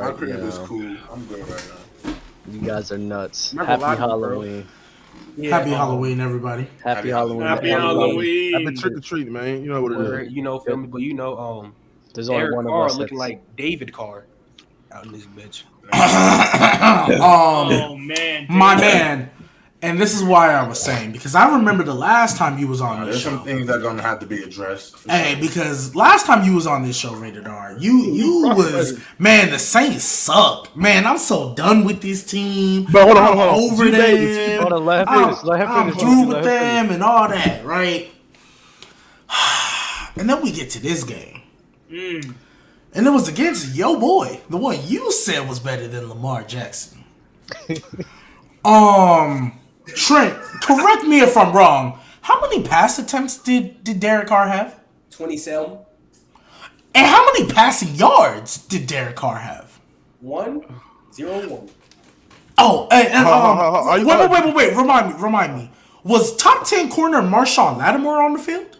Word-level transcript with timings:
My 0.00 0.12
crib 0.12 0.38
is 0.44 0.56
now. 0.60 0.64
cool. 0.66 0.96
I'm 1.12 1.26
good 1.26 1.40
right 1.48 1.68
now. 2.04 2.14
You 2.52 2.60
guys 2.60 2.92
are 2.92 2.98
nuts. 2.98 3.50
I'm 3.50 3.56
not 3.56 3.66
gonna 3.66 3.78
Happy 3.80 3.82
lie 3.82 3.94
to 3.96 4.00
you, 4.00 4.06
bro. 4.06 4.28
Halloween. 4.28 4.68
Yeah, 5.36 5.50
Happy 5.58 5.70
um, 5.72 5.76
Halloween, 5.76 6.20
everybody. 6.20 6.62
Happy 6.62 6.78
Happy 6.84 7.08
Halloween. 7.08 7.40
Happy. 7.48 7.68
Halloween. 7.70 8.54
I've 8.54 8.64
been 8.64 8.76
trick 8.76 8.96
or 8.96 9.00
treating, 9.00 9.32
man. 9.32 9.60
You 9.60 9.72
know 9.72 9.82
what 9.82 9.90
it 9.90 9.98
Word, 9.98 10.26
is. 10.28 10.32
You 10.32 10.42
know, 10.42 10.60
feel 10.60 10.76
me? 10.76 10.86
But 10.86 10.98
you 11.02 11.14
know, 11.14 11.36
um, 11.36 11.74
There's 12.14 12.28
only 12.28 12.42
Derek 12.42 12.54
one 12.54 12.66
of 12.66 12.70
Carr 12.70 12.86
us. 12.86 12.96
looking 12.96 13.18
that's- 13.18 13.40
like 13.40 13.56
David 13.56 13.92
Carr 13.92 14.26
out 14.92 15.04
in 15.04 15.10
this 15.10 15.26
bitch. 15.26 15.64
um, 15.92 17.18
Oh 17.20 17.96
man, 17.96 18.46
my 18.48 18.76
man, 18.76 19.30
and 19.80 20.00
this 20.00 20.14
is 20.14 20.24
why 20.24 20.52
I 20.52 20.66
was 20.66 20.80
saying 20.80 21.12
because 21.12 21.34
I 21.36 21.54
remember 21.54 21.84
the 21.84 21.94
last 21.94 22.36
time 22.36 22.58
you 22.58 22.66
was 22.66 22.80
on 22.80 23.00
Uh, 23.00 23.04
this 23.04 23.14
there's 23.14 23.22
show. 23.22 23.30
some 23.38 23.44
things 23.44 23.66
that 23.68 23.76
are 23.76 23.80
gonna 23.82 24.02
have 24.02 24.18
to 24.20 24.26
be 24.26 24.42
addressed. 24.42 24.96
for 24.98 25.10
Hey, 25.10 25.32
sure. 25.34 25.40
because 25.40 25.94
last 25.94 26.26
time 26.26 26.44
you 26.44 26.54
was 26.54 26.66
on 26.66 26.82
this 26.82 26.96
show, 26.96 27.14
Rated 27.14 27.46
R, 27.46 27.76
you 27.78 27.92
you 28.12 28.48
was 28.56 28.98
man. 29.18 29.50
The 29.50 29.58
Saints 29.58 30.04
suck, 30.04 30.74
man. 30.76 31.06
I'm 31.06 31.18
so 31.18 31.54
done 31.54 31.84
with 31.84 32.00
this 32.02 32.24
team. 32.24 32.86
But 32.90 33.04
hold 33.04 33.16
on, 33.18 33.22
I'm 33.22 33.36
hold 33.36 33.48
on, 33.48 33.54
hold 33.54 33.64
on. 33.64 33.72
over 33.72 33.84
G-Baby, 33.84 34.34
them. 34.34 34.60
Hold 34.62 34.72
on, 34.72 34.84
let 34.86 35.08
her 35.08 35.14
I'm, 35.14 35.24
finish, 35.28 35.44
let 35.44 35.60
I'm 35.68 35.84
finish, 35.90 36.00
through 36.02 36.26
with 36.26 36.36
her 36.38 36.42
finish. 36.42 36.60
them 36.60 36.90
and 36.90 37.02
all 37.04 37.28
that, 37.28 37.64
right? 37.64 38.08
And 40.16 40.28
then 40.28 40.42
we 40.42 40.50
get 40.50 40.70
to 40.70 40.80
this 40.82 41.04
game, 41.04 41.42
Mm. 41.92 42.34
and 42.92 43.06
it 43.06 43.10
was 43.10 43.28
against 43.28 43.76
yo 43.76 44.00
boy, 44.00 44.40
the 44.50 44.56
one 44.56 44.78
you 44.84 45.12
said 45.12 45.48
was 45.48 45.60
better 45.60 45.86
than 45.86 46.08
Lamar 46.08 46.42
Jackson. 46.42 47.04
um, 48.64 49.52
Trent, 49.94 50.34
correct 50.62 51.04
me 51.04 51.20
if 51.20 51.36
I'm 51.36 51.54
wrong. 51.54 51.98
How 52.22 52.40
many 52.40 52.62
pass 52.62 52.98
attempts 52.98 53.38
did 53.38 53.82
did 53.84 54.00
Derek 54.00 54.28
Carr 54.28 54.48
have? 54.48 54.78
Twenty-seven. 55.10 55.78
And 56.94 57.06
how 57.06 57.24
many 57.32 57.46
passing 57.52 57.94
yards 57.94 58.58
did 58.58 58.86
Derek 58.86 59.16
Carr 59.16 59.38
have? 59.38 59.78
One, 60.20 60.62
zero, 61.12 61.46
one. 61.48 61.68
Oh, 62.56 62.88
and, 62.90 63.08
and 63.08 63.16
um, 63.18 63.24
hold 63.24 63.44
on, 63.44 63.56
hold 63.56 63.74
on. 63.76 63.88
Are 63.88 63.98
you- 63.98 64.06
wait, 64.06 64.20
wait, 64.20 64.30
wait, 64.30 64.44
wait, 64.44 64.54
wait. 64.54 64.76
Remind 64.76 65.14
me, 65.14 65.20
remind 65.22 65.56
me. 65.56 65.70
Was 66.04 66.36
top 66.36 66.66
ten 66.66 66.88
corner 66.90 67.20
Marshon 67.22 67.78
Lattimore 67.78 68.22
on 68.22 68.32
the 68.34 68.38
field? 68.38 68.78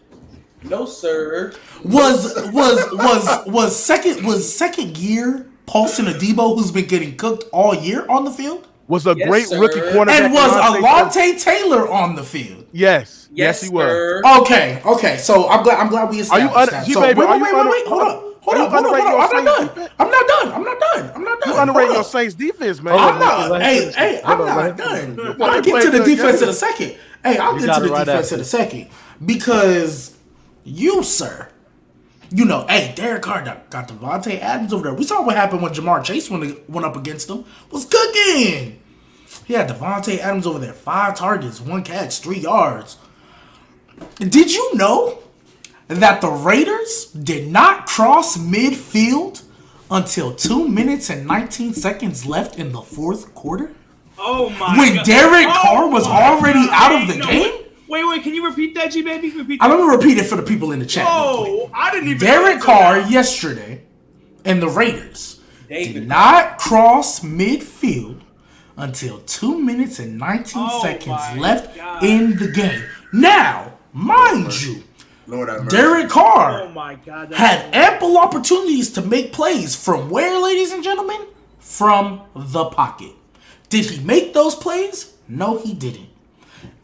No, 0.63 0.85
sir. 0.87 1.53
Was 1.85 2.35
was 2.53 2.85
was 2.93 3.47
was 3.47 3.77
second 3.77 4.25
was 4.27 4.53
second 4.53 4.97
year 4.99 5.49
Paulson 5.67 6.07
Adebo, 6.07 6.57
who's 6.57 6.73
been 6.73 6.87
getting 6.87 7.17
cooked 7.17 7.45
all 7.53 7.75
year, 7.75 8.07
on 8.09 8.25
the 8.25 8.31
field? 8.31 8.67
Was 8.89 9.07
a 9.07 9.15
Yes, 9.17 9.29
great 9.29 9.47
sir. 9.49 9.61
rookie 9.61 9.81
cornerback. 9.81 10.21
And 10.23 10.33
was 10.35 10.51
Alontae 10.51 11.41
Taylor 11.43 11.89
on 11.89 12.15
the 12.17 12.23
field? 12.25 12.65
Yes, 12.73 13.29
yes, 13.33 13.63
he 13.63 13.69
was. 13.69 14.23
Okay, 14.41 14.81
okay. 14.85 15.19
So 15.19 15.49
I'm 15.49 15.63
glad 15.63 15.79
I'm 15.79 15.89
glad 15.89 16.09
we 16.11 16.21
established 16.21 16.57
under- 16.57 16.71
that. 16.73 16.87
So, 16.87 17.01
baby, 17.03 17.21
wait, 17.21 17.27
are 17.27 17.33
wait, 17.33 17.39
you 17.39 17.45
wait, 17.45 17.53
wait, 17.53 17.59
under- 17.61 17.71
wait. 17.71 17.87
Hold 17.87 18.03
up. 18.03 18.25
Hold 18.41 18.57
up, 18.57 18.71
hold 18.73 18.87
up, 18.87 18.93
hold 18.95 19.07
up. 19.09 19.31
I'm 19.31 19.45
not 19.45 19.59
done. 19.69 19.89
I'm 19.99 20.11
not 20.11 20.27
done. 20.29 20.53
I'm 20.53 20.65
not 20.65 20.81
done. 20.81 21.13
I'm 21.15 21.25
not 21.25 21.41
done. 21.41 21.53
You 21.55 21.61
underrating 21.61 21.87
Hold 21.93 21.97
your. 21.97 22.05
Saints 22.05 22.35
defense, 22.35 22.81
man. 22.83 22.95
I'm 22.99 23.19
not. 23.19 23.61
Hey, 23.61 23.93
hey, 23.93 24.23
I'm 24.25 24.39
not 24.39 24.77
done. 24.79 25.37
I'll 25.43 25.61
get 25.61 25.83
to 25.83 25.91
the 25.91 26.05
defense 26.05 26.41
in 26.41 26.49
a 26.49 26.53
second. 26.55 26.97
Hey, 27.23 27.37
I'll 27.37 27.59
get 27.59 27.75
to 27.75 27.81
the 27.89 27.95
defense 27.95 28.33
in 28.33 28.41
a 28.41 28.45
second 28.45 28.89
because 29.27 30.17
you, 30.65 31.03
sir, 31.03 31.49
you 32.31 32.45
know, 32.45 32.67
hey, 32.69 32.93
Derek 32.95 33.23
Carr 33.23 33.43
got, 33.43 33.71
got 33.71 33.89
Davante 33.89 34.39
Adams 34.41 34.73
over 34.73 34.85
there. 34.85 34.95
We 34.95 35.05
saw 35.05 35.23
what 35.25 35.37
happened 35.37 35.63
when 35.63 35.73
Ja'Marr 35.73 36.05
Chase 36.05 36.31
went, 36.31 36.69
went 36.69 36.87
up 36.87 36.97
against 36.97 37.29
him. 37.31 37.45
Was 37.71 37.85
cooking. 37.85 38.81
He 39.47 39.55
had 39.55 39.69
Davante 39.69 40.19
Adams 40.19 40.47
over 40.47 40.59
there, 40.59 40.73
five 40.75 41.17
targets, 41.17 41.61
one 41.61 41.83
catch, 41.85 42.21
three 42.21 42.39
yards. 42.41 42.99
Did 44.17 44.53
you 44.55 44.75
know 44.77 45.19
that 45.89 46.21
the 46.21 46.29
Raiders 46.31 47.07
did 47.13 47.49
not 47.51 47.87
cross 47.87 48.37
midfield 48.37 49.43
until 49.91 50.35
two 50.35 50.69
minutes 50.69 51.09
and 51.11 51.27
19 51.27 51.73
seconds 51.75 52.27
left 52.27 52.59
in 52.59 52.73
the 52.73 52.83
fourth 52.83 53.35
quarter? 53.35 53.73
Oh 54.19 54.51
my 54.51 54.59
god. 54.59 54.79
When 54.79 54.95
God. 54.97 55.05
Derek 55.07 55.47
Oh 55.49 55.61
Carr 55.63 55.91
was 55.91 56.07
already 56.07 56.67
God. 56.67 56.93
out 56.93 57.03
of 57.03 57.09
the 57.09 57.17
no, 57.17 57.27
game? 57.27 57.65
Wait, 57.89 58.05
wait, 58.05 58.09
wait, 58.09 58.23
can 58.23 58.35
you 58.35 58.45
repeat 58.47 58.75
that, 58.75 58.91
G 58.93 59.03
baby? 59.03 59.31
Repeat 59.31 59.63
I'm 59.63 59.71
gonna 59.71 59.97
repeat 59.97 60.19
it 60.19 60.25
for 60.25 60.37
the 60.37 60.43
people 60.43 60.73
in 60.73 60.79
the 60.79 60.87
chat. 60.87 61.07
Oh, 61.09 61.71
I 61.75 61.91
didn't 61.91 62.09
even. 62.09 62.21
Derek 62.21 62.61
Carr 62.61 63.01
that. 63.01 63.11
yesterday 63.11 63.83
and 64.45 64.61
the 64.63 64.69
Raiders 64.69 65.41
David. 65.69 65.93
did 65.95 66.09
not 66.09 66.59
cross 66.59 67.21
midfield 67.21 68.21
until 68.77 69.19
two 69.21 69.59
minutes 69.59 69.99
and 69.99 70.19
19 70.19 70.63
Oh 70.71 70.83
seconds 70.83 71.21
left 71.37 71.77
God. 71.77 72.03
in 72.05 72.37
the 72.37 72.49
game. 72.49 72.83
Now, 73.13 73.73
mind 73.93 74.61
you, 74.63 74.83
Lord. 75.27 75.49
Derek 75.69 76.09
Carr 76.11 76.63
Oh 76.63 76.69
my 76.69 76.95
God. 76.95 77.31
that's- 77.31 77.39
had 77.65 77.75
ample 77.75 78.19
opportunities 78.19 78.91
to 78.93 79.03
make 79.03 79.33
plays 79.33 79.75
from 79.75 80.11
where, 80.11 80.39
ladies 80.41 80.73
and 80.73 80.85
gentlemen? 80.85 81.19
From 81.59 82.21
the 82.37 82.67
pocket. 82.67 83.13
Did 83.69 83.87
he 83.87 84.05
make 84.05 84.33
those 84.33 84.55
plays? 84.55 85.13
No, 85.29 85.59
he 85.59 85.75
didn't. 85.75 86.09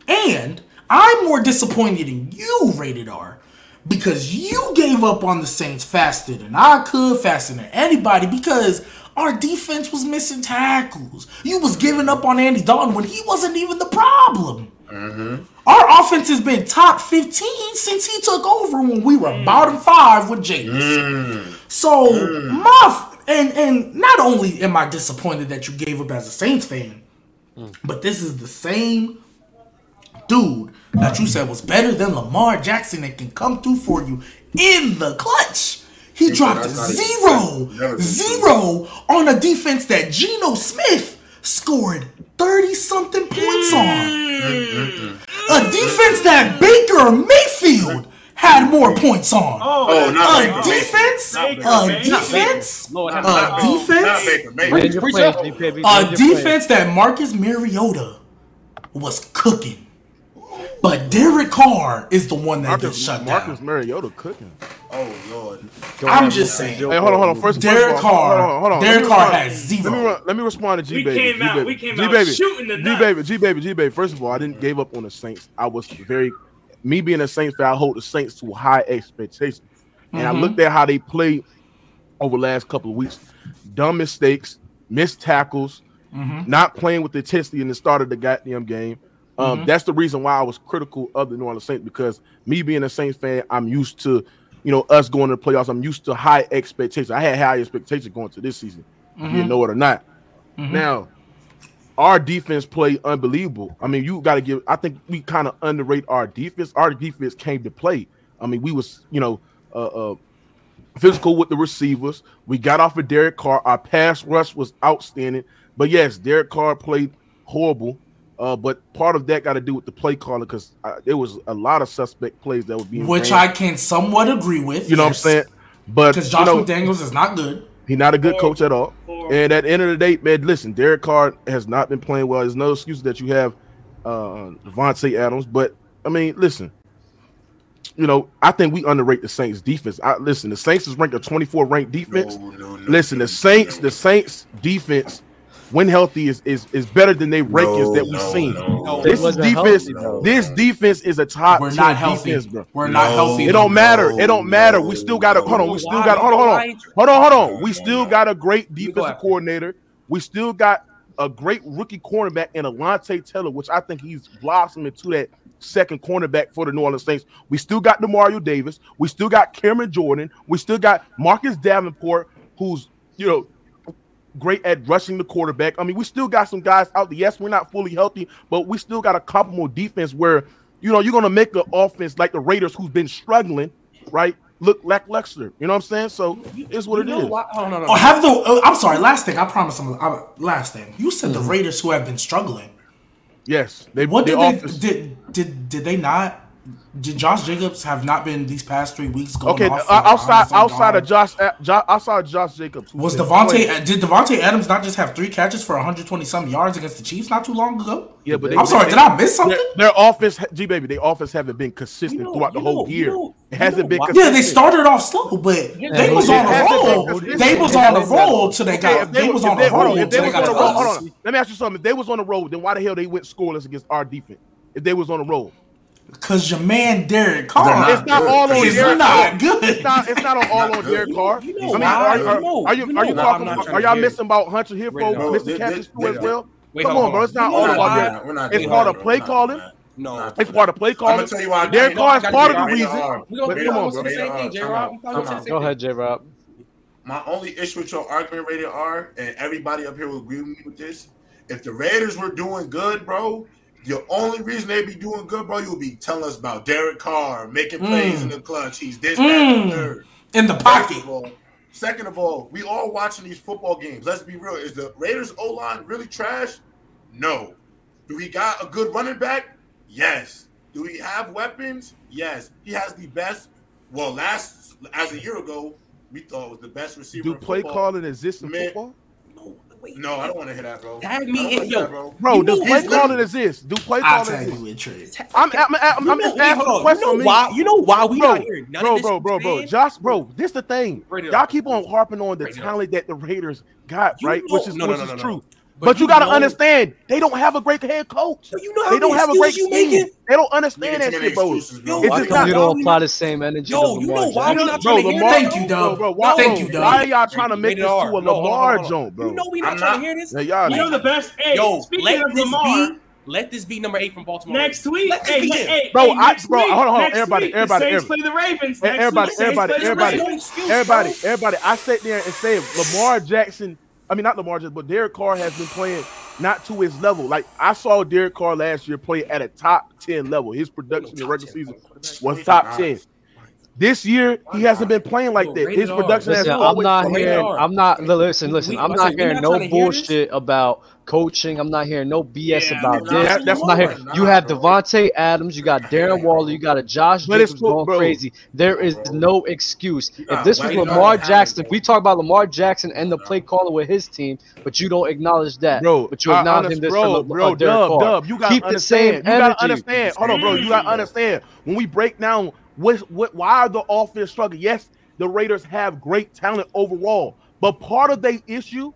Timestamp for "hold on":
66.84-67.18, 67.18-67.40, 68.38-68.60, 68.60-68.82, 155.42-155.70, 156.18-156.38, 156.38-156.76, 156.96-157.32, 157.32-157.62, 220.74-221.12, 236.92-237.10, 308.12-308.42, 308.78-308.90, 316.72-316.76, 316.76-317.00, 360.16-360.40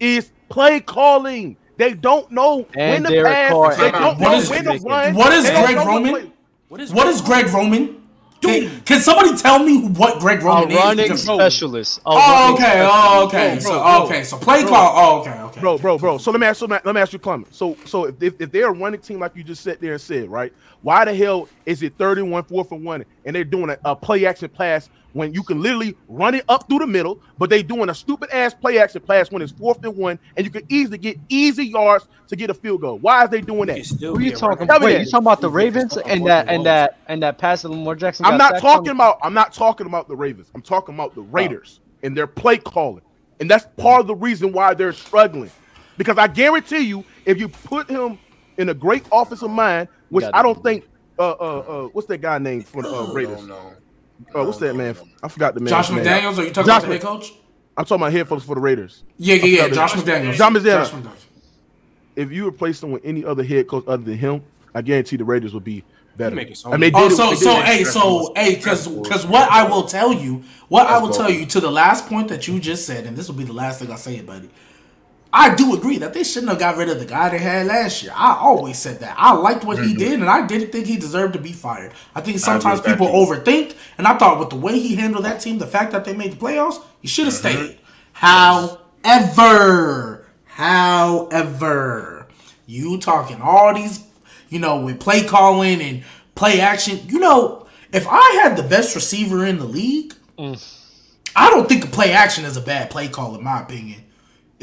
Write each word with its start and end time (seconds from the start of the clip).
is 0.00 0.32
play 0.48 0.80
calling. 0.80 1.56
They 1.78 1.94
don't 1.94 2.30
know 2.30 2.66
when 2.74 3.02
to 3.04 3.22
pass. 3.24 3.50
Carr 3.52 3.76
they 3.76 3.90
don't 3.90 4.18
what 4.18 4.30
know 4.30 4.34
is- 4.38 4.50
when 4.50 4.64
to 4.64 4.78
run. 4.78 5.14
what 5.14 5.32
is 5.32 5.48
Greg 5.48 5.76
Roman? 5.76 6.32
What 6.68 6.80
is 6.80 6.92
What 6.92 7.06
is 7.08 7.20
Greg 7.20 7.48
Roman? 7.52 8.01
Can, 8.42 8.60
Dude. 8.62 8.84
can 8.84 9.00
somebody 9.00 9.36
tell 9.36 9.60
me 9.62 9.86
what 9.88 10.18
Greg 10.20 10.42
A 10.42 10.44
Roman 10.44 10.70
is? 10.72 10.76
running 10.76 11.04
Because- 11.04 11.22
specialist. 11.22 11.98
A 11.98 12.02
oh, 12.06 12.18
oh, 12.18 12.54
okay. 12.54 12.62
specialist. 12.62 12.90
Oh, 12.92 13.26
okay. 13.26 13.50
Bro, 13.52 13.60
So, 13.60 13.70
bro, 13.70 13.82
bro. 13.82 14.04
okay. 14.06 14.24
So 14.24 14.36
play 14.38 14.62
Bro. 14.62 14.70
call. 14.70 14.92
Oh, 14.96 15.20
okay. 15.20 15.40
Okay. 15.42 15.60
bro, 15.60 15.78
bro, 15.78 15.98
bro. 15.98 16.18
So 16.18 16.30
let 16.32 16.40
me 16.40 16.46
ask, 16.48 16.58
so 16.60 16.66
let 16.66 16.84
me 16.84 17.00
ask 17.00 17.12
you, 17.12 17.18
Clement. 17.18 17.54
So, 17.54 17.76
so 17.84 18.04
if, 18.06 18.20
if, 18.22 18.40
if 18.40 18.50
they're 18.52 18.68
a 18.68 18.72
running 18.72 19.00
team 19.00 19.20
like 19.20 19.36
you 19.36 19.44
just 19.44 19.62
sat 19.62 19.80
there 19.80 19.92
and 19.92 20.00
said, 20.00 20.28
right? 20.28 20.52
Why 20.82 21.04
the 21.04 21.14
hell 21.14 21.48
is 21.64 21.82
it 21.84 21.94
31, 21.96 22.42
fourth 22.44 22.72
and 22.72 22.84
one, 22.84 23.04
and 23.24 23.36
they're 23.36 23.44
doing 23.44 23.70
a, 23.70 23.78
a 23.84 23.94
play 23.94 24.26
action 24.26 24.48
pass 24.48 24.88
when 25.12 25.34
you 25.34 25.42
can 25.42 25.60
literally 25.60 25.96
run 26.08 26.34
it 26.34 26.44
up 26.48 26.68
through 26.68 26.80
the 26.80 26.86
middle, 26.86 27.20
but 27.38 27.50
they 27.50 27.62
doing 27.62 27.88
a 27.88 27.94
stupid 27.94 28.30
ass 28.30 28.54
play 28.54 28.78
action 28.78 29.00
pass 29.02 29.30
when 29.30 29.42
it's 29.42 29.52
fourth 29.52 29.84
and 29.84 29.96
one, 29.96 30.18
and 30.36 30.46
you 30.46 30.50
can 30.50 30.62
easily 30.68 30.98
get 30.98 31.18
easy 31.28 31.66
yards 31.66 32.08
to 32.28 32.36
get 32.36 32.50
a 32.50 32.54
field 32.54 32.80
goal. 32.80 32.98
Why 32.98 33.24
is 33.24 33.30
they 33.30 33.40
doing 33.40 33.66
that? 33.66 33.86
Who 33.86 34.16
are 34.16 34.20
you 34.20 34.32
talking? 34.32 34.66
Tell 34.66 34.80
me 34.80 34.86
Wait, 34.86 35.00
you 35.00 35.04
talking 35.04 35.26
about 35.26 35.40
the 35.40 35.50
Ravens 35.50 35.96
and 35.96 36.26
that 36.26 36.48
and 36.48 36.64
that 36.66 36.98
and 37.08 37.22
that 37.22 37.38
pass 37.38 37.62
that 37.62 37.68
Lamar 37.68 37.94
Jackson? 37.94 38.26
I'm 38.26 38.38
not 38.38 38.60
talking 38.60 38.90
on? 38.90 38.96
about. 38.96 39.18
I'm 39.22 39.34
not 39.34 39.52
talking 39.52 39.86
about 39.86 40.08
the 40.08 40.16
Ravens. 40.16 40.50
I'm 40.54 40.62
talking 40.62 40.94
about 40.94 41.14
the 41.14 41.22
Raiders 41.22 41.80
and 42.02 42.16
their 42.16 42.26
play 42.26 42.58
calling, 42.58 43.02
and 43.40 43.50
that's 43.50 43.66
part 43.76 44.00
of 44.00 44.06
the 44.06 44.16
reason 44.16 44.52
why 44.52 44.74
they're 44.74 44.92
struggling. 44.92 45.50
Because 45.98 46.16
I 46.16 46.26
guarantee 46.26 46.80
you, 46.80 47.04
if 47.26 47.38
you 47.38 47.48
put 47.48 47.88
him 47.88 48.18
in 48.56 48.70
a 48.70 48.74
great 48.74 49.04
offensive 49.12 49.50
mind, 49.50 49.88
which 50.08 50.24
I 50.32 50.42
don't 50.42 50.62
think. 50.62 50.88
Uh, 51.18 51.30
uh, 51.32 51.34
uh, 51.34 51.86
what's 51.88 52.08
that 52.08 52.22
guy 52.22 52.38
name 52.38 52.62
for 52.62 52.82
the 52.82 52.88
uh, 52.88 53.12
Raiders? 53.12 53.46
No, 53.46 53.54
no. 53.54 53.74
Uh, 54.34 54.44
what's 54.44 54.58
that 54.58 54.74
man? 54.76 54.96
I 55.22 55.28
forgot 55.28 55.54
the 55.54 55.60
man. 55.60 55.68
Josh 55.68 55.90
name. 55.90 56.00
McDaniels? 56.04 56.38
Are 56.38 56.44
you 56.44 56.50
talking 56.50 56.66
Josh 56.66 56.78
about 56.78 56.82
the 56.82 56.92
head 56.94 57.02
coach? 57.02 57.32
I'm 57.76 57.84
talking 57.84 58.02
about 58.02 58.12
headphones 58.12 58.44
for 58.44 58.54
the 58.54 58.60
Raiders. 58.60 59.02
Yeah, 59.18 59.36
yeah, 59.36 59.66
yeah. 59.66 59.68
Josh 59.68 59.92
McDaniels. 59.94 60.34
John 60.34 60.54
McDaniels. 60.54 60.90
McDaniels. 60.90 61.24
If 62.16 62.30
you 62.30 62.46
replace 62.46 62.82
him 62.82 62.90
with 62.92 63.04
any 63.04 63.24
other 63.24 63.42
head 63.42 63.66
coach 63.68 63.84
other 63.86 64.02
than 64.02 64.18
him, 64.18 64.42
I 64.74 64.82
guarantee 64.82 65.16
the 65.16 65.24
Raiders 65.24 65.54
would 65.54 65.64
be 65.64 65.82
better. 66.16 66.36
making 66.36 66.54
so 66.54 66.68
I 66.70 66.76
mean, 66.76 66.92
they 66.92 66.98
Oh, 66.98 67.08
did 67.08 67.12
it- 67.12 67.16
so 67.16 67.24
they 67.24 67.30
did 67.30 67.38
so 67.38 67.54
hey, 67.62 67.84
so 67.84 68.32
hey, 68.36 68.54
because 68.56 68.86
because 68.88 69.26
what 69.26 69.50
I 69.50 69.64
will 69.64 69.84
tell 69.84 70.12
you, 70.12 70.42
what 70.68 70.86
I 70.86 70.98
will 70.98 71.06
Let's 71.06 71.16
tell 71.18 71.30
you 71.30 71.46
to 71.46 71.60
the 71.60 71.70
last 71.70 72.06
point 72.06 72.28
that 72.28 72.46
you 72.46 72.60
just 72.60 72.86
said, 72.86 73.06
and 73.06 73.16
this 73.16 73.28
will 73.28 73.34
be 73.36 73.44
the 73.44 73.54
last 73.54 73.80
thing 73.80 73.90
I 73.90 73.96
say, 73.96 74.20
buddy. 74.20 74.50
I 75.34 75.54
do 75.54 75.74
agree 75.74 75.96
that 75.98 76.12
they 76.12 76.24
shouldn't 76.24 76.50
have 76.50 76.58
got 76.58 76.76
rid 76.76 76.90
of 76.90 76.98
the 76.98 77.06
guy 77.06 77.30
they 77.30 77.38
had 77.38 77.66
last 77.66 78.02
year. 78.02 78.12
I 78.14 78.36
always 78.38 78.78
said 78.78 79.00
that. 79.00 79.14
I 79.18 79.32
liked 79.32 79.64
what 79.64 79.82
he 79.82 79.94
did, 79.94 80.20
and 80.20 80.28
I 80.28 80.46
didn't 80.46 80.72
think 80.72 80.86
he 80.86 80.98
deserved 80.98 81.32
to 81.32 81.38
be 81.38 81.52
fired. 81.52 81.92
I 82.14 82.20
think 82.20 82.38
sometimes 82.38 82.80
with 82.80 82.86
that 82.86 82.98
people 82.98 83.08
overthink, 83.08 83.74
and 83.96 84.06
I 84.06 84.18
thought 84.18 84.38
with 84.38 84.50
the 84.50 84.56
way 84.56 84.78
he 84.78 84.94
handled 84.94 85.24
that 85.24 85.40
team, 85.40 85.58
the 85.58 85.66
fact 85.66 85.92
that 85.92 86.04
they 86.04 86.12
made 86.12 86.32
the 86.32 86.36
playoffs, 86.36 86.82
he 87.00 87.08
should 87.08 87.24
have 87.26 87.34
Mm-hmm. 87.34 87.64
stayed. 87.64 87.78
However, 88.12 90.26
however, 90.44 92.26
you 92.66 92.98
talking 92.98 93.40
all 93.40 93.74
these, 93.74 94.04
you 94.50 94.58
know, 94.58 94.84
with 94.84 95.00
play 95.00 95.24
calling 95.24 95.80
and 95.80 96.04
play 96.34 96.60
action. 96.60 97.00
You 97.06 97.20
know, 97.20 97.66
if 97.92 98.06
I 98.08 98.40
had 98.42 98.56
the 98.56 98.62
best 98.62 98.94
receiver 98.94 99.44
in 99.46 99.58
the 99.58 99.64
league, 99.64 100.14
I 101.34 101.50
don't 101.50 101.68
think 101.68 101.84
a 101.84 101.88
play 101.88 102.12
action 102.12 102.44
is 102.44 102.56
a 102.56 102.60
bad 102.60 102.90
play 102.90 103.08
call, 103.08 103.34
in 103.34 103.42
my 103.44 103.62
opinion. 103.62 104.01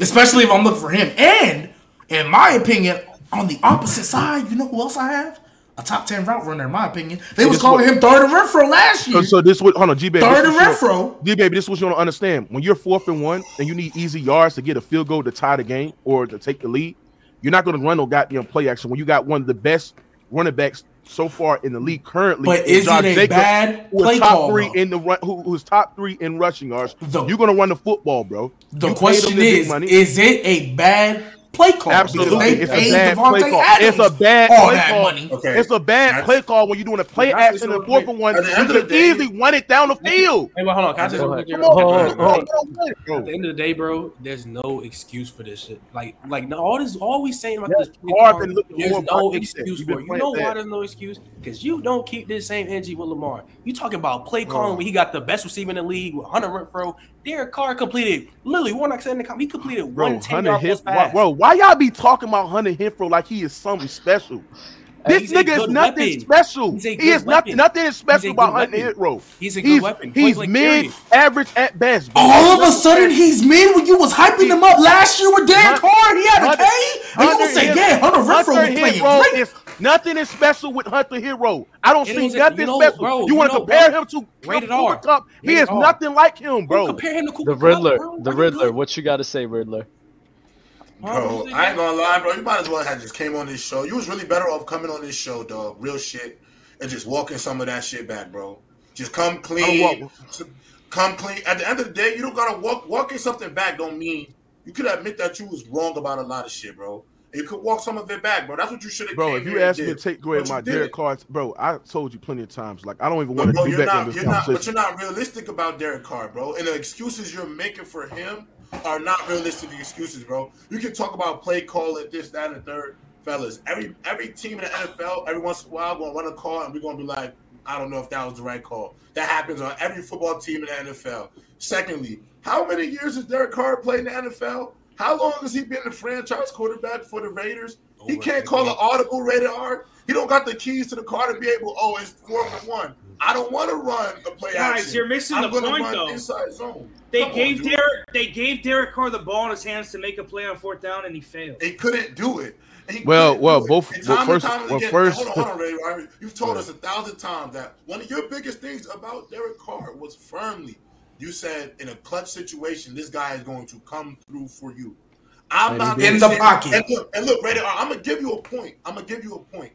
Especially 0.00 0.44
if 0.44 0.50
I'm 0.50 0.64
looking 0.64 0.80
for 0.80 0.90
him. 0.90 1.12
And, 1.16 1.70
in 2.08 2.28
my 2.28 2.50
opinion, 2.50 3.00
on 3.32 3.46
the 3.46 3.58
opposite 3.62 4.04
side, 4.04 4.50
you 4.50 4.56
know 4.56 4.68
who 4.68 4.80
else 4.80 4.96
I 4.96 5.12
have? 5.12 5.40
A 5.78 5.82
top 5.82 6.06
10 6.06 6.24
route 6.24 6.44
runner, 6.44 6.64
in 6.64 6.70
my 6.70 6.86
opinion. 6.86 7.20
They 7.36 7.46
was 7.46 7.58
calling 7.58 7.86
what- 7.86 7.94
him 7.94 8.00
third 8.00 8.24
and 8.24 8.32
Renfrow 8.32 8.68
last 8.68 9.08
oh, 9.08 9.12
year. 9.12 9.22
So, 9.22 9.36
so 9.36 9.40
this 9.40 9.62
what 9.62 9.76
hold 9.76 9.90
on, 9.90 9.98
G 9.98 10.08
baby. 10.08 10.24
Third 10.24 10.46
and 10.46 10.54
Renfrow. 10.54 11.24
G 11.24 11.34
baby, 11.34 11.54
this 11.54 11.64
is 11.64 11.70
what 11.70 11.80
you 11.80 11.88
don't 11.88 11.96
understand. 11.96 12.48
When 12.50 12.62
you're 12.62 12.74
fourth 12.74 13.08
and 13.08 13.22
one 13.22 13.42
and 13.58 13.66
you 13.66 13.74
need 13.74 13.96
easy 13.96 14.20
yards 14.20 14.56
to 14.56 14.62
get 14.62 14.76
a 14.76 14.80
field 14.80 15.08
goal 15.08 15.22
to 15.22 15.30
tie 15.30 15.56
the 15.56 15.64
game 15.64 15.94
or 16.04 16.26
to 16.26 16.38
take 16.38 16.60
the 16.60 16.68
lead, 16.68 16.96
you're 17.40 17.52
not 17.52 17.64
going 17.64 17.78
to 17.78 17.86
run 17.86 17.96
no 17.96 18.04
goddamn 18.04 18.44
play 18.44 18.68
action 18.68 18.90
when 18.90 18.98
you 18.98 19.06
got 19.06 19.24
one 19.24 19.40
of 19.40 19.46
the 19.46 19.54
best 19.54 19.94
running 20.30 20.54
backs 20.54 20.84
so 21.10 21.28
far 21.28 21.58
in 21.62 21.72
the 21.72 21.80
league 21.80 22.04
currently. 22.04 22.46
But 22.46 22.66
is 22.66 22.86
it 22.86 23.04
a 23.04 23.26
bad 23.26 23.88
who 23.90 23.98
is 23.98 24.02
play 24.04 24.18
top 24.18 24.28
call, 24.30 24.50
three 24.50 24.70
in 24.74 24.90
the 24.90 24.98
run, 24.98 25.18
who, 25.22 25.42
who's 25.42 25.62
top 25.62 25.96
three 25.96 26.16
in 26.20 26.38
rushing 26.38 26.68
yards? 26.68 26.94
The- 27.00 27.24
you're 27.26 27.38
going 27.38 27.50
to 27.50 27.56
run 27.56 27.68
the 27.70 27.76
football, 27.76 28.24
bro. 28.24 28.52
The 28.72 28.88
You 28.88 28.94
question 28.94 29.30
them 29.30 29.38
the 29.38 29.66
big 29.68 29.84
is, 29.90 30.10
is 30.10 30.18
it 30.18 30.40
a 30.46 30.74
bad 30.74 31.22
play 31.52 31.72
call? 31.72 31.92
Absolutely, 31.92 32.38
they 32.38 32.60
it's 32.62 32.72
a 32.72 32.90
bad 32.92 33.16
play 33.18 33.40
call. 33.50 33.60
Adams 33.60 33.88
It's 33.88 33.98
a 34.06 34.10
bad 34.18 34.50
all 34.50 34.66
play 34.66 34.74
that 34.76 34.90
call. 34.90 35.02
money. 35.02 35.28
Okay. 35.32 35.58
It's 35.58 35.70
a 35.70 35.80
bad 35.80 36.08
That's- 36.10 36.24
play 36.24 36.42
call 36.42 36.68
when 36.68 36.78
you're 36.78 36.84
doing 36.86 37.00
a 37.00 37.04
play 37.04 37.30
Can 37.30 37.38
action 37.38 37.64
in 37.64 37.68
the 37.70 37.74
something 37.76 37.86
fourth 38.06 38.06
one. 38.18 38.36
At 38.36 38.44
You 38.44 38.50
end 38.54 38.68
could 38.68 38.88
the 38.88 38.94
easily 38.96 39.38
run 39.38 39.54
it 39.54 39.68
down 39.68 39.88
the 39.88 39.96
field. 39.96 40.50
Hey, 40.56 40.64
but 40.64 40.74
hold 40.74 40.86
on. 40.86 40.94
Can 40.94 41.04
I 41.04 41.08
say 41.08 41.18
Go 41.18 41.36
something? 41.36 41.60
Hold 41.60 41.82
on, 41.82 42.18
hold 42.18 42.48
on. 42.48 43.18
At 43.18 43.24
the 43.26 43.32
end 43.32 43.44
of 43.44 43.56
the 43.56 43.62
day, 43.62 43.72
bro, 43.72 44.12
there's 44.20 44.46
no 44.46 44.80
excuse 44.80 45.28
for 45.30 45.42
this 45.42 45.60
shit. 45.60 45.80
Like, 45.92 46.16
like 46.28 46.48
no, 46.48 46.58
all 46.58 46.78
this, 46.78 46.96
all 46.96 47.22
we 47.22 47.32
saying 47.32 47.58
about 47.58 47.70
Yeah, 47.70 47.84
this, 47.84 47.88
play 47.96 48.12
call, 48.12 48.38
there's 48.40 49.02
no 49.04 49.32
excuse 49.34 49.80
for 49.80 49.86
been 49.86 49.98
it. 49.98 50.06
You 50.06 50.16
know 50.18 50.30
why 50.30 50.54
there's 50.54 50.66
no 50.66 50.82
excuse? 50.82 51.18
Because 51.40 51.62
you 51.64 51.80
don't 51.82 52.06
keep 52.06 52.28
this 52.28 52.46
same 52.46 52.66
energy 52.68 52.94
with 52.94 53.08
Lamar. 53.08 53.44
You 53.64 53.72
talking 53.74 53.98
about 53.98 54.26
play 54.26 54.44
calling 54.44 54.76
when 54.76 54.86
he 54.86 54.92
got 54.92 55.12
the 55.12 55.20
best 55.20 55.44
receiver 55.44 55.70
in 55.70 55.76
the 55.76 55.82
league 55.82 56.14
with 56.14 56.26
Hunter 56.26 56.48
Renfrow. 56.48 56.94
Derek 57.24 57.52
Carr 57.52 57.74
completed. 57.74 58.28
Literally, 58.44 58.72
Warnock 58.72 59.02
said 59.02 59.12
in 59.12 59.18
the 59.18 59.24
comment, 59.24 59.42
he 59.42 59.46
completed 59.46 59.94
Bro, 59.94 60.10
one 60.12 60.20
10 60.20 60.34
Hunter 60.36 60.50
yard 60.50 60.60
plus 60.62 60.78
Hif- 60.78 60.86
why, 60.86 60.92
pass. 60.94 61.12
bro, 61.12 61.28
why 61.30 61.52
y'all 61.54 61.74
be 61.74 61.90
talking 61.90 62.28
about 62.28 62.46
Hunter 62.48 62.72
Hinfro 62.72 63.10
like 63.10 63.26
he 63.26 63.42
is 63.42 63.52
something 63.52 63.88
special? 63.88 64.42
This 65.06 65.22
He's 65.22 65.32
nigga 65.32 65.62
is 65.62 65.68
nothing 65.68 66.04
weapon. 66.08 66.20
special. 66.20 66.72
He 66.78 66.88
is 67.10 67.24
nothing. 67.24 67.26
weapon. 67.26 67.56
Nothing 67.56 67.86
is 67.86 67.96
special 67.96 68.30
about 68.32 68.52
good 68.52 68.58
Hunter 68.70 68.76
weapon. 68.86 68.94
Hinfro. 69.02 69.22
He's 69.40 69.56
a 69.56 69.62
good 69.62 69.68
He's, 69.68 69.80
weapon. 69.82 70.12
he's 70.12 70.24
Point 70.24 70.34
blank 70.36 70.50
mid, 70.50 70.62
period. 70.82 70.94
average 71.12 71.48
at 71.56 71.78
best. 71.78 72.12
bro. 72.12 72.22
All 72.22 72.62
of 72.62 72.68
a 72.68 72.70
sudden, 72.72 73.10
he's 73.10 73.42
mid 73.42 73.74
when 73.74 73.86
you 73.86 73.98
was 73.98 74.12
hyping 74.12 74.48
him 74.48 74.62
up 74.62 74.78
last 74.78 75.18
year 75.18 75.32
with 75.34 75.46
Derek 75.48 75.64
Hunter- 75.64 75.80
Carr. 75.80 76.16
He 76.16 76.26
had 76.28 76.42
a 76.42 76.46
Hunter- 76.48 76.64
K. 76.64 76.70
And 76.70 77.22
you 77.22 77.28
Hunter 77.28 77.38
gonna 77.44 77.54
say, 77.54 77.66
Hif- 77.68 77.76
yeah, 77.76 77.98
Hunter 77.98 78.18
Renfrow 78.18 78.26
was 78.28 78.46
Hunter 78.56 78.72
playing 78.78 78.94
Hinfro 79.02 79.20
great. 79.22 79.34
Is 79.80 79.84
nothing 79.84 80.18
is 80.18 80.30
special 80.30 80.72
with 80.72 80.86
Hunter 80.86 81.20
Hero. 81.20 81.68
I 81.82 81.92
don't 81.94 82.08
It 82.08 82.14
see 82.14 82.28
nothing 82.28 82.58
you 82.58 82.66
know, 82.66 82.80
special. 82.80 82.98
bro, 82.98 83.26
you 83.26 83.34
you 83.34 83.36
want 83.36 83.52
to 83.52 83.58
compare 83.58 83.90
bro. 83.90 83.92
him 83.92 84.06
to 84.08 84.28
Rated 84.44 84.70
Cooper 84.70 84.96
R. 84.96 84.98
Kupp? 84.98 85.26
He 85.42 85.56
Rated 85.56 85.60
is 85.60 85.68
R. 85.68 85.72
nothing 85.72 86.14
like 86.14 86.38
him, 86.38 86.66
Bro, 86.68 86.86
bro. 86.86 86.86
compare 86.86 87.14
him 87.14 87.26
to 87.26 87.32
Cooper 87.32 87.52
The 87.52 87.56
Kupp, 87.56 87.90
Riddler, 87.94 87.96
bro. 87.96 88.18
the 88.18 88.32
Riddler. 88.32 88.70
good? 88.70 88.72
What 88.72 88.96
you 88.96 89.02
got 89.02 89.18
to 89.18 89.24
say, 89.24 89.46
Riddler? 89.46 89.88
Bro, 91.00 91.48
I 91.52 91.68
ain't 91.68 91.76
gonna 91.76 91.96
lie, 91.96 92.20
bro. 92.20 92.32
You 92.34 92.42
might 92.42 92.60
as 92.60 92.68
well 92.68 92.84
have 92.84 93.00
just 93.00 93.14
came 93.14 93.36
on 93.36 93.46
this 93.46 93.62
show. 93.62 93.84
You 93.84 93.96
was 93.96 94.08
really 94.08 94.26
better 94.26 94.46
off 94.50 94.66
coming 94.66 94.90
on 94.90 95.02
this 95.02 95.16
show, 95.16 95.44
dog. 95.44 95.76
Real 95.80 95.98
shit, 95.98 96.40
and 96.80 96.90
just 96.90 97.06
walking 97.06 97.38
some 97.38 97.60
of 97.60 97.68
that 97.68 97.84
shit 97.84 98.08
back, 98.08 98.32
bro. 98.32 98.62
Just 98.94 99.12
come 99.12 99.40
clean. 99.42 100.10
Come 100.90 101.16
clean. 101.16 101.40
At 101.46 101.58
the 101.58 101.68
end 101.68 101.80
of 101.80 101.86
the 101.88 101.92
day, 101.92 102.14
you 102.16 102.22
don't 102.22 102.34
gotta 102.36 102.60
walk 102.60 102.88
walking 102.88 103.18
something 103.18 103.54
back. 103.54 103.78
Don't 103.78 103.98
mean 103.98 104.34
you 104.64 104.72
could 104.72 104.86
admit 104.86 105.18
that 105.18 105.38
you 105.40 105.46
was 105.46 105.66
wrong 105.68 105.96
about 105.98 106.18
a 106.18 106.22
lot 106.22 106.46
of 106.46 106.52
shit, 106.52 106.76
bro. 106.76 107.04
You 107.32 107.44
could 107.44 107.62
walk 107.62 107.80
some 107.80 107.96
of 107.96 108.10
it 108.10 108.22
back, 108.22 108.46
bro. 108.46 108.56
That's 108.56 108.70
what 108.70 108.82
you 108.82 108.90
should 108.90 109.08
have. 109.08 109.16
Bro, 109.16 109.36
if 109.36 109.46
you 109.46 109.60
ask 109.60 109.78
me 109.78 109.86
to 109.86 109.94
take 109.94 110.24
away 110.24 110.40
But 110.40 110.48
my 110.48 110.60
Derek. 110.60 110.92
Carr, 110.92 111.16
bro, 111.28 111.54
I 111.58 111.78
told 111.78 112.12
you 112.12 112.18
plenty 112.18 112.42
of 112.42 112.48
times. 112.48 112.84
Like 112.84 112.96
I 113.00 113.08
don't 113.08 113.22
even 113.22 113.36
want 113.36 113.54
to 113.54 113.64
be 113.64 113.76
back 113.76 113.80
in 113.80 113.86
not, 113.86 114.06
this 114.06 114.16
you're 114.16 114.24
not, 114.24 114.46
but 114.46 114.66
you're 114.66 114.74
not 114.74 114.98
realistic 114.98 115.48
about 115.48 115.78
Derek 115.78 116.02
Carr, 116.02 116.28
bro. 116.28 116.54
And 116.54 116.66
the 116.66 116.74
excuses 116.74 117.32
you're 117.32 117.46
making 117.46 117.84
for 117.84 118.06
him 118.08 118.48
are 118.84 118.98
not 118.98 119.28
realistic 119.28 119.70
excuses, 119.78 120.24
bro. 120.24 120.50
You 120.70 120.78
can 120.78 120.92
talk 120.92 121.14
about 121.14 121.42
play 121.42 121.60
call 121.60 121.98
at 121.98 122.10
this, 122.10 122.30
that, 122.30 122.52
and 122.52 122.64
third, 122.64 122.96
fellas. 123.24 123.60
Every 123.66 123.94
every 124.04 124.28
team 124.28 124.58
in 124.58 124.64
the 124.64 124.70
NFL, 124.70 125.28
every 125.28 125.40
once 125.40 125.64
in 125.64 125.70
a 125.70 125.74
while, 125.74 125.98
gonna 125.98 126.12
run 126.12 126.26
a 126.26 126.32
call, 126.32 126.62
and 126.62 126.74
we're 126.74 126.80
gonna 126.80 126.98
be 126.98 127.04
like, 127.04 127.34
I 127.64 127.78
don't 127.78 127.90
know 127.90 127.98
if 127.98 128.10
that 128.10 128.26
was 128.26 128.38
the 128.38 128.42
right 128.42 128.62
call. 128.62 128.96
That 129.14 129.28
happens 129.28 129.60
on 129.60 129.74
every 129.78 130.02
football 130.02 130.38
team 130.38 130.64
in 130.64 130.66
the 130.66 130.90
NFL. 130.90 131.28
Secondly, 131.58 132.20
how 132.40 132.66
many 132.66 132.86
years 132.86 133.16
has 133.16 133.26
Derek 133.26 133.52
Carr 133.52 133.76
played 133.76 134.00
in 134.00 134.04
the 134.06 134.10
NFL? 134.10 134.72
How 135.00 135.16
long 135.18 135.32
has 135.40 135.54
he 135.54 135.62
been 135.64 135.80
the 135.84 135.90
franchise 135.90 136.50
quarterback 136.50 137.04
for 137.04 137.22
the 137.22 137.30
Raiders? 137.30 137.78
Oh 137.98 138.06
he 138.06 138.18
can't 138.18 138.44
call 138.44 138.60
an 138.60 138.66
decade. 138.66 138.78
audible 138.80 139.22
rated 139.22 139.48
R. 139.48 139.86
He 140.06 140.12
don't 140.12 140.28
got 140.28 140.44
the 140.44 140.54
keys 140.54 140.88
to 140.88 140.94
the 140.94 141.02
car 141.02 141.32
to 141.32 141.40
be 141.40 141.48
able. 141.48 141.74
Oh, 141.80 141.96
it's 141.96 142.10
four 142.10 142.46
for 142.50 142.66
one. 142.68 142.94
I 143.18 143.32
don't 143.32 143.50
want 143.50 143.70
to 143.70 143.76
run 143.76 144.14
a 144.26 144.30
play 144.32 144.52
Guys, 144.52 144.80
action. 144.82 144.94
you're 144.94 145.06
missing 145.08 145.36
I'm 145.38 145.44
the 145.44 145.48
gonna 145.48 145.68
point, 145.68 145.82
run 145.84 145.92
though. 145.94 146.08
Inside 146.10 146.52
zone. 146.52 146.90
They 147.12 147.22
Come 147.22 147.32
gave 147.34 147.62
dude. 147.62 147.72
Derek 147.72 148.12
they 148.12 148.26
gave 148.26 148.62
Derek 148.62 148.92
Carr 148.92 149.08
the 149.08 149.18
ball 149.20 149.46
in 149.46 149.50
his 149.52 149.64
hands 149.64 149.90
to 149.92 149.98
make 149.98 150.18
a 150.18 150.24
play 150.24 150.44
on 150.46 150.56
fourth 150.58 150.82
down, 150.82 151.06
and 151.06 151.14
he 151.14 151.22
failed. 151.22 151.62
He 151.62 151.72
couldn't 151.72 152.14
do 152.14 152.40
it. 152.40 152.58
He 152.90 153.02
Well, 153.04 153.38
well, 153.38 153.60
both- 153.66 153.90
well, 154.06 154.26
first- 154.26 154.44
and 154.44 154.64
well, 154.68 154.76
again- 154.76 154.90
first- 154.90 155.16
Hold 155.16 155.28
on, 155.28 155.34
hold 155.34 155.46
on, 155.48 155.58
Ray. 155.58 155.72
Ray. 155.72 156.06
You've 156.20 156.34
told 156.34 156.56
us 156.58 156.68
a 156.68 156.74
thousand 156.74 157.16
times 157.16 157.54
that 157.54 157.74
one 157.86 158.00
of 158.02 158.10
your 158.10 158.28
biggest 158.28 158.58
things 158.60 158.86
about 158.92 159.30
Derek 159.30 159.58
Carr 159.58 159.92
was 159.94 160.14
firmly. 160.14 160.76
You 161.20 161.32
said 161.32 161.74
in 161.80 161.90
a 161.90 161.94
clutch 161.96 162.30
situation, 162.30 162.94
this 162.94 163.10
guy 163.10 163.34
is 163.34 163.42
going 163.42 163.66
to 163.66 163.78
come 163.80 164.16
through 164.26 164.48
for 164.48 164.72
you. 164.72 164.96
I'm 165.50 165.76
not 165.76 166.00
he 166.00 166.02
did. 166.02 166.06
gonna 166.06 166.14
In 166.14 166.20
the 166.20 166.28
say- 166.30 166.38
pocket. 166.38 166.72
And 166.74 166.84
look, 166.88 167.10
and 167.14 167.26
look, 167.26 167.42
Rated 167.44 167.62
R, 167.62 167.72
I'm 167.76 167.88
gonna 167.90 168.00
give 168.00 168.20
you 168.22 168.32
a 168.32 168.42
point. 168.42 168.76
I'm 168.86 168.94
gonna 168.94 169.06
give 169.06 169.22
you 169.22 169.34
a 169.34 169.38
point. 169.56 169.72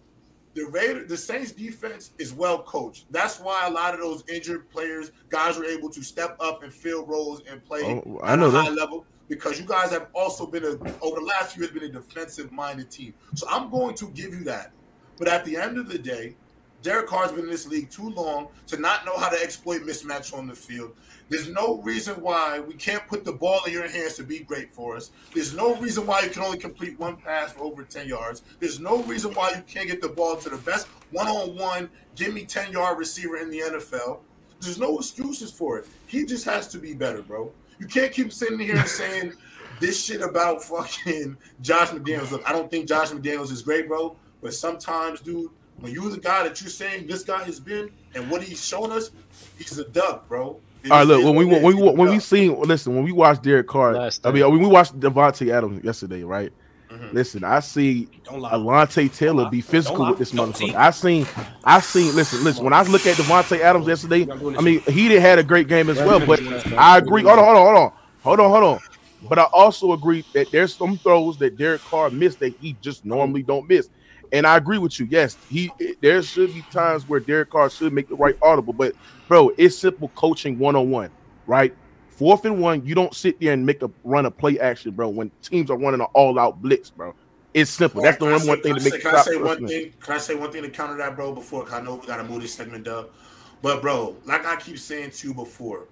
The 0.55 0.63
Raider, 0.67 1.05
the 1.05 1.17
Saints 1.17 1.51
defense 1.51 2.11
is 2.17 2.33
well 2.33 2.63
coached. 2.63 3.05
That's 3.11 3.39
why 3.39 3.67
a 3.67 3.69
lot 3.69 3.93
of 3.93 3.99
those 3.99 4.23
injured 4.27 4.69
players, 4.71 5.11
guys 5.29 5.57
were 5.57 5.65
able 5.65 5.89
to 5.89 6.01
step 6.01 6.37
up 6.39 6.63
and 6.63 6.73
fill 6.73 7.05
roles 7.05 7.41
and 7.49 7.63
play 7.63 7.81
Oh, 7.83 8.19
I 8.23 8.33
at 8.33 8.39
know 8.39 8.47
a 8.47 8.51
that. 8.51 8.63
high 8.65 8.69
level 8.71 9.05
because 9.27 9.59
you 9.59 9.65
guys 9.65 9.91
have 9.91 10.07
also 10.15 10.47
been 10.47 10.63
a 10.63 10.69
over 11.01 11.19
the 11.19 11.25
last 11.25 11.53
few 11.55 11.63
years 11.63 11.73
been 11.73 11.83
a 11.83 11.89
defensive 11.89 12.51
minded 12.53 12.89
team. 12.89 13.13
So 13.35 13.45
I'm 13.49 13.69
going 13.69 13.95
to 13.95 14.07
give 14.11 14.33
you 14.33 14.45
that. 14.45 14.71
But 15.19 15.27
at 15.27 15.43
the 15.45 15.57
end 15.57 15.77
of 15.77 15.89
the 15.89 15.97
day, 15.99 16.37
Derek 16.81 17.07
Carr's 17.07 17.31
been 17.31 17.45
in 17.45 17.49
this 17.49 17.67
league 17.67 17.89
too 17.89 18.09
long 18.11 18.47
to 18.67 18.77
not 18.77 19.05
know 19.05 19.17
how 19.17 19.27
to 19.29 19.41
exploit 19.41 19.81
mismatch 19.81 20.33
on 20.37 20.45
the 20.47 20.53
field. 20.55 20.95
There's 21.27 21.49
no 21.49 21.81
reason 21.81 22.21
why 22.21 22.59
we 22.59 22.75
can't 22.75 23.05
put 23.07 23.25
the 23.25 23.31
ball 23.31 23.63
in 23.65 23.73
your 23.73 23.87
hands 23.87 24.13
to 24.15 24.23
be 24.23 24.39
great 24.39 24.73
for 24.73 24.95
us. 24.95 25.09
There's 25.33 25.55
no 25.55 25.75
reason 25.77 26.05
why 26.05 26.21
you 26.21 26.29
can 26.29 26.43
only 26.43 26.59
complete 26.59 26.99
one 26.99 27.15
pass 27.15 27.53
for 27.53 27.63
over 27.63 27.83
10 27.83 28.07
yards. 28.07 28.43
There's 28.59 28.79
no 28.79 29.01
reason 29.03 29.33
why 29.33 29.51
you 29.51 29.63
can't 29.65 29.87
get 29.87 30.01
the 30.01 30.09
ball 30.09 30.35
to 30.37 30.49
the 30.49 30.57
best 30.57 30.87
one 31.11 31.27
on 31.27 31.57
one, 31.57 31.89
give 32.15 32.33
me 32.33 32.45
10 32.45 32.71
yard 32.71 32.99
receiver 32.99 33.37
in 33.37 33.49
the 33.49 33.59
NFL. 33.59 34.19
There's 34.59 34.79
no 34.79 34.97
excuses 34.97 35.51
for 35.51 35.79
it. 35.79 35.87
He 36.07 36.25
just 36.25 36.45
has 36.45 36.67
to 36.69 36.77
be 36.77 36.93
better, 36.93 37.21
bro. 37.21 37.51
You 37.79 37.87
can't 37.87 38.11
keep 38.11 38.31
sitting 38.31 38.59
here 38.59 38.77
and 38.77 38.87
saying 38.87 39.33
this 39.79 40.03
shit 40.03 40.21
about 40.21 40.63
fucking 40.63 41.37
Josh 41.61 41.89
McDaniels. 41.89 42.31
Look, 42.31 42.47
I 42.47 42.51
don't 42.51 42.69
think 42.69 42.87
Josh 42.87 43.09
McDaniels 43.09 43.51
is 43.51 43.61
great, 43.61 43.87
bro. 43.87 44.15
But 44.41 44.53
sometimes, 44.53 45.21
dude, 45.21 45.49
when 45.79 45.91
you're 45.91 46.09
the 46.09 46.19
guy 46.19 46.43
that 46.43 46.61
you're 46.61 46.69
saying 46.69 47.07
this 47.07 47.23
guy 47.23 47.43
has 47.43 47.59
been 47.59 47.89
and 48.13 48.29
what 48.29 48.43
he's 48.43 48.65
shown 48.65 48.91
us, 48.91 49.11
he's 49.57 49.77
a 49.77 49.85
duck, 49.85 50.27
bro. 50.27 50.59
It 50.85 50.91
All 50.91 50.99
right, 50.99 51.07
look 51.07 51.23
when 51.23 51.35
we 51.35 51.45
what 51.45 51.57
it 51.57 51.63
when 51.63 51.73
is. 51.73 51.75
we 51.75 51.81
He's 51.81 51.89
a 51.89 51.95
when 51.95 52.09
we 52.09 52.15
duck. 52.17 52.23
seen 52.23 52.61
listen 52.61 52.95
when 52.95 53.03
we 53.03 53.11
watched 53.11 53.41
Derek 53.41 53.67
Carr. 53.67 53.95
I 54.23 54.31
mean 54.31 54.43
when 54.51 54.59
we 54.61 54.67
watched 54.67 54.99
Davante 54.99 55.49
Adams 55.51 55.83
yesterday, 55.83 56.23
right? 56.23 56.51
Mhm. 56.91 57.13
Listen, 57.13 57.43
I 57.43 57.59
see 57.61 58.07
Don't. 58.23 58.41
Alontae 58.43 59.11
Taylor 59.11 59.49
be 59.49 59.61
physical 59.61 60.05
with 60.07 60.19
this. 60.19 60.29
Don't 60.29 60.55
see. 60.55 60.67
motherfucker. 60.67 60.75
I 60.75 60.91
seen, 60.91 61.27
I 61.63 61.79
seen. 61.79 62.15
Listen, 62.15 62.43
listen. 62.43 62.63
When 62.63 62.73
I 62.73 62.83
look 62.83 63.07
at 63.07 63.17
Davante 63.17 63.59
Adams 63.59 63.87
yesterday, 63.87 64.27
I 64.31 64.61
mean 64.61 64.81
he 64.81 65.07
did 65.07 65.21
had 65.21 65.39
a 65.39 65.43
great 65.43 65.67
game 65.67 65.89
as 65.89 65.97
well. 65.97 66.23
But 66.23 66.39
I 66.77 66.99
agree. 66.99 67.23
Hold 67.23 67.39
on, 67.39 67.45
hold 67.45 67.57
on, 67.57 67.65
hold 67.65 67.77
on, 67.77 67.91
hold 68.21 68.39
on, 68.39 68.49
hold 68.51 68.63
on. 68.63 68.79
But 69.27 69.39
I 69.39 69.43
also 69.45 69.93
agree 69.93 70.23
that 70.35 70.51
there's 70.51 70.75
some 70.75 70.97
throws 70.99 71.39
that 71.39 71.57
Derek 71.57 71.81
Carr 71.83 72.11
missed 72.11 72.39
that 72.41 72.53
he 72.59 72.73
just 72.81 73.03
normally 73.03 73.41
don't 73.41 73.67
miss. 73.67 73.89
And 74.35 74.45
I 74.45 74.57
agree 74.57 74.79
with 74.79 74.99
you. 74.99 75.07
Yes, 75.09 75.37
he 75.49 75.71
there 76.01 76.21
should 76.21 76.53
be 76.53 76.61
times 76.63 77.07
where 77.07 77.21
Derek 77.21 77.51
Carr 77.51 77.69
should 77.69 77.93
make 77.93 78.09
the 78.09 78.15
right 78.15 78.37
audible. 78.41 78.73
But 78.73 78.93
bro, 79.29 79.53
it's 79.57 79.77
simple 79.77 80.09
coaching 80.09 80.59
one 80.59 80.75
on 80.75 80.91
one, 80.91 81.09
right? 81.47 81.73
Fourth 82.09 82.43
and 82.43 82.61
one, 82.61 82.85
you 82.85 82.95
don't 82.95 83.15
sit 83.15 83.39
there 83.39 83.53
and 83.53 83.65
make 83.65 83.81
a 83.81 83.89
run 84.03 84.25
a 84.25 84.31
play 84.31 84.59
action, 84.59 84.91
bro. 84.91 85.07
When 85.07 85.31
teams 85.41 85.71
are 85.71 85.77
running 85.77 86.01
an 86.01 86.07
all 86.11 86.37
out 86.37 86.61
blitz, 86.61 86.89
bro. 86.89 87.15
It's 87.53 87.71
simple. 87.71 88.01
That's 88.01 88.17
the 88.17 88.25
number 88.29 88.45
one 88.45 88.61
thing 88.61 88.75
to 88.75 88.83
make 88.83 88.93
say- 88.95 88.99
Can 88.99 89.15
I 89.15 89.21
say 89.21 89.37
one 89.37 89.65
thing? 89.65 89.93
Can 90.01 90.15
I 90.15 90.17
say 90.17 90.35
one 90.35 90.51
thing 90.51 90.63
to 90.63 90.69
counter 90.69 90.97
that, 90.97 91.15
bro? 91.15 91.31
Before 91.33 91.65
I 91.73 91.79
know 91.79 91.95
we 91.95 92.05
gotta 92.05 92.25
move 92.25 92.41
this 92.41 92.53
segment 92.53 92.89
up. 92.89 93.13
But 93.61 93.81
bro, 93.81 94.17
like 94.25 94.45
I 94.45 94.57
keep 94.57 94.77
saying 94.79 95.11
to 95.11 95.29
you 95.29 95.33
before, 95.33 95.87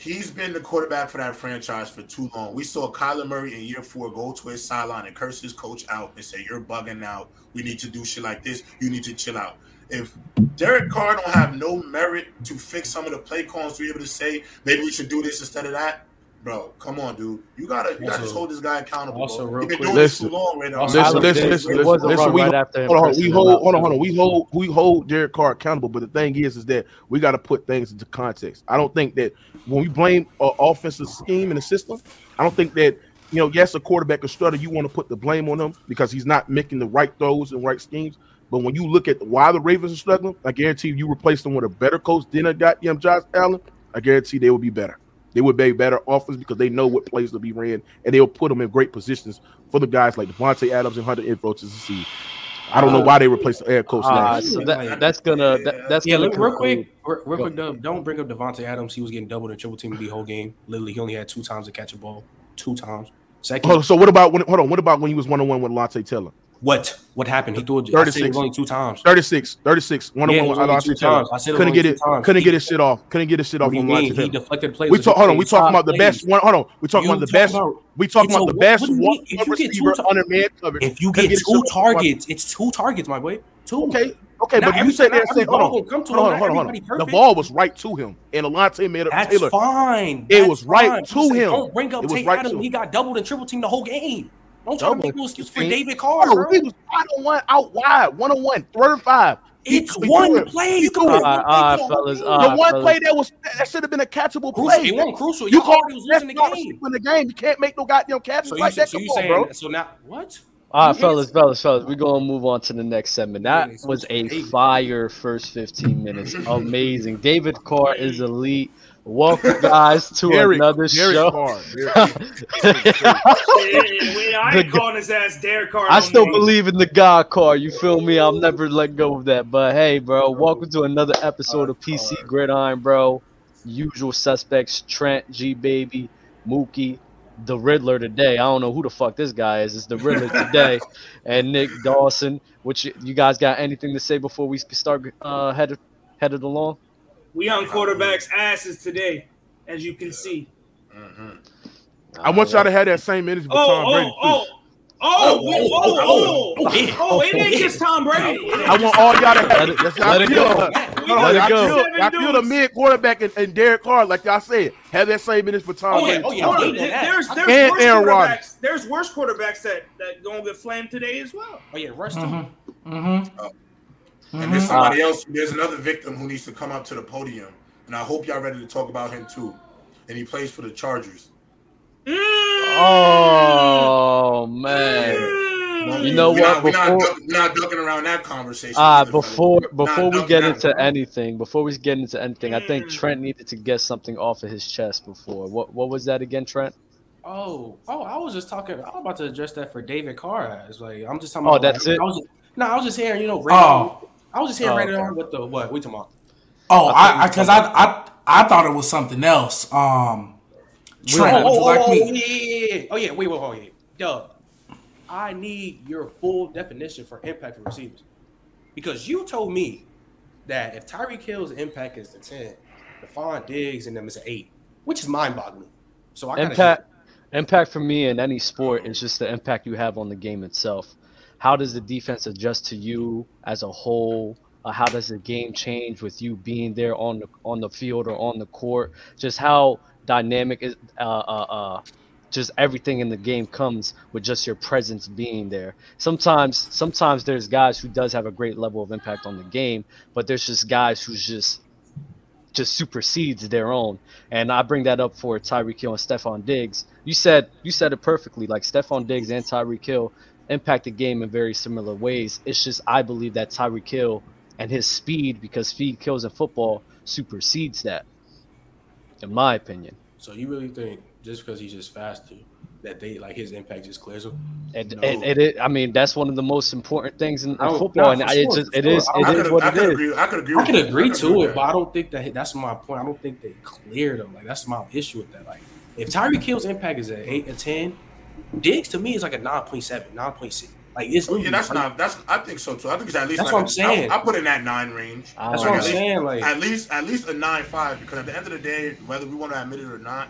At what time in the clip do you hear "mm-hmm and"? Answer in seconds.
174.32-174.52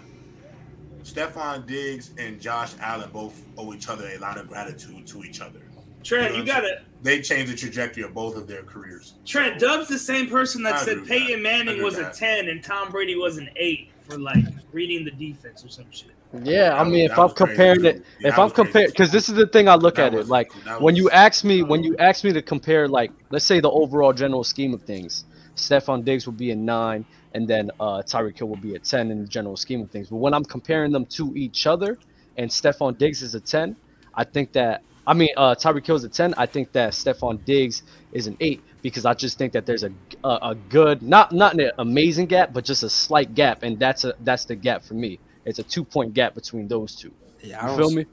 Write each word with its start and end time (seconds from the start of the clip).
Stefon 1.02 1.66
Diggs 1.66 2.10
and 2.18 2.38
Josh 2.40 2.72
Allen 2.80 3.08
both 3.12 3.40
owe 3.56 3.72
each 3.72 3.88
other 3.88 4.06
a 4.08 4.18
lot 4.18 4.36
of 4.38 4.48
gratitude 4.48 5.06
to 5.06 5.24
each 5.24 5.40
other. 5.40 5.60
Trent, 6.04 6.32
You 6.34 6.40
you 6.40 6.44
know 6.46 6.52
what 6.54 6.56
I'm 6.58 6.62
gotta 6.70 6.82
They 7.02 7.20
changed 7.22 7.52
the 7.52 7.56
trajectory 7.56 8.02
of 8.02 8.12
both 8.14 8.36
of 8.36 8.46
their 8.46 8.62
careers. 8.62 9.14
Trent 9.26 9.58
Dub's 9.58 9.88
the 9.88 9.98
same 9.98 10.28
person 10.28 10.62
that 10.64 10.74
I 10.74 10.78
said 10.78 10.88
agree 10.98 11.00
with 11.00 11.08
that. 11.08 11.18
Peyton 11.26 11.42
Manning 11.42 11.82
was 11.82 11.96
with 11.96 12.02
a 12.06 12.08
that. 12.08 12.14
ten 12.14 12.48
and 12.48 12.62
Tom 12.62 12.90
Brady 12.90 13.16
was 13.16 13.38
an 13.38 13.48
eight 13.56 13.90
for 14.06 14.18
like 14.18 14.44
reading 14.72 15.04
the 15.06 15.10
defense 15.10 15.64
or 15.64 15.68
some 15.68 15.86
shit. 15.90 16.10
Yeah, 16.32 16.74
I 16.78 16.84
mean, 16.84 17.06
if 17.06 17.18
I'm 17.18 17.30
comparing 17.30 17.84
it, 17.84 18.00
if 18.22 18.38
I'm 18.38 18.50
comparing, 18.50 18.88
because 18.88 19.10
this 19.10 19.28
is 19.28 19.34
the 19.34 19.46
thing 19.46 19.68
I 19.68 19.74
look 19.74 19.98
at 19.98 20.14
it 20.14 20.26
like 20.26 20.52
when 20.76 20.94
you 20.94 21.10
ask 21.10 21.44
me, 21.44 21.62
when 21.62 21.82
you 21.82 21.96
ask 21.98 22.22
me 22.22 22.32
to 22.32 22.42
compare, 22.42 22.86
like, 22.86 23.12
let's 23.30 23.44
say 23.44 23.58
the 23.60 23.70
overall 23.70 24.12
general 24.12 24.44
scheme 24.44 24.72
of 24.72 24.82
things, 24.82 25.24
Stefon 25.56 26.04
Diggs 26.04 26.26
would 26.26 26.36
be 26.36 26.50
a 26.52 26.56
nine, 26.56 27.04
and 27.32 27.48
then 27.48 27.70
uh, 27.80 28.02
Tyreek 28.06 28.38
Hill 28.38 28.48
would 28.48 28.60
be 28.60 28.74
a 28.74 28.78
ten 28.78 29.10
in 29.10 29.22
the 29.22 29.26
general 29.28 29.56
scheme 29.56 29.82
of 29.82 29.90
things. 29.90 30.08
But 30.10 30.18
when 30.18 30.32
I'm 30.32 30.44
comparing 30.44 30.92
them 30.92 31.06
to 31.16 31.32
each 31.36 31.66
other, 31.66 31.98
and 32.36 32.48
Stefon 32.48 32.96
Diggs 32.96 33.22
is 33.22 33.34
a 33.34 33.40
ten, 33.40 33.76
I 34.14 34.22
think 34.24 34.52
that 34.52 34.82
I 35.06 35.14
mean 35.14 35.30
uh, 35.36 35.56
Tyreek 35.56 35.84
Hill 35.86 35.96
is 35.96 36.04
a 36.04 36.08
ten. 36.08 36.32
I 36.36 36.46
think 36.46 36.72
that 36.72 36.92
Stefon 36.92 37.44
Diggs 37.44 37.82
is 38.12 38.28
an 38.28 38.36
eight 38.40 38.64
because 38.82 39.04
I 39.04 39.14
just 39.14 39.36
think 39.36 39.52
that 39.54 39.66
there's 39.66 39.82
a 39.82 39.90
a, 40.22 40.38
a 40.50 40.54
good, 40.54 41.02
not 41.02 41.32
not 41.32 41.58
an 41.58 41.72
amazing 41.78 42.26
gap, 42.26 42.52
but 42.52 42.64
just 42.64 42.84
a 42.84 42.90
slight 42.90 43.34
gap, 43.34 43.62
and 43.62 43.80
that's 43.80 44.04
a 44.04 44.14
that's 44.20 44.44
the 44.44 44.54
gap 44.54 44.84
for 44.84 44.94
me. 44.94 45.20
It's 45.44 45.58
a 45.58 45.62
two 45.62 45.84
point 45.84 46.14
gap 46.14 46.34
between 46.34 46.68
those 46.68 46.94
two. 46.94 47.12
yeah, 47.42 47.60
I 47.60 47.70
You 47.70 47.78
don't 47.78 47.88
feel 47.88 47.96
me? 47.96 48.06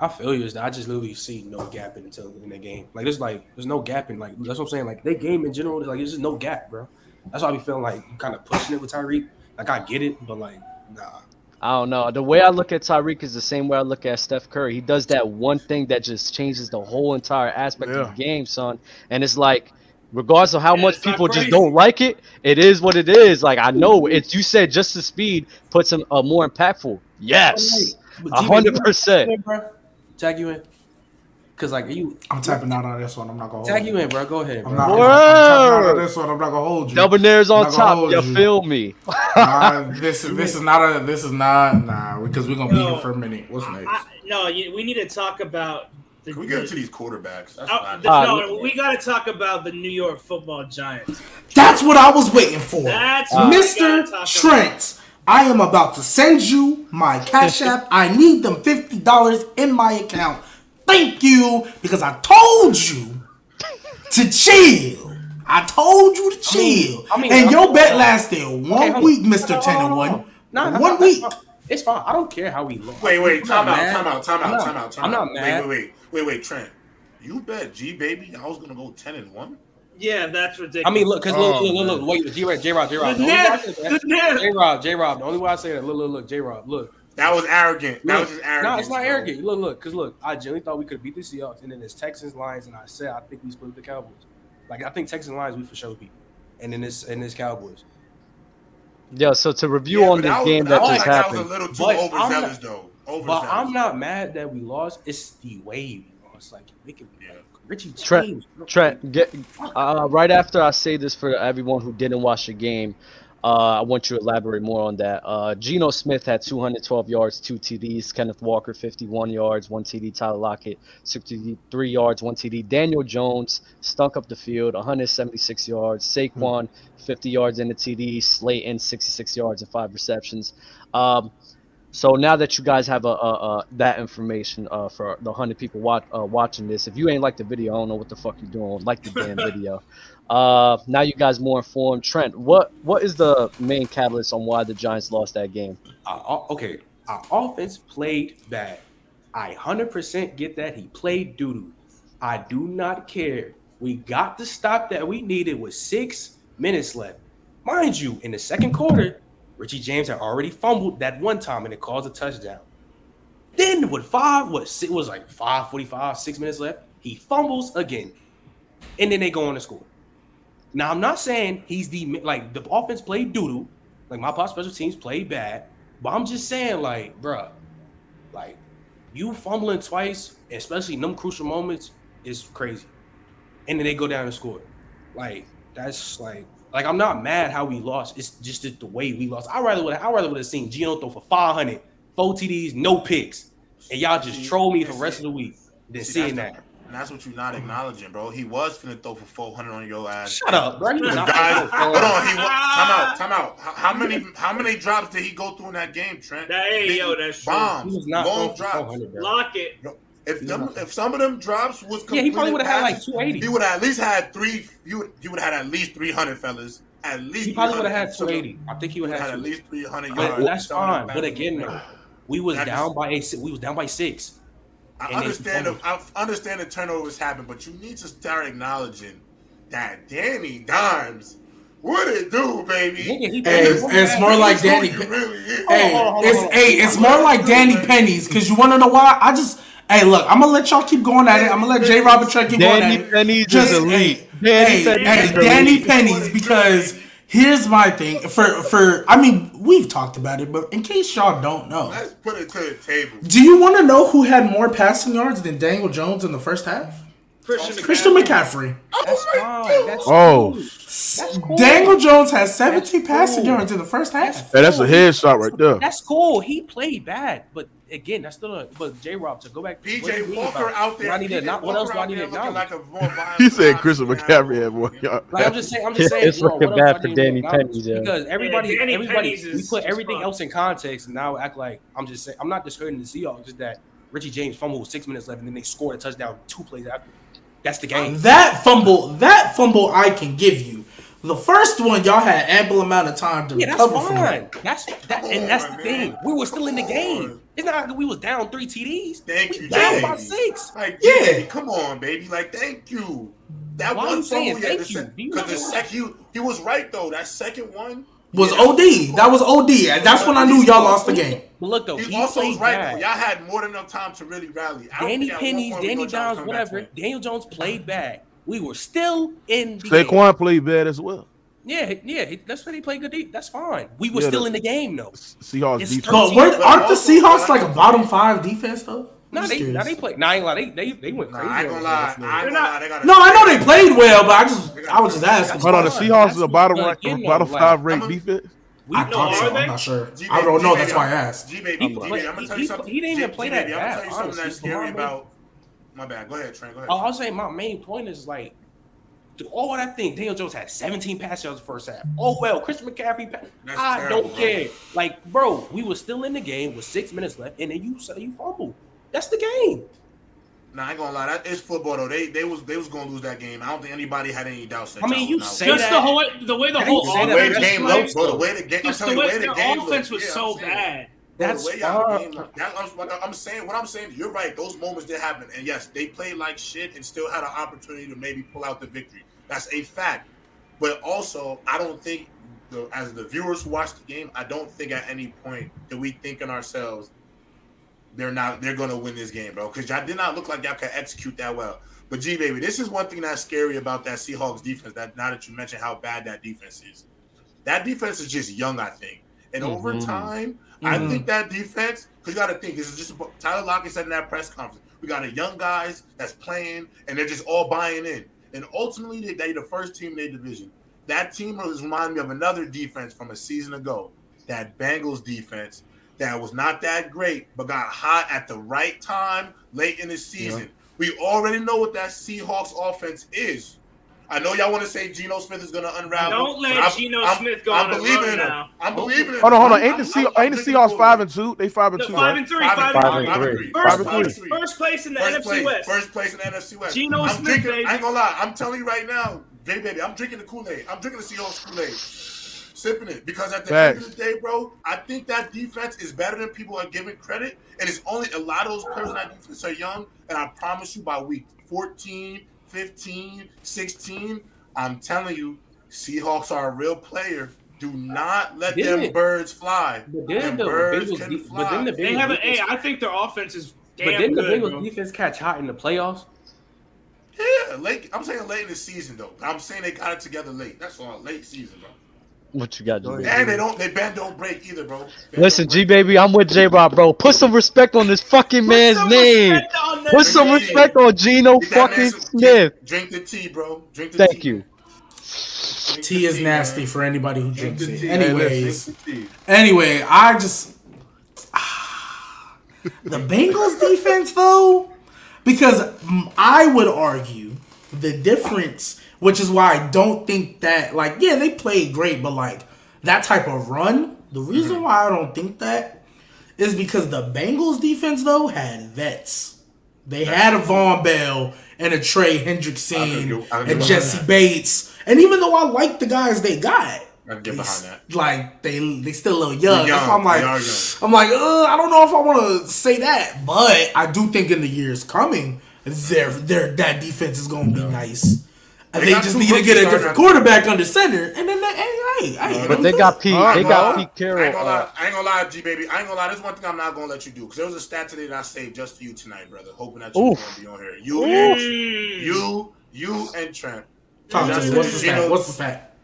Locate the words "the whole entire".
16.70-17.50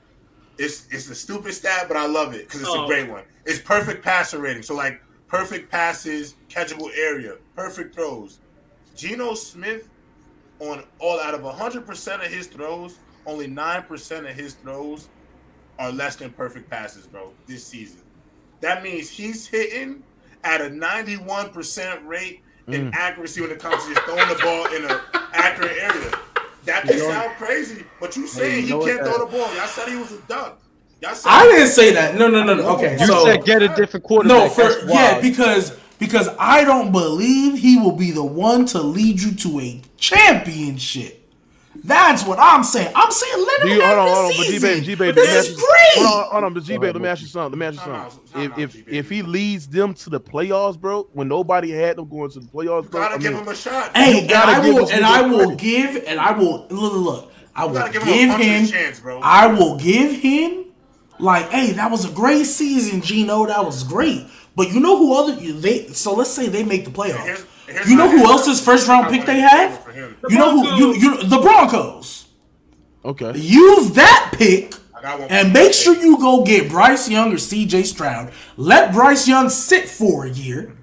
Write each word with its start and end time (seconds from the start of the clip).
It's 0.57 0.87
it's 0.90 1.09
a 1.11 1.14
stupid 1.14 1.53
stat, 1.53 1.85
but 1.88 1.96
I 1.98 2.07
love 2.07 2.33
it 2.35 2.46
because 2.46 2.62
it's 2.62 2.70
Oh. 2.70 2.85
a 2.85 2.87
great 2.87 3.09
one. 3.09 3.22
It's 3.44 3.59
perfect 3.61 4.03
passer 4.03 4.38
rating. 4.38 4.62
So 4.62 4.74
like 4.74 5.01
perfect 5.29 5.70
passes, 5.70 6.35
catchable 6.48 6.90
area, 6.96 7.35
perfect 7.55 7.94
throws. 7.94 8.38
Geno 8.96 9.35
Smith 9.35 9.88
on 10.60 10.84
all 10.98 11.20
out 11.20 11.34
of 11.34 11.42
100% 11.42 12.14
of 12.14 12.32
his 12.32 12.46
throws, 12.46 12.98
only 13.26 13.46
9% 13.46 14.30
of 14.30 14.36
his 14.36 14.54
throws 14.54 15.08
are 15.78 15.92
less 15.92 16.16
than 16.16 16.30
perfect 16.30 16.68
passes, 16.68 17.06
bro, 17.06 17.32
this 17.46 17.64
season. 17.64 18.00
That 18.60 18.82
means 18.82 19.08
he's 19.08 19.46
hitting 19.46 20.02
at 20.44 20.60
a 20.60 20.64
91% 20.64 22.06
rate 22.06 22.42
in 22.66 22.90
mm. 22.90 22.94
accuracy 22.94 23.40
when 23.40 23.50
it 23.50 23.58
comes 23.58 23.84
to 23.84 23.94
just 23.94 24.04
throwing 24.04 24.28
the 24.28 24.34
ball 24.42 24.66
in 24.74 24.84
an 24.84 25.00
accurate 25.32 25.78
area. 25.78 26.10
That 26.64 26.82
can 26.84 26.98
You 26.98 27.04
know- 27.04 27.10
sound 27.10 27.36
crazy, 27.36 27.84
but 28.00 28.16
you 28.16 28.26
saying 28.26 28.66
you 28.66 28.80
he 28.80 28.86
can't 28.86 29.06
throw 29.06 29.18
the 29.18 29.26
ball. 29.26 29.54
Y'all 29.54 29.66
said 29.68 29.88
he 29.88 29.96
was 29.96 30.12
a 30.12 30.18
duck. 30.22 30.60
Y'all 31.00 31.14
said 31.14 31.28
I 31.30 31.44
didn't 31.44 31.68
say 31.68 31.92
that. 31.92 32.16
No, 32.16 32.28
no, 32.28 32.42
no, 32.42 32.54
no. 32.54 32.68
Okay, 32.76 32.98
you 32.98 33.06
so 33.06 33.24
said 33.24 33.44
get 33.44 33.62
a 33.62 33.68
different 33.68 34.04
quarterback. 34.04 34.36
no, 34.36 34.48
for 34.48 34.86
yeah, 34.88 35.20
because 35.20 35.78
because 35.98 36.28
I 36.38 36.64
don't 36.64 36.92
believe 36.92 37.58
he 37.58 37.78
will 37.78 37.92
be 37.96 38.11
the 38.11 38.24
one 38.24 38.66
to 38.66 38.80
lead 38.80 39.20
you 39.20 39.32
to 39.32 39.61
a 39.61 39.80
championship. 39.96 41.14
That's 41.84 42.24
what 42.24 42.38
I'm 42.40 42.64
saying. 42.64 42.90
I'm 42.96 43.11
saying 43.12 43.38
let 43.46 43.61
him 43.62 43.68
you, 43.68 43.80
have 43.82 43.96
hold 43.96 43.98
on, 44.00 44.06
this 44.06 44.14
hold 44.16 44.30
on, 44.32 44.37
but 44.37 44.46
G 44.46 44.58
season. 44.58 44.84
G 44.84 44.94
baby, 44.96 45.12
this 45.12 45.26
let 45.26 45.32
me 45.32 45.38
is 45.38 45.48
ask 45.48 45.50
you- 45.50 45.66
great. 45.68 46.06
Hold 46.06 46.24
on, 46.24 46.30
hold 46.32 46.44
on, 46.44 46.54
but 46.54 46.62
G 46.64 46.72
baby, 46.78 46.92
let 46.92 47.02
me 47.02 47.08
ask 47.08 47.22
you 47.22 47.28
something. 47.28 47.58
Let 47.61 47.72
me 47.72 47.76
ask 47.78 47.87
you 47.87 47.92
Time 47.92 48.04
out, 48.04 48.12
something. 48.12 48.42
If 48.42 48.50
out, 48.52 48.58
if 48.58 48.72
G-Baby. 48.72 48.98
if 48.98 49.08
he 49.11 49.22
leads 49.22 49.68
them 49.68 49.94
to 49.94 50.11
the 50.11 50.20
playoffs, 50.20 50.78
bro, 50.80 51.08
when 51.12 51.28
nobody 51.28 51.70
had 51.70 51.96
them 51.96 52.08
going 52.08 52.30
to 52.32 52.40
the 52.40 52.46
playoffs, 52.46 52.90
bro, 52.90 53.00
Gotta 53.00 53.14
I 53.14 53.18
give 53.18 53.32
him 53.34 53.46
a 53.46 53.54
shot. 53.54 53.96
Hey, 53.96 54.20
and 54.20 54.28
gotta 54.28 54.52
I 54.52 54.58
will, 54.61 54.90
and 54.90 55.04
I 55.04 55.22
will 55.22 55.38
credit. 55.38 55.58
give, 55.58 56.04
and 56.08 56.18
I 56.18 56.32
will 56.32 56.66
look, 56.68 56.70
look, 56.70 56.92
look. 56.94 57.32
I 57.54 57.64
will 57.64 57.74
give, 57.92 57.92
give 57.92 58.02
him 58.02 58.30
him. 58.40 58.66
chance, 58.66 58.98
bro. 58.98 59.20
I 59.22 59.46
will 59.46 59.76
give 59.78 60.12
him, 60.20 60.66
like, 61.20 61.48
hey, 61.50 61.72
that 61.72 61.90
was 61.92 62.04
a 62.04 62.11
great 62.12 62.44
season, 62.44 63.02
Geno. 63.02 63.46
That 63.46 63.64
was 63.64 63.84
great. 63.84 64.26
But 64.58 64.72
you 64.72 64.80
know 64.80 64.98
who 64.98 65.14
other 65.14 65.34
they? 65.36 65.86
So 65.92 66.12
let's 66.14 66.30
say 66.30 66.48
they 66.48 66.64
make 66.64 66.84
the 66.84 66.90
playoffs. 66.90 67.24
Here's- 67.24 67.44
here's 67.68 67.88
you 67.88 67.96
know 67.96 68.08
who 68.10 68.24
else's 68.24 68.60
first 68.60 68.88
round 68.88 69.08
pick 69.08 69.24
they 69.24 69.38
have? 69.38 69.70
favor 69.70 69.82
for 69.84 69.92
him. 69.92 70.16
You 70.28 70.36
know 70.38 70.50
who? 70.50 70.76
You 70.76 70.94
you 71.02 71.22
the 71.22 71.38
Broncos. 71.38 72.26
okay. 73.04 73.38
Use 73.38 73.92
that 73.92 74.32
pick 74.36 74.74
I 74.96 75.02
got 75.02 75.20
one 75.20 75.30
and 75.30 75.52
make 75.52 75.72
sure 75.72 75.94
you 75.94 76.18
go 76.18 76.42
get 76.44 76.68
Bryce 76.68 77.08
Young 77.08 77.32
or 77.32 77.38
C.J. 77.38 77.84
Stroud. 77.84 78.32
Let 78.56 78.92
Bryce 78.92 79.28
Young 79.28 79.48
sit 79.48 79.88
for 79.88 80.24
a 80.26 80.30
year 80.30 80.76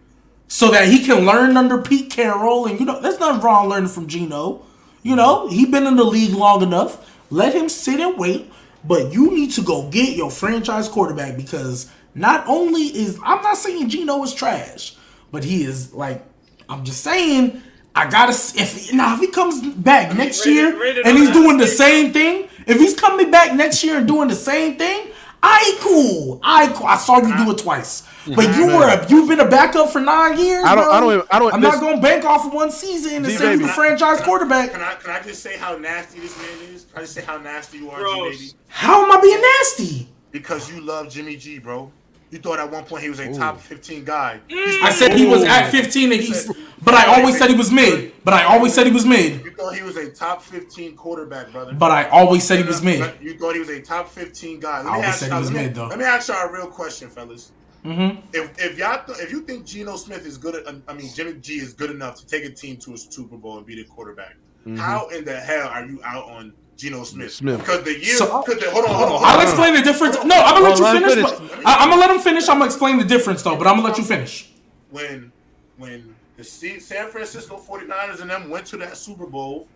so 0.47 0.71
that 0.71 0.87
he 0.87 1.03
can 1.03 1.25
learn 1.25 1.57
under 1.57 1.77
Pete 1.81 2.09
Carroll. 2.09 2.65
And 2.67 2.79
you 2.79 2.85
know, 2.85 3.01
there's 3.01 3.19
nothing 3.19 3.41
wrong 3.41 3.67
learning 3.67 3.89
from 3.89 4.07
Geno. 4.07 4.63
You 5.03 5.17
know, 5.17 5.49
he 5.49 5.65
been 5.65 5.85
in 5.85 5.97
the 5.97 6.05
league 6.05 6.33
long 6.33 6.63
enough. 6.63 6.91
Let 7.29 7.53
him 7.53 7.67
sit 7.67 7.99
and 7.99 8.17
wait. 8.17 8.49
But 8.87 9.11
you 9.11 9.31
need 9.35 9.51
to 9.53 9.61
go 9.63 9.89
get 9.89 10.15
your 10.15 10.29
franchise 10.31 10.87
quarterback 10.87 11.35
because 11.35 11.89
not 12.15 12.45
only 12.47 12.83
is 12.83 13.19
I'm 13.23 13.41
not 13.43 13.57
saying 13.57 13.89
Geno 13.89 14.23
is 14.23 14.33
trash, 14.33 14.95
but 15.31 15.43
he 15.43 15.63
is 15.63 15.93
like 15.93 16.23
I'm 16.69 16.83
just 16.83 17.01
saying 17.03 17.61
I 17.93 18.09
gotta 18.09 18.31
s- 18.33 18.55
if 18.57 18.93
now 18.93 19.13
if 19.13 19.19
he 19.19 19.27
comes 19.27 19.61
back 19.75 20.15
next 20.17 20.39
rated- 20.45 20.53
year 20.53 20.81
rated 20.81 21.05
and 21.05 21.17
he's 21.17 21.31
doing 21.31 21.57
the 21.57 21.67
same 21.67 22.11
thing, 22.13 22.47
if 22.65 22.77
he's 22.79 22.93
coming 22.95 23.29
back 23.31 23.53
next 23.53 23.83
year 23.83 23.97
and 23.97 24.07
doing 24.07 24.27
the 24.27 24.35
same 24.35 24.77
thing, 24.77 25.07
I 25.43 25.77
cool. 25.81 26.39
I 26.43 26.67
cool. 26.73 26.87
I 26.87 26.97
saw 26.97 27.17
you 27.19 27.35
do 27.45 27.51
it 27.51 27.59
twice, 27.59 28.01
mm-hmm. 28.01 28.33
but 28.35 28.55
you 28.57 28.65
were 28.65 28.87
a, 28.89 29.07
you've 29.09 29.29
been 29.29 29.39
a 29.39 29.47
backup 29.47 29.89
for 29.91 30.01
nine 30.01 30.39
years. 30.39 30.65
I 30.65 30.73
don't- 30.73 30.85
bro. 30.85 30.93
I 30.93 30.99
don't 30.99 31.13
even- 31.13 31.27
I 31.29 31.39
don't- 31.39 31.53
I'm 31.53 31.61
not 31.61 31.79
gonna 31.79 32.01
bank 32.01 32.25
off 32.25 32.47
of 32.47 32.53
one 32.53 32.71
season 32.71 33.15
and 33.17 33.25
D 33.25 33.35
say 33.35 33.51
you 33.51 33.57
the 33.59 33.63
baby. 33.65 33.73
franchise 33.73 34.21
quarterback. 34.21 34.71
Can 34.71 34.81
I 34.81 34.95
can 34.95 35.11
I 35.11 35.19
just 35.21 35.43
say 35.43 35.55
how 35.57 35.77
nasty 35.77 36.19
this 36.19 36.35
man 36.37 36.73
is? 36.73 36.85
Can 36.85 36.97
I 36.97 37.01
just 37.01 37.13
say 37.13 37.21
how 37.21 37.37
nasty 37.37 37.77
you 37.77 37.91
are, 37.91 37.99
G 38.03 38.21
baby? 38.31 38.51
How 38.69 39.03
am 39.05 39.11
I 39.11 39.21
being 39.21 39.41
nasty? 39.41 40.09
Because 40.31 40.69
you 40.69 40.81
love 40.81 41.09
Jimmy 41.09 41.35
G, 41.37 41.59
bro. 41.59 41.91
You 42.35 42.41
thought 42.41 42.59
at 42.59 42.69
one 42.69 42.83
point 42.83 43.01
he 43.01 43.07
was 43.09 43.19
a 43.19 43.33
top 43.33 43.61
15 43.61 44.03
guy. 44.03 44.41
I 44.51 44.91
said 44.91 45.13
he 45.13 45.25
was 45.25 45.45
at 45.45 45.69
15 45.69 46.11
and 46.11 46.19
he's, 46.21 46.51
but 46.83 46.93
I 46.93 47.15
always 47.17 47.37
said 47.37 47.49
he 47.49 47.55
was 47.55 47.71
mid. 47.71 48.11
But 48.25 48.33
I 48.33 48.43
always 48.43 48.73
said 48.73 48.85
he 48.87 48.91
was 48.91 49.05
mid. 49.05 49.41
You 49.45 49.51
thought 49.51 49.73
he 49.73 49.83
was 49.83 49.95
a 49.95 50.11
top 50.11 50.41
15 50.41 50.97
quarterback, 50.97 51.53
brother. 51.53 51.71
But 51.73 51.91
I 51.91 52.09
always 52.09 52.43
said 52.43 52.59
he 52.59 52.65
was 52.65 52.81
mid. 52.81 52.99
You 53.21 53.37
thought 53.39 53.53
he 53.53 53.59
was 53.61 53.69
a 53.69 53.81
top 53.81 54.09
15 54.09 54.59
guy. 54.59 54.79
Let 54.79 54.81
I 54.81 54.83
me 54.83 54.89
always 54.89 55.05
ask 55.07 55.19
said 55.19 55.25
he 55.27 55.31
y'all- 55.31 55.39
was 55.39 55.51
let 55.53 55.57
me- 55.61 55.63
mid, 55.67 55.75
though. 55.75 55.87
Let 55.87 55.97
me 55.99 56.03
ask 56.03 56.27
y'all 56.27 56.49
a 56.49 56.51
real 56.51 56.67
question, 56.67 57.09
fellas. 57.09 57.53
Mm-hmm. 57.85 58.19
If 58.33 58.51
if 58.59 58.77
y'all 58.77 59.01
th- 59.05 59.19
if 59.19 59.31
you 59.31 59.43
think 59.43 59.65
Geno 59.65 59.95
Smith 59.95 60.25
is 60.25 60.37
good, 60.37 60.55
at, 60.55 60.75
I 60.89 60.93
mean 60.93 61.09
Jimmy 61.15 61.35
G 61.35 61.53
is 61.53 61.71
good 61.73 61.89
enough 61.91 62.17
to 62.17 62.25
take 62.27 62.43
a 62.43 62.49
team 62.49 62.75
to 62.77 62.95
a 62.95 62.97
Super 62.97 63.37
Bowl 63.37 63.59
and 63.59 63.65
be 63.65 63.75
the 63.75 63.85
quarterback, 63.85 64.35
how 64.75 65.07
in 65.09 65.23
the 65.23 65.39
hell 65.39 65.69
are 65.69 65.85
you 65.85 66.01
out 66.03 66.25
on 66.25 66.51
Geno 66.77 67.03
Smith? 67.03 67.33
Smith. 67.33 67.59
Because 67.59 67.83
the 67.83 67.93
year, 67.97 68.15
So- 68.17 68.43
because 68.45 68.61
the, 68.61 68.69
hold 68.71 68.85
on, 68.85 68.91
hold 68.93 69.03
on, 69.05 69.09
hold 69.11 69.23
I'll 69.23 69.37
on. 69.39 69.43
explain 69.43 69.73
the 69.75 69.81
difference. 69.81 70.15
No, 70.23 70.35
I'm 70.35 70.61
gonna 70.61 70.69
let 70.69 70.79
Well, 70.79 70.93
you 70.95 70.99
finish. 71.09 71.25
finish. 71.29 71.49
But 71.49 71.65
I, 71.67 71.75
I'm 71.83 71.89
gonna 71.89 72.01
let 72.01 72.11
him 72.11 72.19
finish. 72.19 72.49
I'm 72.49 72.55
gonna 72.57 72.65
explain 72.65 72.97
the 72.97 73.05
difference 73.05 73.43
though. 73.43 73.55
But 73.55 73.67
I'm 73.67 73.75
gonna 73.77 73.87
let 73.87 73.97
you 73.97 74.03
finish. 74.03 74.49
when 74.91 75.31
when 75.77 76.15
the 76.37 76.43
San 76.43 76.79
Francisco 77.09 77.57
49ers 77.57 78.21
and 78.21 78.29
them 78.29 78.49
went 78.49 78.65
to 78.67 78.77
that 78.77 78.97
Super 78.97 79.25
Bowl, 79.25 79.67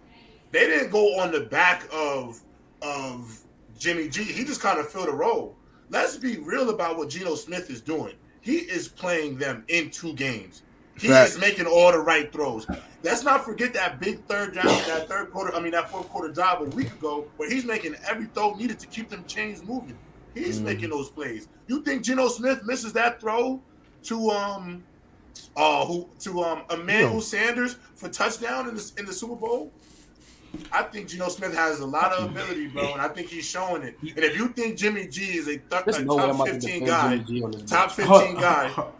they 0.52 0.68
didn't 0.68 0.92
go 0.92 1.20
on 1.20 1.32
the 1.32 1.42
back 1.42 1.88
of 1.92 2.40
of 2.82 3.40
Jimmy 3.78 4.10
G. 4.10 4.24
He 4.24 4.44
just 4.44 4.62
kind 4.62 4.80
of 4.80 4.90
filled 4.90 5.08
a 5.10 5.14
role. 5.14 5.56
Let's 5.90 6.18
be 6.18 6.38
real 6.38 6.70
about 6.70 6.98
what 6.98 7.10
Geno 7.10 7.36
Smith 7.36 7.70
is 7.70 7.82
doing. 7.82 8.14
He 8.42 8.58
is 8.58 8.88
playing 8.88 9.38
them 9.38 9.64
in 9.70 9.90
two 9.90 10.14
games. 10.14 10.62
He 11.00 11.08
Fact. 11.08 11.32
is 11.32 11.40
making 11.40 11.66
all 11.66 11.92
the 11.92 12.00
right 12.00 12.32
throws. 12.32 12.68
Let's 13.04 13.24
not 13.24 13.46
forget 13.46 13.74
that 13.74 14.00
big 14.00 14.24
third 14.26 14.56
down, 14.56 14.66
that 14.66 15.08
third 15.08 15.32
quarter, 15.32 15.56
I 15.56 15.60
mean 15.62 15.72
that 15.72 15.90
fourth 15.90 16.10
quarter 16.10 16.32
drive 16.34 16.62
a 16.62 16.66
week 16.66 16.92
ago, 16.92 17.26
where 17.38 17.50
he's 17.50 17.64
making 17.66 17.96
every 18.08 18.26
throw 18.28 18.54
needed 18.56 18.80
to 18.80 18.88
keep 18.88 19.10
them 19.10 19.24
chains 19.26 19.64
moving. 19.64 19.98
He's 20.34 20.60
making 20.60 20.90
those 20.90 21.10
plays. 21.10 21.48
You 21.68 21.82
think 21.84 22.04
Geno 22.04 22.28
Smith 22.28 22.62
misses 22.66 22.94
that 22.94 23.20
throw 23.20 23.62
to 24.04 24.30
um 24.30 24.84
uh 25.56 25.86
who 25.86 26.10
to 26.20 26.44
um 26.44 26.64
Emmanuel 26.72 27.16
No. 27.16 27.20
Sanders 27.20 27.78
for 27.96 28.10
touchdown 28.10 28.68
in 28.70 28.76
the 28.76 28.92
in 28.98 29.06
the 29.06 29.14
Super 29.14 29.36
Bowl? 29.36 29.72
I 30.72 30.84
think 30.84 31.08
Geno 31.10 31.30
Smith 31.30 31.54
has 31.54 31.80
a 31.80 31.86
lot 31.86 32.12
of 32.12 32.32
ability, 32.32 32.68
bro, 32.68 32.94
and 32.94 33.02
I 33.02 33.08
think 33.08 33.30
he's 33.30 33.46
showing 33.46 33.84
it. 33.84 33.96
And 34.02 34.20
if 34.20 34.36
you 34.38 34.48
think 34.50 34.78
Jimmy 34.78 35.08
G 35.08 35.38
is 35.38 35.48
a, 35.48 35.58
th- 35.58 35.98
a 36.00 36.04
no 36.04 36.18
top 36.18 36.48
15 36.48 36.86
guy, 36.86 37.18
Jimmy 37.18 37.24
G 37.40 37.44
on 37.44 37.52
this 37.52 37.70
top 37.70 37.92
15 37.92 38.36
guy, 38.36 38.74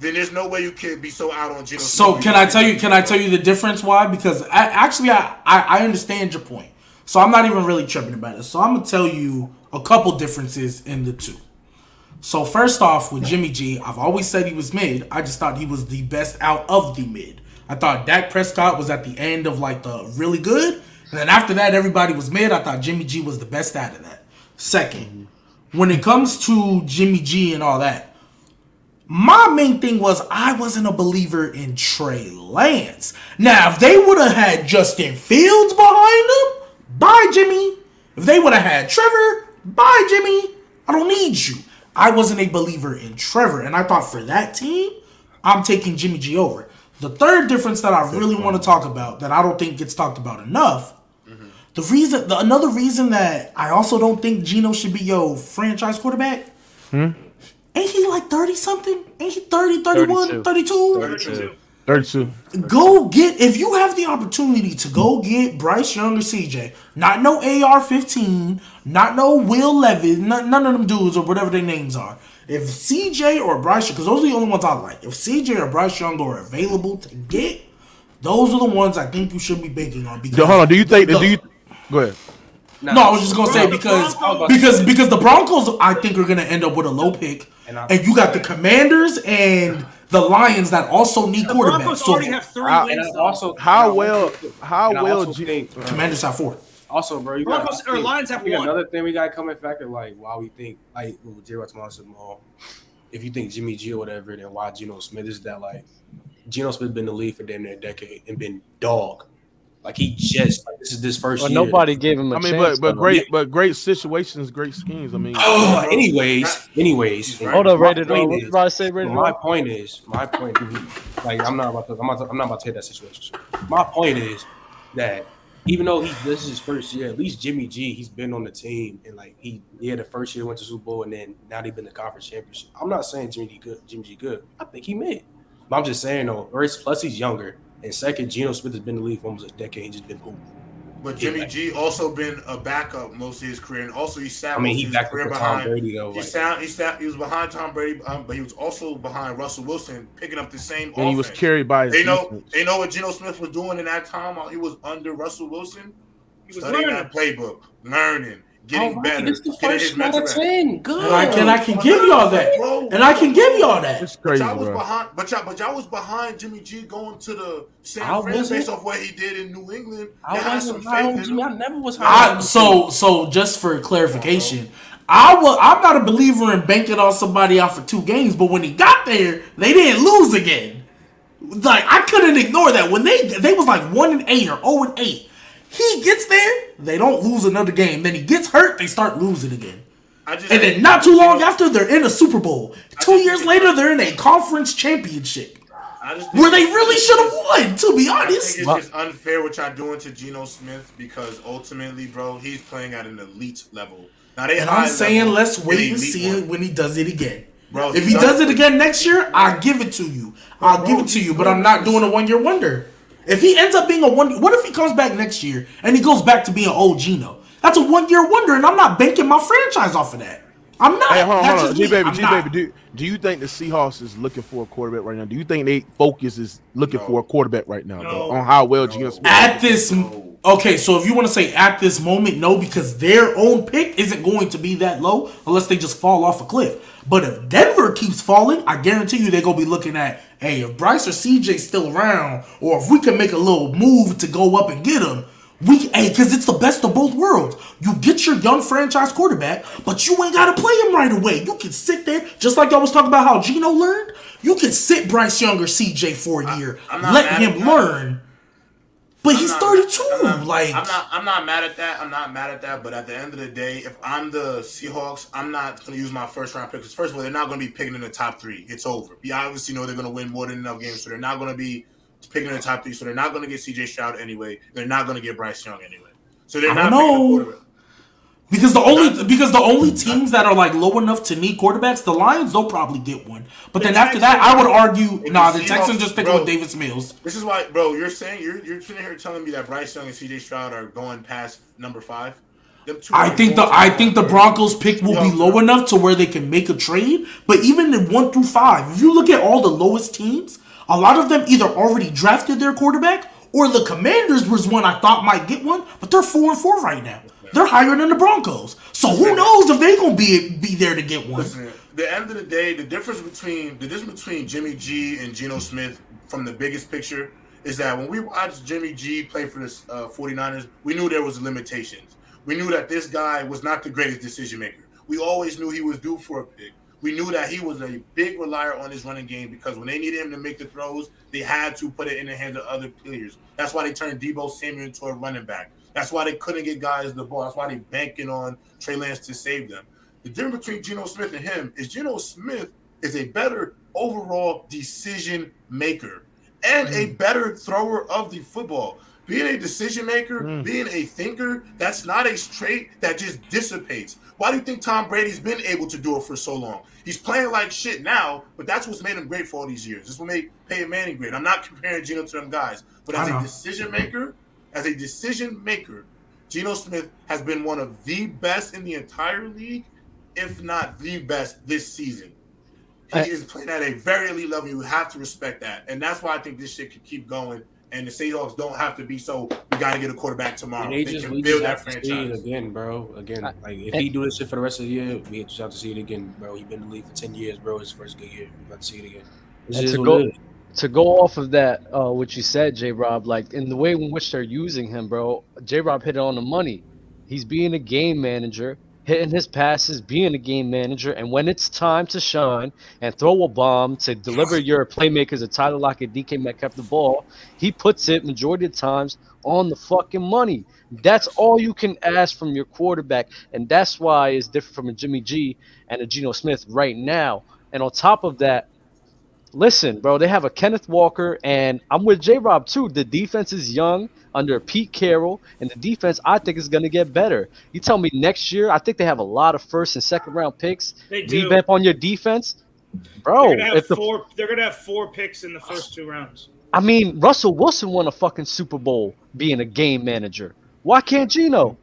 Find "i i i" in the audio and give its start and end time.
5.10-5.84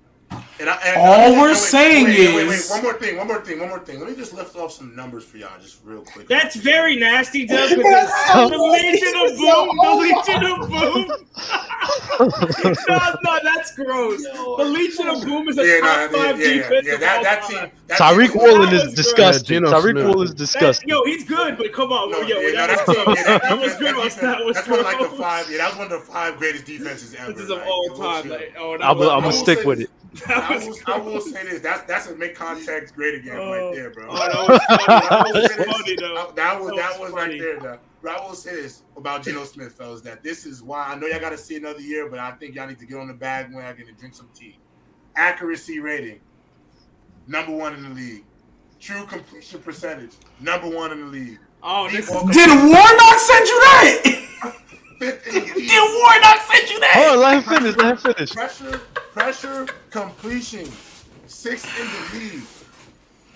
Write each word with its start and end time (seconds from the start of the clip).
And 0.59 0.69
I, 0.69 0.75
and 0.85 0.97
All 1.01 1.13
and- 1.31 1.37
we're 1.41 1.47
wait, 1.49 1.57
saying 1.57 2.05
wait, 2.05 2.17
wait, 2.19 2.35
wait, 2.35 2.47
wait, 2.47 2.55
is- 2.55 2.69
one 2.69 2.83
more 2.83 2.93
thing, 2.93 3.17
one 3.17 3.27
more 3.27 3.41
thing, 3.41 3.59
one 3.59 3.69
more 3.69 3.79
thing. 3.79 3.99
Let 3.99 4.09
me 4.09 4.15
just 4.15 4.33
lift 4.33 4.55
off 4.55 4.71
some 4.71 4.95
numbers 4.95 5.23
for 5.25 5.37
y'all, 5.37 5.49
just 5.61 5.79
real 5.83 6.01
quick. 6.01 6.27
That's 6.27 6.55
very 6.55 6.95
nasty, 6.97 7.45
Doug. 7.45 7.69
Because 7.77 8.49
the 8.51 8.57
Legion 8.57 9.13
of 9.25 9.37
Boom, 9.37 9.77
the 9.77 9.95
Legion 9.99 10.45
of 10.45 10.69
Boom. 10.69 11.27
no, 12.89 13.15
no, 13.23 13.39
that's 13.43 13.75
gross. 13.75 14.23
The 14.23 14.63
Legion 14.65 15.07
of 15.09 15.23
Boom 15.23 15.49
is 15.49 15.57
a 15.57 15.65
yeah, 15.65 15.79
top 15.81 16.11
no, 16.11 16.17
yeah, 16.17 16.23
five 16.31 16.39
yeah, 16.39 16.47
yeah, 16.47 16.53
defense 16.53 16.87
yeah. 16.87 16.93
of 16.93 16.99
That 16.99 17.17
all 17.17 17.23
that 17.23 17.41
time. 17.43 17.69
team. 17.69 17.71
That 17.87 17.97
Tariq 17.99 18.31
team- 18.31 18.41
Woolen 18.41 18.61
that 18.69 18.73
is 18.73 18.83
was 18.85 18.93
disgusting. 18.93 19.45
Geno 19.47 19.71
Tariq 19.71 19.91
Smith. 19.91 20.05
Woolen 20.05 20.23
is 20.25 20.29
That, 20.31 20.37
disgusting. 20.37 20.89
yo, 20.89 21.03
he's 21.05 21.23
good, 21.27 21.57
but 21.57 21.73
come 21.73 21.91
on, 21.91 22.11
No, 22.11 22.21
yo, 22.21 22.39
yeah, 22.39 22.67
that, 22.67 22.87
no, 22.87 22.93
was, 22.93 23.05
that 23.05 23.27
yeah, 23.27 23.37
that, 23.49 23.59
was 23.59 23.77
that 23.77 23.93
gross. 23.93 24.15
That 24.15 24.45
was 24.45 24.55
That's 24.55 24.67
one 24.67 24.79
of 24.79 24.85
like 24.85 24.99
the 24.99 25.09
five. 25.17 25.49
Yeah, 25.51 25.57
that 25.57 25.69
was 25.69 25.77
one 25.77 25.91
of 25.91 25.99
the 26.05 26.11
five 26.11 26.37
greatest 26.37 26.65
defenses 26.65 27.15
ever. 27.15 27.33
This 27.33 27.43
is 27.43 27.49
of 27.49 27.61
all 27.65 27.89
time. 27.89 28.31
oh, 28.57 28.77
that 28.77 28.85
I'm 28.85 28.97
gonna 28.99 29.31
stick 29.33 29.65
with 29.65 29.81
it. 29.81 29.89
That 30.13 30.49
I 30.51 30.57
will, 30.57 30.75
I 30.87 30.97
will 30.99 31.21
say 31.21 31.43
this. 31.43 31.61
That's 31.61 31.83
that's 31.83 32.07
a 32.07 32.15
make 32.15 32.35
context 32.35 32.95
great 32.95 33.15
again 33.15 33.37
Oh, 33.37 33.51
right 33.51 33.73
there, 33.75 33.89
bro. 33.91 34.07
oh, 34.09 34.15
that 34.15 34.49
was 34.49 34.61
funny. 34.69 34.85
That 35.09 35.33
was 35.33 35.51
say 35.51 35.57
this. 35.57 35.65
funny, 35.65 35.95
though. 35.97 36.15
I- 36.15 36.31
That 36.35 36.59
was 36.59 36.69
That 36.69 36.75
that 36.77 36.99
was 36.99 37.11
was 37.11 37.11
funny. 37.21 37.33
right 37.33 37.41
there. 37.41 37.59
Though. 37.59 37.79
But 38.01 38.19
I 38.19 38.25
will 38.25 38.35
say 38.35 38.55
this 38.55 38.83
about 38.97 39.23
Geno 39.23 39.43
Smith, 39.45 39.73
fellas, 39.73 40.01
that 40.01 40.23
this 40.23 40.45
is 40.45 40.61
why 40.61 40.85
I 40.87 40.95
know 40.95 41.07
y'all 41.07 41.19
got 41.21 41.29
to 41.29 41.37
see 41.37 41.55
another 41.55 41.79
year, 41.79 42.09
but 42.09 42.19
I 42.19 42.31
think 42.31 42.53
y'all 42.55 42.67
need 42.67 42.79
to 42.79 42.85
get 42.85 42.97
on 42.97 43.07
the 43.07 43.13
bag 43.13 43.45
bandwagon 43.45 43.87
and 43.87 43.97
drink 43.97 44.13
some 44.15 44.29
tea. 44.35 44.59
Accuracy 45.15 45.79
rating, 45.79 46.19
number 47.27 47.51
one 47.55 47.73
in 47.75 47.83
the 47.83 47.89
league. 47.89 48.25
True 48.79 49.05
completion 49.05 49.61
percentage, 49.61 50.11
number 50.39 50.67
one 50.69 50.91
in 50.91 50.99
the 50.99 51.05
league. 51.07 51.39
Oh, 51.61 51.89
this 51.89 52.07
Did 52.07 52.49
Warnock 52.49 53.19
send 53.19 53.47
you 53.47 53.59
that? 53.61 54.01
fifth 54.99 55.27
in 55.27 55.33
the 55.33 55.39
Did 55.39 55.55
league. 55.55 55.69
Warnock 55.69 56.41
send 56.51 56.69
you 56.69 56.79
Hold 56.83 57.07
on, 57.07 57.19
that? 57.19 57.19
let 57.19 57.33
him 57.35 57.43
finish. 57.43 57.75
Let 57.77 57.91
him 57.91 58.13
finish. 58.13 58.31
Pressure, 58.33 58.81
pressure, 59.13 59.67
completion, 59.91 60.67
sixth 61.27 61.69
in 61.79 61.87
the 61.87 62.19
league. 62.19 62.43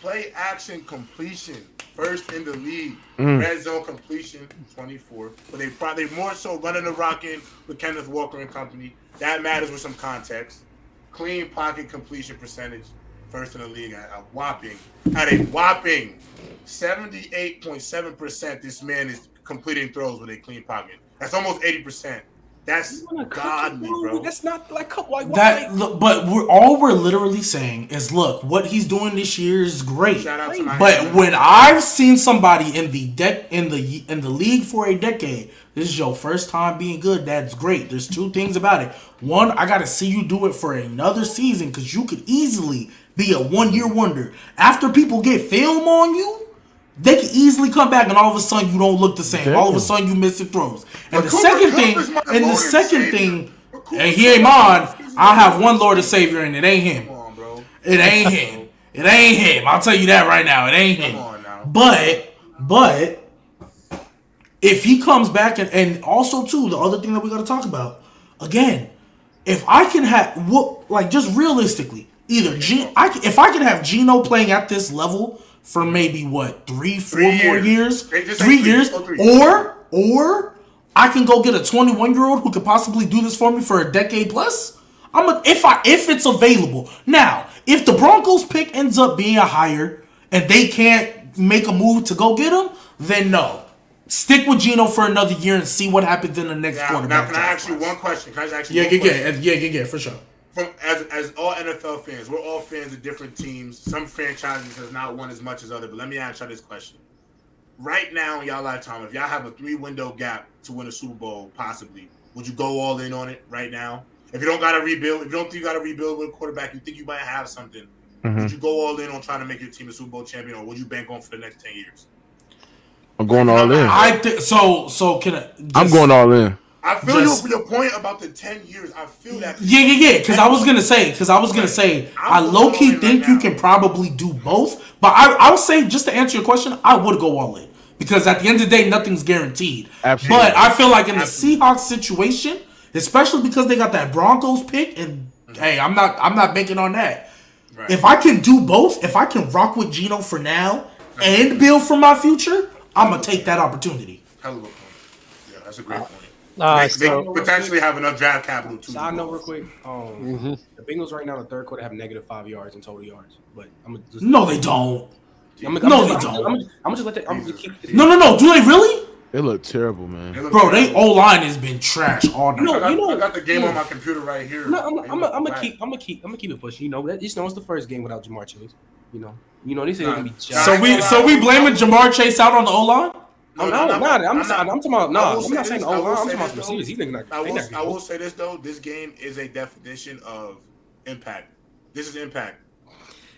Play 0.02 0.32
action 0.36 0.84
completion, 0.84 1.68
first 1.96 2.32
in 2.32 2.44
the 2.44 2.54
league. 2.58 2.98
Mm. 3.18 3.40
Red 3.40 3.62
zone 3.62 3.86
completion, 3.86 4.48
24. 4.74 5.32
But 5.52 5.60
they 5.60 5.70
probably 5.70 6.10
more 6.12 6.34
so 6.34 6.60
running 6.60 6.84
the 6.84 6.92
rock 6.92 7.24
in 7.24 7.42
with 7.68 7.78
Kenneth 7.78 8.08
Walker 8.08 8.42
and 8.42 8.50
company. 8.50 8.96
That 9.20 9.42
matters 9.44 9.70
with 9.72 9.80
some 9.80 9.94
context. 9.94 10.64
Clean 11.12 11.50
pocket 11.50 11.90
completion 11.90 12.38
percentage, 12.38 12.86
first 13.30 13.56
in 13.56 13.62
the 13.62 13.68
league 13.68 13.94
at 13.94 14.10
a 14.10 14.24
whopping, 14.34 14.78
at 15.16 15.32
a 15.32 15.38
whopping 15.46 16.20
78.7%. 16.66 18.62
This 18.62 18.84
man 18.84 19.10
is 19.10 19.30
completing 19.44 19.94
throws 19.94 20.20
with 20.20 20.30
a 20.30 20.38
clean 20.38 20.64
pocket. 20.64 20.98
That's 21.20 21.34
almost 21.34 21.62
80%. 21.62 22.22
That's 22.68 23.02
godly, 23.30 23.88
bro. 23.88 24.20
That's 24.20 24.44
not 24.44 24.70
like 24.70 24.90
come 24.90 25.10
like 25.10 25.34
That, 25.34 25.74
look, 25.74 26.02
but 26.02 26.28
we're 26.28 26.50
all 26.50 26.82
we're 26.82 26.92
literally 26.92 27.42
saying 27.42 27.92
is, 27.92 28.12
look, 28.12 28.44
what 28.44 28.66
he's 28.66 28.86
doing 28.86 29.16
this 29.16 29.40
year 29.40 29.64
is 29.64 29.82
great. 29.82 30.20
Shout 30.20 30.42
out 30.42 30.54
to 30.54 30.64
my 30.64 30.78
But 30.78 31.14
when 31.16 31.34
I've 31.34 31.82
seen 31.82 32.18
somebody 32.18 32.78
in 32.78 32.92
the 32.92 33.08
de- 33.08 33.56
in 33.56 33.70
the 33.70 34.04
in 34.10 34.20
the 34.20 34.30
league 34.30 34.66
for 34.66 34.86
a 34.86 34.96
decade, 34.96 35.50
this 35.76 35.88
is 35.88 35.98
your 35.98 36.14
first 36.14 36.50
time 36.50 36.78
being 36.78 37.00
good. 37.00 37.26
That's 37.26 37.54
great. 37.54 37.90
There's 37.90 38.06
two 38.06 38.32
things 38.32 38.58
about 38.58 38.84
it. 38.84 38.92
One, 39.22 39.52
I 39.52 39.66
got 39.66 39.78
to 39.78 39.88
see 39.88 40.08
you 40.08 40.28
do 40.28 40.46
it 40.46 40.54
for 40.54 40.74
another 40.74 41.24
season 41.24 41.68
because 41.68 41.94
you 41.94 42.04
could 42.04 42.24
easily 42.26 42.92
be 43.16 43.32
a 43.32 43.40
one 43.40 43.72
year 43.72 43.88
wonder. 43.88 44.34
After 44.58 44.90
people 44.90 45.22
get 45.22 45.50
film 45.50 45.88
on 45.88 46.16
you, 46.16 46.47
they 47.00 47.16
can 47.16 47.30
easily 47.32 47.70
come 47.70 47.90
back 47.90 48.08
and 48.08 48.18
all 48.18 48.32
of 48.32 48.38
a 48.38 48.40
sudden 48.40 48.72
you 48.72 48.80
don't 48.80 49.00
look 49.00 49.16
the 49.16 49.24
same. 49.24 49.56
All 49.56 49.70
of 49.70 49.76
a 49.76 49.80
sudden 49.80 50.08
you 50.08 50.16
miss 50.16 50.40
the 50.40 50.46
throws. 50.46 50.86
And 51.12 51.24
the 51.24 51.30
second 51.30 51.72
thing, 51.72 51.98
and 52.28 52.46
the 52.46 52.56
second 52.56 53.12
thing, 53.12 53.54
and 53.92 54.14
he 54.14 54.28
ain't 54.28 54.44
mine. 54.44 54.88
I 55.18 55.36
have 55.36 55.62
one 55.62 55.80
Lord 55.80 55.98
and 55.98 56.06
Savior. 56.06 56.42
And 56.42 56.56
it 56.56 56.64
ain't 56.64 56.84
him. 56.84 57.10
On. 57.10 57.66
It 57.84 58.00
ain't 58.00 58.34
him. 58.34 58.70
It 58.94 59.06
ain't 59.06 59.38
him. 59.38 59.68
I'll 59.68 59.82
tell 59.82 59.96
you 59.96 60.08
that 60.08 60.28
right 60.28 60.46
now. 60.46 60.68
It 60.68 60.72
ain't 60.72 61.00
him. 61.00 61.12
Come 61.14 61.24
on 61.24 61.44
now. 61.44 61.64
But, 61.66 62.36
but, 62.60 63.28
if 64.62 64.84
he 64.84 65.02
comes 65.02 65.30
back 65.30 65.60
and, 65.60 65.70
and 65.70 66.04
also 66.04 66.46
too, 66.46 66.70
the 66.70 66.78
other 66.78 67.00
thing 67.00 67.14
that 67.14 67.24
we 67.24 67.30
got 67.30 67.40
to 67.40 67.46
talk 67.46 67.66
about 67.66 68.04
again, 68.42 68.90
if 69.46 69.64
I 69.68 69.90
can 69.90 70.04
have 70.04 70.50
what 70.50 70.90
like 70.90 71.10
just 71.10 71.36
realistically, 71.38 72.08
either 72.28 72.58
G, 72.58 72.92
I 72.96 73.08
if 73.24 73.40
I 73.40 73.52
can 73.52 73.62
have 73.62 73.84
Gino 73.84 74.22
playing 74.22 74.52
at 74.52 74.68
this 74.68 74.92
level 74.92 75.42
for 75.68 75.84
maybe 75.84 76.26
what 76.26 76.66
three, 76.66 76.98
four 76.98 77.20
Three 77.20 77.44
more 77.44 77.58
years. 77.58 78.10
years, 78.12 78.38
three 78.40 78.58
years, 78.58 78.90
three. 78.90 79.20
or 79.42 79.76
or 79.92 80.54
I 80.96 81.10
can 81.10 81.26
go 81.26 81.44
get 81.44 81.54
a 81.56 81.64
21 81.64 82.14
year 82.14 82.26
old 82.26 82.42
who 82.42 82.52
could 82.52 82.64
possibly 82.64 83.06
do 83.06 83.22
this 83.22 83.36
for 83.38 83.52
me 83.52 83.62
for 83.62 83.82
a 83.82 83.92
decade 83.92 84.30
plus. 84.30 84.80
I'm 85.14 85.28
a, 85.28 85.42
if 85.46 85.66
I 85.66 85.82
if 85.86 86.08
it's 86.10 86.26
available 86.26 86.90
now. 87.06 87.48
If 87.66 87.86
the 87.86 87.92
Broncos 87.92 88.46
pick 88.46 88.74
ends 88.78 88.98
up 88.98 89.18
being 89.18 89.36
a 89.38 89.46
higher 89.46 90.02
and 90.32 90.50
they 90.50 90.70
can't 90.70 91.38
make 91.38 91.68
a 91.68 91.74
move 91.74 92.06
to 92.06 92.16
go 92.16 92.34
get 92.38 92.54
him, 92.54 92.74
then 92.98 93.30
no. 93.30 93.64
Stick 94.08 94.48
with 94.48 94.62
Geno 94.62 94.88
for 94.88 95.06
another 95.06 95.34
year 95.34 95.56
and 95.56 95.68
see 95.68 95.92
what 95.92 96.06
happens 96.06 96.38
in 96.38 96.48
the 96.48 96.56
next 96.56 96.78
Now, 96.78 97.02
now 97.02 97.26
can 97.26 97.36
I 97.36 97.40
ask 97.52 97.68
you 97.68 97.78
one 97.78 97.98
question? 97.98 98.32
Can 98.34 98.44
I 98.48 98.60
ask 98.60 98.72
you 98.72 98.78
Yeah, 98.78 98.84
one 98.88 98.94
yeah, 98.96 99.00
question? 99.02 99.44
yeah, 99.44 99.54
yeah, 99.54 99.60
yeah, 99.60 99.80
yeah, 99.80 99.86
for 99.86 100.00
sure. 100.00 100.14
From 100.58 100.70
as 100.84 101.04
as 101.12 101.34
all 101.38 101.54
NFL 101.54 102.04
fans, 102.04 102.32
we're 102.32 102.42
all 102.42 102.60
fans 102.60 102.92
of 102.92 103.04
different 103.04 103.38
teams. 103.38 103.78
Some 103.78 104.08
franchises 104.08 104.76
has 104.78 104.92
not 104.92 105.16
won 105.16 105.30
as 105.30 105.40
much 105.40 105.62
as 105.62 105.72
other. 105.72 105.88
But 105.88 105.98
let 105.98 106.10
me 106.10 106.18
ask 106.18 106.40
y'all 106.40 106.50
this 106.50 106.62
question: 106.62 106.98
Right 107.78 108.12
now 108.12 108.42
in 108.42 108.48
y'all 108.48 108.64
lifetime, 108.64 109.04
if 109.04 109.14
y'all 109.14 109.28
have 109.28 109.46
a 109.46 109.52
three 109.52 109.76
window 109.76 110.12
gap 110.14 110.48
to 110.64 110.74
win 110.74 110.88
a 110.88 110.92
Super 110.92 111.14
Bowl, 111.14 111.52
possibly, 111.56 112.10
would 112.34 112.48
you 112.48 112.54
go 112.54 112.80
all 112.80 112.98
in 113.02 113.14
on 113.14 113.30
it 113.30 113.46
right 113.50 113.70
now? 113.70 114.04
If 114.34 114.42
you 114.42 114.48
don't 114.48 114.60
got 114.60 114.72
to 114.72 114.80
rebuild, 114.80 115.22
if 115.22 115.28
you 115.28 115.34
don't 115.34 115.44
think 115.44 115.62
you 115.62 115.64
got 115.64 115.74
to 115.74 115.80
rebuild 115.80 116.18
with 116.18 116.30
a 116.30 116.32
quarterback, 116.32 116.74
you 116.74 116.80
think 116.80 116.98
you 116.98 117.06
might 117.06 117.20
have 117.20 117.48
something. 117.48 117.86
Mhm. 118.24 118.42
Would 118.42 118.52
you 118.52 118.58
go 118.58 118.88
all 118.88 119.00
in 119.00 119.12
on 119.12 119.22
trying 119.22 119.42
to 119.42 119.46
make 119.46 119.62
your 119.62 119.70
team 119.70 119.90
a 119.90 119.94
Super 119.94 120.10
Bowl 120.10 120.24
champion, 120.24 120.58
or 120.58 120.66
would 120.66 120.80
you 120.80 120.86
bank 120.86 121.12
on 121.12 121.22
for 121.22 121.30
the 121.30 121.38
next 121.38 121.64
ten 121.64 121.76
years? 121.76 122.08
I'm 123.20 123.28
going 123.28 123.48
all 123.48 123.72
in. 123.72 123.88
I 123.88 124.18
think 124.18 124.42
so. 124.42 124.88
So 124.88 125.20
can 125.20 125.36
I? 125.36 125.52
I'm 125.76 125.92
going 125.92 126.10
all 126.10 126.32
in. 126.32 126.58
I 126.88 127.00
feel 127.00 127.20
Just- 127.20 127.44
your, 127.48 127.60
your 127.60 127.68
point 127.68 127.92
about 127.96 128.20
the 128.20 128.30
ten 128.30 128.66
years. 128.66 128.92
I 128.96 129.06
feel 129.06 129.40
that. 129.40 129.60
Yeah, 129.60 129.80
yeah, 129.82 130.12
yeah. 130.12 130.18
Because 130.20 130.40
I 130.40 130.48
was 130.48 130.66
gonna 130.66 130.82
say, 130.82 131.12
because 131.12 131.30
I 131.30 131.40
was 131.40 131.52
gonna 131.52 131.68
say, 131.68 132.10
I 132.18 132.40
I'm 132.40 132.54
low 132.54 132.72
key 132.72 132.96
think 132.96 133.22
right 133.22 133.30
you 133.30 133.40
can 133.40 133.56
probably 133.56 134.10
do 134.10 134.34
both. 134.34 134.84
But 135.02 135.14
I, 135.16 135.34
I 135.34 135.50
would 135.52 135.60
say, 135.60 135.88
just 135.88 136.06
to 136.06 136.14
answer 136.14 136.38
your 136.38 136.46
question, 136.46 136.80
I 136.84 136.96
would 136.96 137.20
go 137.20 137.38
all 137.38 137.56
in 137.58 137.68
because 137.98 138.28
at 138.28 138.42
the 138.42 138.48
end 138.48 138.62
of 138.62 138.70
the 138.70 138.76
day, 138.76 138.90
nothing's 138.90 139.24
guaranteed. 139.24 139.90
Absolutely. 140.04 140.38
But 140.38 140.58
I 140.58 140.72
feel 140.74 140.90
like 140.90 141.08
in 141.08 141.16
the 141.16 141.22
Absolutely. 141.22 141.60
Seahawks 141.60 141.80
situation, 141.80 142.60
especially 142.94 143.44
because 143.44 143.68
they 143.68 143.76
got 143.76 143.92
that 143.92 144.14
Broncos 144.14 144.64
pick, 144.64 144.98
and 144.98 145.32
mm-hmm. 145.48 145.62
hey, 145.62 145.80
I'm 145.80 145.94
not, 145.94 146.18
I'm 146.22 146.36
not 146.36 146.54
banking 146.56 146.78
on 146.78 146.94
that. 146.94 147.32
Right. 147.76 147.92
If 147.92 148.06
I 148.06 148.16
can 148.16 148.40
do 148.42 148.62
both, 148.62 149.04
if 149.04 149.16
I 149.16 149.26
can 149.26 149.50
rock 149.52 149.76
with 149.76 149.92
Geno 149.92 150.20
for 150.20 150.40
now 150.40 150.88
and 151.22 151.60
build 151.60 151.84
for 151.84 151.98
my 151.98 152.16
future, 152.16 152.70
I'm 152.96 153.12
gonna 153.12 153.22
take 153.22 153.46
that 153.46 153.60
opportunity. 153.60 154.24
Hell 154.42 154.54
of 154.54 154.58
a 154.58 154.62
point. 154.62 154.74
Yeah, 155.52 155.60
that's 155.64 155.80
a 155.80 155.84
great 155.84 156.00
uh, 156.00 156.06
point. 156.06 156.27
All 156.60 156.76
right, 156.78 156.92
they, 156.92 157.06
so 157.08 157.32
they 157.34 157.40
potentially 157.42 157.80
have 157.80 157.98
enough 157.98 158.18
draft 158.18 158.46
capital 158.46 158.78
to. 158.78 158.92
Side 158.92 159.12
do 159.12 159.18
note, 159.18 159.32
real 159.32 159.42
quick. 159.42 159.64
Um, 159.86 159.92
Mhm. 160.40 160.60
the 160.76 160.82
Bengals 160.84 161.12
right 161.12 161.26
now, 161.26 161.36
in 161.38 161.44
the 161.44 161.48
third 161.50 161.66
quarter, 161.66 161.84
have 161.84 161.94
negative 161.94 162.26
five 162.26 162.48
yards 162.48 162.76
in 162.76 162.82
total 162.82 163.04
yards. 163.04 163.38
But 163.56 163.68
I'm 163.86 163.94
gonna 163.94 164.04
just 164.12 164.24
No, 164.24 164.46
they 164.46 164.60
don't. 164.60 165.08
I'm 165.66 165.74
No, 165.74 165.80
gonna, 165.80 165.96
I'm 165.96 166.08
they 166.08 166.14
don't. 166.20 166.36
I'm 166.36 166.44
gonna, 166.44 166.66
I'm 166.86 166.94
just 166.94 167.06
let 167.06 167.16
that. 167.16 167.30
I'm 167.30 167.42
gonna 167.42 167.54
keep. 167.54 167.94
No, 167.94 168.08
no, 168.08 168.18
no. 168.18 168.38
Do 168.38 168.52
they 168.54 168.60
really? 168.62 169.08
They 169.34 169.42
look 169.42 169.62
terrible, 169.62 170.08
man. 170.08 170.34
They 170.34 170.40
look 170.40 170.52
Bro, 170.54 170.72
they 170.72 170.84
terrible. 170.88 171.02
O 171.02 171.14
line 171.14 171.42
has 171.42 171.58
been 171.58 171.80
trash 171.80 172.32
all 172.34 172.54
night. 172.54 172.62
No, 172.64 172.76
I 172.76 172.80
got, 172.80 172.92
you 172.92 172.98
know- 172.98 173.10
I 173.10 173.18
got 173.18 173.34
the 173.34 173.42
game 173.42 173.64
on 173.66 173.76
my 173.76 173.84
computer 173.84 174.22
right 174.22 174.48
here. 174.48 174.68
No, 174.68 174.80
I'm, 174.80 175.00
I'm, 175.12 175.24
I'm 175.24 175.44
gonna 175.44 175.60
keep, 175.60 175.74
I'm 175.82 175.90
gonna 175.90 175.98
keep, 176.02 176.24
I'm 176.24 176.30
gonna 176.32 176.38
keep 176.38 176.52
it 176.52 176.62
pushing. 176.62 176.86
You 176.86 176.90
know, 176.92 177.06
that, 177.08 177.22
you 177.22 177.30
know, 177.36 177.46
it's 177.46 177.54
the 177.54 177.62
first 177.62 177.90
game 177.90 178.04
without 178.04 178.24
Ja'Marr 178.24 178.48
Chase. 178.48 178.74
You 179.14 179.20
know, 179.20 179.34
you 179.66 179.76
know, 179.76 179.86
these 179.86 179.98
things 179.98 180.08
Nah. 180.08 180.14
gonna 180.16 180.24
be. 180.26 180.30
Nah, 180.32 180.36
jacked. 180.40 180.66
So 180.66 180.80
we 180.82 181.02
so 181.02 181.26
we 181.26 181.40
blaming 181.40 181.74
Ja'Marr 181.74 182.14
Chase 182.14 182.40
out 182.40 182.54
on 182.54 182.66
the 182.66 182.72
O 182.72 182.86
line? 182.86 183.12
No, 183.58 183.70
no, 183.70 183.86
no, 183.88 183.94
I'm, 183.94 184.00
not- 184.00 184.22
I'm, 184.22 184.38
I'm, 184.40 184.68
talking 184.68 184.94
about 184.94 185.12
no. 185.12 185.20
I 185.20 185.36
will 185.36 185.46
I'm 185.46 185.54
not 185.54 185.66
saying 185.68 185.82
this, 185.82 185.88
oh, 185.90 185.92
I 186.06 186.10
I'm 186.12 186.16
talking 186.16 186.34
about 186.36 186.50
this, 186.50 186.58
receivers. 186.70 186.88
though. 186.98 187.04
These 187.06 187.14
like. 187.14 187.32
I 187.34 187.42
will, 187.42 187.60
I 187.76 187.82
will 187.82 188.00
say 188.00 188.18
this 188.18 188.34
though. 188.34 188.58
This 188.58 188.80
game 188.80 189.14
is 189.20 189.38
a 189.38 189.48
definition 189.48 190.20
of 190.26 190.62
impact. 191.06 191.54
This 191.94 192.08
is 192.08 192.16
impact. 192.16 192.62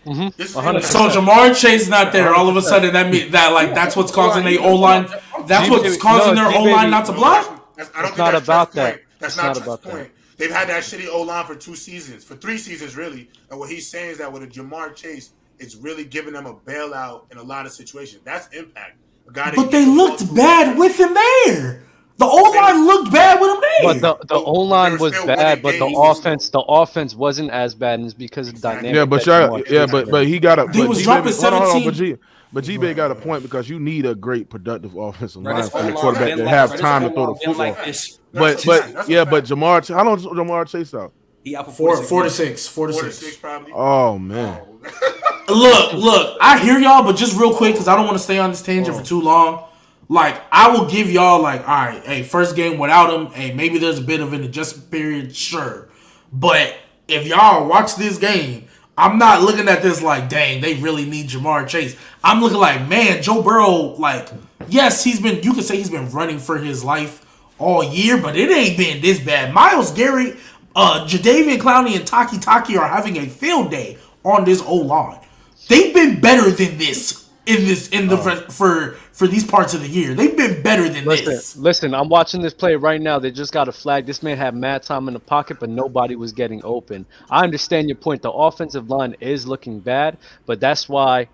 Mhm. 0.06 0.34
This 0.36 0.50
is 0.50 0.56
impact. 0.56 0.84
So 0.84 1.08
Ja'Marr 1.08 1.58
Chase 1.58 1.88
not 1.88 2.12
there. 2.12 2.34
All 2.34 2.48
of 2.48 2.56
a 2.56 2.62
sudden, 2.62 2.92
that 2.92 3.10
mean 3.10 3.30
that 3.32 3.52
like 3.52 3.74
that's 3.74 3.96
what's 3.96 4.12
causing 4.12 4.44
their 4.44 4.60
O 4.60 4.74
line. 4.76 5.06
That's 5.46 5.70
what's 5.70 5.96
causing 5.96 6.34
their 6.34 6.50
G- 6.50 6.56
O 6.56 6.62
line 6.64 6.90
not 6.90 7.06
to 7.06 7.12
block. 7.12 7.44
that's- 7.76 7.90
that's- 7.90 7.90
I 7.94 8.02
don't 8.02 8.08
It's 8.08 8.16
think 8.16 8.18
not 8.18 8.32
that's 8.32 8.44
about 8.44 8.72
that. 8.72 8.92
point. 8.94 9.02
That's 9.20 9.34
It's 9.34 9.36
not 9.36 9.42
not 9.42 9.52
Trent's 9.64 9.66
about 9.66 9.82
that. 9.98 10.10
They've 10.36 10.50
had 10.50 10.68
that 10.68 10.82
shitty 10.82 11.08
O 11.10 11.22
line 11.22 11.44
for 11.46 11.54
two 11.54 11.76
seasons, 11.76 12.24
for 12.24 12.34
three 12.34 12.56
seasons 12.58 12.96
really. 12.96 13.30
And 13.50 13.58
what 13.58 13.68
he's 13.70 13.86
saying 13.90 14.10
is 14.10 14.18
that 14.18 14.32
with 14.32 14.42
a 14.42 14.46
Ja'Marr 14.46 14.94
Chase, 14.94 15.32
it's 15.58 15.76
really 15.76 16.04
giving 16.04 16.32
them 16.32 16.46
a 16.46 16.54
bailout 16.54 17.30
in 17.30 17.36
a 17.38 17.42
lot 17.42 17.66
of 17.66 17.72
situations. 17.72 18.22
That's 18.24 18.48
impact. 18.56 18.96
A 19.36 19.52
But 19.56 19.70
they 19.70 19.86
looked 19.86 20.20
go 20.20 20.26
to- 20.26 20.34
bad 20.34 20.78
with 20.78 20.98
him 20.98 21.14
there. 21.14 21.82
The 22.18 22.26
O 22.26 22.36
line 22.50 22.86
looked 22.86 23.10
bad 23.12 23.40
with 23.40 23.50
him 23.50 23.60
there. 23.60 23.70
But 23.82 24.00
the 24.00 24.26
the 24.26 24.34
But 24.34 24.42
O 24.44 24.52
line 24.60 24.98
was 24.98 25.12
bad, 25.24 25.62
but 25.62 25.78
the 25.78 25.86
offense 25.86 26.50
the 26.50 26.60
offense 26.60 27.14
wasn't 27.14 27.50
as 27.50 27.74
bad, 27.74 27.94
and 28.00 28.04
it's 28.04 28.14
because 28.14 28.48
of 28.48 28.56
the 28.56 28.60
dynamic. 28.60 28.94
Yeah, 28.94 29.04
but 29.06 29.24
that 29.24 29.48
y'all, 29.48 29.62
yeah, 29.70 29.86
but 29.86 30.10
but 30.10 30.26
he 30.26 30.38
got 30.38 30.58
a. 30.58 30.70
He 30.70 30.86
was 30.86 30.98
G 30.98 31.04
dropping 31.04 31.24
Baby- 31.32 31.36
hold 31.36 31.54
on, 31.54 31.60
hold 31.62 31.76
on, 31.76 31.82
17. 31.82 31.84
But 31.88 31.94
G, 31.94 32.16
but 32.52 32.64
G 32.64 32.76
Bay 32.76 32.92
got 32.92 33.10
a 33.10 33.14
point 33.14 33.42
because 33.42 33.70
you 33.70 33.80
need 33.80 34.04
a 34.04 34.14
great 34.14 34.50
productive 34.50 34.94
offensive 34.96 35.42
Bro, 35.42 35.54
line 35.54 35.70
for 35.70 35.82
the 35.82 35.92
quarterback 35.92 36.36
been 36.36 36.44
that 36.44 36.48
have 36.48 36.78
time 36.78 37.04
to 37.04 37.10
throw 37.10 37.32
the 37.32 37.34
football. 37.36 37.54
like. 37.54 37.76
But 38.32 38.62
but 38.66 38.80
fact. 38.82 38.94
That's 38.94 39.08
a 39.08 39.12
yeah, 39.12 39.24
but 39.24 39.44
Ja'Marr, 39.44 39.94
how 39.94 40.04
long 40.04 40.18
is 40.18 40.26
Ja'Marr 40.26 40.68
Chase 40.68 40.92
out? 40.94 41.12
He 41.42 41.56
out 41.56 41.66
for 41.66 41.72
four 41.72 42.02
four 42.02 42.22
to 42.24 42.30
six, 42.30 42.66
four 42.66 42.86
to 42.88 42.92
Four 42.92 43.02
to 43.02 43.12
six. 43.12 43.26
six 43.26 43.36
probably. 43.36 43.72
Oh 43.74 44.18
man, 44.18 44.62
oh. 44.62 45.16
Look, 45.48 45.94
look, 45.94 46.38
I 46.40 46.58
hear 46.60 46.78
y'all, 46.78 47.02
but 47.02 47.16
just 47.16 47.36
real 47.36 47.52
quick, 47.52 47.74
because 47.74 47.88
I 47.88 47.96
don't 47.96 48.06
want 48.06 48.16
to 48.16 48.22
stay 48.22 48.38
on 48.38 48.50
this 48.50 48.62
tangent 48.62 48.94
for 48.94 49.02
oh. 49.02 49.04
too 49.04 49.20
long. 49.20 49.64
Like, 50.08 50.40
I 50.52 50.70
will 50.70 50.88
give 50.88 51.10
y'all, 51.10 51.42
like, 51.42 51.60
all 51.68 51.74
right, 51.74 52.02
hey, 52.04 52.22
first 52.22 52.54
game 52.54 52.78
without 52.78 53.12
him, 53.12 53.26
hey, 53.32 53.52
maybe 53.52 53.78
there's 53.78 53.98
a 53.98 54.02
bit 54.02 54.20
of 54.20 54.32
an 54.32 54.44
adjustment 54.44 54.90
period, 54.90 55.34
sure. 55.34 55.88
But 56.32 56.76
if 57.08 57.26
y'all 57.26 57.68
watch 57.68 57.96
this 57.96 58.18
game, 58.18 58.68
I'm 58.96 59.18
not 59.18 59.42
looking 59.42 59.68
at 59.68 59.82
this 59.82 60.02
like, 60.02 60.28
dang, 60.28 60.60
they 60.60 60.74
really 60.74 61.04
need 61.04 61.28
Ja'Marr 61.28 61.66
Chase. 61.66 61.96
I'm 62.22 62.40
looking 62.40 62.58
like, 62.58 62.88
man, 62.88 63.22
Joe 63.22 63.42
Burrow, 63.42 63.94
like, 63.98 64.28
yes, 64.68 65.02
he's 65.02 65.20
been, 65.20 65.42
you 65.42 65.52
could 65.52 65.64
say 65.64 65.76
he's 65.76 65.90
been 65.90 66.10
running 66.10 66.38
for 66.38 66.58
his 66.58 66.84
life 66.84 67.26
all 67.58 67.82
year, 67.84 68.20
but 68.20 68.36
it 68.36 68.50
ain't 68.50 68.76
been 68.76 69.00
this 69.00 69.20
bad. 69.20 69.54
Myles 69.54 69.92
Garrett, 69.92 70.36
uh, 70.76 71.06
Jadeveon 71.06 71.58
Clowney, 71.58 71.96
and 71.96 72.06
Taki 72.06 72.38
Taki 72.38 72.76
are 72.76 72.88
having 72.88 73.16
a 73.16 73.26
field 73.26 73.70
day 73.70 73.98
on 74.24 74.44
this 74.44 74.62
O 74.62 74.76
line. 74.76 75.20
They've 75.68 75.94
been 75.94 76.20
better 76.20 76.50
than 76.50 76.78
this 76.78 77.28
in 77.46 77.64
this 77.64 77.88
in 77.88 78.08
the 78.08 78.16
for, 78.16 78.36
for 78.52 78.96
for 79.12 79.26
these 79.26 79.44
parts 79.44 79.74
of 79.74 79.82
the 79.82 79.88
year. 79.88 80.14
They've 80.14 80.36
been 80.36 80.62
better 80.62 80.88
than 80.88 81.04
this. 81.04 81.26
Listen, 81.26 81.62
listen, 81.62 81.94
I'm 81.94 82.08
watching 82.08 82.40
this 82.40 82.54
play 82.54 82.74
right 82.76 83.00
now. 83.00 83.18
They 83.18 83.30
just 83.30 83.52
got 83.52 83.68
a 83.68 83.72
flag. 83.72 84.06
This 84.06 84.22
man 84.22 84.36
had 84.36 84.54
mad 84.54 84.82
time 84.82 85.08
in 85.08 85.14
the 85.14 85.20
pocket, 85.20 85.58
but 85.60 85.68
nobody 85.68 86.16
was 86.16 86.32
getting 86.32 86.60
open. 86.64 87.06
I 87.30 87.42
understand 87.42 87.88
your 87.88 87.96
point. 87.96 88.22
The 88.22 88.30
offensive 88.30 88.88
line 88.88 89.16
is 89.20 89.46
looking 89.46 89.80
bad, 89.80 90.18
but 90.46 90.60
that's 90.60 90.88
why 90.88 91.28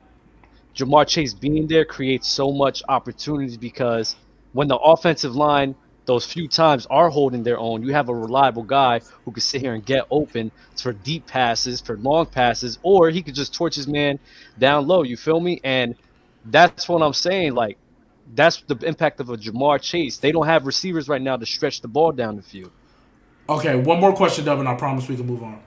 Ja'Marr 0.74 1.06
Chase 1.06 1.34
being 1.34 1.66
there 1.66 1.84
creates 1.84 2.28
so 2.28 2.52
much 2.52 2.82
opportunities 2.88 3.56
because 3.56 4.16
when 4.52 4.68
the 4.68 4.76
offensive 4.76 5.34
line 5.34 5.74
those 6.06 6.24
few 6.24 6.48
times 6.48 6.86
are 6.86 7.10
holding 7.10 7.42
their 7.42 7.58
own, 7.58 7.82
you 7.82 7.92
have 7.92 8.08
a 8.08 8.14
reliable 8.14 8.62
guy 8.62 9.00
who 9.24 9.32
can 9.32 9.40
sit 9.40 9.60
here 9.60 9.74
and 9.74 9.84
get 9.84 10.06
open 10.10 10.50
for 10.80 10.92
deep 10.92 11.26
passes, 11.26 11.80
for 11.80 11.96
long 11.98 12.26
passes, 12.26 12.78
or 12.82 13.10
he 13.10 13.22
could 13.22 13.34
just 13.34 13.52
torch 13.54 13.74
his 13.74 13.88
man 13.88 14.18
down 14.58 14.86
low. 14.86 15.02
You 15.02 15.16
feel 15.16 15.40
me? 15.40 15.60
And 15.64 15.94
that's 16.44 16.88
what 16.88 17.02
I'm 17.02 17.12
saying. 17.12 17.54
Like, 17.54 17.76
that's 18.34 18.62
the 18.66 18.76
impact 18.86 19.20
of 19.20 19.30
a 19.30 19.36
Ja'Marr 19.36 19.80
Chase. 19.80 20.18
They 20.18 20.32
don't 20.32 20.46
have 20.46 20.66
receivers 20.66 21.08
right 21.08 21.22
now 21.22 21.36
to 21.36 21.46
stretch 21.46 21.80
the 21.80 21.88
ball 21.88 22.12
down 22.12 22.36
the 22.36 22.42
field. 22.42 22.70
Okay, 23.48 23.76
one 23.76 24.00
more 24.00 24.12
question, 24.14 24.44
Dub, 24.44 24.58
and 24.58 24.68
I 24.68 24.74
promise 24.74 25.08
we 25.08 25.16
can 25.16 25.26
move 25.26 25.42
on. 25.42 25.60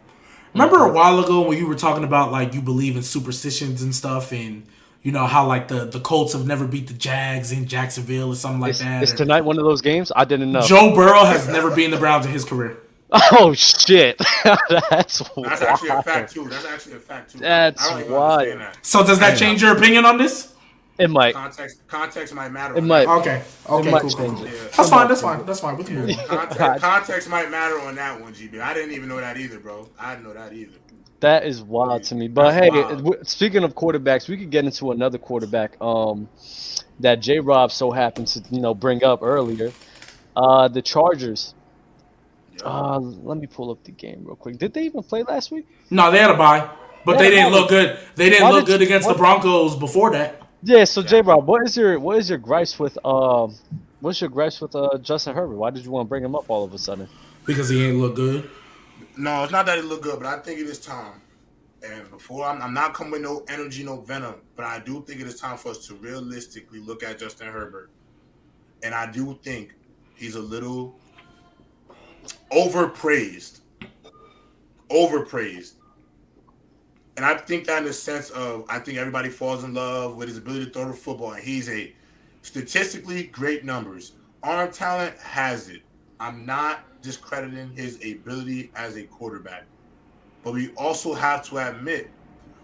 Remember 0.54 0.84
a 0.84 0.92
while 0.92 1.24
ago 1.24 1.48
when 1.48 1.58
you 1.58 1.68
were 1.68 1.76
talking 1.76 2.04
about 2.04 2.32
like 2.32 2.54
you 2.54 2.62
believe 2.62 2.96
in 2.96 3.04
superstitions 3.04 3.82
and 3.82 3.94
stuff, 3.94 4.34
and 4.34 4.66
you 5.02 5.12
know 5.12 5.26
how 5.26 5.46
like 5.48 5.68
the 5.68 5.86
the 5.86 6.00
Colts 6.00 6.34
have 6.34 6.46
never 6.46 6.68
beat 6.68 6.88
the 6.88 6.94
Jags 6.94 7.52
in 7.52 7.66
Jacksonville 7.68 8.30
or 8.30 8.36
something 8.36 8.60
like 8.60 8.72
Is, 8.72 8.80
that. 8.80 9.04
is 9.04 9.14
or- 9.14 9.18
tonight 9.18 9.42
one 9.42 9.58
of 9.58 9.64
those 9.66 9.82
games? 9.82 10.12
I 10.16 10.26
didn't 10.26 10.52
know. 10.52 10.62
Joe 10.62 10.94
Burrow 10.94 11.24
has 11.26 11.48
never 11.58 11.74
beaten 11.74 11.92
the 11.92 11.98
Browns 11.98 12.26
in 12.26 12.32
his 12.32 12.46
career. 12.46 12.78
oh 13.12 13.54
shit, 13.56 14.18
that's 14.44 15.20
That's 15.36 15.62
actually 15.64 15.90
a 15.90 16.04
fact 16.04 16.32
too. 16.32 16.48
That's 16.48 16.66
actually 16.66 16.94
a 16.94 17.00
fact 17.00 17.32
too. 17.32 17.40
That's 17.40 17.84
I 17.90 18.04
wild. 18.04 18.60
that. 18.60 18.86
So 18.86 19.04
does 19.04 19.18
that 19.20 19.38
change 19.38 19.62
your 19.64 19.76
opinion 19.76 20.06
on 20.06 20.18
this? 20.20 20.54
It 21.00 21.10
might. 21.10 21.34
Context, 21.34 21.82
context 21.88 22.34
might 22.36 22.50
matter. 22.50 22.76
It 22.76 22.82
might. 22.84 23.06
that. 23.06 23.20
Okay, 23.22 23.42
okay, 23.70 23.90
might 23.90 24.02
cool, 24.02 24.10
cool, 24.12 24.26
change 24.28 24.38
cool. 24.40 24.46
it. 24.48 24.52
Yeah. 24.54 24.60
That's 24.76 24.90
fine. 24.90 25.08
That's 25.08 25.22
fine. 25.22 25.46
That's 25.46 25.60
fine. 25.62 25.78
We 25.78 25.86
can 25.86 25.96
move. 26.06 26.18
Context, 26.28 26.82
context 26.84 27.30
might 27.30 27.50
matter 27.50 27.80
on 27.80 27.96
that 27.96 28.20
one, 28.20 28.34
GB. 28.34 28.60
I 28.62 28.74
didn't 28.74 28.92
even 28.92 29.08
know 29.08 29.18
that 29.18 29.38
either, 29.38 29.60
bro. 29.60 29.88
I 29.98 30.14
didn't 30.14 30.28
know 30.28 30.34
that 30.34 30.52
either. 30.54 30.74
That 31.22 31.46
is 31.46 31.62
wild 31.62 32.04
to 32.06 32.16
me. 32.16 32.28
But 32.30 32.52
That's 32.54 32.66
hey, 32.66 32.70
wild. 32.70 33.28
speaking 33.28 33.64
of 33.64 33.76
quarterbacks, 33.76 34.30
we 34.30 34.38
could 34.38 34.50
get 34.52 34.64
into 34.66 34.92
another 34.92 35.18
quarterback 35.18 35.76
um, 35.82 36.30
that 37.00 37.22
J. 37.22 37.40
Rob 37.40 37.72
so 37.72 37.92
happened 37.92 38.28
to 38.28 38.44
you 38.50 38.62
know 38.62 38.74
bring 38.74 39.04
up 39.04 39.20
earlier. 39.22 39.72
Uh, 40.36 40.68
the 40.70 40.82
Chargers. 40.82 41.54
Uh, 42.64 43.00
let 43.00 43.38
me 43.38 43.48
pull 43.48 43.72
up 43.72 43.84
the 43.86 43.92
game 43.92 44.24
real 44.26 44.36
quick. 44.36 44.58
Did 44.58 44.74
they 44.74 44.84
even 44.84 45.02
play 45.04 45.24
last 45.24 45.50
week? 45.52 45.66
No, 45.90 46.12
they 46.12 46.20
had 46.20 46.30
a 46.32 46.38
bye, 46.38 46.70
but 47.06 47.18
they 47.18 47.26
Yeah, 47.26 47.44
didn't 47.44 47.52
look 47.54 47.70
good. 47.70 47.98
They 48.16 48.30
didn't 48.30 48.44
why 48.46 48.52
look 48.52 48.66
did 48.66 48.72
good 48.72 48.80
you- 48.82 48.88
against 48.88 49.08
the 49.08 49.14
Broncos 49.16 49.76
before 49.76 50.12
that. 50.12 50.42
Yeah. 50.64 50.84
So 50.84 51.02
J. 51.02 51.22
Rob, 51.22 51.46
what 51.48 51.66
is 51.66 51.76
your 51.78 52.00
what 52.00 52.18
is 52.18 52.30
your 52.30 52.38
gripes 52.38 52.78
with 52.80 52.98
um, 53.06 53.56
what's 54.02 54.20
your 54.20 54.30
gripes 54.30 54.60
with 54.62 54.76
uh 54.76 54.98
Justin 55.00 55.36
Herbert? 55.36 55.56
Why 55.56 55.70
did 55.70 55.86
you 55.86 55.92
want 55.92 56.06
to 56.06 56.10
bring 56.10 56.24
him 56.24 56.36
up 56.36 56.46
all 56.50 56.64
of 56.66 56.74
a 56.74 56.78
sudden? 56.78 57.08
Because 57.46 57.70
he 57.70 57.86
ain't 57.86 57.98
look 57.98 58.16
good. 58.16 58.50
No, 59.18 59.44
it's 59.44 59.52
not 59.52 59.66
that 59.66 59.78
it 59.78 59.86
look 59.86 60.04
good, 60.04 60.20
but 60.20 60.28
I 60.28 60.40
think 60.40 60.60
it 60.60 60.68
is 60.68 60.80
time. 60.80 61.22
And 61.84 62.10
before 62.10 62.46
I'm, 62.46 62.62
I'm 62.62 62.74
not 62.74 62.94
coming 62.94 63.14
with 63.14 63.22
no 63.22 63.46
energy, 63.48 63.84
no 63.84 64.02
venom, 64.02 64.36
but 64.56 64.66
I 64.66 64.80
do 64.80 65.02
think 65.04 65.22
it 65.22 65.28
is 65.28 65.40
time 65.40 65.58
for 65.58 65.70
us 65.70 65.88
to 65.88 65.96
realistically 65.96 66.80
look 66.80 67.04
at 67.04 67.20
Justin 67.20 67.48
Herbert. 67.48 67.90
And 68.84 68.94
I 68.94 69.12
do 69.12 69.38
think 69.44 69.76
he's 70.16 70.36
a 70.36 70.42
little 70.42 70.96
overpraised. 72.52 73.62
Overpraised. 74.90 75.74
And 77.18 77.26
I 77.26 77.36
think 77.36 77.66
that 77.68 77.80
in 77.80 77.86
the 77.86 77.94
sense 77.94 78.30
of 78.30 78.66
I 78.70 78.80
think 78.80 78.98
everybody 78.98 79.30
falls 79.30 79.64
in 79.64 79.74
love 79.74 80.16
with 80.16 80.30
his 80.30 80.38
ability 80.38 80.66
to 80.66 80.72
throw 80.72 80.88
the 80.88 80.94
football, 80.94 81.34
and 81.34 81.44
he's 81.44 81.70
a 81.70 81.94
statistically 82.42 83.24
great 83.24 83.66
numbers. 83.66 84.14
Arm 84.42 84.72
talent 84.72 85.18
has 85.18 85.70
it. 85.70 85.82
I'm 86.20 86.46
not 86.46 86.86
discrediting 87.02 87.72
his 87.76 87.96
ability 87.98 88.72
as 88.76 88.98
a 88.98 89.04
quarterback. 89.04 89.66
But 90.44 90.54
we 90.54 90.72
also 90.76 91.14
have 91.14 91.44
to 91.50 91.58
admit, 91.58 92.10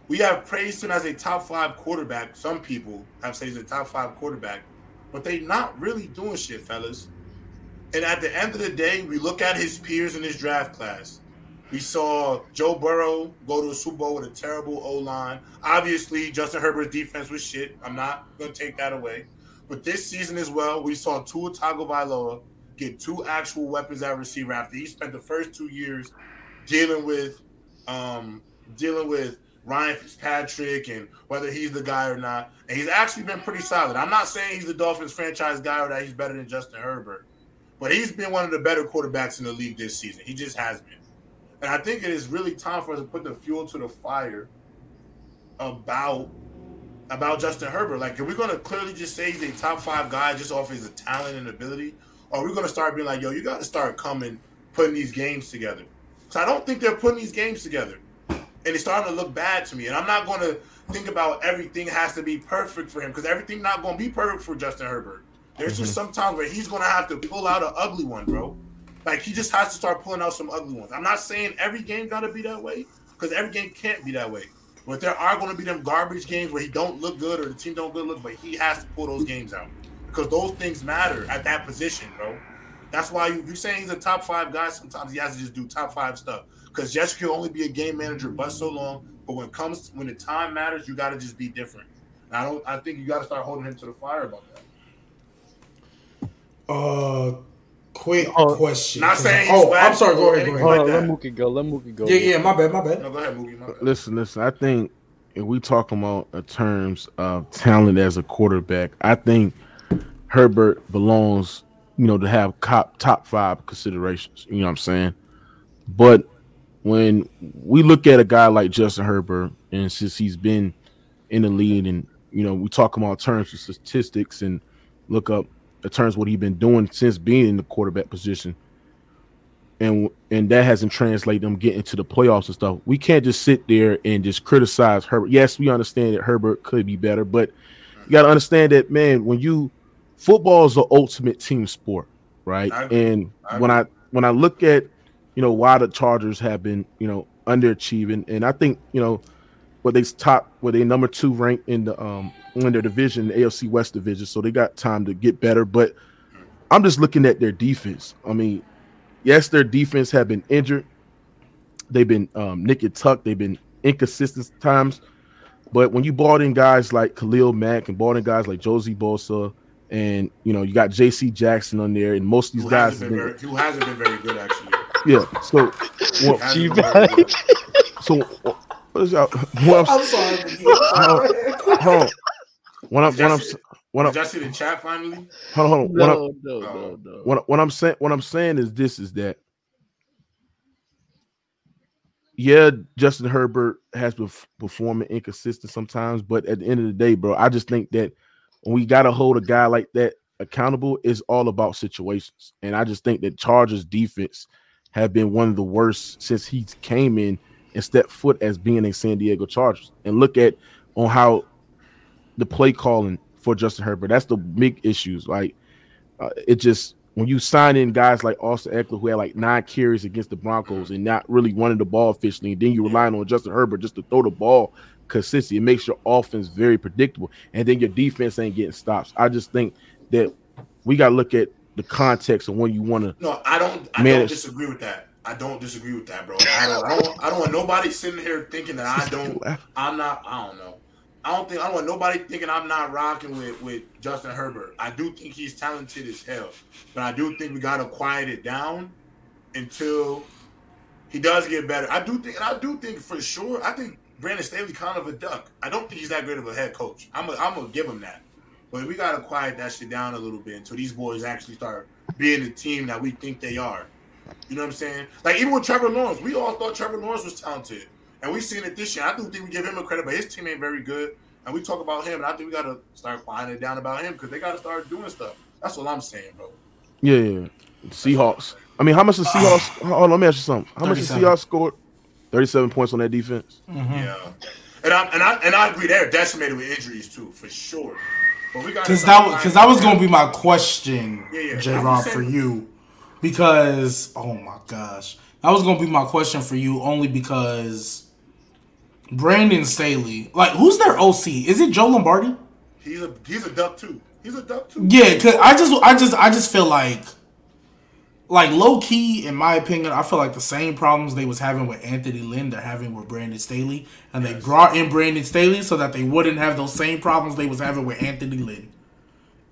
we 0.07 0.17
have 0.19 0.45
praised 0.45 0.83
him 0.83 0.91
as 0.91 1.05
a 1.05 1.13
top 1.13 1.43
five 1.43 1.75
quarterback. 1.77 2.35
Some 2.35 2.61
people 2.61 3.05
have 3.23 3.35
said 3.35 3.47
he's 3.47 3.57
a 3.57 3.63
top 3.63 3.87
five 3.87 4.15
quarterback, 4.15 4.61
but 5.11 5.23
they're 5.23 5.41
not 5.41 5.79
really 5.79 6.07
doing 6.07 6.35
shit, 6.35 6.61
fellas. 6.61 7.07
And 7.93 8.03
at 8.03 8.21
the 8.21 8.35
end 8.35 8.53
of 8.53 8.59
the 8.59 8.69
day, 8.69 9.03
we 9.03 9.17
look 9.17 9.41
at 9.41 9.55
his 9.55 9.79
peers 9.79 10.15
in 10.15 10.23
his 10.23 10.37
draft 10.37 10.73
class. 10.73 11.21
We 11.71 11.79
saw 11.79 12.41
Joe 12.53 12.75
Burrow 12.75 13.33
go 13.47 13.61
to 13.61 13.71
a 13.71 13.75
Super 13.75 13.97
Bowl 13.97 14.15
with 14.15 14.25
a 14.25 14.29
terrible 14.29 14.79
O 14.83 14.99
line. 14.99 15.39
Obviously, 15.63 16.31
Justin 16.31 16.61
Herbert's 16.61 16.91
defense 16.91 17.29
was 17.29 17.43
shit. 17.43 17.77
I'm 17.83 17.95
not 17.95 18.27
going 18.37 18.53
to 18.53 18.57
take 18.57 18.77
that 18.77 18.93
away. 18.93 19.25
But 19.67 19.83
this 19.83 20.05
season 20.05 20.37
as 20.37 20.49
well, 20.49 20.83
we 20.83 20.93
saw 20.93 21.23
Tua 21.23 21.51
Tagovailoa 21.51 22.41
get 22.77 22.99
two 22.99 23.25
actual 23.25 23.67
weapons 23.67 24.03
at 24.03 24.17
receiver 24.17 24.53
after 24.53 24.75
he 24.75 24.85
spent 24.85 25.11
the 25.11 25.19
first 25.19 25.53
two 25.53 25.67
years 25.67 26.11
dealing 26.65 27.05
with 27.05 27.41
um, 27.87 28.41
dealing 28.75 29.07
with 29.07 29.37
Ryan 29.63 29.95
Fitzpatrick 29.95 30.89
and 30.89 31.07
whether 31.27 31.51
he's 31.51 31.71
the 31.71 31.81
guy 31.81 32.07
or 32.07 32.17
not. 32.17 32.53
And 32.69 32.77
he's 32.77 32.87
actually 32.87 33.23
been 33.23 33.39
pretty 33.39 33.61
solid. 33.61 33.95
I'm 33.95 34.09
not 34.09 34.27
saying 34.27 34.55
he's 34.55 34.65
the 34.65 34.73
Dolphins 34.73 35.11
franchise 35.11 35.59
guy 35.59 35.79
or 35.81 35.89
that 35.89 36.03
he's 36.03 36.13
better 36.13 36.35
than 36.35 36.47
Justin 36.47 36.79
Herbert, 36.79 37.25
but 37.79 37.91
he's 37.91 38.11
been 38.11 38.31
one 38.31 38.45
of 38.45 38.51
the 38.51 38.59
better 38.59 38.83
quarterbacks 38.83 39.39
in 39.39 39.45
the 39.45 39.53
league 39.53 39.77
this 39.77 39.97
season. 39.97 40.21
He 40.25 40.33
just 40.33 40.57
has 40.57 40.81
been. 40.81 40.99
And 41.61 41.71
I 41.71 41.77
think 41.77 42.03
it 42.03 42.11
is 42.11 42.27
really 42.27 42.53
time 42.53 42.83
for 42.83 42.93
us 42.93 42.99
to 42.99 43.05
put 43.05 43.23
the 43.23 43.33
fuel 43.33 43.65
to 43.67 43.77
the 43.77 43.89
fire 43.89 44.49
about 45.59 46.29
about 47.11 47.39
Justin 47.39 47.71
Herbert. 47.71 47.99
Like, 47.99 48.19
are 48.19 48.23
we 48.23 48.33
going 48.33 48.49
to 48.49 48.57
clearly 48.57 48.93
just 48.93 49.15
say 49.15 49.31
he's 49.31 49.43
a 49.43 49.51
top 49.59 49.79
five 49.79 50.09
guy 50.09 50.35
just 50.35 50.51
off 50.51 50.69
his 50.69 50.89
talent 50.91 51.37
and 51.37 51.47
ability? 51.47 51.95
Are 52.35 52.45
we 52.45 52.53
going 52.53 52.65
to 52.65 52.71
start 52.71 52.95
being 52.95 53.07
like, 53.07 53.21
yo, 53.21 53.31
you 53.31 53.43
got 53.43 53.59
to 53.59 53.65
start 53.65 53.97
coming, 53.97 54.39
putting 54.73 54.93
these 54.93 55.11
games 55.11 55.49
together? 55.49 55.83
So 56.29 56.39
I 56.39 56.45
don't 56.45 56.65
think 56.65 56.81
they're 56.81 56.95
putting 56.95 57.19
these 57.19 57.31
games 57.31 57.63
together. 57.63 57.99
And 58.29 58.45
it's 58.65 58.81
starting 58.81 59.13
to 59.13 59.15
look 59.15 59.33
bad 59.33 59.65
to 59.67 59.75
me. 59.75 59.87
And 59.87 59.95
I'm 59.95 60.07
not 60.07 60.25
going 60.25 60.41
to 60.41 60.55
think 60.91 61.07
about 61.07 61.43
everything 61.43 61.87
has 61.87 62.13
to 62.15 62.23
be 62.23 62.37
perfect 62.37 62.89
for 62.89 63.01
him 63.01 63.11
because 63.11 63.25
everything 63.25 63.61
not 63.61 63.81
going 63.81 63.97
to 63.97 64.03
be 64.03 64.09
perfect 64.09 64.43
for 64.43 64.55
Justin 64.55 64.87
Herbert. 64.87 65.25
There's 65.57 65.77
just 65.77 65.97
mm-hmm. 65.97 66.07
some 66.07 66.11
times 66.11 66.37
where 66.37 66.49
he's 66.49 66.67
gonna 66.67 66.83
have 66.83 67.07
to 67.09 67.17
pull 67.17 67.47
out 67.47 67.63
an 67.63 67.71
ugly 67.77 68.03
one, 68.03 68.25
bro. 68.25 68.57
Like 69.05 69.21
he 69.21 69.31
just 69.31 69.51
has 69.51 69.69
to 69.69 69.75
start 69.75 70.03
pulling 70.03 70.21
out 70.21 70.33
some 70.33 70.49
ugly 70.49 70.73
ones. 70.73 70.91
I'm 70.91 71.03
not 71.03 71.19
saying 71.19 71.55
every 71.59 71.81
game 71.81 72.07
gotta 72.07 72.27
be 72.27 72.41
that 72.41 72.61
way, 72.61 72.85
because 73.13 73.31
every 73.31 73.51
game 73.51 73.69
can't 73.69 74.03
be 74.03 74.11
that 74.11 74.29
way. 74.29 74.43
But 74.85 74.99
there 74.99 75.15
are 75.15 75.37
gonna 75.37 75.55
be 75.55 75.63
them 75.63 75.81
garbage 75.81 76.27
games 76.27 76.51
where 76.51 76.61
he 76.61 76.67
don't 76.67 76.99
look 76.99 77.19
good 77.19 77.39
or 77.39 77.45
the 77.45 77.53
team 77.53 77.73
don't 77.73 77.93
good 77.93 78.05
look, 78.05 78.21
but 78.21 78.33
he 78.33 78.55
has 78.57 78.83
to 78.83 78.85
pull 78.95 79.07
those 79.07 79.23
games 79.23 79.53
out 79.53 79.67
because 80.15 80.29
those 80.31 80.51
things 80.51 80.83
matter 80.83 81.29
at 81.29 81.43
that 81.43 81.65
position, 81.65 82.09
bro. 82.17 82.37
That's 82.91 83.11
why 83.11 83.27
you, 83.27 83.43
you're 83.45 83.55
saying 83.55 83.81
he's 83.81 83.89
a 83.89 83.95
top 83.97 84.23
five 84.23 84.53
guy. 84.53 84.69
Sometimes 84.69 85.11
he 85.11 85.17
has 85.19 85.33
to 85.35 85.39
just 85.39 85.53
do 85.53 85.67
top 85.67 85.93
five 85.93 86.17
stuff 86.17 86.43
because 86.67 86.93
Jesse 86.93 87.17
can 87.17 87.29
only 87.29 87.49
be 87.49 87.65
a 87.65 87.69
game 87.69 87.97
manager 87.97 88.29
but 88.29 88.51
so 88.51 88.69
long. 88.69 89.07
But 89.27 89.33
when 89.33 89.47
it 89.47 89.51
comes 89.51 89.91
when 89.93 90.07
the 90.07 90.13
time 90.13 90.53
matters, 90.53 90.87
you 90.87 90.95
got 90.95 91.09
to 91.09 91.17
just 91.17 91.37
be 91.37 91.49
different. 91.49 91.87
And 92.29 92.37
I 92.37 92.45
don't. 92.45 92.63
I 92.65 92.77
think 92.77 92.99
you 92.99 93.05
got 93.05 93.19
to 93.19 93.25
start 93.25 93.43
holding 93.43 93.65
him 93.65 93.75
to 93.75 93.85
the 93.87 93.93
fire 93.93 94.23
about 94.23 94.43
that. 94.53 96.29
Uh, 96.69 97.35
quick 97.93 98.27
Oh, 98.37 98.55
question. 98.55 99.01
Not 99.01 99.17
saying. 99.17 99.49
Oh, 99.51 99.61
he's 99.61 99.69
whack 99.71 99.89
I'm 99.89 99.95
sorry. 99.95 100.15
Go 100.15 100.33
ahead. 100.33 100.45
Go 100.45 100.55
ahead. 100.55 100.61
Hold 100.61 100.79
on, 100.79 100.87
let. 100.87 101.03
Mookie 101.03 101.35
go. 101.35 101.49
Let 101.49 101.65
Mookie 101.65 101.95
go. 101.95 102.07
Yeah, 102.07 102.15
yeah. 102.17 102.37
My 102.37 102.55
bad. 102.55 102.71
My 102.71 102.81
bad. 102.83 103.01
No, 103.01 103.11
go 103.11 103.17
ahead, 103.17 103.35
Moogie. 103.35 103.59
My 103.59 103.67
bad. 103.67 103.81
Listen, 103.81 104.15
listen. 104.15 104.41
I 104.41 104.51
think 104.51 104.91
if 105.33 105.43
we 105.43 105.59
talk 105.59 105.91
about 105.91 106.27
in 106.33 106.43
terms 106.43 107.09
of 107.17 107.49
talent 107.51 107.97
as 107.97 108.17
a 108.17 108.23
quarterback, 108.23 108.91
I 109.01 109.15
think 109.15 109.53
Herbert 110.27 110.91
belongs, 110.91 111.63
you 111.97 112.05
know, 112.05 112.17
to 112.17 112.27
have 112.27 112.59
top 112.61 112.97
top 112.97 113.25
five 113.27 113.65
considerations. 113.65 114.47
You 114.49 114.59
know 114.59 114.65
what 114.65 114.71
I'm 114.71 114.77
saying? 114.77 115.13
But 115.87 116.27
when 116.83 117.29
we 117.53 117.83
look 117.83 118.07
at 118.07 118.19
a 118.19 118.23
guy 118.23 118.47
like 118.47 118.71
Justin 118.71 119.05
Herbert, 119.05 119.51
and 119.71 119.91
since 119.91 120.17
he's 120.17 120.37
been 120.37 120.73
in 121.29 121.41
the 121.41 121.49
lead, 121.49 121.87
and 121.87 122.07
you 122.31 122.43
know, 122.43 122.53
we 122.53 122.69
talk 122.69 122.97
about 122.97 123.19
terms 123.19 123.53
of 123.53 123.59
statistics 123.59 124.41
and 124.41 124.61
look 125.07 125.29
up 125.29 125.45
in 125.83 125.89
terms 125.89 126.17
what 126.17 126.27
he's 126.27 126.37
been 126.37 126.55
doing 126.55 126.89
since 126.91 127.17
being 127.17 127.47
in 127.49 127.57
the 127.57 127.63
quarterback 127.63 128.09
position 128.09 128.55
and 129.79 130.09
and 130.31 130.49
that 130.49 130.63
hasn't 130.63 130.91
translated 130.91 131.41
them 131.41 131.55
getting 131.55 131.83
to 131.83 131.95
the 131.95 132.05
playoffs 132.05 132.47
and 132.47 132.55
stuff. 132.55 132.79
We 132.85 132.97
can't 132.97 133.23
just 133.23 133.41
sit 133.41 133.67
there 133.67 133.99
and 134.05 134.23
just 134.23 134.43
criticize 134.43 135.05
Herbert. 135.05 135.29
Yes, 135.29 135.59
we 135.59 135.69
understand 135.69 136.15
that 136.15 136.21
Herbert 136.21 136.63
could 136.63 136.85
be 136.85 136.95
better, 136.95 137.25
but 137.25 137.51
you 138.05 138.11
got 138.11 138.23
to 138.23 138.29
understand 138.29 138.71
that 138.71 138.89
man, 138.89 139.25
when 139.25 139.39
you 139.39 139.71
football 140.17 140.65
is 140.65 140.75
the 140.75 140.85
ultimate 140.91 141.39
team 141.39 141.67
sport, 141.67 142.07
right? 142.45 142.71
I. 142.71 142.85
And 142.85 143.31
I 143.49 143.59
when 143.59 143.71
I 143.71 143.85
when 144.11 144.25
I 144.25 144.29
look 144.29 144.63
at 144.63 144.85
you 145.35 145.41
know 145.41 145.51
why 145.51 145.77
the 145.77 145.87
Chargers 145.87 146.39
have 146.39 146.63
been 146.63 146.85
you 146.99 147.07
know 147.07 147.27
underachieving, 147.47 148.27
and 148.27 148.45
I 148.45 148.51
think 148.51 148.79
you 148.91 149.01
know 149.01 149.21
what 149.81 149.93
they 149.93 150.01
top, 150.01 150.51
what 150.61 150.73
they 150.73 150.83
number 150.83 151.07
two 151.07 151.33
ranked 151.33 151.69
in 151.69 151.85
the 151.85 152.01
um 152.01 152.33
in 152.55 152.71
their 152.71 152.81
division, 152.81 153.27
the 153.27 153.35
AFC 153.35 153.69
West 153.69 153.93
division, 153.93 154.25
so 154.25 154.41
they 154.41 154.51
got 154.51 154.75
time 154.77 155.05
to 155.05 155.13
get 155.13 155.39
better. 155.39 155.65
But 155.65 155.93
I'm 156.71 156.83
just 156.83 156.99
looking 156.99 157.25
at 157.25 157.39
their 157.39 157.51
defense. 157.51 158.15
I 158.27 158.33
mean, 158.33 158.63
yes, 159.23 159.49
their 159.49 159.63
defense 159.63 160.09
have 160.11 160.27
been 160.27 160.43
injured. 160.49 160.85
They've 161.89 162.07
been 162.07 162.29
um, 162.35 162.65
nick 162.65 162.81
and 162.83 162.95
tuck. 162.95 163.23
They've 163.23 163.37
been 163.37 163.59
inconsistent 163.83 164.59
times. 164.59 165.01
But 165.71 165.91
when 165.91 166.03
you 166.03 166.13
brought 166.13 166.41
in 166.41 166.53
guys 166.53 166.93
like 166.93 167.15
Khalil 167.15 167.53
Mack 167.53 167.89
and 167.89 167.97
brought 167.97 168.17
in 168.17 168.23
guys 168.23 168.47
like 168.47 168.59
Josie 168.59 168.95
Bosa, 168.95 169.53
and 169.95 170.29
you 170.43 170.51
know 170.51 170.61
you 170.61 170.73
got 170.73 170.89
J.C. 170.89 171.31
Jackson 171.31 171.79
on 171.79 171.93
there, 171.93 172.15
and 172.15 172.25
most 172.25 172.49
of 172.49 172.55
these 172.55 172.63
Who 172.63 172.69
guys, 172.69 172.93
hasn't, 172.93 173.11
been 173.11 173.17
been, 173.17 173.27
very, 173.27 173.39
who 173.39 173.55
hasn't 173.55 173.85
been 173.85 173.95
very 173.95 174.17
good 174.17 174.37
actually. 174.37 174.73
yeah. 175.05 175.41
So, 175.41 175.71
well, 176.25 176.53
G 176.53 176.67
been 176.67 176.75
very 176.75 177.07
good. 177.07 177.31
so 178.01 178.17
what 178.91 179.03
is 179.03 179.13
y'all? 179.13 179.27
What 179.27 179.89
I'm, 179.89 179.99
I'm 179.99 180.05
sorry. 180.05 180.37
Mookie. 180.37 181.79
hold 181.81 182.03
on. 182.03 182.09
What 182.89 183.03
I'm, 183.05 183.13
what 183.13 183.31
I'm, 183.31 183.39
what 183.91 184.05
I'm, 184.05 184.11
Did 184.11 184.19
y'all 184.19 184.25
see 184.25 184.39
the 184.39 184.51
chat 184.51 184.81
finally? 184.81 185.27
hold 185.53 185.71
on, 185.71 185.87
hold 185.87 185.89
on. 185.89 185.93
What 185.93 186.09
I'm, 186.09 186.17
No, 186.17 186.33
no, 186.43 186.59
no, 186.59 186.67
oh. 186.67 186.99
no. 187.01 187.21
what, 187.23 187.49
what 187.49 187.59
I'm 187.61 187.71
saying 187.71 187.95
what 187.99 188.11
I'm 188.11 188.21
saying 188.21 188.57
is 188.57 188.73
this 188.73 188.99
is 188.99 189.13
that 189.13 189.37
yeah, 192.37 192.71
Justin 192.97 193.27
Herbert 193.27 193.77
has 193.93 194.13
been 194.13 194.29
performing 194.59 195.07
inconsistent 195.07 195.71
sometimes, 195.71 196.21
but 196.21 196.45
at 196.47 196.59
the 196.59 196.65
end 196.65 196.81
of 196.81 196.85
the 196.85 196.91
day, 196.91 197.15
bro, 197.15 197.33
I 197.33 197.47
just 197.47 197.69
think 197.69 197.91
that 197.91 198.11
when 198.11 198.11
we 198.65 198.85
got 198.85 199.03
to 199.03 199.11
hold 199.11 199.37
a 199.37 199.41
guy 199.41 199.65
like 199.67 199.87
that 199.93 200.15
accountable, 200.39 200.97
it's 201.03 201.21
all 201.21 201.47
about 201.47 201.75
situations. 201.75 202.53
And 202.61 202.75
I 202.75 202.83
just 202.83 203.03
think 203.03 203.21
that 203.21 203.37
Chargers 203.37 203.85
defense 203.85 204.47
have 204.91 205.13
been 205.13 205.31
one 205.31 205.49
of 205.49 205.55
the 205.55 205.63
worst 205.63 206.21
since 206.21 206.45
he 206.45 206.65
came 206.81 207.17
in 207.17 207.37
and 207.73 207.83
stepped 207.83 208.11
foot 208.11 208.41
as 208.41 208.57
being 208.57 208.85
a 208.85 208.93
San 208.93 209.17
Diego 209.17 209.45
Chargers. 209.45 209.91
And 210.05 210.19
look 210.19 210.37
at 210.37 210.55
on 210.95 211.09
how 211.09 211.45
the 212.37 212.45
play 212.45 212.71
calling 212.71 213.19
for 213.37 213.55
Justin 213.55 213.85
Herbert. 213.85 214.07
That's 214.07 214.25
the 214.25 214.37
big 214.37 214.79
issues. 214.83 215.27
Like 215.27 215.55
uh, 216.19 216.29
it 216.47 216.55
just 216.55 216.95
when 217.15 217.27
you 217.27 217.39
sign 217.39 217.75
in 217.77 217.91
guys 217.91 218.23
like 218.23 218.41
Austin 218.41 218.73
Ekeler 218.73 218.99
who 218.99 219.07
had 219.07 219.15
like 219.15 219.35
nine 219.35 219.63
carries 219.63 220.05
against 220.05 220.29
the 220.29 220.35
Broncos 220.35 220.91
and 220.91 221.03
not 221.03 221.29
really 221.29 221.53
running 221.53 221.77
the 221.77 221.85
ball 221.85 222.11
efficiently, 222.11 222.53
and 222.53 222.61
then 222.61 222.71
you 222.71 222.83
relying 222.83 223.15
on 223.15 223.25
Justin 223.25 223.53
Herbert 223.53 223.77
just 223.77 223.95
to 223.95 224.03
throw 224.03 224.21
the 224.21 224.29
ball 224.29 224.73
consistently, 225.07 225.57
it 225.57 225.61
makes 225.61 225.87
your 225.87 225.97
offense 226.05 226.47
very 226.47 226.77
predictable, 226.77 227.31
and 227.53 227.67
then 227.67 227.79
your 227.79 227.89
defense 227.89 228.39
ain't 228.39 228.55
getting 228.55 228.71
stops. 228.71 229.13
I 229.17 229.29
just 229.29 229.51
think 229.51 229.75
that 230.11 230.33
we 230.83 230.95
got 230.95 231.09
to 231.09 231.15
look 231.15 231.33
at 231.33 231.49
the 231.75 231.83
context 231.83 232.47
of 232.47 232.55
when 232.55 232.73
you 232.73 232.81
want 232.81 233.03
to. 233.03 233.15
No, 233.19 233.41
I 233.45 233.59
don't. 233.59 233.89
I 233.95 234.03
Man, 234.03 234.19
don't 234.19 234.27
disagree 234.27 234.67
with 234.67 234.79
that. 234.79 235.07
I 235.25 235.33
don't 235.33 235.59
disagree 235.59 235.93
with 235.93 236.05
that, 236.07 236.27
bro. 236.27 236.37
I 236.39 236.67
don't. 236.67 236.85
I 236.85 236.95
don't, 236.97 237.23
I 237.23 237.29
don't 237.29 237.39
want 237.39 237.51
nobody 237.51 237.89
sitting 237.91 238.19
here 238.19 238.47
thinking 238.51 238.75
that 238.77 238.85
I 238.85 239.09
don't. 239.09 239.41
I'm 239.75 239.97
not. 239.97 240.23
I 240.25 240.47
don't 240.47 240.57
know. 240.57 240.77
I 241.23 241.35
don't 241.35 241.49
think. 241.49 241.61
I 241.61 241.65
don't 241.65 241.75
want 241.75 241.87
nobody 241.87 242.19
thinking 242.19 242.49
I'm 242.49 242.67
not 242.67 242.91
rocking 242.91 243.37
with 243.37 243.61
with 243.61 243.83
Justin 244.01 244.31
Herbert. 244.31 244.75
I 244.77 244.91
do 244.91 245.11
think 245.13 245.33
he's 245.33 245.55
talented 245.55 246.07
as 246.07 246.23
hell, 246.23 246.49
but 246.93 247.03
I 247.03 247.11
do 247.11 247.35
think 247.37 247.53
we 247.53 247.59
gotta 247.59 247.85
quiet 247.85 248.29
it 248.29 248.43
down 248.43 248.91
until 249.55 250.23
he 251.09 251.19
does 251.19 251.47
get 251.47 251.67
better. 251.67 251.91
I 251.91 252.03
do 252.03 252.19
think, 252.19 252.35
and 252.35 252.45
I 252.45 252.59
do 252.59 252.77
think 252.77 252.99
for 252.99 253.19
sure. 253.19 253.63
I 253.63 253.71
think 253.71 253.97
Brandon 254.19 254.43
Staley 254.43 254.73
kind 254.73 254.97
of 254.97 255.07
a 255.07 255.11
duck. 255.11 255.51
I 255.61 255.69
don't 255.69 255.89
think 255.89 255.99
he's 255.99 256.09
that 256.09 256.25
great 256.25 256.37
of 256.37 256.47
a 256.47 256.53
head 256.53 256.73
coach. 256.73 257.09
I'm. 257.13 257.29
A, 257.29 257.33
I'm 257.33 257.53
gonna 257.53 257.67
give 257.69 257.85
him 257.85 257.99
that, 258.01 258.21
but 258.71 258.85
we 258.87 258.95
gotta 258.95 259.21
quiet 259.21 259.57
that 259.57 259.71
shit 259.71 259.89
down 259.89 260.13
a 260.13 260.19
little 260.19 260.39
bit 260.39 260.55
until 260.55 260.77
these 260.77 260.93
boys 260.93 261.23
actually 261.23 261.55
start 261.55 261.87
being 262.17 262.43
the 262.43 262.49
team 262.49 262.87
that 262.87 263.01
we 263.01 263.11
think 263.11 263.39
they 263.39 263.57
are. 263.57 263.87
You 264.49 264.55
know 264.55 264.61
what 264.61 264.67
I'm 264.67 264.73
saying? 264.73 265.07
Like 265.23 265.37
even 265.37 265.53
with 265.53 265.63
Trevor 265.63 265.89
Lawrence, 265.89 266.21
we 266.21 266.35
all 266.35 266.53
thought 266.53 266.75
Trevor 266.75 266.97
Lawrence 266.97 267.25
was 267.25 267.39
talented, 267.39 267.87
and 268.23 268.31
we 268.33 268.39
seen 268.39 268.63
it 268.63 268.75
this 268.75 268.95
year. 268.95 269.05
I 269.05 269.15
do 269.15 269.23
think 269.23 269.45
we 269.45 269.51
give 269.51 269.65
him 269.65 269.77
a 269.77 269.83
credit, 269.83 270.05
but 270.05 270.13
his 270.13 270.33
team 270.33 270.47
ain't 270.47 270.59
very 270.59 270.81
good. 270.81 271.15
And 271.45 271.53
we 271.53 271.61
talk 271.61 271.79
about 271.79 272.05
him, 272.05 272.15
and 272.15 272.25
I 272.25 272.35
think 272.35 272.49
we 272.49 272.51
gotta 272.51 272.79
start 272.95 273.23
quieting 273.23 273.55
it 273.55 273.61
down 273.61 273.77
about 273.77 274.01
him 274.01 274.13
because 274.13 274.29
they 274.31 274.39
gotta 274.39 274.57
start 274.57 274.89
doing 274.89 275.09
stuff. 275.09 275.35
That's 275.61 275.77
what 275.77 275.87
I'm 275.87 276.01
saying, 276.01 276.31
bro. 276.37 276.51
Yeah, 277.01 277.17
yeah. 277.17 277.39
yeah. 277.39 277.47
Seahawks. 277.89 278.55
I 278.79 278.83
mean, 278.83 278.95
how 278.95 279.03
much 279.03 279.17
the 279.17 279.23
uh, 279.23 279.25
Seahawks? 279.25 279.87
hold 279.87 280.03
on, 280.03 280.11
let 280.11 280.19
me 280.19 280.27
ask 280.27 280.37
you 280.37 280.41
something. 280.41 280.71
How 280.75 280.85
much 280.85 280.99
the 280.99 281.05
Seahawks 281.05 281.39
scored? 281.39 281.75
Thirty-seven 282.35 282.69
points 282.69 282.93
on 282.93 282.99
that 282.99 283.09
defense. 283.09 283.61
Mm-hmm. 283.69 283.93
Yeah, 283.93 284.17
and 284.83 284.93
I 284.93 285.05
and 285.13 285.23
I 285.23 285.33
and 285.43 285.55
I 285.55 285.69
agree. 285.69 285.87
They're 285.87 286.09
decimated 286.09 286.57
with 286.57 286.69
injuries 286.69 287.13
too, 287.13 287.31
for 287.31 287.49
sure. 287.49 287.97
But 288.53 288.65
we 288.65 288.71
got 288.73 288.83
Because 288.83 289.03
that 289.05 289.37
because 289.37 289.53
that 289.53 289.67
was 289.67 289.81
gonna 289.81 289.99
be 289.99 290.07
my 290.07 290.27
question, 290.27 291.27
Yeah, 291.31 291.41
yeah. 291.41 291.59
J. 291.59 291.75
I'm 291.75 291.85
Rob, 291.85 292.05
for 292.05 292.21
you. 292.21 292.69
Because 293.21 294.11
oh 294.15 294.33
my 294.33 294.57
gosh, 294.67 295.17
that 295.41 295.49
was 295.51 295.63
gonna 295.63 295.79
be 295.79 295.87
my 295.87 296.05
question 296.05 296.41
for 296.41 296.55
you 296.55 296.81
only 296.81 297.07
because 297.07 298.05
Brandon 299.11 299.65
Staley, 299.65 300.31
like 300.33 300.51
who's 300.51 300.77
their 300.77 300.99
OC? 300.99 301.27
Is 301.27 301.59
it 301.59 301.71
Joe 301.71 301.87
Lombardi? 301.87 302.35
He's 302.79 303.01
a 303.01 303.13
he's 303.25 303.45
a 303.45 303.51
duck 303.51 303.77
too. 303.77 303.99
He's 304.23 304.35
a 304.35 304.41
duck 304.41 304.69
too. 304.69 304.85
Yeah, 304.89 305.17
cause 305.19 305.35
I 305.35 305.55
just 305.57 305.83
I 305.83 305.97
just 305.97 306.13
I 306.13 306.29
just 306.29 306.51
feel 306.51 306.65
like 306.65 307.03
like 308.27 308.51
low 308.51 308.79
key, 308.79 309.27
in 309.27 309.35
my 309.35 309.55
opinion, 309.55 309.91
I 309.91 310.01
feel 310.03 310.17
like 310.17 310.33
the 310.33 310.41
same 310.41 310.75
problems 310.75 311.15
they 311.15 311.25
was 311.25 311.39
having 311.39 311.67
with 311.67 311.83
Anthony 311.85 312.21
Lynn, 312.21 312.49
they're 312.49 312.61
having 312.61 312.95
with 312.95 313.07
Brandon 313.07 313.39
Staley, 313.39 313.87
and 314.13 314.25
they 314.25 314.33
brought 314.33 314.75
in 314.75 314.89
Brandon 314.89 315.23
Staley 315.23 315.61
so 315.61 315.77
that 315.77 315.93
they 315.93 316.03
wouldn't 316.03 316.37
have 316.37 316.57
those 316.57 316.73
same 316.73 316.99
problems 316.99 317.35
they 317.35 317.45
was 317.45 317.59
having 317.59 317.85
with 317.85 318.01
Anthony 318.01 318.37
Lynn. 318.37 318.71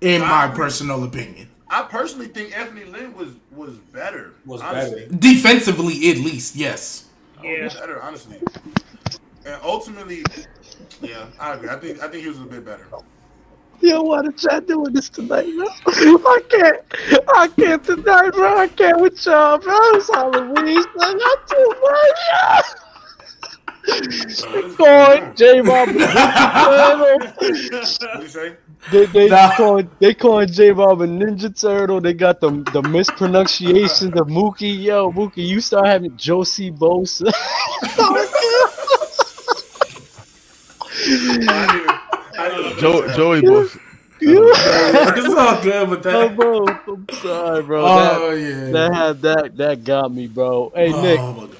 In 0.00 0.20
my 0.20 0.48
personal 0.48 1.04
opinion, 1.04 1.48
I 1.68 1.82
personally 1.82 2.26
think 2.26 2.56
Anthony 2.56 2.84
Lynn 2.84 3.16
was 3.16 3.30
was 3.50 3.76
better. 3.76 4.32
Was 4.44 4.60
honestly. 4.60 5.06
better. 5.06 5.16
defensively 5.16 6.10
at 6.10 6.18
least, 6.18 6.56
yes. 6.56 7.08
Oh, 7.38 7.42
yeah. 7.44 7.68
better, 7.68 8.02
honestly. 8.02 8.38
And 9.46 9.60
ultimately, 9.62 10.24
yeah, 11.00 11.26
I 11.38 11.54
agree. 11.54 11.68
I 11.68 11.76
think 11.76 12.02
I 12.02 12.08
think 12.08 12.22
he 12.22 12.28
was 12.28 12.40
a 12.40 12.44
bit 12.44 12.64
better. 12.64 12.86
Yo, 13.80 14.02
why 14.02 14.22
the 14.22 14.32
chat 14.32 14.66
doing 14.66 14.92
this 14.92 15.10
tonight, 15.10 15.46
bro? 15.54 15.66
I 15.86 16.40
can't. 16.50 16.76
I 17.36 17.48
can't 17.58 17.84
tonight, 17.84 18.30
bro. 18.32 18.58
I 18.58 18.68
can't 18.68 19.00
with 19.00 19.24
y'all, 19.26 19.58
bro. 19.58 19.76
It's 19.96 20.08
Halloween. 20.08 20.82
son. 20.82 21.18
Not 21.18 21.38
too 21.48 21.74
much. 21.82 22.62
They 24.52 24.64
calling 24.78 25.34
J 25.36 25.62
Rob. 25.62 25.90
What? 26.62 27.22
They 28.86 29.06
they 29.06 29.28
Nah. 29.30 29.54
calling 29.56 29.90
they 30.00 30.14
calling 30.14 30.48
J 30.48 30.72
Rob 30.72 31.00
a 31.02 31.06
Ninja 31.06 31.58
Turtle. 31.58 32.00
They 32.00 32.14
got 32.14 32.40
the 32.40 32.64
the 32.70 32.82
mispronunciations 32.82 34.16
of 34.16 34.26
Mookie. 34.28 34.82
Yo, 34.82 35.12
Mookie, 35.12 35.46
you 35.46 35.60
start 35.60 35.86
having 35.88 36.16
Josie 36.16 36.70
Bosa. 36.72 37.30
I 41.48 42.03
didn't 42.36 42.40
I 42.40 42.48
didn't 42.48 42.64
even 42.66 42.78
Joe, 42.78 42.92
notice 42.92 43.06
that. 43.06 43.16
Joey 43.16 43.42
Bosa. 43.42 43.80
it's 44.20 45.34
all 45.34 45.62
good 45.62 45.88
with 45.90 46.06
Oh, 46.06 46.28
that. 46.28 46.36
bro, 46.36 46.66
I'm 46.66 47.06
sorry, 47.20 47.62
bro. 47.62 47.84
Oh 47.84 48.30
that, 48.30 48.40
yeah. 48.40 48.70
that 48.72 48.94
had 48.94 49.20
that 49.22 49.56
that 49.58 49.84
got 49.84 50.12
me, 50.12 50.26
bro. 50.28 50.72
Hey, 50.74 50.92
Nick, 51.02 51.18
Oh, 51.20 51.32
my 51.32 51.46
God. 51.46 51.56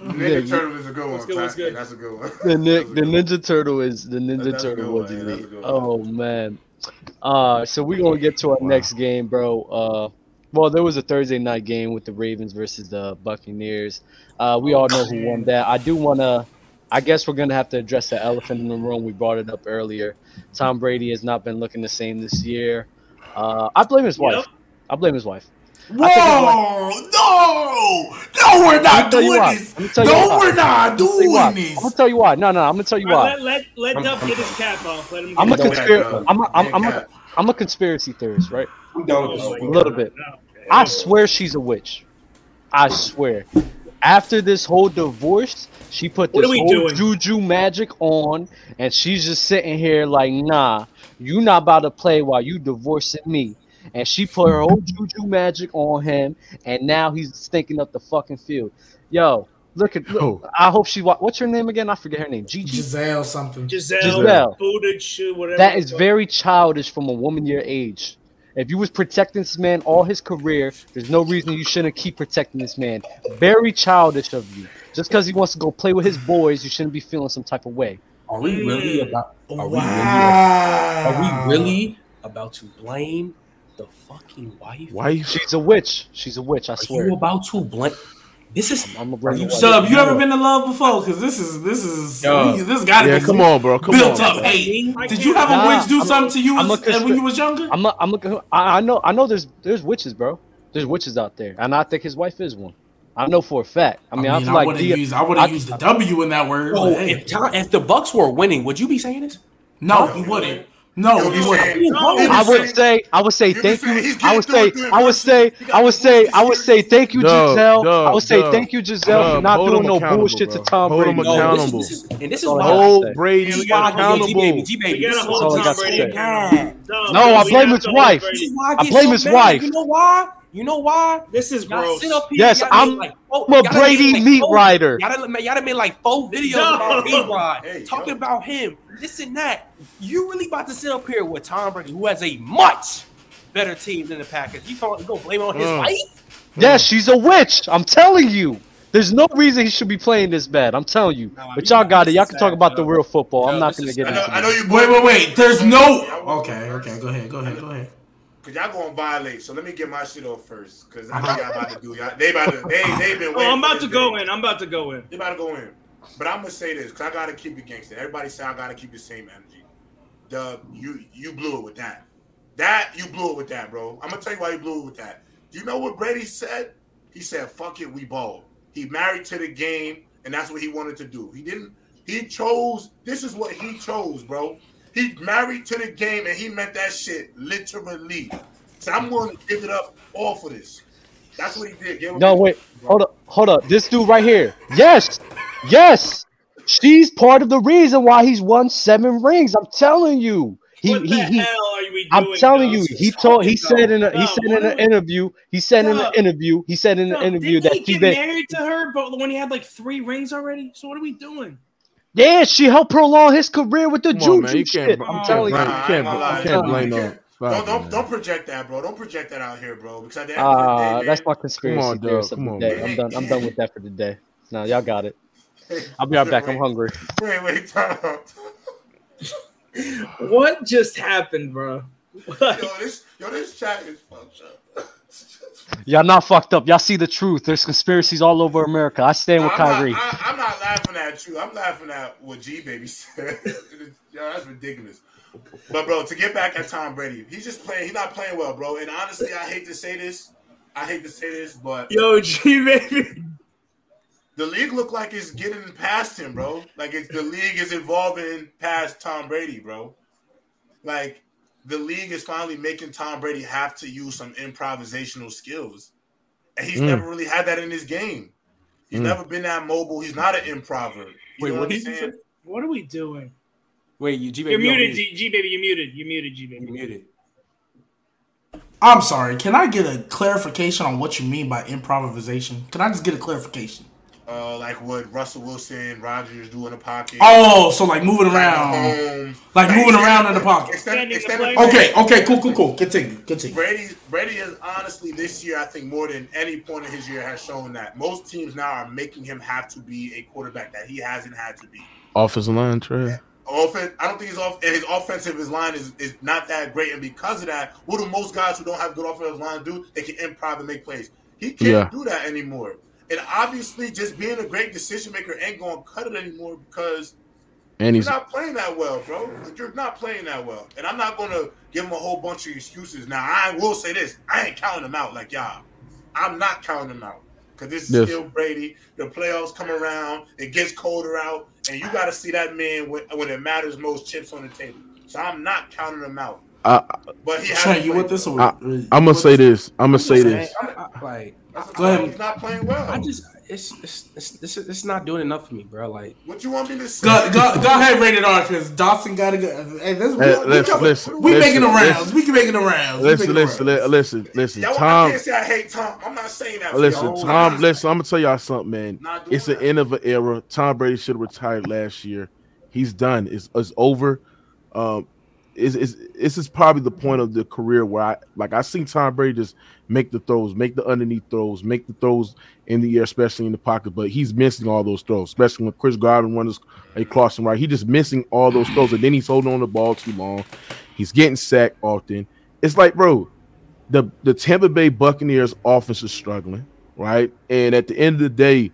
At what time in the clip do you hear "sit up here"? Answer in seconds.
132.00-132.38, 140.72-141.26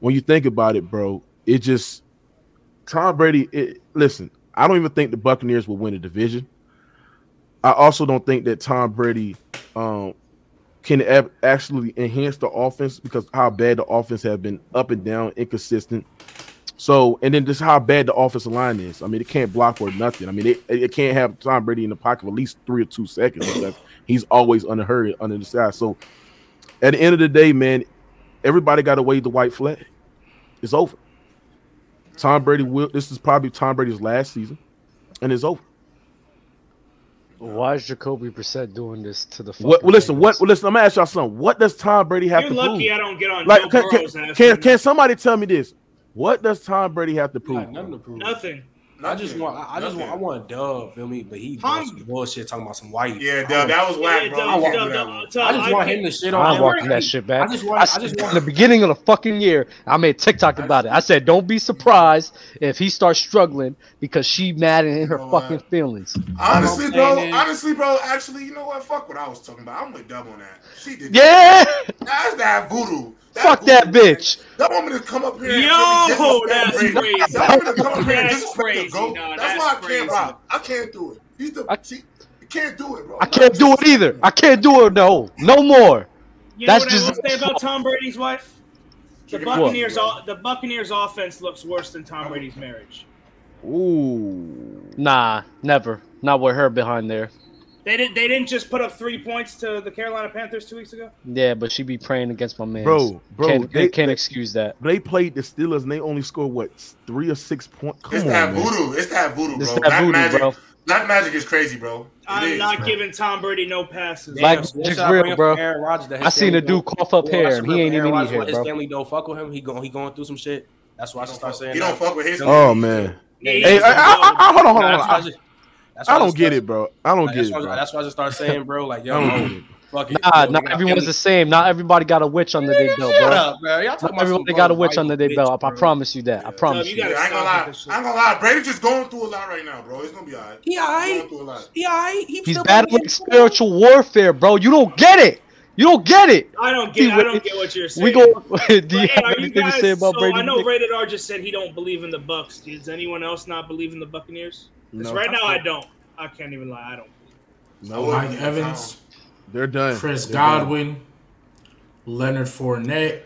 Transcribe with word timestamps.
when 0.00 0.14
you 0.14 0.20
think 0.20 0.44
about 0.44 0.76
it, 0.76 0.90
bro, 0.90 1.22
it 1.46 1.58
just 1.58 2.02
Tom 2.86 3.16
Brady. 3.16 3.48
It, 3.52 3.82
listen, 3.94 4.30
I 4.54 4.66
don't 4.68 4.76
even 4.76 4.90
think 4.90 5.10
the 5.10 5.16
Buccaneers 5.16 5.68
will 5.68 5.76
win 5.76 5.94
a 5.94 5.98
division. 5.98 6.46
I 7.62 7.72
also 7.72 8.06
don't 8.06 8.24
think 8.24 8.44
that 8.46 8.60
Tom 8.60 8.92
Brady 8.92 9.36
um, 9.76 10.14
can 10.82 11.02
ab- 11.02 11.30
actually 11.42 11.92
enhance 11.96 12.38
the 12.38 12.48
offense 12.48 12.98
because 12.98 13.26
how 13.34 13.50
bad 13.50 13.78
the 13.78 13.84
offense 13.84 14.22
have 14.22 14.42
been 14.42 14.60
up 14.74 14.90
and 14.90 15.04
down, 15.04 15.32
inconsistent. 15.36 16.06
So, 16.78 17.18
and 17.20 17.34
then 17.34 17.44
just 17.44 17.60
how 17.60 17.78
bad 17.78 18.06
the 18.06 18.14
offensive 18.14 18.52
line 18.52 18.80
is. 18.80 19.02
I 19.02 19.06
mean, 19.06 19.20
it 19.20 19.28
can't 19.28 19.52
block 19.52 19.82
or 19.82 19.90
nothing. 19.92 20.28
I 20.28 20.32
mean, 20.32 20.46
it, 20.46 20.62
it 20.68 20.92
can't 20.92 21.14
have 21.14 21.38
Tom 21.38 21.66
Brady 21.66 21.84
in 21.84 21.90
the 21.90 21.96
pocket 21.96 22.22
for 22.22 22.28
at 22.28 22.32
least 22.32 22.56
three 22.64 22.82
or 22.82 22.86
two 22.86 23.06
seconds 23.06 23.52
because 23.52 23.74
he's 24.06 24.24
always 24.30 24.64
under 24.64 24.84
hurry 24.84 25.14
under 25.20 25.36
the 25.36 25.44
side. 25.44 25.74
So, 25.74 25.98
at 26.80 26.92
the 26.94 27.00
end 27.00 27.12
of 27.12 27.18
the 27.18 27.28
day, 27.28 27.52
man, 27.52 27.84
everybody 28.44 28.82
got 28.82 28.94
to 28.94 29.02
wave 29.02 29.24
the 29.24 29.28
white 29.28 29.52
flag. 29.52 29.84
It's 30.62 30.72
over. 30.72 30.96
Tom 32.20 32.44
Brady 32.44 32.62
will. 32.62 32.88
This 32.88 33.10
is 33.10 33.18
probably 33.18 33.50
Tom 33.50 33.76
Brady's 33.76 34.00
last 34.00 34.32
season, 34.34 34.58
and 35.22 35.32
it's 35.32 35.42
over. 35.42 35.60
Why 37.38 37.74
is 37.74 37.86
Jacoby 37.86 38.28
Brissett 38.28 38.74
doing 38.74 39.02
this 39.02 39.24
to 39.24 39.42
the? 39.42 39.52
What? 39.52 39.82
Well, 39.82 39.92
listen. 39.92 40.18
What? 40.18 40.34
Bengals? 40.34 40.40
Well, 40.40 40.48
listen. 40.48 40.66
I'm 40.66 40.74
gonna 40.74 40.84
ask 40.84 40.96
y'all 40.96 41.06
something. 41.06 41.38
What 41.38 41.58
does 41.58 41.74
Tom 41.74 42.06
Brady 42.06 42.28
have 42.28 42.42
to 42.42 42.48
prove? 42.48 42.56
You're 42.56 42.64
to 42.64 42.70
lucky 42.72 42.88
prove? 42.88 42.92
I 42.92 42.98
don't 42.98 43.18
get 43.18 43.30
on 43.30 43.46
Like, 43.46 43.62
Joe 43.62 43.68
can, 43.68 43.82
can, 43.82 43.98
Burrow's 44.00 44.16
ass. 44.16 44.36
can, 44.36 44.56
can 44.60 44.78
somebody 44.78 45.14
tell 45.16 45.36
me 45.38 45.46
this? 45.46 45.72
What 46.12 46.42
does 46.42 46.62
Tom 46.62 46.92
Brady 46.92 47.14
have 47.14 47.32
to 47.32 47.40
prove? 47.40 47.70
nothing 47.70 47.92
to 47.92 47.98
prove. 47.98 48.18
Nothing. 48.18 48.62
I 49.04 49.14
just 49.14 49.36
want, 49.38 49.56
I, 49.56 49.76
I 49.76 49.80
just 49.80 49.96
want, 49.96 50.10
I 50.10 50.14
want 50.14 50.44
a 50.44 50.48
dub, 50.48 50.94
feel 50.94 51.06
me? 51.06 51.22
But 51.22 51.38
he 51.38 51.56
doing 51.56 51.86
some 51.86 52.04
bullshit 52.04 52.48
talking 52.48 52.64
about 52.64 52.76
some 52.76 52.90
white. 52.90 53.20
Yeah, 53.20 53.44
I 53.46 53.50
Dub, 53.50 53.68
that 53.68 53.88
was 53.88 53.98
whack, 53.98 54.22
Yeah, 54.24 54.28
bro. 54.30 54.38
Dub, 54.38 54.56
You 54.56 54.62
can't 54.62 54.74
Dub, 54.74 54.92
Dub. 54.92 55.30
Dub, 55.30 55.44
I 55.48 55.52
just 55.52 55.68
I 55.68 55.72
want 55.72 55.88
him 55.90 56.04
to 56.04 56.10
shit 56.10 56.34
on. 56.34 56.46
I'm 56.46 56.60
walking 56.62 56.88
that 56.88 57.04
shit 57.04 57.26
back. 57.26 57.48
I 57.48 57.52
just 57.52 57.64
want, 57.64 57.80
I 57.82 57.84
said 57.84 58.02
just 58.02 58.20
in 58.20 58.34
the 58.34 58.40
beginning 58.40 58.82
of 58.82 58.88
the 58.88 58.94
fucking 58.94 59.40
year, 59.40 59.66
I 59.86 59.96
made 59.96 60.18
TikTok 60.18 60.58
about 60.58 60.86
it. 60.86 60.92
I 60.92 61.00
said, 61.00 61.24
"Don't 61.24 61.46
be 61.46 61.58
surprised 61.58 62.36
if 62.60 62.78
he 62.78 62.88
starts 62.90 63.18
struggling 63.20 63.76
because 64.00 64.26
she 64.26 64.52
mad 64.52 64.84
and 64.84 64.98
in 64.98 65.08
her 65.08 65.16
You 65.16 65.22
know 65.22 65.28
what? 65.28 65.42
fucking 65.42 65.60
feelings." 65.70 66.16
Honestly, 66.38 66.90
bro. 66.90 67.18
Honestly, 67.32 67.74
bro. 67.74 67.98
Actually, 68.04 68.44
you 68.44 68.54
know 68.54 68.66
what? 68.66 68.84
Fuck 68.84 69.08
what 69.08 69.16
I 69.18 69.28
was 69.28 69.40
talking 69.40 69.62
about. 69.62 69.82
I'm 69.86 69.92
with 69.92 70.08
Dub 70.08 70.26
on 70.28 70.38
that. 70.40 70.60
She 70.78 70.96
did. 70.96 71.14
Yeah, 71.14 71.64
That's 72.00 72.34
that 72.36 72.68
voodoo. 72.70 73.12
Fuck 73.34 73.60
voodoo, 73.60 73.72
that 73.72 73.86
bitch. 73.88 74.42
That 74.56 74.70
woman 74.70 74.92
to 74.92 75.00
come 75.00 75.24
up 75.24 75.38
here. 75.40 75.50
and 75.52 75.62
Yo, 75.62 75.68
really 76.18 76.48
that's 76.48 76.70
disrespect 76.72 76.94
Brady. 76.94 77.18
crazy. 77.18 77.32
That 77.38 77.50
woman 77.58 77.74
to 77.76 77.82
come 77.82 77.92
up 77.92 78.04
here 78.04 78.16
and 78.16 78.28
That's 78.30 78.34
disrespect 78.40 78.56
the 78.56 78.62
crazy. 78.62 79.12
No, 79.12 79.14
that's, 79.14 79.42
that's 79.42 79.58
why 79.58 79.68
I 79.68 79.72
can't 79.74 79.82
crazy. 79.84 80.06
rock. 80.08 80.42
I 80.50 80.58
can't 80.58 80.92
do 80.92 81.12
it. 81.12 81.18
He's 81.38 81.52
the. 81.52 81.66
I- 81.68 81.78
she, 81.82 82.02
can't 82.48 82.76
do 82.76 82.96
it, 82.96 83.06
bro. 83.06 83.16
I 83.20 83.26
can't 83.26 83.54
do 83.54 83.72
it 83.74 83.86
either. 83.86 84.18
I 84.24 84.30
can't 84.32 84.60
do 84.60 84.86
it. 84.86 84.92
No, 84.92 85.30
no 85.38 85.62
more. 85.62 86.08
You 86.58 86.66
That's 86.66 86.84
know 86.84 86.86
what 86.86 86.90
just- 86.90 87.04
I 87.04 87.08
will 87.10 87.30
say 87.30 87.44
about 87.46 87.60
Tom 87.60 87.82
Brady's 87.84 88.18
wife? 88.18 88.54
The 89.28 89.38
Buccaneers, 89.38 89.96
o- 89.96 90.22
the 90.26 90.34
Buccaneers 90.34 90.90
offense 90.90 91.40
looks 91.40 91.64
worse 91.64 91.92
than 91.92 92.02
Tom 92.02 92.26
Brady's 92.26 92.56
marriage. 92.56 93.06
Ooh. 93.64 94.82
Nah, 94.96 95.42
never. 95.62 96.02
Not 96.22 96.40
with 96.40 96.56
her 96.56 96.68
behind 96.68 97.08
there. 97.08 97.30
They 97.90 97.96
didn't. 97.96 98.14
They 98.14 98.28
didn't 98.28 98.46
just 98.46 98.70
put 98.70 98.80
up 98.80 98.92
three 98.92 99.18
points 99.18 99.56
to 99.56 99.80
the 99.80 99.90
Carolina 99.90 100.28
Panthers 100.28 100.64
two 100.64 100.76
weeks 100.76 100.92
ago. 100.92 101.10
Yeah, 101.24 101.54
but 101.54 101.72
she 101.72 101.82
be 101.82 101.98
praying 101.98 102.30
against 102.30 102.56
my 102.60 102.64
man. 102.64 102.84
Bro, 102.84 103.20
bro, 103.36 103.48
can't, 103.48 103.72
they- 103.72 103.88
can't 103.88 104.06
they- 104.06 104.12
excuse 104.12 104.52
that. 104.52 104.76
They 104.80 105.00
played 105.00 105.34
the 105.34 105.40
Steelers 105.40 105.82
and 105.82 105.90
they 105.90 105.98
only 105.98 106.22
scored 106.22 106.52
what 106.52 106.70
three 107.08 107.28
or 107.30 107.34
six 107.34 107.66
points. 107.66 107.98
Come 108.04 108.14
It's 108.14 108.22
on, 108.22 108.30
that 108.30 108.52
man. 108.54 108.62
voodoo. 108.62 108.92
It's 108.92 109.08
that 109.10 109.34
voodoo, 109.34 109.56
bro. 109.56 109.62
It's 109.64 109.72
Black 109.74 109.90
that 109.90 110.00
voodoo, 110.02 110.12
magic. 110.12 110.38
bro. 110.38 110.54
Black 110.86 111.08
magic 111.08 111.34
is 111.34 111.44
crazy, 111.44 111.76
bro. 111.78 112.02
It 112.02 112.06
I'm 112.28 112.48
is, 112.48 112.58
not 112.60 112.78
bro. 112.78 112.86
giving 112.86 113.10
Tom 113.10 113.40
Brady 113.40 113.66
no 113.66 113.84
passes. 113.84 114.40
Like- 114.40 114.62
Damn, 114.62 114.78
Magic's 114.82 115.10
real, 115.10 115.34
bro. 115.34 115.54
Aaron 115.54 115.80
Rodgers 115.82 116.12
I 116.12 116.28
seen 116.28 116.54
a 116.54 116.60
dude 116.60 116.84
cough 116.84 117.12
up 117.12 117.28
hair 117.28 117.56
and 117.58 117.66
he 117.66 117.80
ain't 117.80 117.94
even 117.94 118.06
eat 118.06 118.10
Rodgers, 118.12 118.30
hair, 118.30 118.44
His 118.44 118.54
bro. 118.54 118.64
family 118.66 118.86
don't 118.86 119.10
fuck 119.10 119.26
with 119.26 119.36
him. 119.40 119.50
He 119.50 119.60
going, 119.60 119.82
he 119.82 119.88
going 119.88 120.14
through 120.14 120.26
some 120.26 120.36
shit. 120.36 120.68
That's 120.96 121.12
why 121.12 121.22
I 121.22 121.26
should 121.26 121.34
start 121.34 121.56
saying. 121.56 121.72
He 121.74 121.80
don't 121.80 121.98
fuck 121.98 122.14
with 122.14 122.26
his. 122.26 122.40
Oh 122.40 122.72
man. 122.72 123.16
Hey, 123.40 123.62
he's 123.62 123.82
I, 123.82 123.88
I, 123.88 123.92
I, 123.92 124.34
I- 124.38 124.52
hold 124.52 124.66
on, 124.66 124.74
hold 124.76 124.84
on. 124.84 125.32
That's 126.00 126.08
I 126.08 126.08
I, 126.08 126.08
just- 126.08 126.08
that's 126.08 126.08
why 126.08 126.14
I 126.14 126.18
don't 126.18 126.26
just 126.28 126.36
get 126.36 126.46
start- 126.46 126.52
it, 126.54 126.66
bro. 126.66 126.88
I 127.04 127.14
don't 127.14 127.26
like, 127.26 127.34
get 127.34 127.40
That's 127.42 127.50
it, 127.50 127.68
why 127.68 127.76
that's 127.76 127.92
why 127.92 128.00
I 128.00 128.02
just 128.04 128.16
start 128.16 128.32
saying, 128.34 128.64
bro. 128.64 128.86
Like, 128.86 129.04
yo, 129.04 129.16
I 129.16 129.20
don't 129.20 129.28
bro, 129.28 129.38
get 129.48 129.56
it. 129.56 129.64
fuck 129.90 130.10
it. 130.12 130.18
Nah, 130.22 130.44
Yo, 130.44 130.50
not 130.50 130.70
everyone's 130.70 131.04
the 131.06 131.12
same. 131.12 131.48
Not 131.50 131.66
everybody 131.68 132.04
got 132.06 132.22
a 132.22 132.26
witch 132.26 132.54
under 132.54 132.72
their 132.72 132.96
belt, 132.96 133.12
Shut 133.12 133.20
bro. 133.28 133.36
up, 133.36 133.60
bro. 133.60 133.78
Y'all 133.80 133.96
talking 133.96 134.02
Not 134.02 134.10
about 134.12 134.22
everybody 134.22 134.52
got 134.54 134.70
a 134.70 134.74
witch 134.74 134.96
under 134.98 135.16
their 135.16 135.28
bitch, 135.28 135.36
belt. 135.36 135.62
I 135.62 135.70
promise 135.72 136.16
you 136.16 136.22
that. 136.22 136.46
I 136.46 136.52
promise 136.52 136.88
you 136.90 136.96
you. 136.96 137.02
I 137.04 137.06
ain't 137.24 137.30
gonna 137.32 137.44
lie. 137.44 137.58
with 137.66 137.74
this 137.74 137.82
shit. 137.84 137.92
I 137.92 137.96
ain't 137.96 138.04
gonna 138.04 138.16
lie. 138.16 138.36
Brady's 138.40 138.64
just 138.66 138.80
going 138.82 139.08
through 139.10 139.26
a 139.26 139.28
lot 139.28 139.48
right 139.48 139.64
now, 139.64 139.82
bro. 139.82 140.00
It's 140.00 140.12
gonna 140.12 140.26
be 140.26 140.34
alright. 140.34 140.58
He 140.62 140.70
He's 140.72 140.80
alright. 140.80 141.16
going 141.18 141.28
through 141.28 141.42
a 141.42 141.42
lot. 141.42 141.68
He 141.74 141.84
alright. 141.86 142.24
He's 142.26 142.62
battling 142.62 143.08
spiritual 143.08 143.78
warfare, 143.78 144.32
bro. 144.32 144.56
You 144.56 144.70
don't 144.70 144.96
get 144.96 145.18
it. 145.18 145.42
You 145.76 145.84
don't 145.86 146.04
get 146.04 146.28
it. 146.30 146.50
I 146.60 146.72
don't 146.72 146.92
get. 146.94 147.12
I 147.12 147.22
don't 147.22 147.42
get 147.42 147.56
what 147.56 147.74
you're 147.74 147.88
saying. 147.88 148.04
We 148.04 148.12
go. 148.12 148.40
Do 148.68 148.74
you 148.74 148.98
hey, 148.98 149.06
have 149.14 149.24
are 149.24 149.30
you 149.30 149.36
anything 149.46 149.64
to 149.64 149.72
say 149.72 149.90
about 149.92 150.14
so 150.14 150.20
Brady? 150.20 150.38
I 150.38 150.42
know 150.42 150.62
Rated 150.62 150.90
R 150.92 151.06
just 151.06 151.26
said 151.26 151.40
he 151.40 151.50
don't 151.50 151.74
believe 151.74 152.04
in 152.04 152.10
the 152.10 152.18
Bucks. 152.18 152.58
Does 152.58 152.88
anyone 152.88 153.22
else 153.22 153.46
not 153.46 153.66
believe 153.66 153.92
in 153.92 153.98
the 154.00 154.06
Buccaneers? 154.06 154.68
Because 154.92 155.08
No. 155.08 155.14
right 155.14 155.30
now 155.30 155.44
I 155.44 155.58
don't. 155.58 155.86
I 156.18 156.26
can't 156.28 156.52
even 156.52 156.68
lie. 156.68 156.92
I 156.92 156.96
don't. 156.96 157.08
No, 157.82 158.10
Mike 158.12 158.38
Evans, 158.40 158.98
they're 159.52 159.66
done. 159.66 159.96
Chris 159.96 160.26
They're 160.26 160.34
done. 160.34 160.58
Godwin, 160.60 161.00
Leonard 162.06 162.46
Fournette, 162.46 163.22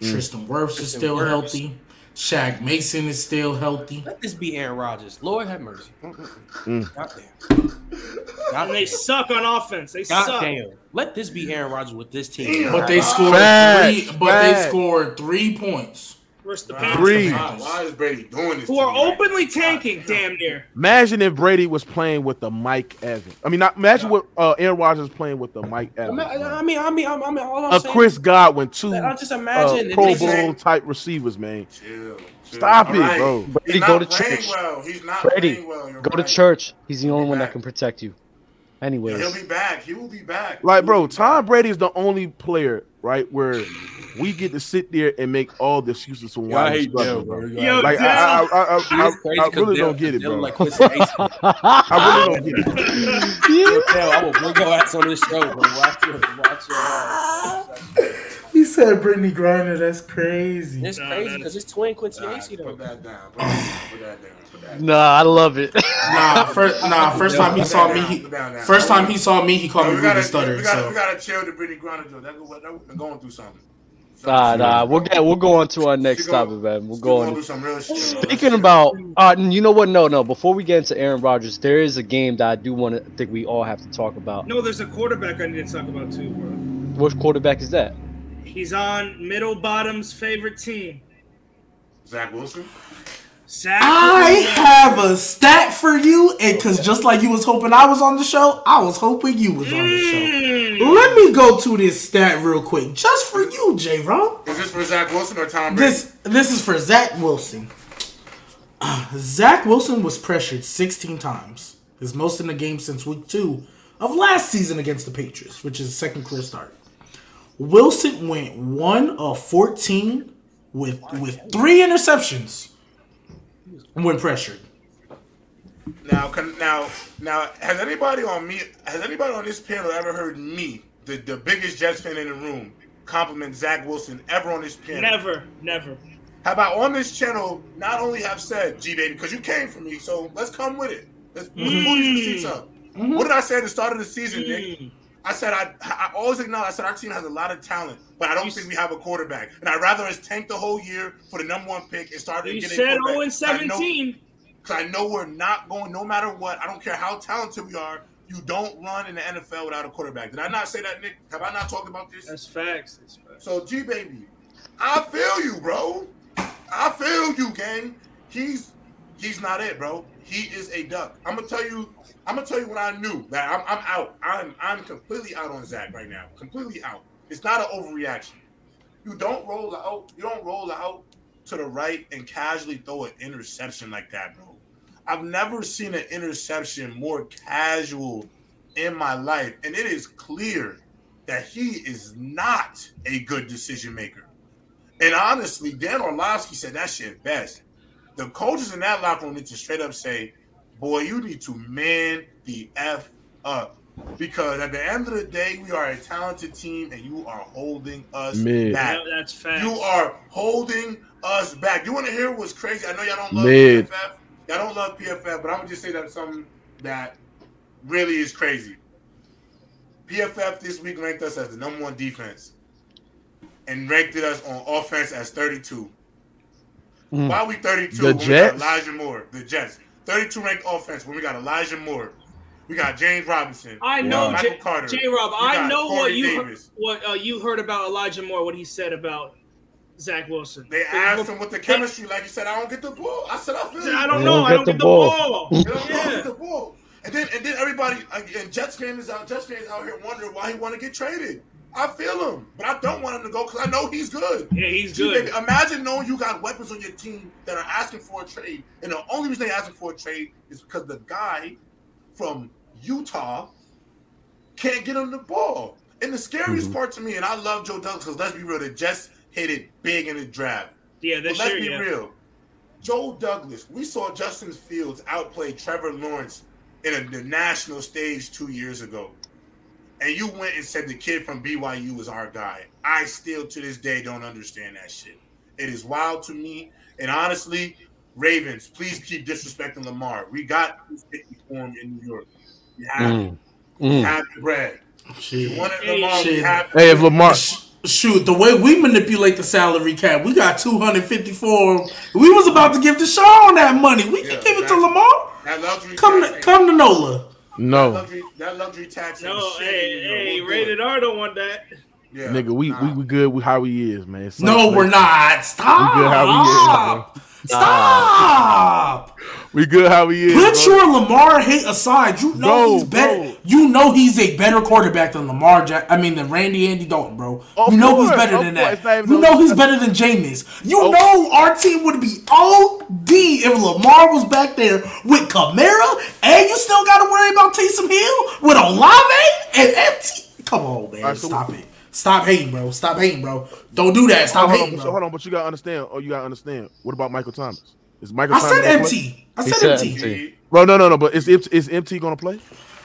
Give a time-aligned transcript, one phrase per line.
[0.00, 0.10] Mm.
[0.12, 1.26] Tristan Wirfs is still Wirfs.
[1.28, 1.78] healthy.
[2.14, 4.02] Shaq Mason is still healthy.
[4.06, 5.18] Let this be Aaron Rodgers.
[5.22, 5.90] Lord have mercy.
[6.02, 6.92] Mm.
[6.94, 8.54] Goddamn.
[8.54, 9.92] And they suck on offense.
[9.92, 10.26] They suck.
[10.26, 10.70] Goddamn.
[10.92, 12.70] Let this be Aaron Rodgers with this team.
[12.72, 14.16] But they scored Facts, three.
[14.18, 16.16] But they scored three points.
[16.48, 17.00] Versus the Nah, Panthers.
[17.00, 17.32] Breeze.
[17.32, 18.68] Why, why is Brady doing this?
[18.68, 19.12] Who are me, man?
[19.12, 20.64] openly tanking, damn near.
[20.74, 23.36] Imagine if Brady was playing with the Mike Evans.
[23.44, 26.18] I mean, not imagine what uh, Aaron Rodgers playing with the Mike I Evans.
[26.18, 27.74] mean, I mean, I mean, I mean, all I'm saying.
[27.74, 31.66] A saying Chris Godwin, two I just uh, Pro Bowl type receivers, man.
[31.70, 32.18] Chill, chill.
[32.44, 33.18] Stop All it, right.
[33.18, 33.42] bro.
[33.42, 34.48] Brady, go to church.
[34.48, 34.80] well.
[34.82, 35.90] He's not Brady, well.
[35.90, 36.72] You're Go to church.
[36.88, 38.14] He's the only Be one that can protect you.
[38.80, 39.82] Anyways, He'll be back.
[39.82, 40.62] He will be back.
[40.62, 41.46] Like, bro, Tom.
[41.46, 43.62] Brady is the only player, right, where
[44.20, 47.26] we get to sit there and make all the excuses for why he's hate struggling,
[47.26, 47.40] bro.
[47.40, 47.48] bro.
[47.62, 50.36] Yo, Like, I, I, I, I, I, I, I really don't get it, bro.
[50.36, 51.06] Like Quincy Mason.
[51.18, 52.86] I really don't get
[53.48, 53.94] it.
[53.94, 55.56] Yo, I will bring your ass on this show, bro.
[55.56, 57.82] Watch your, watch your ass.
[57.96, 58.02] He
[58.68, 59.78] said Brittney Griner.
[59.78, 60.84] That's crazy.
[60.84, 62.64] It's Nah, crazy because it's twin Quincy Nah, Mason, though.
[62.64, 63.30] put that down.
[63.32, 63.90] Put that down.
[63.90, 64.32] Put that down.
[64.52, 64.86] Put that down.
[64.86, 65.74] nah, I love it.
[66.10, 68.64] Nah, first, nah, first time he saw me, he, Put that down.
[68.64, 70.56] first time he saw me, he called No, me we Ruben gotta, Stutter.
[70.56, 72.20] we gotta, So we gotta chill the Brittney Griner though.
[72.20, 73.60] That go, that, we're going through something.
[74.26, 74.84] nah, nah.
[74.86, 76.88] We'll get we'll go on to our next gonna- topic, man.
[76.88, 77.34] We'll We're go going on.
[77.34, 77.88] through some real shit.
[77.88, 77.96] bro.
[77.96, 79.90] Let's Speaking about, uh, you know what?
[79.90, 80.24] No, no.
[80.24, 83.10] Before we get into Aaron Rodgers, there is a game that I do want to
[83.16, 84.46] think we all have to talk about.
[84.46, 86.48] No, there's a quarterback I need to talk about too, bro.
[87.04, 87.94] Which quarterback is that?
[88.48, 91.00] He's on middle bottom's favorite team.
[92.06, 92.64] Zach Wilson.
[93.48, 94.64] Zach I Wilson.
[94.64, 98.16] have a stat for you, and because just like you was hoping I was on
[98.16, 100.16] the show, I was hoping you was on the show.
[100.16, 100.94] Mm.
[100.94, 104.00] Let me go to this stat real quick, just for you, J.
[104.02, 104.48] Rob.
[104.48, 105.90] Is this for Zach Wilson or Tom Brady?
[105.90, 107.68] This this is for Zach Wilson.
[109.16, 113.62] Zach Wilson was pressured 16 times, his most in the game since week two
[114.00, 116.74] of last season against the Patriots, which is his second clear start.
[117.58, 120.32] Wilson went one of 14
[120.72, 122.70] with with three interceptions
[123.94, 124.60] when pressured.
[126.10, 126.88] Now, can, now,
[127.20, 128.60] now, has anybody on me?
[128.86, 132.34] Has anybody on this panel ever heard me, the, the biggest Jets fan in the
[132.34, 132.72] room,
[133.04, 135.02] compliment Zach Wilson ever on this panel?
[135.02, 135.96] Never, never.
[136.44, 137.62] How about on this channel?
[137.76, 140.92] Not only have said G baby because you came for me, so let's come with
[140.92, 141.08] it.
[141.34, 142.68] Let's, let's pull these receipts up.
[142.68, 143.14] Mm-hmm.
[143.14, 144.64] What did I say at the start of the season, Nick?
[144.64, 144.97] Mm-hmm.
[145.24, 146.68] I said I, I always acknowledge.
[146.68, 148.74] I said our team has a lot of talent, but I don't You think we
[148.74, 149.50] have a quarterback.
[149.60, 152.46] And I'd rather us tank the whole year for the number one pick and start
[152.46, 153.08] You said quarterback.
[153.08, 154.16] 0 and 17.
[154.62, 156.58] because I know we're not going, no matter what.
[156.62, 158.02] I don't care how talented we are.
[158.28, 160.30] You don't run in the NFL without a quarterback.
[160.30, 161.16] Did I not say that, Nick?
[161.30, 162.26] Have I not talked about this?
[162.26, 162.96] That's facts.
[162.98, 163.44] That's facts.
[163.44, 164.26] So, G baby,
[164.78, 166.06] I feel you, bro.
[166.70, 167.94] I feel you, gang.
[168.28, 168.72] He's
[169.16, 170.04] he's not it, bro.
[170.24, 171.16] He is a duck.
[171.24, 171.88] I'm gonna tell you.
[172.28, 173.26] I'm gonna tell you what I knew.
[173.30, 174.18] That I'm, I'm out.
[174.22, 176.26] I'm I'm completely out on Zach right now.
[176.36, 177.02] Completely out.
[177.30, 178.34] It's not an overreaction.
[179.06, 180.12] You don't roll out.
[180.14, 181.04] You don't roll out
[181.46, 184.54] to the right and casually throw an interception like that, bro.
[185.06, 188.26] I've never seen an interception more casual
[188.76, 190.76] in my life, and it is clear
[191.24, 194.26] that he is not a good decision maker.
[195.00, 197.62] And honestly, Dan Orlovsky said that shit best.
[198.16, 200.34] The coaches in that locker room need to straight up say,
[200.80, 203.10] "Boy, you need to man the f
[203.44, 203.76] up."
[204.16, 207.40] Because at the end of the day, we are a talented team, and you are
[207.40, 208.72] holding us Mid.
[208.72, 208.98] back.
[209.04, 209.62] Yeah, that's facts.
[209.62, 211.84] You are holding us back.
[211.84, 212.86] You want to hear what's crazy?
[212.86, 213.88] I know y'all don't love Mid.
[213.88, 214.12] PFF.
[214.48, 216.46] Y'all don't love PFF, but I'm gonna just say that something
[216.82, 217.16] that
[217.86, 218.76] really is crazy.
[220.06, 222.52] PFF this week ranked us as the number one defense,
[223.66, 225.90] and ranked us on offense as 32.
[227.12, 227.28] Mm.
[227.28, 227.96] Why are we 32?
[227.96, 228.54] The when we Jets?
[228.54, 229.26] Elijah Moore.
[229.32, 229.80] The Jets.
[230.08, 232.12] 32 ranked offense when we got Elijah Moore.
[232.66, 233.78] We got James Robinson.
[233.82, 234.86] I know, got Michael J, Carter.
[234.88, 235.32] J Rob.
[235.38, 236.70] I got know what Corey you heard, Davis.
[236.76, 238.42] what uh, you heard about Elijah Moore.
[238.44, 239.36] What he said about
[240.00, 240.66] Zach Wilson.
[240.70, 243.26] They asked him with the chemistry, like he said, I don't get the ball.
[243.30, 243.96] I said, I feel you.
[243.96, 244.36] I don't know.
[244.36, 245.10] don't I don't the get the ball.
[245.10, 245.48] ball.
[245.52, 246.76] They don't get the ball.
[247.04, 250.52] And then and then everybody and Jets fans out Jets fans out here wondering why
[250.52, 251.42] he want to get traded.
[251.74, 254.48] I feel him, but I don't want him to go because I know he's good.
[254.50, 255.26] Yeah, he's Gee, good.
[255.26, 258.64] baby, imagine knowing you got weapons on your team that are asking for a trade,
[258.82, 261.56] and the only reason they asking for a trade is because the guy
[262.14, 262.50] from
[262.82, 263.48] Utah
[264.56, 265.76] can't get him the ball.
[266.00, 266.74] And the scariest mm-hmm.
[266.74, 269.50] part to me, and I love Joe Douglas because let's be real, the Jets hit
[269.50, 270.72] it big in the draft.
[271.00, 271.78] Yeah, But this let's year, be yeah.
[271.78, 272.10] real.
[272.80, 276.42] Joe Douglas, we saw Justin Fields outplay Trevor Lawrence
[276.84, 279.10] in a, the national stage two years ago.
[280.00, 282.66] And you went and said the kid from BYU was our guy.
[282.84, 285.18] I still to this day don't understand that shit.
[285.58, 286.70] It is wild to me.
[287.00, 287.76] And honestly,
[288.16, 290.26] Ravens, please keep disrespecting Lamar.
[290.30, 290.78] We got
[291.10, 292.26] 50 for in New York.
[292.78, 293.38] We have, Mm.
[293.78, 294.04] we Mm.
[294.04, 294.80] have the bread.
[295.18, 295.56] Shit.
[295.58, 296.18] Wanted Hey, Lamar.
[296.18, 296.44] We shit.
[296.44, 297.34] have Hey, if Lamar,
[297.84, 301.88] Shoot, the way we manipulate the salary cap, we got 254.
[302.12, 304.04] We was about to give Deshaun that money.
[304.08, 304.74] We Yeah, can give it to.
[304.74, 305.04] Lamar.
[305.96, 307.24] Come to, come to NOLA.
[307.58, 309.22] That no, luxury, that luxury tax.
[309.22, 310.50] ain't No, shit, hey, you know, hey, we'll do it.
[310.50, 311.64] rated R don't want that.
[312.12, 312.84] Yeah, Nigga, we, nah.
[312.84, 314.22] we we good with how he is, man.
[314.22, 315.44] Saints No, we're not.
[315.44, 315.96] Stop.
[315.96, 319.18] We good how he is, Stop.
[319.54, 320.34] We good how he is.
[320.34, 320.76] Put bro.
[320.76, 322.20] your Lamar hate aside.
[322.20, 323.16] You know Bro, he's better.
[323.22, 323.36] bro.
[323.44, 325.64] You know he's a better quarterback than Lamar.
[325.64, 327.42] Jack- I mean, than Randy Andy Dalton, bro.
[327.56, 328.64] Of you know he's better than course.
[328.64, 328.72] that.
[328.74, 330.44] It's not even You know he's better than Jameis.
[330.64, 330.90] You Oh.
[330.90, 333.10] know our team would be OD
[333.44, 337.88] if Lamar was back there with Kamara, and you still got to worry about Taysom
[337.88, 339.14] Hill with Olave
[339.54, 340.22] and MT.
[340.44, 341.02] Come on, man.
[341.02, 341.64] Right, so- Stop it.
[341.90, 342.70] Stop hating, bro.
[342.70, 343.48] Stop hating, bro.
[343.74, 344.28] Don't do that.
[344.28, 344.90] Stop Hold on, hating, but, bro.
[344.92, 345.86] hold on, but you gotta understand.
[345.90, 346.68] Oh, you gotta understand.
[346.82, 347.62] What about Michael Thomas?
[348.00, 348.98] Is Michael I said gonna play?
[348.98, 349.28] MT.
[349.36, 349.92] I said said MT.
[349.94, 350.34] MT.
[350.50, 350.98] Bro, no, no, no.
[350.98, 352.38] But is is, is MT gonna play?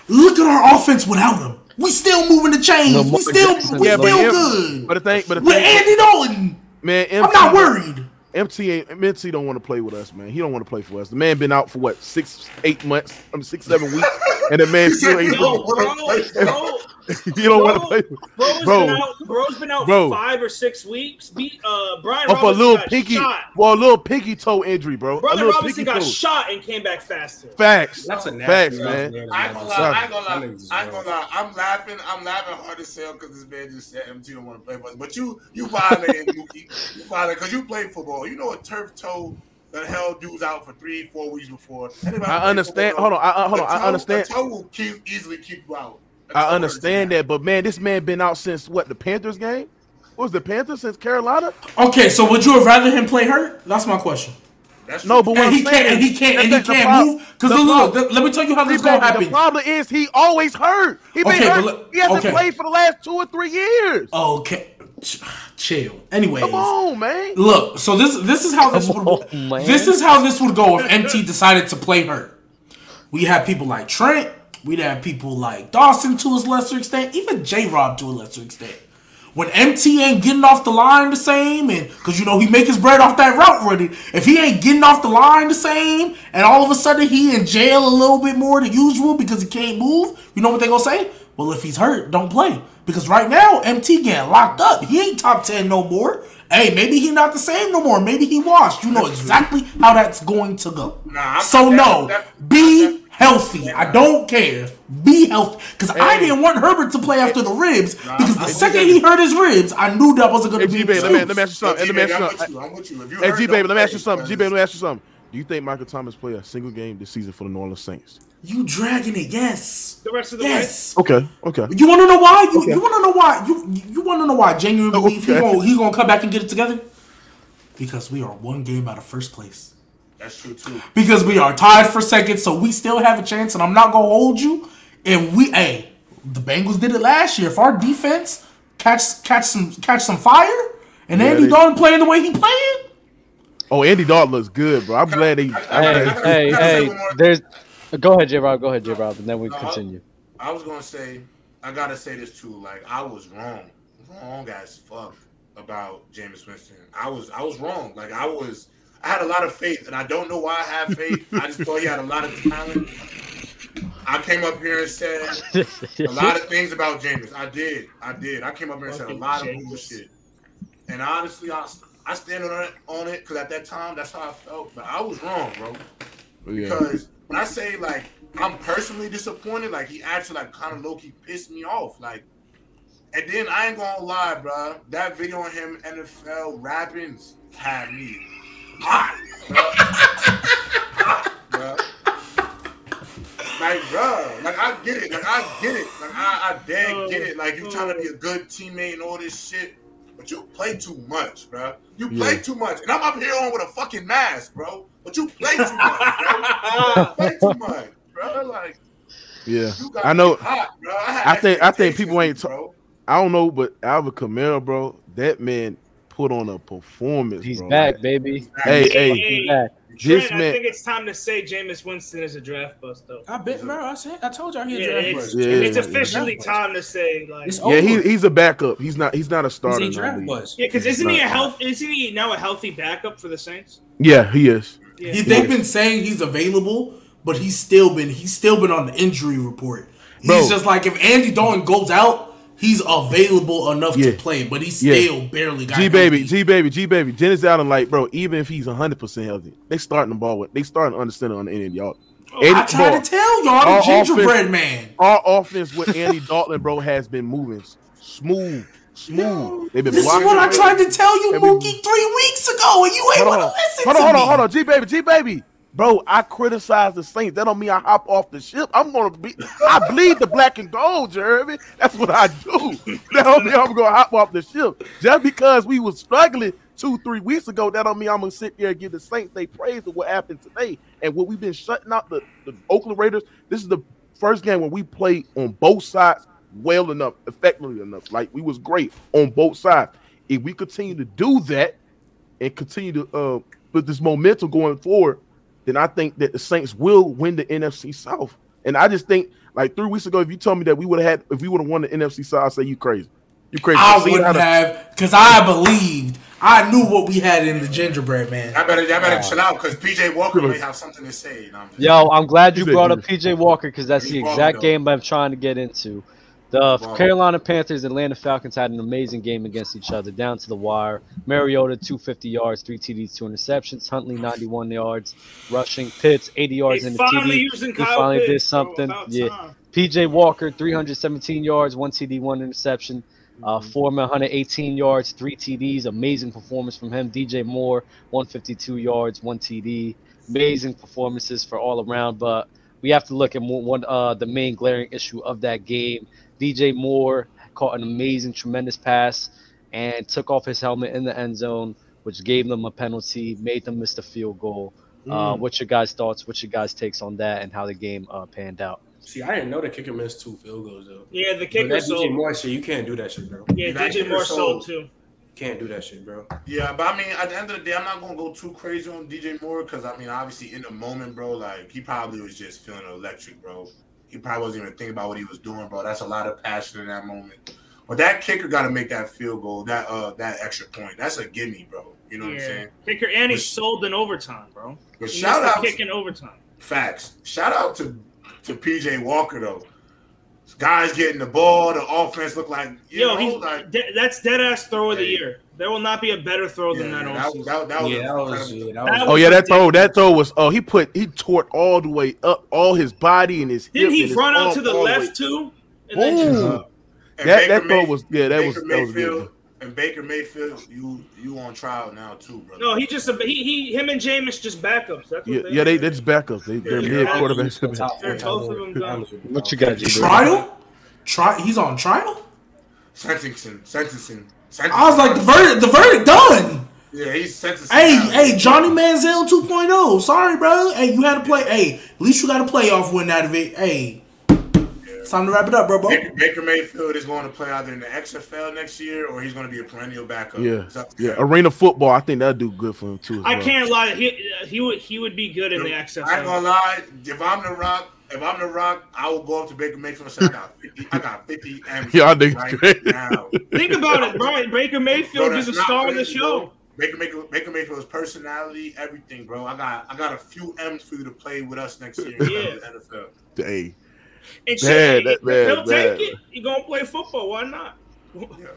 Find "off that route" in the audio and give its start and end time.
83.01-83.63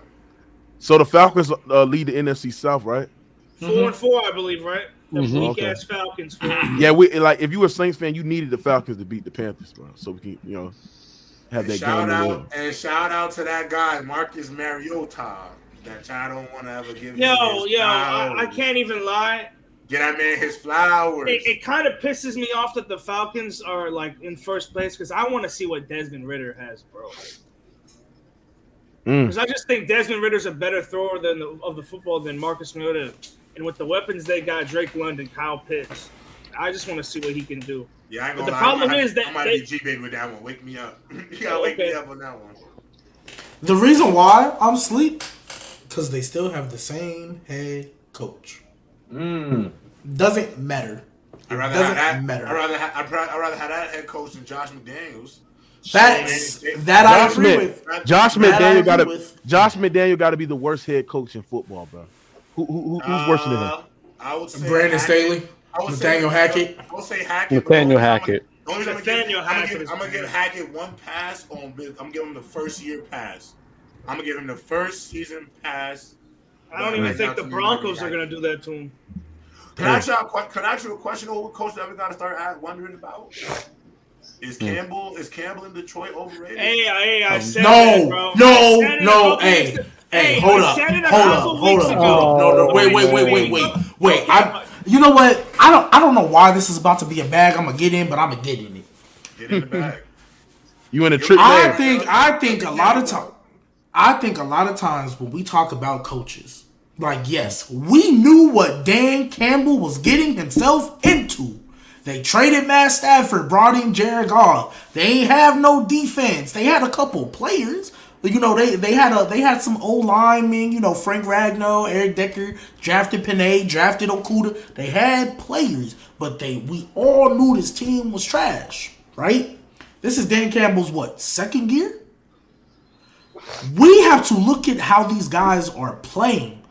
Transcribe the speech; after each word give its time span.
so 0.79 0.97
the 0.99 1.05
Falcons 1.05 1.51
uh, 1.71 1.85
lead 1.85 2.07
the 2.09 2.13
NFC 2.15 2.53
South, 2.53 2.85
right? 2.85 3.09
4 3.61 3.69
Mhm. 3.69 3.87
and 3.89 3.95
four, 3.97 4.23
I 4.25 4.33
believe, 4.33 4.63
right? 4.65 4.87
The 5.17 5.23
Mhm. 5.23 5.41
weak 5.41 5.51
Okay. 5.51 5.67
ass 5.67 5.85
Falcons. 5.85 6.37
four. 6.37 6.49
Yeah, 6.79 6.91
we 6.91 7.11
like 7.19 7.41
if 7.41 7.51
you 7.53 7.61
were 7.61 7.67
a 7.67 7.71
Saints 7.71 7.97
fan, 7.99 8.15
you 8.15 8.23
needed 8.25 8.51
the 8.51 8.59
Falcons 8.59 8.99
to 8.99 9.05
beat 9.05 9.25
the 9.25 9.31
Panthers, 9.31 9.73
bro. 9.73 9.87
So 9.95 10.11
we 10.13 10.21
can, 10.21 10.39
you 10.45 10.55
know, 10.57 10.73
have 11.53 11.63
And 11.65 11.71
that 11.73 11.79
shout 11.79 11.99
game. 12.01 12.09
to 12.09 12.15
out 12.15 12.53
and 12.55 12.75
shout 12.75 13.13
out 13.13 13.31
to 13.33 13.45
that 13.45 13.71
guy 13.71 14.01
Marcus 14.01 14.51
Mariota 14.51 15.37
that 15.85 16.09
y'all 16.09 16.29
don't 16.29 16.53
want 16.53 16.65
to 16.67 16.73
ever 16.73 16.93
give. 16.93 17.17
Yo, 17.17 17.35
him 17.35 17.63
his 17.63 17.71
yo, 17.73 17.81
I, 17.83 18.35
I 18.43 18.47
can't 18.47 18.77
even 18.77 19.05
lie. 19.07 19.51
get 19.89 20.01
that 20.01 20.19
man 20.19 20.37
his 20.39 20.57
flowers. 20.57 21.29
It, 21.31 21.47
it 21.47 21.63
kind 21.63 21.87
of 21.87 22.01
pisses 22.01 22.35
me 22.35 22.49
off 22.57 22.75
that 22.75 22.89
the 22.89 22.99
Falcons 22.99 23.63
are 23.63 23.91
like 23.91 24.21
in 24.21 24.37
first 24.37 24.73
place 24.73 24.97
because 24.97 25.13
I 25.13 25.23
want 25.29 25.45
to 25.45 25.49
see 25.51 25.65
what 25.67 25.89
Desmond 25.89 26.27
Ridder 26.27 26.57
has, 26.59 26.83
bro. 26.83 27.09
Mm. 29.07 29.23
Because 29.29 29.39
I 29.39 29.47
just 29.47 29.69
think 29.69 29.87
Desmond 29.87 30.21
Ridder's 30.21 30.47
a 30.47 30.51
better 30.51 30.83
thrower 30.83 31.21
than 31.21 31.39
the, 31.39 31.59
of 31.63 31.77
the 31.77 31.83
football 31.83 32.19
than 32.19 32.37
Marcus 32.37 32.75
Mariota, 32.75 33.13
and 33.57 33.65
with 33.65 33.77
the 33.77 33.87
weapons 33.87 34.25
they 34.25 34.41
got, 34.41 34.67
Drake 34.67 34.95
London, 34.95 35.27
Kyle 35.29 35.59
Pitts. 35.59 36.11
I 36.59 36.71
just 36.73 36.87
want 36.87 36.99
to 36.99 37.05
see 37.05 37.21
what 37.21 37.31
he 37.35 37.43
can 37.43 37.61
do. 37.61 37.87
yeah, 38.11 38.25
I 38.25 38.29
ain't 38.29 38.37
gonna 38.37 38.47
the 38.47 38.53
lie. 38.53 38.59
problem 38.59 38.91
I 38.91 38.95
might, 38.95 39.05
is 39.05 39.15
that 39.15 39.29
I 39.29 39.33
might 39.33 39.45
they- 39.45 39.61
be 39.61 39.67
G 39.67 39.81
baby 39.83 40.03
with 40.03 40.13
that 40.13 40.33
one. 40.33 40.43
Wake 40.43 40.65
me 40.65 40.79
up. 40.79 40.99
you 41.31 41.41
gotta 41.41 41.63
wake 41.63 41.79
me 41.79 41.93
up 41.93 42.09
on 42.09 42.19
that 42.19 42.39
one. 42.39 42.55
The 43.63 43.75
reason 43.75 44.13
why 44.13 44.55
I'm 44.61 44.75
asleep, 44.75 45.25
because 45.89 46.11
they 46.11 46.21
still 46.21 46.51
have 46.51 46.71
the 46.71 46.79
same 46.79 47.41
head 47.49 47.91
coach. 48.13 48.63
Mm. 49.13 49.73
Doesn't 50.17 50.59
matter. 50.59 51.03
It 51.35 51.53
I'd 51.53 51.57
rather 51.59 51.75
have 51.75 51.83
doesn't 51.83 51.95
that. 51.97 52.25
matter. 52.25 52.47
I'd 52.49 52.55
rather 52.55 52.79
ha- 52.79 52.93
I'd, 52.95 53.07
pra- 53.07 53.29
I'd 53.33 53.39
rather 53.39 53.57
have 53.57 53.69
that 53.71 53.91
head 53.91 54.07
coach 54.07 54.33
than 54.33 54.45
Josh 54.45 54.71
McDaniels. 54.71 55.39
That's 55.93 56.61
Shit, 56.61 56.85
that 56.87 57.07
I 57.07 57.29
Josh 57.29 57.33
agree 57.33 57.55
Smith. 57.55 57.85
with. 57.87 58.05
Josh 58.07 58.35
That 58.35 58.61
McDaniel 58.61 58.85
got 58.85 58.97
to 58.97 59.05
with. 59.05 59.47
Josh 59.47 59.75
McDaniel 59.77 60.19
got 60.19 60.31
to 60.31 60.37
be 60.37 60.45
the 60.45 60.57
worst 60.57 60.85
head 60.87 61.07
coach 61.07 61.37
in 61.37 61.43
football, 61.43 61.87
bro. 61.91 62.05
Who, 62.57 62.65
who, 62.67 62.83
who 62.83 62.99
who's 63.01 63.29
worse 63.29 63.43
than 63.45 63.53
him? 63.53 63.59
Uh, 63.63 63.83
I 64.19 64.37
would 64.37 64.51
say 64.51 64.67
Brandon 64.69 64.99
Hackett. 64.99 65.01
Staley, 65.05 65.49
I 65.75 65.85
would 65.85 65.95
say 65.95 66.07
Nathaniel 66.07 66.31
Hackett. 66.31 66.79
I 66.79 66.95
would 66.95 67.05
say 67.05 67.23
Hackett. 67.25 67.65
Nathaniel 67.65 67.99
Hackett. 67.99 68.47
the 68.65 68.71
only 68.73 68.79
reason 68.87 68.97
I'm 68.97 69.05
gonna 69.05 69.05
give- 69.05 69.17
Nathaniel 69.17 69.41
I'm 69.41 69.47
gonna 69.47 69.61
Hackett 69.61 69.79
give, 69.81 69.91
I'm 69.91 69.99
gonna 69.99 70.11
give. 70.11 70.29
Hackett 70.29 70.73
one 70.73 70.95
pass 71.05 71.47
on. 71.51 71.59
I'm 71.59 71.73
gonna 71.97 72.11
give 72.13 72.23
him 72.27 72.35
the 72.35 72.43
first 72.43 72.83
year 72.83 73.03
pass. 73.03 73.55
I'm 74.09 74.17
gonna 74.17 74.27
give 74.27 74.39
him 74.39 74.47
the 74.47 74.57
first 74.57 75.11
season 75.11 75.49
pass. 75.63 76.15
I 76.75 76.81
don't 76.81 76.97
even 76.99 77.15
think 77.17 77.37
the 77.37 77.45
Broncos 77.45 78.01
are 78.03 78.11
gonna 78.11 78.27
do 78.27 78.41
that 78.41 78.63
to 78.65 78.73
him. 78.73 78.93
Can 79.77 79.87
I 79.89 79.97
ask 79.97 80.09
you 80.09 80.15
a 80.15 80.43
can 80.49 80.65
I 80.65 80.73
ask 80.73 80.85
you 80.85 80.95
a 80.95 80.99
question? 80.99 81.29
Over 81.29 81.51
coach 81.51 81.75
that 81.75 81.89
we 81.91 81.97
got 81.97 82.09
to 82.09 82.15
start 82.15 82.63
wondering 82.63 82.95
about? 82.95 83.33
Is 84.41 84.59
Hmm. 84.59 84.65
Campbell 84.67 85.17
is 85.17 85.29
Campbell 85.29 85.65
in 85.67 85.75
Detroit 85.75 86.15
overrated? 86.15 86.59
Hey, 86.59 86.85
hey, 86.85 87.25
I 87.25 87.39
said 87.39 87.63
No, 87.63 87.71
that, 87.71 88.09
bro. 88.09 88.33
no, 88.37 88.47
I 88.49 88.81
said 88.81 88.99
a 88.99 89.05
no, 89.05 89.37
hey. 89.39 89.77
Weeks 90.13 90.19
ago. 90.19 90.23
Hey, 90.23 90.35
Hey, 90.35 90.41
hold 90.41 90.61
up, 90.63 90.77
said 90.77 90.95
it 90.95 91.05
hold 91.05 91.33
up, 91.33 91.43
hold 91.43 91.81
up. 91.81 91.89
No, 91.91 92.53
no, 92.53 92.71
oh, 92.71 92.75
wait, 92.75 92.93
wait, 92.95 93.13
wait, 93.13 93.33
wait, 93.33 93.51
wait, 93.53 93.75
wait. 93.99 94.25
I, 94.29 94.65
you 94.87 95.01
know 95.01 95.11
what? 95.11 95.45
I 95.59 95.71
don't, 95.71 95.95
I 95.95 95.99
don't 96.01 96.15
know 96.15 96.27
why 96.27 96.53
this 96.53 96.71
is 96.71 96.79
about 96.79 97.01
to 97.01 97.05
be 97.05 97.21
a 97.21 97.25
bag. 97.25 97.57
I'm 97.57 97.65
gonna 97.67 97.77
get 97.77 97.93
in, 97.93 98.09
but 98.09 98.19
I'm 98.19 98.31
gonna 98.31 98.43
get 98.43 98.59
in 98.59 98.77
it. 98.77 98.85
Get 99.39 99.51
in 99.51 99.61
the 99.61 99.67
bag. 99.67 100.03
You 100.93 101.05
in 101.05 101.13
a 101.13 101.19
trick 101.19 101.39
I 101.39 101.69
bag. 101.69 101.77
think, 101.77 102.05
I 102.09 102.39
think 102.39 102.65
a 102.65 102.71
lot 102.71 102.97
of 102.97 103.07
time, 103.07 103.29
I 103.93 104.15
think 104.15 104.39
a 104.39 104.45
lot 104.45 104.69
of 104.71 104.77
times 104.77 105.19
when 105.19 105.31
we 105.33 105.43
talk 105.43 105.73
about 105.73 106.05
coaches, 106.05 106.65
like 106.97 107.29
yes, 107.29 107.69
we 107.69 108.13
knew 108.13 108.49
what 108.51 108.85
Dan 108.87 109.29
Campbell 109.29 109.79
was 109.79 109.99
getting 109.99 110.37
himself 110.37 111.05
into. 111.05 111.61
They 112.05 112.23
traded 112.23 112.69
Matt 112.69 112.93
Stafford, 112.93 113.49
brought 113.49 113.75
in 113.75 113.93
Jared 113.95 114.29
Goff. 114.29 114.95
They 114.95 115.03
ain't 115.03 115.31
have 115.31 115.61
no 115.61 115.85
defense. 115.85 116.53
They 116.53 116.65
had 116.65 116.85
a 116.85 116.89
couple 116.89 117.27
players. 117.27 117.91
You 118.23 118.41
know, 118.41 118.57
they 118.57 118.77
they 118.77 118.93
had 118.93 119.13
a 119.13 119.29
they 119.29 119.41
had 119.41 119.63
some 119.63 119.77
old 119.77 120.07
linemen, 120.07 120.73
you 120.73 120.81
know, 120.81 120.95
Frank 120.95 121.25
Ragnow, 121.25 121.89
Eric 121.89 122.17
Decker, 122.17 122.55
drafted 122.81 123.25
Penei, 123.25 123.69
drafted 123.69 124.09
Okudah. 124.09 124.75
They 124.75 124.87
had 124.87 125.39
players, 125.39 125.95
but 126.19 126.39
they 126.39 126.57
we 126.59 126.89
all 126.95 127.35
knew 127.35 127.57
this 127.57 127.73
team 127.73 128.13
was 128.13 128.25
trash, 128.25 128.93
right? 129.15 129.59
This 130.01 130.19
is 130.19 130.27
Dan 130.27 130.51
Campbell's 130.51 130.91
what, 130.91 131.21
second 131.21 131.71
year? 131.71 132.01
We 133.77 134.03
have 134.03 134.27
to 134.29 134.35
look 134.35 134.69
at 134.69 134.79
how 134.79 135.05
these 135.05 135.29
guys 135.29 135.69
are 135.69 135.97
playing. 135.97 136.63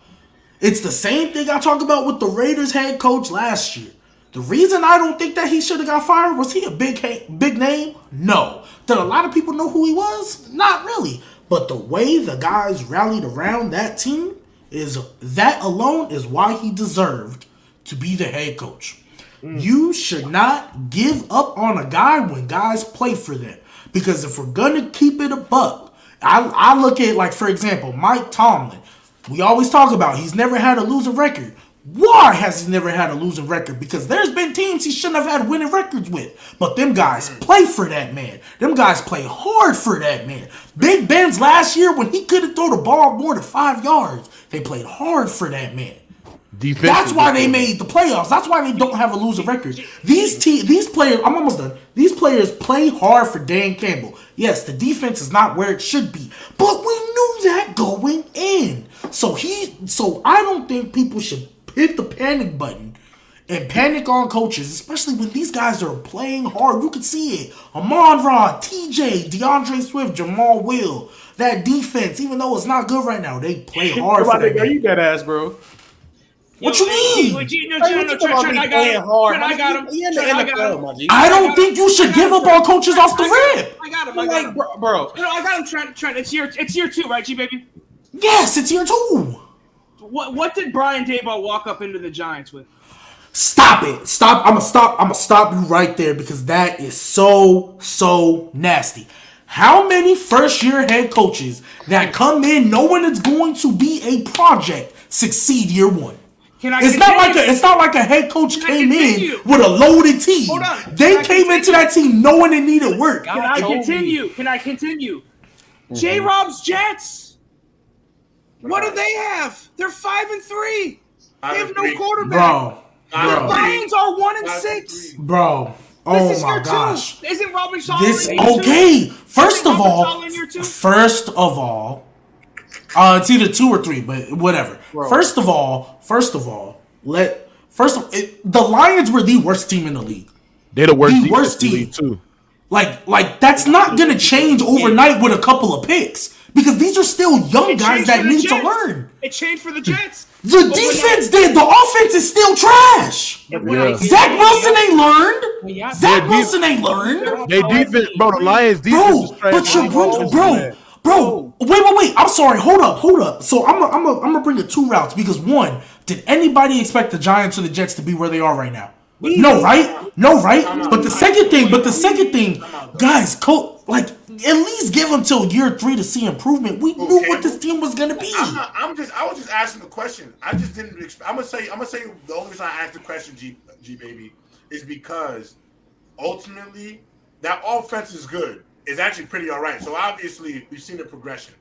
It's 0.59 0.81
the 0.81 0.91
same 0.91 1.31
thing 1.31 1.49
I 1.49 1.59
talked 1.59 1.83
about 1.83 2.05
with 2.05 2.19
the 2.19 2.27
Raiders 2.27 2.71
head 2.71 2.99
coach 2.99 3.29
last 3.29 3.77
year. 3.77 3.91
The 4.31 4.41
reason 4.41 4.83
I 4.83 4.97
don't 4.97 5.17
think 5.17 5.35
that 5.35 5.47
he 5.47 5.61
should 5.61 5.77
have 5.77 5.87
got 5.87 6.05
fired 6.05 6.37
was 6.37 6.51
he 6.51 6.65
a 6.65 6.71
big 6.71 7.01
big 7.39 7.57
name? 7.57 7.95
No. 8.11 8.65
Did 8.85 8.97
a 8.97 9.03
lot 9.03 9.25
of 9.25 9.33
people 9.33 9.53
know 9.53 9.69
who 9.69 9.85
he 9.85 9.93
was? 9.93 10.49
Not 10.51 10.85
really. 10.85 11.23
But 11.47 11.67
the 11.67 11.75
way 11.75 12.19
the 12.19 12.35
guys 12.35 12.83
rallied 12.83 13.23
around 13.23 13.71
that 13.71 13.97
team 13.97 14.35
is 14.71 14.97
that 15.21 15.63
alone 15.63 16.11
is 16.11 16.25
why 16.25 16.57
he 16.57 16.71
deserved 16.71 17.45
to 17.85 17.95
be 17.95 18.15
the 18.15 18.25
head 18.25 18.57
coach. 18.57 19.01
Mm. 19.43 19.61
You 19.61 19.93
should 19.93 20.27
not 20.27 20.89
give 20.89 21.31
up 21.31 21.57
on 21.57 21.77
a 21.77 21.87
guy 21.87 22.19
when 22.19 22.47
guys 22.47 22.83
play 22.83 23.13
for 23.15 23.35
them. 23.35 23.57
Because 23.91 24.23
if 24.23 24.37
we're 24.37 24.45
gonna 24.47 24.89
keep 24.89 25.21
it 25.21 25.31
a 25.31 25.37
buck, 25.37 25.95
I, 26.21 26.51
I 26.53 26.81
look 26.81 26.99
at 26.99 27.15
like 27.15 27.33
for 27.33 27.47
example, 27.47 27.93
Mike 27.93 28.31
Tomlin. 28.31 28.79
We 29.29 29.41
always 29.41 29.69
talk 29.69 29.91
about 29.91 30.17
he's 30.17 30.35
never 30.35 30.57
had 30.57 30.77
a 30.77 30.83
losing 30.83 31.15
record. 31.15 31.55
Why 31.85 32.33
has 32.33 32.65
he 32.65 32.71
never 32.71 32.89
had 32.89 33.11
a 33.11 33.13
losing 33.13 33.45
record? 33.45 33.79
Because 33.79 34.07
there's 34.07 34.31
been 34.31 34.53
teams 34.53 34.83
he 34.83 34.91
shouldn't 34.91 35.23
have 35.23 35.31
had 35.31 35.47
winning 35.47 35.71
records 35.71 36.09
with. 36.09 36.55
But 36.57 36.75
them 36.75 36.95
guys 36.95 37.29
play 37.41 37.65
for 37.65 37.87
that 37.87 38.11
man. 38.15 38.39
Them 38.57 38.73
guys 38.73 39.01
play 39.01 39.21
hard 39.23 39.75
for 39.75 39.99
that 39.99 40.25
man. 40.25 40.49
Big 40.75 41.07
Ben's 41.07 41.39
last 41.39 41.77
year 41.77 41.95
when 41.95 42.09
he 42.11 42.25
couldn't 42.25 42.55
throw 42.55 42.75
the 42.75 42.81
ball 42.81 43.15
more 43.17 43.35
than 43.35 43.43
five 43.43 43.83
yards, 43.83 44.27
they 44.49 44.61
played 44.61 44.87
hard 44.87 45.29
for 45.29 45.47
that 45.49 45.75
man. 45.75 45.93
Defensive. 46.57 46.81
That's 46.83 47.13
why 47.13 47.31
they 47.33 47.47
made 47.47 47.77
the 47.77 47.85
playoffs. 47.85 48.29
That's 48.29 48.47
why 48.47 48.61
they 48.63 48.75
don't 48.75 48.95
have 48.95 49.13
a 49.13 49.17
losing 49.17 49.45
record. 49.45 49.79
These 50.03 50.39
te- 50.39 50.63
these 50.63 50.89
players, 50.89 51.19
I'm 51.23 51.35
almost 51.35 51.59
done. 51.59 51.77
These 51.93 52.13
players 52.13 52.51
play 52.51 52.89
hard 52.89 53.27
for 53.27 53.39
Dan 53.39 53.75
Campbell. 53.75 54.17
Yes, 54.37 54.63
the 54.63 54.73
defense 54.73 55.21
is 55.21 55.31
not 55.31 55.55
where 55.55 55.71
it 55.71 55.81
should 55.81 56.11
be, 56.11 56.31
but 56.57 56.79
we 56.79 56.85
knew 56.85 57.39
that 57.43 57.73
going 57.75 58.23
in. 58.33 58.87
So 59.11 59.35
he, 59.35 59.75
so 59.85 60.21
I 60.25 60.41
don't 60.43 60.67
think 60.67 60.93
people 60.93 61.19
should 61.19 61.49
hit 61.75 61.97
the 61.97 62.03
panic 62.03 62.57
button 62.57 62.95
and 63.47 63.69
panic 63.69 64.09
on 64.09 64.27
coaches, 64.29 64.71
especially 64.71 65.15
when 65.15 65.29
these 65.29 65.51
guys 65.51 65.83
are 65.83 65.95
playing 65.95 66.45
hard. 66.45 66.81
You 66.81 66.89
can 66.89 67.03
see 67.03 67.35
it. 67.35 67.53
Amon 67.75 68.25
Ra, 68.25 68.59
TJ, 68.59 69.29
DeAndre 69.29 69.81
Swift, 69.83 70.15
Jamal 70.15 70.63
Will. 70.63 71.11
That 71.37 71.65
defense, 71.65 72.19
even 72.19 72.37
though 72.37 72.55
it's 72.55 72.65
not 72.65 72.87
good 72.87 73.05
right 73.05 73.21
now, 73.21 73.39
they 73.39 73.61
play 73.61 73.89
hard 73.99 74.25
for 74.25 74.39
that. 74.39 74.57
Are 74.57 74.65
you 74.65 74.75
game. 74.75 74.81
dead 74.81 74.99
ass, 74.99 75.21
bro? 75.21 75.57
What 76.59 76.79
you 76.79 76.87
mean? 76.87 77.33
What 77.33 77.51
you, 77.51 77.67
no, 77.67 77.77
no, 77.77 78.03
no, 78.03 78.17
Trent, 78.17 78.39
Trent, 78.39 78.57
I 78.57 78.67
got 78.67 78.85
him. 78.85 79.03
Trent, 79.03 79.43
I 79.43 79.57
got 79.57 79.75
him. 79.75 79.93
He 79.93 80.05
in 80.05 80.13
the 80.13 80.21
Trent, 80.21 80.37
I 80.37 80.43
got 80.45 80.73
him. 80.73 81.07
my 81.07 81.27
don't 81.27 81.53
think 81.53 81.75
you 81.75 81.93
should 81.93 82.15
give 82.15 82.31
up 82.31 82.45
on 82.45 82.63
coaches 82.63 82.97
off 82.97 83.17
the 83.17 83.23
rip. 83.23 83.77
I 83.83 83.89
got 83.89 84.07
him. 84.07 84.17
I 84.17 84.25
got 84.25 84.45
him. 84.45 84.53
bro, 84.53 84.77
bro. 84.77 85.11
No, 85.17 85.29
I 85.29 85.43
got 85.43 85.59
him, 85.59 85.67
Trent. 85.67 85.97
Trent, 85.97 86.17
it's 86.17 86.31
year, 86.31 86.49
it's 86.57 86.73
year 86.73 86.89
two, 86.89 87.03
right, 87.09 87.25
G 87.25 87.35
baby? 87.35 87.67
Yes, 88.13 88.55
it's 88.55 88.71
year 88.71 88.85
two. 88.85 89.41
What, 90.11 90.33
what 90.33 90.55
did 90.55 90.71
Brian 90.71 91.05
Daboll 91.05 91.43
walk 91.43 91.67
up 91.67 91.81
into 91.81 91.99
the 91.99 92.09
Giants 92.09 92.53
with? 92.53 92.65
Stop 93.31 93.83
it. 93.83 94.07
Stop. 94.07 94.45
I'm 94.45 94.53
gonna 94.53 94.61
stop. 94.61 94.93
I'm 94.93 95.07
gonna 95.07 95.15
stop 95.15 95.51
you 95.51 95.59
right 95.67 95.97
there 95.97 96.13
because 96.13 96.45
that 96.45 96.79
is 96.79 96.99
so 96.99 97.77
so 97.81 98.49
nasty. 98.53 99.07
How 99.45 99.87
many 99.87 100.15
first 100.15 100.63
year 100.63 100.81
head 100.81 101.11
coaches 101.11 101.61
that 101.87 102.13
come 102.13 102.45
in 102.45 102.69
knowing 102.69 103.03
it's 103.03 103.19
going 103.19 103.55
to 103.55 103.75
be 103.75 104.01
a 104.03 104.23
project 104.31 104.93
succeed 105.09 105.69
year 105.69 105.89
one? 105.89 106.17
Can 106.61 106.73
I? 106.73 106.79
It's 106.81 106.97
not 106.97 107.17
like 107.17 107.35
a, 107.35 107.51
it's 107.51 107.61
not 107.61 107.77
like 107.77 107.95
a 107.95 108.03
head 108.03 108.31
coach 108.31 108.61
came 108.61 108.91
in 108.91 109.39
with 109.45 109.59
a 109.59 109.67
loaded 109.67 110.21
team. 110.21 110.47
Hold 110.47 110.61
on. 110.61 110.95
They 110.95 111.15
Can 111.15 111.19
I 111.19 111.27
came 111.27 111.51
into 111.51 111.71
that 111.71 111.91
team 111.91 112.21
knowing 112.21 112.53
it 112.53 112.61
needed 112.61 112.97
work. 112.97 113.25
Can 113.25 113.37
I 113.37 113.59
told 113.59 113.71
me. 113.71 113.83
continue? 113.83 114.29
Can 114.29 114.47
I 114.47 114.57
continue? 114.57 115.17
Mm-hmm. 115.19 115.95
J. 115.95 116.19
Rob's 116.21 116.61
Jets. 116.61 117.24
What 118.69 118.83
do 118.83 118.95
they 118.95 119.13
have? 119.13 119.69
They're 119.77 119.89
five 119.89 120.29
and 120.31 120.41
three. 120.41 120.99
They 121.41 121.57
have 121.57 121.75
no 121.75 121.83
three. 121.83 121.95
quarterback. 121.95 122.39
Bro, 122.39 122.77
Five 123.09 123.29
The 123.29 123.37
and 123.37 123.47
bro, 123.47 123.55
three. 123.55 123.61
Lions 123.79 123.93
are 123.93 124.19
one 124.19 124.37
and 124.37 124.47
Five 124.47 124.61
six. 124.61 125.09
three. 125.11 125.25
bro. 125.25 125.65
This 125.65 125.75
Oh 126.07 126.31
is 126.31 126.41
my 126.43 126.53
year 126.55 126.63
gosh. 126.63 127.19
two. 127.19 127.25
Isn't 127.27 127.53
Robin 127.53 127.81
Saleh 127.81 127.99
This 128.01 128.27
in 128.27 128.35
year 128.37 128.45
two? 128.47 128.59
okay. 128.59 129.09
First 129.09 129.57
Isn't 129.61 129.71
of 129.71 129.79
Robin 129.79 129.91
all, 129.91 130.21
Saleh 130.29 130.51
two? 130.51 130.63
first 130.63 131.29
of 131.29 131.57
all, 131.57 132.05
uh, 132.95 133.19
it's 133.21 133.29
either 133.29 133.47
two 133.51 133.69
or 133.69 133.83
three, 133.83 134.01
but 134.01 134.31
whatever. 134.33 134.75
First 135.09 135.37
of 135.37 135.49
all, 135.49 135.99
first 136.01 136.35
of 136.35 136.47
all, 136.47 136.81
let 137.03 137.49
first 137.69 137.97
of 137.97 138.09
it, 138.13 138.39
the 138.49 138.61
Lions 138.61 139.11
were 139.11 139.21
the 139.23 139.37
worst 139.37 139.69
team 139.69 139.85
in 139.87 139.93
the 139.95 140.01
league. 140.01 140.29
They're 140.73 140.87
the 140.87 140.95
worst, 140.95 141.15
The 141.15 141.29
defense 141.29 141.31
worst 141.31 141.63
in 141.63 141.69
the 141.69 141.75
team. 141.77 141.85
league, 141.85 141.93
too. 141.93 142.21
Like, 142.69 143.05
like 143.07 143.39
that's 143.39 143.67
not 143.67 143.97
gonna 143.97 144.17
change 144.17 144.61
overnight 144.61 145.21
with 145.21 145.31
a 145.37 145.41
couple 145.41 145.73
of 145.73 145.87
picks 145.87 146.35
because 146.53 146.77
these 146.77 146.97
are 146.97 147.03
still 147.03 147.37
young 147.47 147.71
It 147.71 147.79
guys 147.79 148.07
that 148.07 148.17
for 148.17 148.23
the 148.23 148.29
need 148.29 148.47
to 148.47 148.55
learn. 148.63 149.09
It 149.21 149.29
changed 149.31 149.61
for 149.61 149.71
the 149.71 149.81
Jets. 149.81 150.27
The 150.45 150.67
But 150.69 150.75
defense 150.75 151.29
did. 151.29 151.55
The 151.55 151.65
offense 151.65 152.13
is 152.13 152.29
still 152.29 152.55
trash. 152.55 153.45
I- 153.51 153.57
when 153.57 153.79
I- 153.81 153.87
Yeah. 153.89 153.97
Zach 153.97 154.37
Wilson 154.39 154.77
ain't 154.77 154.95
learned. 154.95 155.45
Yeah, 155.75 155.91
Zach 155.93 156.21
def- 156.21 156.29
Wilson 156.29 156.63
ain't 156.63 156.81
learned. 156.83 157.49
They 157.49 157.61
defense, 157.63 158.09
bro. 158.15 158.29
The 158.31 158.43
Lions 158.43 158.79
defense 158.79 159.03
Bro, 159.09 159.23
is 159.23 159.31
trash. 159.39 159.51
but 159.53 159.73
you're 159.73 159.83
They 159.83 159.89
bringing, 159.89 160.11
defense 160.11 160.75
is 160.75 160.81
bro, 161.01 161.11
bro. 161.11 161.53
Wait, 161.61 161.83
wait, 161.83 161.95
wait. 161.97 162.13
I'm 162.15 162.29
sorry. 162.29 162.59
Hold 162.59 162.81
up, 162.81 162.97
hold 162.99 163.21
up. 163.21 163.41
So 163.41 163.65
I'm, 163.65 163.79
gonna- 163.79 163.91
I'm, 163.95 164.03
gonna- 164.03 164.19
I'm 164.21 164.33
gonna 164.33 164.43
bring 164.43 164.59
it 164.59 164.69
two 164.69 164.87
routes 164.87 165.15
because 165.15 165.39
one, 165.39 165.81
did 166.05 166.23
anybody 166.27 166.79
expect 166.79 167.09
the 167.11 167.17
Giants 167.17 167.57
or 167.57 167.61
the 167.61 167.69
Jets 167.69 167.95
to 167.95 168.03
be 168.03 168.13
where 168.13 168.29
they 168.29 168.39
are 168.39 168.55
right 168.55 168.71
now? 168.71 168.91
No, 169.25 169.61
right? 169.61 170.11
No, 170.17 170.41
right? 170.41 170.63
But 170.89 171.03
the 171.03 171.09
second 171.11 171.49
thing, 171.49 171.69
but 171.71 171.83
the 171.83 171.91
second 171.91 172.31
thing, 172.31 172.63
guys, 172.97 173.35
co- 173.35 173.81
like 173.87 174.09
at 174.09 174.53
least 174.53 174.93
give 174.93 175.09
them 175.09 175.23
till 175.23 175.45
year 175.51 175.77
three 175.77 175.95
to 175.95 176.03
see 176.03 176.25
improvement. 176.25 176.79
We 176.79 176.93
knew 176.93 177.27
what 177.27 177.41
this 177.43 177.57
team 177.57 177.81
was 177.81 177.95
gonna 177.95 178.15
be. 178.15 178.33
I'm, 178.37 178.53
not, 178.55 178.73
I'm 178.75 178.95
just 178.95 179.11
I 179.13 179.25
was 179.25 179.37
just 179.37 179.49
asking 179.49 179.81
the 179.81 179.87
question. 179.87 180.33
I 180.41 180.53
just 180.55 180.75
didn't 180.75 181.01
expect. 181.01 181.29
I'm 181.29 181.35
gonna 181.35 181.47
say 181.47 181.63
I'm 181.69 181.77
gonna 181.77 181.85
say 181.85 182.05
the 182.27 182.35
only 182.35 182.51
reason 182.51 182.65
I 182.65 182.81
asked 182.83 182.93
the 182.93 182.99
question, 182.99 183.35
G 183.35 183.57
G 183.81 183.95
baby, 183.95 184.33
is 184.69 184.83
because 184.83 185.55
ultimately 186.19 187.01
that 187.41 187.61
offense 187.65 188.13
is 188.13 188.25
good. 188.25 188.63
It's 188.85 188.99
actually 188.99 189.25
pretty 189.25 189.49
all 189.49 189.61
right. 189.61 189.81
So 189.81 189.95
obviously 189.95 190.67
we've 190.69 190.81
seen 190.81 190.97
the 190.97 191.05
progression. 191.05 191.53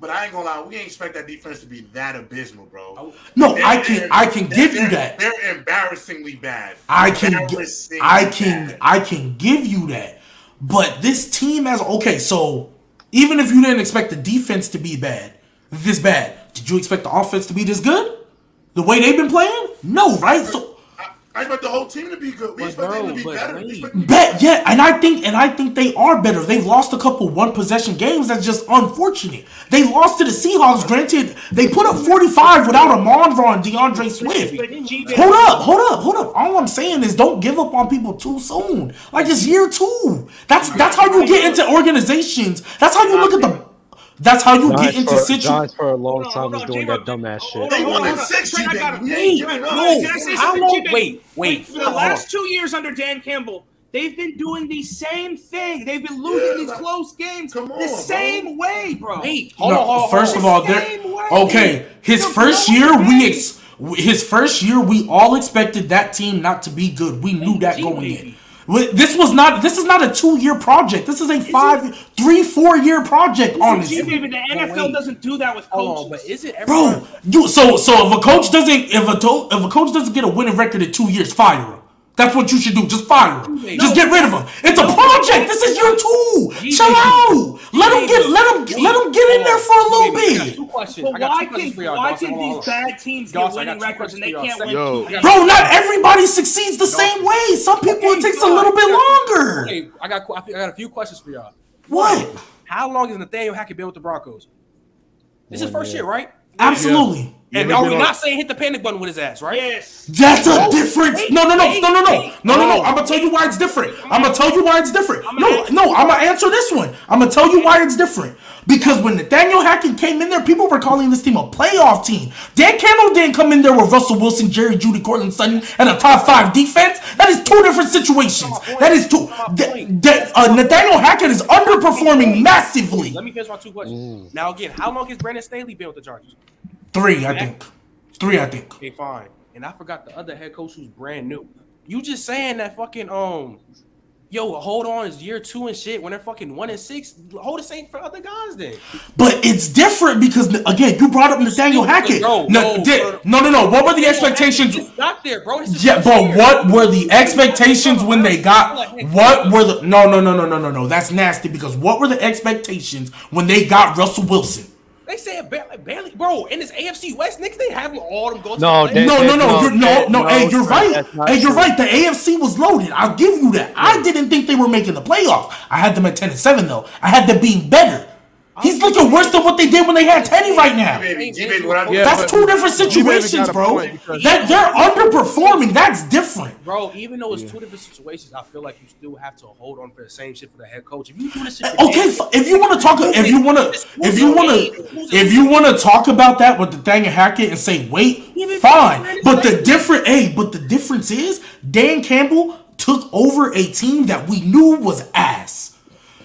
But 0.00 0.10
I 0.10 0.24
ain't 0.24 0.32
gonna 0.32 0.44
lie, 0.44 0.60
we 0.62 0.76
ain't 0.76 0.86
expect 0.86 1.14
that 1.14 1.26
defense 1.26 1.60
to 1.60 1.66
be 1.66 1.82
that 1.92 2.16
abysmal, 2.16 2.66
bro. 2.66 2.94
Oh. 2.98 3.14
No, 3.36 3.54
They're- 3.54 3.64
I 3.64 3.76
can 3.80 4.08
I 4.10 4.26
can 4.26 4.48
give 4.48 4.74
you 4.74 4.88
that. 4.90 5.18
They're 5.18 5.56
embarrassingly 5.56 6.34
bad. 6.34 6.76
I 6.88 7.10
can 7.10 7.32
gi- 7.32 7.38
Embarrassingly 7.42 8.00
I 8.02 8.24
can 8.26 8.66
bad. 8.68 8.78
I 8.80 9.00
can 9.00 9.36
give 9.36 9.64
you 9.66 9.86
that. 9.88 10.20
But 10.60 11.00
this 11.00 11.30
team 11.30 11.64
has 11.66 11.80
okay, 11.80 12.18
so 12.18 12.70
even 13.12 13.38
if 13.40 13.50
you 13.52 13.62
didn't 13.62 13.80
expect 13.80 14.10
the 14.10 14.16
defense 14.16 14.68
to 14.70 14.78
be 14.78 14.96
bad, 14.96 15.32
this 15.70 15.98
bad, 16.00 16.52
did 16.52 16.68
you 16.68 16.76
expect 16.76 17.04
the 17.04 17.10
offense 17.10 17.46
to 17.46 17.54
be 17.54 17.64
this 17.64 17.80
good? 17.80 18.18
The 18.74 18.82
way 18.82 19.00
they've 19.00 19.16
been 19.16 19.30
playing? 19.30 19.68
No, 19.84 20.18
right? 20.18 20.44
So 20.44 20.73
I, 21.34 21.40
I 21.40 21.42
expect 21.42 21.62
the 21.62 21.68
whole 21.68 21.86
team 21.86 22.10
to 22.10 22.16
be 22.16 22.32
good. 22.32 22.56
We 22.56 22.62
But 22.62 22.66
expect 22.66 22.92
them 22.92 23.08
to 23.08 23.14
be 23.14 23.24
better. 23.24 23.54
Wait. 23.56 23.70
expect 23.70 23.92
them 23.94 24.02
to 24.02 24.06
be 24.06 24.06
bet 24.06 24.42
yeah, 24.42 24.62
and 24.66 24.80
I 24.80 24.98
think 24.98 25.26
and 25.26 25.36
I 25.36 25.48
think 25.48 25.74
they 25.74 25.94
are 25.94 26.22
better. 26.22 26.42
They've 26.42 26.64
lost 26.64 26.92
a 26.92 26.98
couple 26.98 27.28
one 27.28 27.52
possession 27.52 27.96
games. 27.96 28.28
That's 28.28 28.44
just 28.44 28.64
unfortunate. 28.68 29.46
They 29.70 29.84
lost 29.84 30.18
to 30.18 30.24
the 30.24 30.30
Seahawks. 30.30 30.86
Granted, 30.86 31.36
they 31.52 31.68
put 31.68 31.86
up 31.86 31.96
45 31.96 32.66
without 32.66 32.98
a 32.98 33.02
Ra 33.02 33.54
and 33.54 33.64
DeAndre 33.64 34.10
Swift. 34.10 34.54
Hold 35.16 35.34
up, 35.34 35.62
hold 35.62 35.80
up, 35.92 36.00
hold 36.00 36.16
up. 36.16 36.36
All 36.36 36.56
I'm 36.58 36.68
saying 36.68 37.02
is 37.02 37.14
don't 37.16 37.40
give 37.40 37.58
up 37.58 37.74
on 37.74 37.88
people 37.88 38.14
too 38.14 38.38
soon. 38.38 38.94
Like 39.12 39.26
it's 39.26 39.46
year 39.46 39.68
two. 39.68 40.28
That's 40.48 40.70
that's 40.70 40.96
how 40.96 41.06
you 41.12 41.26
get 41.26 41.44
into 41.44 41.68
organizations. 41.70 42.62
That's 42.78 42.94
how 42.96 43.04
you 43.04 43.18
look 43.18 43.32
at 43.34 43.40
the. 43.40 43.73
That's 44.20 44.42
how 44.44 44.54
you 44.54 44.70
get 44.76 44.94
into 44.94 45.16
situations. 45.18 45.74
For 45.74 45.90
a 45.90 45.96
long 45.96 46.22
Hold 46.22 46.34
time 46.34 46.42
hold 46.42 46.52
was 46.54 46.62
doing 46.64 46.86
J-Rob. 46.86 47.04
that 47.06 47.12
dumbass 47.12 47.42
shit. 47.42 47.70
They 47.70 47.76
on, 47.78 47.82
hold 47.82 47.92
won 47.92 48.02
on, 48.02 48.08
in 48.08 48.14
hold 48.14 48.18
on. 48.20 48.26
six, 48.26 48.54
I 48.54 48.74
got 48.74 49.02
G-Baby. 49.02 49.38
him. 49.38 49.46
Wait, 49.48 49.60
no, 49.60 49.68
can 49.68 50.06
I 50.14 50.18
say 50.18 50.34
how 50.36 50.42
something, 50.42 50.60
long- 50.62 50.74
G-Baby? 50.76 50.92
wait, 50.94 51.22
wait, 51.36 51.66
For 51.66 51.72
the 51.80 51.90
last 51.90 52.30
two 52.30 52.46
years 52.48 52.74
under 52.74 52.92
Dan 52.92 53.20
Campbell, 53.20 53.66
They've 53.92 54.16
been 54.16 54.36
doing 54.36 54.66
the 54.66 54.82
same 54.82 55.36
thing. 55.36 55.84
They've 55.84 56.04
been 56.04 56.20
losing 56.20 56.48
Yeah, 56.48 56.56
these 56.56 56.68
like- 56.70 56.78
close 56.80 57.12
games 57.12 57.54
on, 57.54 57.68
the 57.68 57.74
bro. 57.76 57.86
same 57.86 58.58
way, 58.58 58.94
bro. 59.00 59.20
Wait, 59.20 59.52
hold 59.56 59.72
No, 59.72 59.78
on, 59.82 59.86
hold 59.86 60.02
on, 60.02 60.10
first 60.10 60.34
hold 60.34 60.44
of 60.44 60.50
all, 60.50 60.62
there. 60.66 60.84
Same 60.84 61.12
way. 61.12 61.24
Okay, 61.30 61.86
his 62.02 62.22
You're 62.22 62.30
first 62.32 62.68
year, 62.68 62.88
the 62.88 63.04
we 63.06 63.26
ex, 63.28 63.60
his 63.96 64.24
first 64.28 64.62
year, 64.64 64.80
we 64.80 65.06
all 65.08 65.36
expected 65.36 65.90
that 65.90 66.12
team 66.12 66.42
not 66.42 66.60
to 66.62 66.70
be 66.70 66.90
good. 66.90 67.22
We 67.22 67.34
knew 67.34 67.56
that 67.60 67.76
G, 67.76 67.82
going 67.82 68.04
in. 68.04 68.34
Wi- 68.66 68.90
This 68.92 69.16
was 69.16 69.32
not. 69.32 69.62
This 69.62 69.78
is 69.78 69.84
not 69.84 70.02
a 70.02 70.10
two-year 70.12 70.58
project. 70.58 71.06
This 71.06 71.20
is 71.20 71.30
a 71.30 71.40
five, 71.40 71.94
three, 72.16 72.42
four-year 72.42 73.04
project. 73.04 73.54
Gee, 73.56 73.60
Honestly, 73.60 74.02
baby, 74.02 74.28
the 74.28 74.40
NFL 74.54 74.92
doesn't 74.92 75.20
do 75.20 75.36
that 75.38 75.54
with 75.54 75.66
oh, 75.72 75.76
coaches. 75.86 76.04
on, 76.04 76.10
but 76.10 76.24
is 76.24 76.44
it 76.44 76.54
everyone? 76.56 77.00
bro. 77.00 77.08
You 77.24 77.48
so 77.48 77.76
so 77.76 78.06
if 78.10 78.18
a 78.18 78.20
coach 78.20 78.50
doesn't 78.50 78.70
if 78.90 79.08
a 79.08 79.18
to, 79.20 79.48
if 79.52 79.64
a 79.64 79.68
coach 79.68 79.92
doesn't 79.92 80.14
get 80.14 80.24
a 80.24 80.28
winning 80.28 80.56
record 80.56 80.82
in 80.82 80.92
two 80.92 81.10
years, 81.10 81.32
fire 81.32 81.64
him. 81.64 81.80
That's 82.16 82.34
what 82.36 82.50
you 82.52 82.58
should 82.60 82.74
do. 82.76 82.86
Just 82.86 83.06
fire 83.06 83.42
him. 83.42 83.58
Just 83.58 83.96
get 83.96 84.10
rid 84.10 84.24
of 84.24 84.30
him. 84.30 84.46
It's 84.62 84.78
a 84.78 84.86
project. 84.86 85.48
This 85.50 85.62
is 85.62 85.76
year 85.76 85.96
two. 85.98 86.70
Chill 86.70 86.94
out. 86.94 87.58
Let 87.72 87.90
him 87.92 88.06
get. 88.06 88.28
Let 88.30 88.54
him. 88.54 88.82
Let 88.82 88.94
him 88.94 89.10
get 89.10 89.36
in 89.36 89.42
there 89.42 89.58
for 89.58 89.74
a 89.74 89.82
little 89.90 90.14
Wait, 90.14 90.34
I 90.34 90.38
got 90.38 90.44
bit. 90.46 90.54
Two 90.54 90.66
questions. 90.66 91.10
But 91.10 91.20
why 91.20 91.44
can 91.46 91.72
for 91.72 91.84
why 91.96 92.12
can 92.14 92.30
hold 92.34 92.62
these 92.62 92.66
bad 92.66 92.98
teams 93.00 93.32
get 93.32 93.40
Dawson, 93.40 93.66
winning 93.66 93.80
records 93.80 94.14
and 94.14 94.22
they 94.22 94.32
can't 94.32 94.58
for 94.58 94.66
win? 94.66 94.74
y'all. 94.76 94.94
Yo. 95.00 95.04
two 95.06 95.10
games? 95.10 95.22
Bro, 95.22 95.44
not 95.46 95.72
everybody 95.74 96.26
succeeds 96.26 96.78
the 96.78 96.86
same 96.86 97.24
way. 97.24 97.56
Some 97.56 97.80
people 97.80 98.10
it 98.10 98.22
takes 98.22 98.40
a 98.40 98.46
little 98.46 98.72
bit 98.72 98.88
longer. 98.88 99.62
Okay, 99.64 99.88
I 100.00 100.06
got 100.06 100.22
I 100.36 100.50
got 100.52 100.68
a 100.68 100.74
few 100.74 100.88
questions 100.88 101.18
for 101.20 101.30
y'all. 101.30 101.52
What? 101.88 102.44
How 102.64 102.90
long 102.92 103.08
has 103.08 103.18
Nathaniel 103.18 103.54
Hackett 103.54 103.76
been 103.76 103.86
with 103.86 103.94
the 103.96 104.00
Broncos? 104.00 104.46
This 105.50 105.60
is 105.60 105.66
his 105.66 105.72
One 105.74 105.82
first 105.82 105.92
year. 105.92 106.04
year, 106.04 106.10
right? 106.10 106.30
Absolutely. 106.60 107.34
And 107.54 107.72
are 107.72 107.82
we 107.82 107.90
been 107.90 107.98
not 107.98 108.16
saying 108.16 108.36
hit 108.38 108.48
the 108.48 108.54
panic 108.54 108.82
button 108.82 108.98
with 109.00 109.08
his 109.08 109.18
ass, 109.18 109.40
right? 109.40 109.56
Yes. 109.56 110.06
That's 110.06 110.46
a 110.46 110.68
difference. 110.70 111.16
wait, 111.20 111.32
No, 111.32 111.44
no, 111.44 111.56
no, 111.56 111.72
no, 111.78 111.80
no, 111.80 112.00
no, 112.02 112.32
no, 112.42 112.56
no, 112.56 112.68
no. 112.68 112.82
I'm 112.82 112.94
gonna 112.94 113.06
tell 113.06 113.18
you 113.18 113.30
why 113.30 113.46
it's 113.46 113.58
different. 113.58 113.94
I'm 114.10 114.22
gonna 114.22 114.34
tell 114.34 114.52
you 114.52 114.64
why 114.64 114.80
it's 114.80 114.92
different. 114.92 115.24
No, 115.38 115.64
no, 115.70 115.94
I'm 115.94 116.08
gonna 116.08 116.24
answer 116.24 116.50
this 116.50 116.72
one. 116.72 116.94
I'm 117.08 117.18
gonna 117.20 117.30
tell 117.30 117.50
you 117.50 117.62
why 117.62 117.82
it's 117.82 117.96
different. 117.96 118.36
Because 118.66 119.02
when 119.02 119.16
Nathaniel 119.16 119.60
Hackett 119.60 119.98
came 119.98 120.22
in 120.22 120.30
there, 120.30 120.42
people 120.42 120.68
were 120.68 120.78
calling 120.78 121.10
this 121.10 121.22
team 121.22 121.36
a 121.36 121.48
playoff 121.48 122.04
team. 122.04 122.32
Dan 122.54 122.78
Campbell 122.78 123.14
didn't 123.14 123.34
come 123.34 123.52
in 123.52 123.62
there 123.62 123.76
with 123.76 123.92
Russell 123.92 124.18
Wilson, 124.18 124.50
Jerry 124.50 124.76
Jeudy, 124.76 125.02
Courtland 125.04 125.34
Sutton, 125.34 125.62
and 125.78 125.88
a 125.88 125.98
top 125.98 126.24
five 126.26 126.52
defense. 126.52 126.98
That 127.16 127.28
is 127.28 127.42
two 127.42 127.62
different 127.62 127.90
situations. 127.90 128.58
That 128.80 128.92
is 128.92 129.06
two. 129.06 129.26
That, 129.56 130.02
that, 130.02 130.32
uh, 130.34 130.54
Nathaniel 130.54 130.98
Hackett 130.98 131.30
is 131.30 131.42
underperforming 131.42 132.42
massively. 132.42 133.10
Let 133.10 133.24
me 133.24 133.32
finish 133.32 133.48
my 133.48 133.56
two 133.56 133.72
questions. 133.72 134.32
Now 134.32 134.52
again, 134.52 134.70
how 134.70 134.92
long 134.92 135.06
has 135.08 135.18
Brandon 135.18 135.42
Staley 135.42 135.74
been 135.74 135.88
with 135.88 135.96
the 135.96 136.02
Chargers? 136.02 136.34
Three, 136.94 137.26
I 137.26 137.36
think. 137.38 137.64
Three, 138.20 138.38
I 138.38 138.46
think. 138.46 138.72
Okay, 138.76 138.90
fine. 138.90 139.28
And 139.54 139.66
I 139.66 139.72
forgot 139.72 140.06
the 140.06 140.16
other 140.16 140.34
head 140.36 140.52
coach 140.52 140.74
who's 140.74 140.88
brand 140.88 141.28
new. 141.28 141.46
You 141.86 142.00
just 142.00 142.24
saying 142.24 142.58
that 142.58 142.76
fucking 142.76 143.10
um, 143.10 143.58
yo, 144.34 144.52
hold 144.60 144.86
on, 144.86 145.06
is 145.06 145.22
year 145.22 145.38
two 145.38 145.68
and 145.68 145.76
shit 145.76 146.02
when 146.02 146.10
they're 146.10 146.20
fucking 146.20 146.54
one 146.54 146.68
and 146.70 146.78
six. 146.78 147.14
Hold 147.32 147.60
the 147.60 147.62
same 147.62 147.86
for 147.86 148.00
other 148.00 148.20
guys 148.20 148.56
then. 148.56 148.74
But 149.16 149.44
it's 149.44 149.68
different 149.68 150.20
because 150.20 150.48
again, 150.66 150.98
you 150.98 151.08
brought 151.08 151.30
up 151.30 151.40
Nathaniel 151.40 151.84
Hackett. 151.84 152.20
No, 152.20 152.46
No, 152.46 152.76
no, 153.24 153.40
no. 153.40 153.50
no. 153.50 153.70
What 153.70 153.84
were 153.84 153.94
the 153.94 154.06
expectations? 154.06 154.76
Got 154.90 155.22
there, 155.22 155.42
bro. 155.42 155.60
Yeah, 155.62 156.02
but 156.02 156.22
year. 156.22 156.36
what 156.36 156.70
were 156.70 156.86
the 156.86 157.10
expectations 157.10 158.02
when 158.02 158.22
they 158.22 158.40
got? 158.40 158.76
What 159.12 159.52
were 159.52 159.64
the? 159.64 159.82
No, 159.82 160.10
no, 160.10 160.20
no, 160.20 160.36
no, 160.36 160.46
no, 160.46 160.58
no, 160.58 160.70
no. 160.70 160.86
That's 160.86 161.10
nasty 161.10 161.48
because 161.48 161.76
what 161.76 162.00
were 162.00 162.08
the 162.08 162.20
expectations 162.22 163.12
when 163.30 163.46
they 163.46 163.64
got 163.66 163.96
Russell 163.96 164.24
Wilson? 164.24 164.73
They 165.06 165.16
said 165.18 165.50
barely, 165.50 165.76
barely, 165.76 166.10
bro. 166.12 166.46
In 166.46 166.60
this 166.60 166.72
AFC 166.72 167.14
West, 167.16 167.38
niggas, 167.38 167.58
they 167.58 167.70
have 167.72 167.94
all 167.96 168.30
them 168.30 168.40
go 168.40 168.54
to 168.54 168.60
No, 168.60 168.86
they- 168.86 169.04
playoffs. 169.04 169.06
No, 169.06 169.22
no, 169.22 169.36
no, 169.36 169.46
no, 169.48 169.60
you're, 169.60 169.70
no, 169.72 169.80
that- 169.86 170.10
no. 170.10 170.22
no, 170.22 170.28
Hey, 170.28 170.48
you're 170.48 170.64
Trent, 170.66 170.70
right. 170.70 170.92
that's 170.94 171.14
not 171.14 171.28
Hey, 171.28 171.40
you're 171.40 171.52
right. 171.52 171.76
The 171.76 171.84
AFC 171.84 172.38
was 172.40 172.58
loaded. 172.58 172.90
I'll 172.92 173.14
give 173.14 173.36
you 173.42 173.52
that. 173.52 173.72
I 173.76 174.00
didn't 174.02 174.30
think 174.30 174.46
they 174.46 174.54
were 174.54 174.68
making 174.68 174.94
the 174.94 175.02
playoffs. 175.02 175.52
I 175.70 175.76
had 175.78 175.94
them 175.94 176.06
at 176.06 176.16
ten 176.16 176.30
and 176.30 176.38
seven 176.38 176.66
though. 176.68 176.86
I 177.02 177.08
had 177.08 177.28
them 177.28 177.38
being 177.40 177.68
better. 177.68 178.06
He's 178.62 178.80
looking 178.80 179.10
worse 179.10 179.30
than 179.30 179.42
what 179.42 179.56
they 179.56 179.68
did 179.68 179.86
when 179.86 179.96
they 179.96 180.04
had 180.04 180.24
Teddy 180.24 180.56
right 180.56 180.76
now. 180.76 181.00
G-Baby, 181.00 181.32
G-Baby, 181.32 181.66
what 181.66 181.76
I 181.76 181.90
Yeah, 181.90 182.04
That's 182.04 182.30
two 182.30 182.46
different 182.46 182.74
situations, 182.74 183.48
bro. 183.50 183.78
That 183.78 184.46
they're 184.48 184.72
underperforming. 184.74 185.72
That's 185.72 186.04
different. 186.04 186.62
Bro, 186.64 186.92
even 186.94 187.18
though 187.18 187.34
it's 187.34 187.42
two 187.42 187.58
different 187.58 187.80
situations, 187.80 188.32
I 188.32 188.42
feel 188.44 188.62
like 188.62 188.80
you 188.80 188.88
still 188.88 189.16
have 189.16 189.36
to 189.36 189.46
hold 189.46 189.80
on 189.80 189.90
for 189.90 190.04
the 190.04 190.10
same 190.10 190.34
shit 190.34 190.52
for 190.52 190.58
the 190.58 190.66
head 190.66 190.84
coach. 190.84 191.10
If 191.10 191.20
you 191.20 191.32
do 191.32 191.42
this 191.42 191.58
shit, 191.58 191.72
Okay, 191.74 192.16
Dan- 192.16 192.28
if 192.32 192.46
you 192.48 192.60
want 192.60 192.74
to 192.74 192.86
talk, 192.86 192.98
if 193.00 193.26
you 193.26 193.40
want 193.42 193.58
to, 193.58 193.88
if 194.02 194.18
you 194.18 194.32
want 194.32 194.50
to, 194.50 195.16
if 195.16 195.32
you 195.32 195.46
want 195.46 195.66
to 195.66 195.82
talk 195.82 196.06
about 196.06 196.38
that 196.38 196.58
with 196.60 196.70
the 196.70 196.78
thing 196.78 197.04
and 197.04 197.14
Hackett 197.14 197.50
and 197.50 197.58
say 197.58 197.88
wait, 197.88 198.34
fine. 198.60 199.20
But 199.24 199.42
the 199.42 199.62
different, 199.62 200.06
hey, 200.06 200.32
but 200.34 200.52
the 200.52 200.60
difference 200.60 201.10
is 201.10 201.44
Dan 201.68 202.02
Campbell 202.02 202.58
took 202.76 203.08
over 203.12 203.52
a 203.52 203.64
team 203.64 204.06
that 204.06 204.28
we 204.28 204.40
knew 204.40 204.76
was 204.76 205.08
ass. 205.14 205.73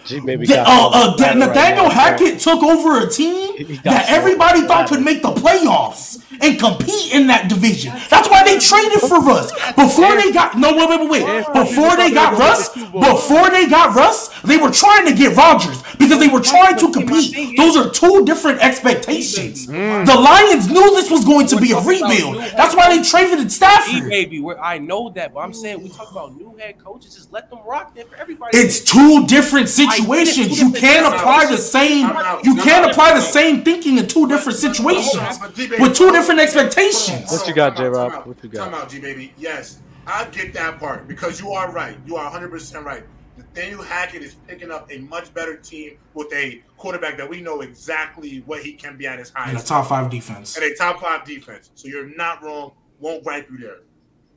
G 0.10 0.20
baby 0.20 0.46
Da- 0.48 0.64
got 0.64 0.68
uh, 0.68 0.90
uh, 0.90 1.12
the 1.12 1.18
Da- 1.18 1.28
right 1.28 1.38
Nathaniel 1.38 1.84
now, 1.86 1.90
Hackett 1.92 2.40
took 2.40 2.64
over 2.64 3.00
a 3.02 3.10
team 3.10 3.80
that 3.84 4.08
so 4.08 4.16
everybody 4.16 4.62
thought 4.62 4.88
could 4.90 5.02
make 5.02 5.22
the 5.22 5.32
playoffs 5.32 6.18
and 6.42 6.58
compete 6.60 7.14
in 7.14 7.28
that 7.28 7.48
division. 7.50 7.94
That's 8.10 8.28
why 8.30 8.44
they 8.44 8.58
traded 8.58 9.02
for 9.02 9.22
Russ. 9.22 9.52
Before 9.76 10.16
they 10.16 10.32
got 10.32 10.58
no 10.58 10.74
wait 10.76 10.90
wait 10.90 11.10
wait 11.10 11.24
wait. 11.24 11.54
Before 11.54 11.96
they 11.96 12.12
got 12.12 12.38
Russ, 12.40 12.70
before 12.74 13.50
they 13.52 13.68
got 13.68 13.96
Russ, 13.96 14.30
they 14.42 14.58
were 14.58 14.72
trying 14.72 15.06
to 15.06 15.14
get 15.14 15.36
Rodgers 15.38 15.82
because 16.00 16.20
they 16.20 16.28
were 16.28 16.42
trying 16.42 16.78
to 16.80 16.92
compete. 16.92 17.58
Those 17.58 17.78
are 17.78 17.90
two 17.90 18.26
different 18.26 18.62
expectations. 18.62 19.68
The 19.68 20.18
Lions 20.20 20.68
knew 20.70 20.92
this 20.96 21.12
was 21.12 21.24
going 21.26 21.48
to 21.48 21.58
be 21.60 21.72
a 21.74 21.80
rebuild. 21.80 22.38
That's 22.58 22.76
why 22.76 22.96
they 22.96 23.04
traded 23.04 23.52
Stafford. 23.52 24.10
baby, 24.10 24.40
where 24.40 24.60
I 24.62 24.78
know 24.80 25.10
that, 25.12 25.34
but 25.34 25.42
I'm 25.42 25.54
saying 25.54 25.84
we 25.84 25.90
talk 25.90 26.12
about 26.12 26.36
new 26.36 26.56
head 26.58 26.78
coaches, 26.84 27.16
just 27.16 27.32
let 27.32 27.50
them 27.50 27.60
rock 27.66 27.94
there 27.96 28.06
for 28.06 28.16
everybody. 28.16 28.58
It's 28.58 28.80
two 28.82 29.26
different 29.28 29.70
situations. 29.70 29.99
You 30.00 30.72
can't 30.72 31.14
apply 31.14 31.46
the 31.50 31.58
same. 31.58 32.08
You 32.44 32.56
can't 32.56 32.90
apply 32.92 33.14
the 33.14 33.22
same 33.22 33.64
thinking 33.64 33.98
in 33.98 34.08
two 34.08 34.28
different 34.28 34.58
situations 34.58 35.40
with 35.80 35.96
two 35.96 36.12
different 36.12 36.40
expectations. 36.40 37.32
What 37.32 37.48
you 37.48 37.54
got, 37.54 37.76
Time 37.76 37.86
out, 37.86 38.12
J-Rob? 38.12 38.28
What 38.28 38.44
you 38.44 38.50
got? 38.50 38.66
Time 38.66 38.74
out, 38.74 38.90
G 38.90 39.00
baby. 39.00 39.34
Yes, 39.38 39.80
I 40.08 40.26
get 40.26 40.54
that 40.54 40.80
part 40.80 41.08
because 41.08 41.40
you 41.40 41.52
are 41.52 41.72
right. 41.72 41.98
You 42.06 42.16
are 42.16 42.26
100 42.26 42.50
percent 42.52 42.86
right. 42.86 43.04
Nathaniel 43.38 43.82
Hackett 43.82 44.22
is 44.22 44.36
picking 44.48 44.70
up 44.70 44.92
a 44.92 44.98
much 45.00 45.34
better 45.34 45.56
team 45.56 45.98
with 46.14 46.32
a 46.34 46.62
quarterback 46.78 47.18
that 47.18 47.30
we 47.30 47.40
know 47.42 47.62
exactly 47.62 48.44
what 48.46 48.62
he 48.62 48.74
can 48.74 48.98
be 48.98 49.08
at 49.08 49.18
his 49.18 49.30
highest. 49.30 49.50
And 49.56 49.64
a 49.64 49.66
top 49.66 49.88
five 49.88 50.10
defense. 50.10 50.58
and 50.58 50.66
a 50.66 50.76
top 50.76 51.00
five 51.00 51.26
defense. 51.26 51.72
So 51.76 51.88
you're 51.88 52.16
not 52.18 52.44
wrong. 52.44 52.74
Won't 53.00 53.24
gripe 53.24 53.50
you 53.50 53.58
there. 53.58 53.78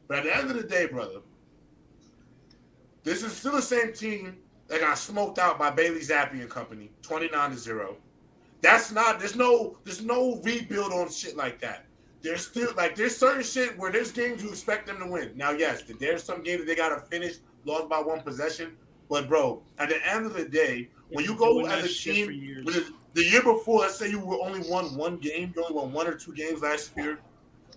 But 0.07 0.19
at 0.19 0.25
the 0.25 0.37
end 0.37 0.51
of 0.51 0.57
the 0.57 0.63
day, 0.63 0.87
brother, 0.87 1.21
this 3.03 3.23
is 3.23 3.33
still 3.33 3.53
the 3.53 3.63
same 3.63 3.93
team 3.93 4.37
that 4.73 4.81
got 4.81 4.97
smoked 4.97 5.39
out 5.39 5.59
by 5.59 5.71
Bailey 5.71 6.01
Zappe 6.01 6.33
and 6.33 6.49
company, 6.49 6.91
29 7.03 7.51
to 7.51 7.59
0. 7.59 7.97
That's 8.63 8.91
not 8.91 9.19
there's 9.19 9.37
no 9.37 9.77
there's 9.85 10.03
no 10.03 10.41
rebuild 10.43 10.93
on 10.93 11.11
shit 11.11 11.37
like 11.37 11.61
that. 11.61 11.85
There's 12.23 12.47
still 12.47 12.73
like 12.75 12.97
there's 12.97 13.15
certain 13.15 13.43
shit 13.43 13.79
where 13.79 13.93
there's 13.93 14.11
games 14.11 14.43
you 14.43 14.49
expect 14.49 14.87
them 14.87 14.99
to 15.01 15.07
win. 15.07 15.33
Now, 15.37 15.51
yes, 15.51 15.83
there's 16.01 16.23
some 16.23 16.43
games 16.43 16.61
that 16.61 16.67
they 16.67 16.75
gotta 16.75 17.01
finish, 17.03 17.35
lost 17.67 17.91
by 17.91 18.01
one 18.01 18.23
possession. 18.23 18.73
But 19.11 19.29
bro, 19.29 19.63
at 19.79 19.91
the 19.91 19.99
end 20.09 20.25
of 20.25 20.33
the 20.33 20.49
day, 20.49 20.89
when 21.11 21.27
you 21.27 21.37
go 21.37 21.67
as 21.67 21.85
a 21.85 21.89
team, 21.89 22.27
for 22.27 22.33
years. 22.33 22.65
with 22.65 22.75
the, 22.77 22.95
the 23.13 23.25
year 23.25 23.43
before, 23.43 23.81
let's 23.81 23.99
say 23.99 24.09
you 24.09 24.21
were 24.21 24.41
only 24.41 24.67
won 24.71 24.97
one 24.97 25.19
game, 25.19 25.53
you 25.55 25.63
only 25.63 25.75
won 25.75 25.93
one 25.93 26.07
or 26.07 26.15
two 26.15 26.33
games 26.33 26.63
last 26.63 26.93
year. 26.97 27.19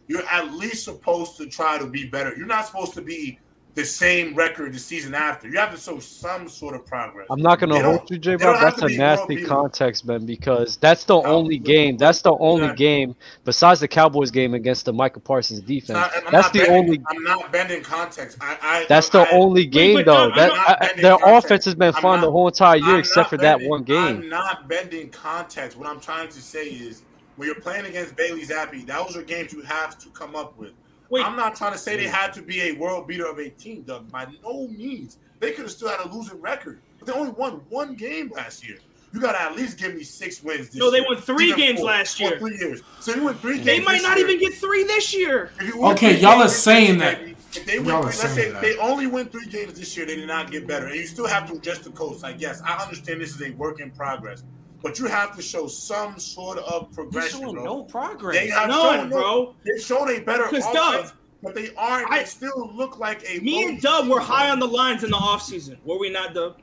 You're 0.08 0.26
at 0.28 0.54
least 0.54 0.86
supposed 0.86 1.36
to 1.38 1.48
try 1.48 1.78
to 1.78 1.88
be 1.88 2.06
better. 2.06 2.34
You're 2.38 2.46
not 2.46 2.68
supposed 2.68 2.94
to 2.94 3.02
be 3.02 3.40
the 3.76 3.84
same 3.86 4.34
record 4.36 4.74
the 4.74 4.80
season 4.80 5.14
after. 5.14 5.50
You 5.50 5.58
have 5.60 5.72
to 5.76 5.78
show 5.80 6.00
some 6.00 6.48
sort 6.48 6.76
of 6.76 6.86
progress. 6.86 7.28
I'm 7.30 7.42
not 7.42 7.60
gonna 7.60 7.82
hold 7.84 8.10
you, 8.10 8.18
J 8.18 8.38
they 8.38 8.46
Rob. 8.46 8.62
That's 8.62 8.82
a 8.82 8.88
nasty 8.88 9.44
context, 9.44 10.06
man, 10.06 10.26
because 10.26 10.78
that's 10.78 11.04
the 11.04 11.16
No. 11.16 11.26
only 11.26 11.58
game. 11.58 11.98
That's 11.98 12.22
the 12.22 12.34
only 12.38 12.68
Yeah. 12.68 12.76
game 12.76 13.16
besides 13.44 13.82
the 13.82 13.88
Cowboys 13.90 14.32
game 14.32 14.54
against 14.54 14.86
the 14.86 14.94
Micah 14.94 15.20
Parsons 15.20 15.60
defense. 15.60 15.90
not- 15.90 16.12
That's 16.32 16.50
the 16.52 16.60
bending- 16.60 16.76
only. 16.78 17.02
I'm 17.10 17.24
not 17.24 17.52
bending 17.52 17.82
context. 17.84 18.38
I, 18.40 18.58
I 18.62 18.86
That's 18.88 19.10
the 19.10 19.20
I, 19.22 19.30
only 19.32 19.66
game, 19.66 19.98
but 19.98 20.06
though. 20.06 20.32
That 20.36 20.52
I- 20.54 20.94
their 21.02 21.18
context. 21.18 21.46
offense 21.46 21.66
has 21.66 21.76
been 21.76 21.94
I'm 21.94 22.02
fine 22.02 22.22
the 22.22 22.32
whole 22.32 22.48
entire 22.48 22.78
year, 22.78 22.94
I'm 22.94 23.00
except 23.00 23.18
not 23.18 23.30
for 23.30 23.38
that 23.38 23.62
one 23.62 23.84
game. 23.84 23.98
I'm 23.98 24.30
not 24.30 24.70
bending 24.70 25.10
context. 25.10 25.78
What 25.78 25.90
I'm 25.90 26.00
trying 26.00 26.30
to 26.30 26.42
say 26.42 26.66
is, 26.68 27.02
when 27.36 27.48
you're 27.48 27.60
playing 27.60 27.86
against 27.86 28.16
Bailey 28.16 28.44
Zappe, 28.46 28.88
those 28.88 29.18
are 29.18 29.22
games 29.22 29.52
you 29.52 29.62
have 29.64 29.98
to 30.00 30.08
come 30.12 30.34
up 30.38 30.58
with. 30.58 30.72
Wait. 31.10 31.26
I'm 31.26 31.36
not 31.36 31.56
trying 31.56 31.72
to 31.74 31.78
say 31.78 31.96
they 31.98 32.08
had 32.08 32.34
to 32.34 32.42
be 32.42 32.62
a 32.62 32.72
world 32.74 33.08
beater 33.08 33.26
of 33.28 33.38
a 33.40 33.50
team, 33.50 33.84
Doug. 33.84 34.12
By 34.12 34.28
no 34.44 34.68
means. 34.68 35.18
They 35.40 35.52
could 35.52 35.64
have 35.66 35.72
still 35.72 35.90
had 35.90 36.00
a 36.00 36.08
losing 36.14 36.40
record, 36.42 36.80
but 36.98 37.08
they 37.08 37.14
only 37.14 37.32
won 37.32 37.62
one 37.70 37.94
game 37.96 38.32
last 38.34 38.68
year. 38.68 38.78
You 39.14 39.22
got 39.22 39.34
to 39.34 39.42
at 39.42 39.56
least 39.56 39.78
give 39.78 39.94
me 39.96 40.04
six 40.04 40.44
wins 40.44 40.70
this 40.70 40.76
No, 40.76 40.90
they 40.92 40.98
year. 41.00 41.06
won 41.08 41.18
three 41.18 41.48
Even 41.48 41.60
games 41.60 41.80
four. 41.80 41.88
last 41.88 42.20
Or 42.20 42.24
year. 42.30 42.40
three 42.40 42.58
years. 42.58 42.82
So 43.00 43.14
you 43.16 43.24
win 43.26 43.36
three 43.36 43.56
games. 43.56 43.66
They 43.66 43.80
might 43.82 43.94
this 43.94 44.04
not 44.04 44.18
year. 44.18 44.28
even 44.28 44.40
get 44.42 44.54
three 44.56 44.84
this 44.84 45.14
year. 45.14 45.52
If 45.60 45.68
you 45.74 45.80
win 45.82 45.92
Okay, 45.94 46.20
y'all 46.20 46.42
are 46.42 46.48
saying 46.50 46.98
that. 47.00 47.20
baby, 47.20 47.36
If 47.54 47.66
they 47.66 47.80
win, 47.80 47.88
Y'all 47.88 47.98
are 47.98 48.02
three, 48.02 48.08
let's 48.08 48.20
saying 48.22 48.36
say 48.36 48.52
that. 48.52 48.62
they 48.62 48.78
only 48.78 49.08
win 49.08 49.28
three 49.28 49.46
games 49.46 49.78
this 49.80 49.96
year, 49.96 50.06
they 50.06 50.16
did 50.18 50.28
not 50.28 50.52
get 50.52 50.68
better, 50.68 50.88
and 50.88 50.96
you 50.96 51.06
still 51.08 51.28
have 51.28 51.48
to 51.50 51.56
adjust 51.56 51.84
the 51.86 51.92
coach. 51.92 52.22
Like, 52.24 52.42
yes, 52.42 52.62
I 52.66 52.82
understand 52.84 53.22
this 53.22 53.34
is 53.36 53.42
a 53.42 53.52
work 53.52 53.80
in 53.80 53.92
progress, 53.92 54.44
but 54.82 55.00
you 55.00 55.06
have 55.08 55.36
to 55.36 55.42
show 55.42 55.68
some 55.68 56.20
sort 56.20 56.58
of 56.60 56.84
You're 56.84 57.06
progression, 57.06 57.42
showing 57.42 57.56
bro. 57.56 57.64
no 57.64 57.84
progress. 57.84 58.36
They 58.38 58.50
have 58.50 58.70
None, 58.70 59.00
shown, 59.02 59.10
bro. 59.10 59.56
They've 59.66 59.82
shown 59.84 60.10
a 60.10 60.20
better 60.20 60.46
Because, 60.50 60.66
offense 60.66 61.14
but 61.44 61.54
they 61.56 61.70
aren't. 61.76 62.10
I- 62.12 62.20
they 62.20 62.26
still 62.26 62.72
look 62.74 62.98
like 63.00 63.24
a. 63.30 63.40
Me 63.40 63.64
and 63.64 63.66
loaded 63.74 63.82
Dub 63.82 64.08
were 64.08 64.20
high 64.20 64.50
on 64.50 64.60
the 64.60 64.68
lines 64.68 65.04
in 65.04 65.12
the 65.12 65.18
offseason. 65.18 65.78
Were 65.86 65.98
we 66.00 66.10
not, 66.10 66.34
Dub? 66.34 66.58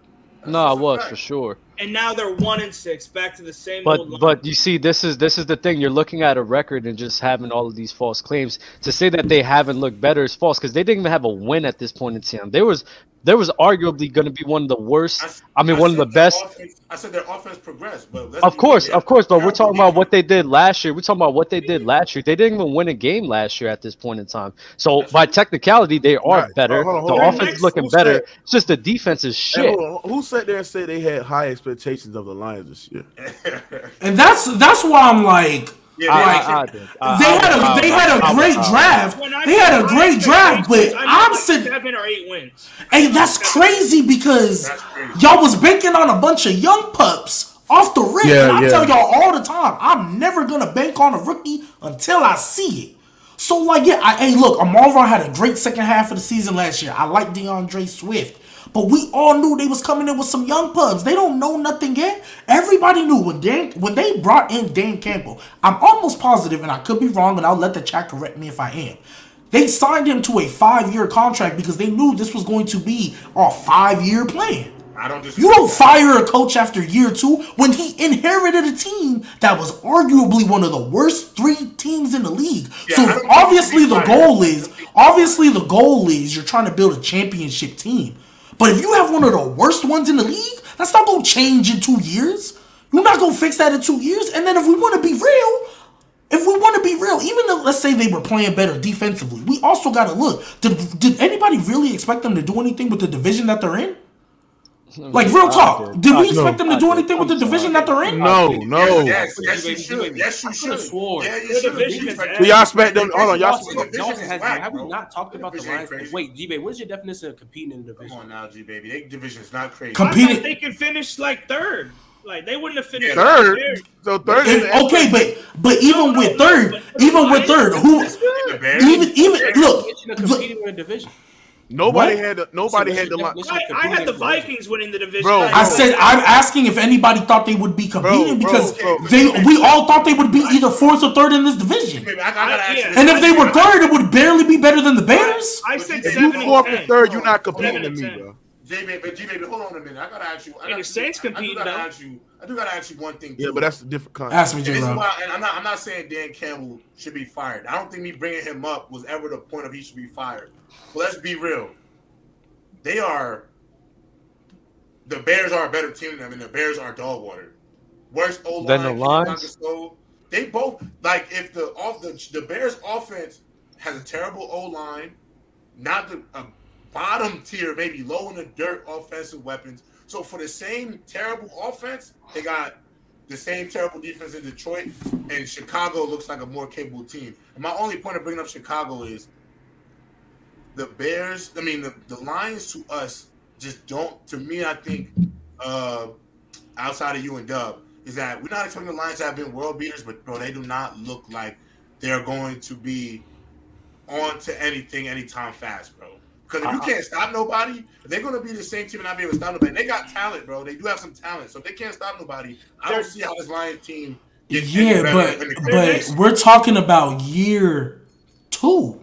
No, 0.47 0.59
I 0.65 0.73
was 0.73 1.05
for 1.05 1.15
sure. 1.17 1.59
And 1.79 1.93
now 1.93 2.13
they're 2.15 2.35
one 2.35 2.61
and 2.61 2.75
six, 2.75 3.07
back 3.09 3.35
to 3.37 3.43
the 3.43 3.53
same 3.53 3.83
But 3.85 4.01
old 4.01 4.11
line. 4.11 4.21
but 4.21 4.45
you 4.45 4.55
see, 4.55 4.79
this 4.79 5.03
is 5.05 5.19
this 5.19 5.39
is 5.39 5.47
the 5.47 5.57
thing. 5.57 5.81
You're 5.81 5.91
looking 5.91 6.23
at 6.23 6.37
a 6.37 6.43
record 6.43 6.87
and 6.87 6.97
just 6.97 7.21
having 7.21 7.51
all 7.51 7.67
of 7.67 7.75
these 7.75 7.91
false 7.91 8.21
claims. 8.21 8.59
To 8.83 8.93
say 8.93 9.09
that 9.11 9.29
they 9.29 9.43
haven't 9.43 9.79
looked 9.79 10.01
better 10.01 10.23
is 10.23 10.35
false 10.35 10.59
because 10.59 10.73
they 10.73 10.85
didn't 10.85 11.01
even 11.01 11.13
have 11.13 11.25
a 11.25 11.29
win 11.29 11.65
at 11.65 11.79
this 11.79 11.91
point 11.93 12.17
in 12.17 12.23
time. 12.23 12.51
There 12.51 12.65
was 12.67 12.85
there 13.25 13.37
was 13.37 13.51
arguably 13.61 14.13
going 14.13 14.25
to 14.25 14.33
be 14.33 14.43
one 14.45 14.63
of 14.63 14.69
the 14.69 14.81
worst. 14.81 15.45
I 15.55 15.63
mean, 15.63 15.79
one 15.79 15.93
of 15.93 15.97
the 15.97 16.07
best. 16.07 16.45
offense- 16.45 16.81
I 16.91 16.97
said 16.97 17.13
their 17.13 17.23
offense 17.29 17.57
progressed, 17.57 18.09
but 18.13 18.33
let's 18.33 18.45
Of 18.45 18.57
course, 18.57 18.89
of 18.89 19.07
course, 19.07 19.27
but 19.29 19.43
we're 19.45 19.53
talking 19.53 19.77
about 19.77 19.95
what 19.95 20.11
they 20.11 20.23
did 20.23 20.45
last 20.45 20.85
year. 20.85 20.93
We're 20.93 21.01
talking 21.03 21.21
about 21.23 21.33
what 21.33 21.49
they 21.49 21.61
did 21.61 21.87
last 21.87 22.15
year. 22.17 22.23
They 22.27 22.35
didn't 22.35 22.61
even 22.61 22.75
win 22.75 22.89
a 22.89 22.95
game 22.95 23.27
last 23.27 23.61
year 23.61 23.71
at 23.71 23.81
this 23.81 23.95
point 23.95 24.19
in 24.19 24.27
time. 24.27 24.53
So 24.77 25.03
by 25.13 25.27
technicality, 25.27 25.99
they 26.01 26.17
are 26.17 26.43
Right. 26.43 26.55
better. 26.57 26.83
Hold 26.83 26.97
on, 26.97 27.01
hold 27.03 27.09
the 27.11 27.15
on. 27.15 27.19
Their 27.21 27.29
offense 27.29 27.43
next- 27.45 27.57
is 27.59 27.63
looking 27.63 27.89
better. 27.91 28.15
said- 28.15 28.23
It's 28.43 28.51
just 28.51 28.67
the 28.67 28.77
defense 28.77 29.25
is 29.25 29.37
shit. 29.37 29.67
hold 29.71 30.01
on. 30.05 30.11
Who 30.11 30.21
sat 30.23 30.47
there 30.47 30.57
and 30.59 30.67
said 30.67 30.89
they 30.89 31.01
had 31.01 31.23
high 31.23 31.47
expectations 31.67 32.17
of 32.17 32.27
the 32.27 32.35
Lions 32.35 32.69
this 32.69 32.91
year? 32.93 33.05
And 34.01 34.19
that's 34.19 34.45
that's 34.59 34.83
why 34.85 35.11
I'm 35.11 35.23
like, 35.25 35.69
yeah, 35.99 36.09
they 36.09 36.09
Like, 36.09 36.49
I- 36.49 36.53
I. 37.01 37.15
I- 37.15 37.19
they 37.19 37.25
had 37.39 37.57
was- 37.57 37.79
a 37.79 37.81
they 37.83 37.91
had 37.91 38.21
was- 38.21 38.31
a 38.31 38.35
great 38.35 38.55
I 38.57 38.59
was- 38.59 38.71
draft. 38.71 39.47
They 39.47 39.55
had 39.59 39.85
a 39.85 39.87
great 39.87 40.21
draft, 40.21 40.69
but 40.69 40.79
I 40.79 40.83
mean 40.85 40.95
I'm 40.99 41.31
like 41.33 41.41
sitting. 41.41 41.69
seven 41.73 41.95
or 41.95 42.05
eight 42.07 42.29
wins. 42.29 42.69
Hey, 42.91 43.07
that's 43.09 43.39
crazy 43.39 44.03
because 44.03 44.69
That's 44.69 44.83
crazy. 44.83 45.13
y'all 45.21 45.41
was 45.41 45.55
banking 45.57 45.95
on 45.95 46.11
a 46.11 46.21
bunch 46.21 46.47
of 46.47 46.53
young 46.53 46.93
pups 46.93 47.57
off 47.71 47.95
the 47.95 48.03
rip. 48.03 48.27
Yeah, 48.27 48.49
and 48.49 48.53
I 48.59 48.63
yeah. 48.63 48.69
tell 48.69 48.89
y'all 48.89 49.13
all 49.15 49.33
the 49.39 49.45
time, 49.45 49.77
I'm 49.81 50.19
never 50.19 50.45
gonna 50.45 50.73
bank 50.73 50.99
on 50.99 51.15
a 51.15 51.19
rookie 51.23 51.63
until 51.81 52.19
I 52.25 52.35
see 52.37 52.83
it. 52.91 52.97
So 53.37 53.59
like, 53.59 53.87
yeah, 53.87 54.01
I, 54.03 54.17
hey, 54.17 54.35
look, 54.37 54.61
Amon 54.61 54.95
Ra 54.95 55.07
had 55.07 55.29
a 55.29 55.33
great 55.33 55.59
second 55.59 55.85
half 55.85 56.11
of 56.11 56.17
the 56.19 56.23
season 56.23 56.55
last 56.55 56.81
year. 56.83 56.95
I 56.97 57.05
like 57.05 57.29
DeAndre 57.35 57.89
Swift. 57.89 58.41
But 58.73 58.87
we 58.87 59.11
all 59.13 59.39
knew 59.39 59.57
they 59.57 59.67
was 59.67 59.83
coming 59.83 60.09
in 60.09 60.17
with 60.17 60.27
some 60.27 60.47
young 60.47 60.73
pubs. 60.73 61.05
They 61.05 61.15
don't 61.15 61.39
know 61.39 61.57
nothing 61.57 61.95
yet. 61.95 62.25
Everybody 62.49 63.05
knew 63.05 63.23
when 63.23 63.41
Dan 63.41 63.73
when 63.73 63.95
they 63.95 64.19
brought 64.19 64.51
in 64.51 64.73
Dan 64.73 64.99
Campbell. 64.99 65.41
I'm 65.63 65.77
almost 65.77 66.21
positive, 66.21 66.63
and 66.63 66.71
I 66.71 66.79
could 66.79 66.99
be 66.99 67.09
wrong, 67.09 67.37
and 67.37 67.47
I'll 67.47 67.57
let 67.57 67.75
the 67.75 67.83
chat 67.83 68.09
correct 68.09 68.39
me 68.39 68.49
if 68.49 68.59
I 68.59 68.71
am. 68.71 68.97
They 69.51 69.67
signed 69.67 70.07
him 70.07 70.23
to 70.23 70.39
a 70.39 70.49
five-year 70.49 71.09
contract 71.09 71.59
because 71.59 71.77
they 71.77 71.91
knew 71.91 72.17
this 72.17 72.33
was 72.33 72.45
going 72.45 72.65
to 72.67 72.79
be 72.79 73.15
a 73.37 73.51
five-year 73.51 74.25
plan. 74.25 74.73
I 74.97 75.09
don't 75.09 75.23
just. 75.23 75.37
You 75.37 75.53
don't 75.53 75.71
fire 75.71 76.23
a 76.23 76.27
coach 76.27 76.57
after 76.57 76.83
year 76.83 77.11
two 77.11 77.43
when 77.57 77.73
he 77.73 78.03
inherited 78.03 78.65
a 78.65 78.77
team 78.77 79.27
that 79.41 79.59
was 79.59 79.73
arguably 79.81 80.49
one 80.49 80.65
of 80.65 80.71
the 80.71 80.83
worst 80.83 81.37
three 81.37 81.71
teams 81.77 82.15
in 82.15 82.23
the 82.23 82.31
league. 82.31 82.69
Yeah, 82.89 82.97
so 82.97 83.21
obviously 83.29 83.85
the 83.87 84.01
goal 84.03 84.43
is 84.43 84.71
obviously 84.95 85.51
the 85.51 85.65
goal 85.65 86.09
is 86.09 86.35
you're 86.35 86.45
trying 86.45 86.67
to 86.67 86.73
build 86.73 86.97
a 86.97 87.01
championship 87.01 87.77
team. 87.77 88.17
But 88.63 88.71
if 88.71 88.81
you 88.81 88.93
have 88.93 89.13
one 89.13 89.25
of 89.25 89.33
the 89.33 89.43
worst 89.43 89.85
ones 89.85 90.09
in 90.09 90.15
the 90.15 90.23
league, 90.23 90.61
that's 90.79 90.93
not 90.93 91.05
gonna 91.05 91.25
change 91.25 91.69
in 91.69 91.81
two 91.81 92.01
years. 92.01 92.57
You're 92.93 93.03
not 93.03 93.19
gonna 93.19 93.35
fix 93.35 93.57
that 93.57 93.73
in 93.73 93.81
two 93.81 94.01
years. 94.01 94.29
And 94.29 94.47
then 94.47 94.57
if 94.57 94.65
we 94.65 94.77
want 94.77 94.95
to 94.95 95.03
be 95.03 95.15
real, 95.15 95.69
if 96.31 96.47
we 96.47 96.57
want 96.61 96.77
to 96.77 96.81
be 96.81 96.95
real, 96.95 97.21
even 97.21 97.49
though 97.49 97.61
let's 97.65 97.81
say 97.81 97.93
they 97.93 98.07
were 98.07 98.21
playing 98.21 98.55
better 98.55 98.79
defensively, 98.79 99.41
we 99.41 99.61
also 99.63 99.91
got 99.91 100.05
to 100.05 100.13
look. 100.13 100.45
Did, 100.61 100.79
did 101.01 101.19
anybody 101.19 101.59
really 101.59 101.93
expect 101.93 102.23
them 102.23 102.37
to 102.37 102.43
do 102.43 102.61
anything 102.61 102.89
with 102.89 103.01
the 103.01 103.09
division 103.09 103.49
that 103.49 103.61
they're 103.61 103.79
in? 103.79 103.97
Like 104.99 105.29
real 105.29 105.49
talk, 105.49 105.93
did. 105.93 106.01
did 106.03 106.17
we 106.19 106.29
expect 106.31 106.59
them 106.59 106.69
to 106.69 106.79
do 106.79 106.93
anything 106.93 107.19
with 107.19 107.29
the 107.29 107.37
division 107.39 107.73
that 107.73 107.87
they're 107.87 108.03
in? 108.05 108.19
No, 108.19 108.49
no. 108.53 109.01
Yes, 109.05 109.35
yes, 109.41 109.65
You 109.65 109.71
you 109.73 109.77
should. 109.79 110.17
Yes, 110.17 110.45
you 110.45 110.53
should. 110.53 110.71
could've 110.71 110.85
swore. 110.85 111.25
Yeah, 111.25 111.37
you 111.37 111.49
Their 111.49 111.61
should. 111.63 111.73
division 111.73 112.05
You 112.05 112.11
is 112.11 112.17
should. 112.17 112.29
ass. 112.29 112.39
So 112.39 112.45
y'all 112.45 112.63
expect 112.63 112.95
them? 112.95 113.11
Hold 113.15 113.31
on, 113.31 113.41
y'all. 113.41 113.59
The 113.59 114.39
have 114.43 114.73
we 114.73 114.85
not 114.89 115.11
talked 115.11 115.35
about 115.35 115.53
the 115.53 115.59
Division 115.59 115.77
Lions? 115.77 115.89
crazy. 115.91 116.13
Wait, 116.13 116.35
G-Bay, 116.35 116.59
what 116.59 116.71
is 116.73 116.79
your 116.81 116.89
definition 116.89 117.31
of 117.31 117.37
competing 117.37 117.73
in 117.73 117.87
the 117.87 117.93
division? 117.93 118.17
Come 118.17 118.29
division? 118.29 118.37
on 118.37 118.45
now, 118.47 118.51
G 118.53 118.63
baby. 118.63 118.91
They 118.91 119.03
division 119.05 119.43
is 119.43 119.53
not 119.53 119.73
crazy. 119.73 119.95
Competing- 119.95 120.43
they 120.43 120.55
can 120.55 120.73
finish 120.73 121.19
like 121.19 121.49
third. 121.49 121.93
Like 122.25 122.47
they 122.47 122.57
wouldn't 122.57 122.77
have 122.77 122.87
finished 122.87 123.15
Third. 123.17 123.59
third. 123.59 123.81
So 124.03 124.19
third. 124.19 124.47
is 124.47 124.63
If- 124.63 124.75
okay, 124.85 125.11
but 125.11 125.63
but 125.63 125.83
even 125.83 126.13
no, 126.13 126.19
with 126.19 126.37
no, 126.39 126.47
third, 126.47 126.71
but- 126.73 126.83
but 126.93 127.03
even 127.03 127.31
with 127.31 127.47
third, 127.47 127.73
who 127.75 128.05
even 128.05 129.11
even 129.17 129.61
look, 129.61 129.87
look 130.07 130.17
competing 130.19 130.63
in 130.63 130.69
a 130.69 130.73
division. 130.73 131.11
Nobody 131.73 132.15
What? 132.17 132.25
had 132.25 132.37
the, 132.39 132.49
nobody 132.53 132.93
So 132.93 132.97
had 133.01 133.09
the 133.11 133.19
what's 133.19 133.51
line. 133.51 133.61
I, 133.73 133.75
I 133.75 133.87
had 133.89 134.07
the 134.07 134.13
competing 134.13 134.13
in 134.13 134.15
a 134.15 134.19
division? 134.19 134.19
Vikings 134.19 134.69
winning 134.69 134.91
the 134.93 134.99
division. 134.99 135.23
Bro, 135.23 135.39
Like, 135.41 135.55
I 135.55 135.65
said 135.65 135.95
I'm 135.99 136.21
asking 136.21 136.67
if 136.67 136.79
anybody 136.79 137.21
thought 137.21 137.47
they 137.47 137.55
would 137.55 137.77
be 137.77 137.89
competing 137.89 138.39
Bro, 138.41 138.53
because 138.53 138.79
bro, 138.79 138.99
bro. 138.99 139.09
they 139.09 139.31
we 139.45 139.63
all 139.63 139.87
thought 139.87 140.05
they 140.05 140.15
would 140.15 140.33
be 140.33 140.41
either 140.53 140.71
fourth 140.71 141.03
or 141.03 141.15
third 141.15 141.33
in 141.33 141.45
this 141.45 141.57
division. 141.57 142.05
Baby, 142.05 142.21
I, 142.21 142.29
I 142.31 142.35
gotta 142.35 142.63
ask 142.63 142.79
Yeah. 142.79 142.89
this 142.91 142.99
And 142.99 143.09
if 143.09 143.21
they 143.21 143.33
were 143.33 143.51
third, 143.51 143.83
it 143.85 143.91
would 143.93 144.11
barely 144.11 144.45
be 144.45 144.57
better 144.59 144.81
than 144.81 144.97
the 144.97 145.03
Bears. 145.03 145.63
I 145.67 145.77
said 145.79 146.05
If 146.05 146.13
seven 146.15 146.33
you 146.33 146.41
and 146.41 146.45
fourth 146.45 146.67
ten. 146.67 146.77
and 146.79 146.89
third, 146.89 147.13
you're 147.13 147.23
not 147.25 147.45
competing 147.45 147.83
Seven 147.83 147.83
to 147.85 147.91
me, 147.91 148.11
bro. 148.11 148.37
J 148.73 148.87
baby, 148.87 149.03
but 149.05 149.17
G 149.17 149.27
baby, 149.27 149.45
hold 149.45 149.61
on 149.63 149.77
a 149.77 149.81
minute. 149.81 149.99
I 149.99 150.09
gotta 150.09 150.25
ask 150.25 150.47
you. 150.47 150.55
I 150.55 150.61
And 150.61 150.69
gotta- 150.71 150.77
the 150.83 150.85
Saints 150.85 151.21
I 151.23 151.29
do 151.29 151.55
gotta 151.55 151.71
though. 151.71 151.77
ask 151.77 152.01
you. 152.01 152.21
I 152.43 152.47
do 152.47 152.57
gotta 152.57 152.75
ask 152.75 152.91
you 152.91 152.97
one 152.97 153.19
thing. 153.19 153.37
Yeah, 153.39 153.51
but 153.53 153.61
that's 153.61 153.83
a 153.83 153.85
different 153.85 154.15
concept. 154.15 154.35
Ask 154.35 154.55
me, 154.55 154.61
And 154.61 154.67
J. 154.67 154.73
this 154.75 154.83
why, 154.85 155.21
and 155.23 155.31
I'm 155.31 155.41
not, 155.41 155.55
I'm 155.55 155.63
not 155.63 155.79
saying 155.79 156.09
Dan 156.09 156.33
Campbell 156.33 156.81
should 156.97 157.13
be 157.15 157.25
fired. 157.25 157.67
I 157.67 157.77
don't 157.77 157.91
think 157.91 158.03
me 158.03 158.13
bringing 158.13 158.43
him 158.45 158.65
up 158.65 158.91
was 158.91 159.05
ever 159.05 159.29
the 159.29 159.39
point 159.39 159.67
of 159.67 159.73
he 159.73 159.83
should 159.83 159.97
be 159.97 160.07
fired. 160.07 160.51
But 160.95 161.01
let's 161.01 161.19
be 161.19 161.35
real. 161.37 161.71
They 162.83 162.99
are, 162.99 163.45
the 165.07 165.21
Bears 165.21 165.53
are 165.53 165.67
a 165.67 165.71
better 165.71 165.91
team 165.91 166.13
than 166.13 166.19
them, 166.21 166.33
and 166.33 166.41
the 166.43 166.49
Bears 166.49 166.79
are 166.79 166.93
dog 166.93 167.23
water. 167.23 167.53
Worst 168.13 168.41
O 168.45 168.59
line 168.59 168.67
Than 168.67 168.83
the 168.83 168.93
Lions? 169.05 169.59
They 170.31 170.47
both 170.47 170.83
like 171.03 171.27
if 171.31 171.53
the 171.53 171.67
off 171.75 172.01
the 172.01 172.13
the 172.33 172.41
Bears 172.47 172.81
offense 172.87 173.41
has 173.77 174.01
a 174.01 174.05
terrible 174.05 174.49
O 174.51 174.67
line, 174.67 175.13
not 175.77 176.09
the 176.09 176.23
a 176.35 176.47
bottom 176.93 177.43
tier, 177.43 177.75
maybe 177.75 178.03
low 178.03 178.31
in 178.31 178.37
the 178.37 178.45
dirt 178.45 178.85
offensive 178.87 179.45
weapons. 179.45 179.83
So 180.07 180.23
for 180.23 180.39
the 180.39 180.49
same 180.49 181.01
terrible 181.07 181.51
offense, 181.63 182.15
they 182.35 182.43
got 182.43 182.77
the 183.29 183.37
same 183.37 183.69
terrible 183.69 184.01
defense 184.01 184.35
in 184.35 184.43
Detroit, 184.43 184.91
and 185.31 185.49
Chicago 185.49 186.05
looks 186.05 186.29
like 186.29 186.43
a 186.43 186.47
more 186.47 186.67
capable 186.67 187.05
team. 187.05 187.35
And 187.55 187.63
my 187.63 187.75
only 187.75 187.97
point 187.97 188.17
of 188.17 188.25
bringing 188.25 188.41
up 188.41 188.49
Chicago 188.49 189.05
is 189.05 189.29
the 190.75 190.87
Bears. 190.87 191.51
I 191.57 191.63
mean, 191.63 191.81
the, 191.81 191.95
the 192.09 192.17
Lions 192.17 192.73
to 192.73 192.85
us 192.91 193.29
just 193.59 193.87
don't. 193.87 194.25
To 194.29 194.37
me, 194.37 194.65
I 194.65 194.75
think 194.75 195.11
uh, 195.61 196.09
outside 196.77 197.17
of 197.17 197.25
you 197.25 197.37
and 197.37 197.49
Dub 197.49 197.79
is 198.05 198.15
that 198.17 198.43
we're 198.43 198.51
not 198.51 198.67
expecting 198.67 198.95
the 198.95 199.01
Lions 199.01 199.19
to 199.19 199.25
have 199.25 199.37
been 199.37 199.53
world 199.53 199.79
beaters, 199.79 200.03
but 200.03 200.25
bro, 200.25 200.39
they 200.39 200.53
do 200.53 200.63
not 200.63 200.99
look 200.99 201.25
like 201.31 201.57
they're 202.01 202.25
going 202.25 202.61
to 202.61 202.75
be 202.75 203.23
on 204.09 204.39
to 204.41 204.63
anything 204.63 205.09
anytime 205.09 205.53
fast, 205.53 205.97
bro. 205.99 206.09
Because 206.53 206.67
if 206.67 206.73
you 206.73 206.79
uh-uh. 206.81 206.87
can't 206.87 207.05
stop 207.05 207.33
nobody, 207.33 207.85
they're 208.05 208.21
going 208.21 208.35
to 208.35 208.41
be 208.41 208.53
the 208.53 208.63
same 208.63 208.87
team 208.87 209.01
and 209.01 209.09
not 209.09 209.17
be 209.17 209.23
able 209.23 209.33
to 209.33 209.39
stop 209.39 209.53
nobody. 209.55 209.73
They 209.73 209.87
got 209.87 210.09
talent, 210.09 210.45
bro. 210.45 210.65
They 210.65 210.75
do 210.75 210.87
have 210.87 211.01
some 211.01 211.15
talent. 211.15 211.51
So 211.51 211.59
if 211.59 211.65
they 211.65 211.73
can't 211.73 211.95
stop 211.95 212.21
nobody, 212.21 212.59
I 212.83 212.91
don't 212.91 213.05
see 213.05 213.21
how 213.21 213.35
this 213.35 213.49
Lions 213.49 213.85
team 213.87 214.19
gets 214.49 214.69
Yeah, 214.69 215.03
but 215.03 215.39
but 215.71 216.15
we're 216.17 216.37
talking 216.37 216.77
about 216.77 217.23
year 217.23 218.03
two 218.51 219.01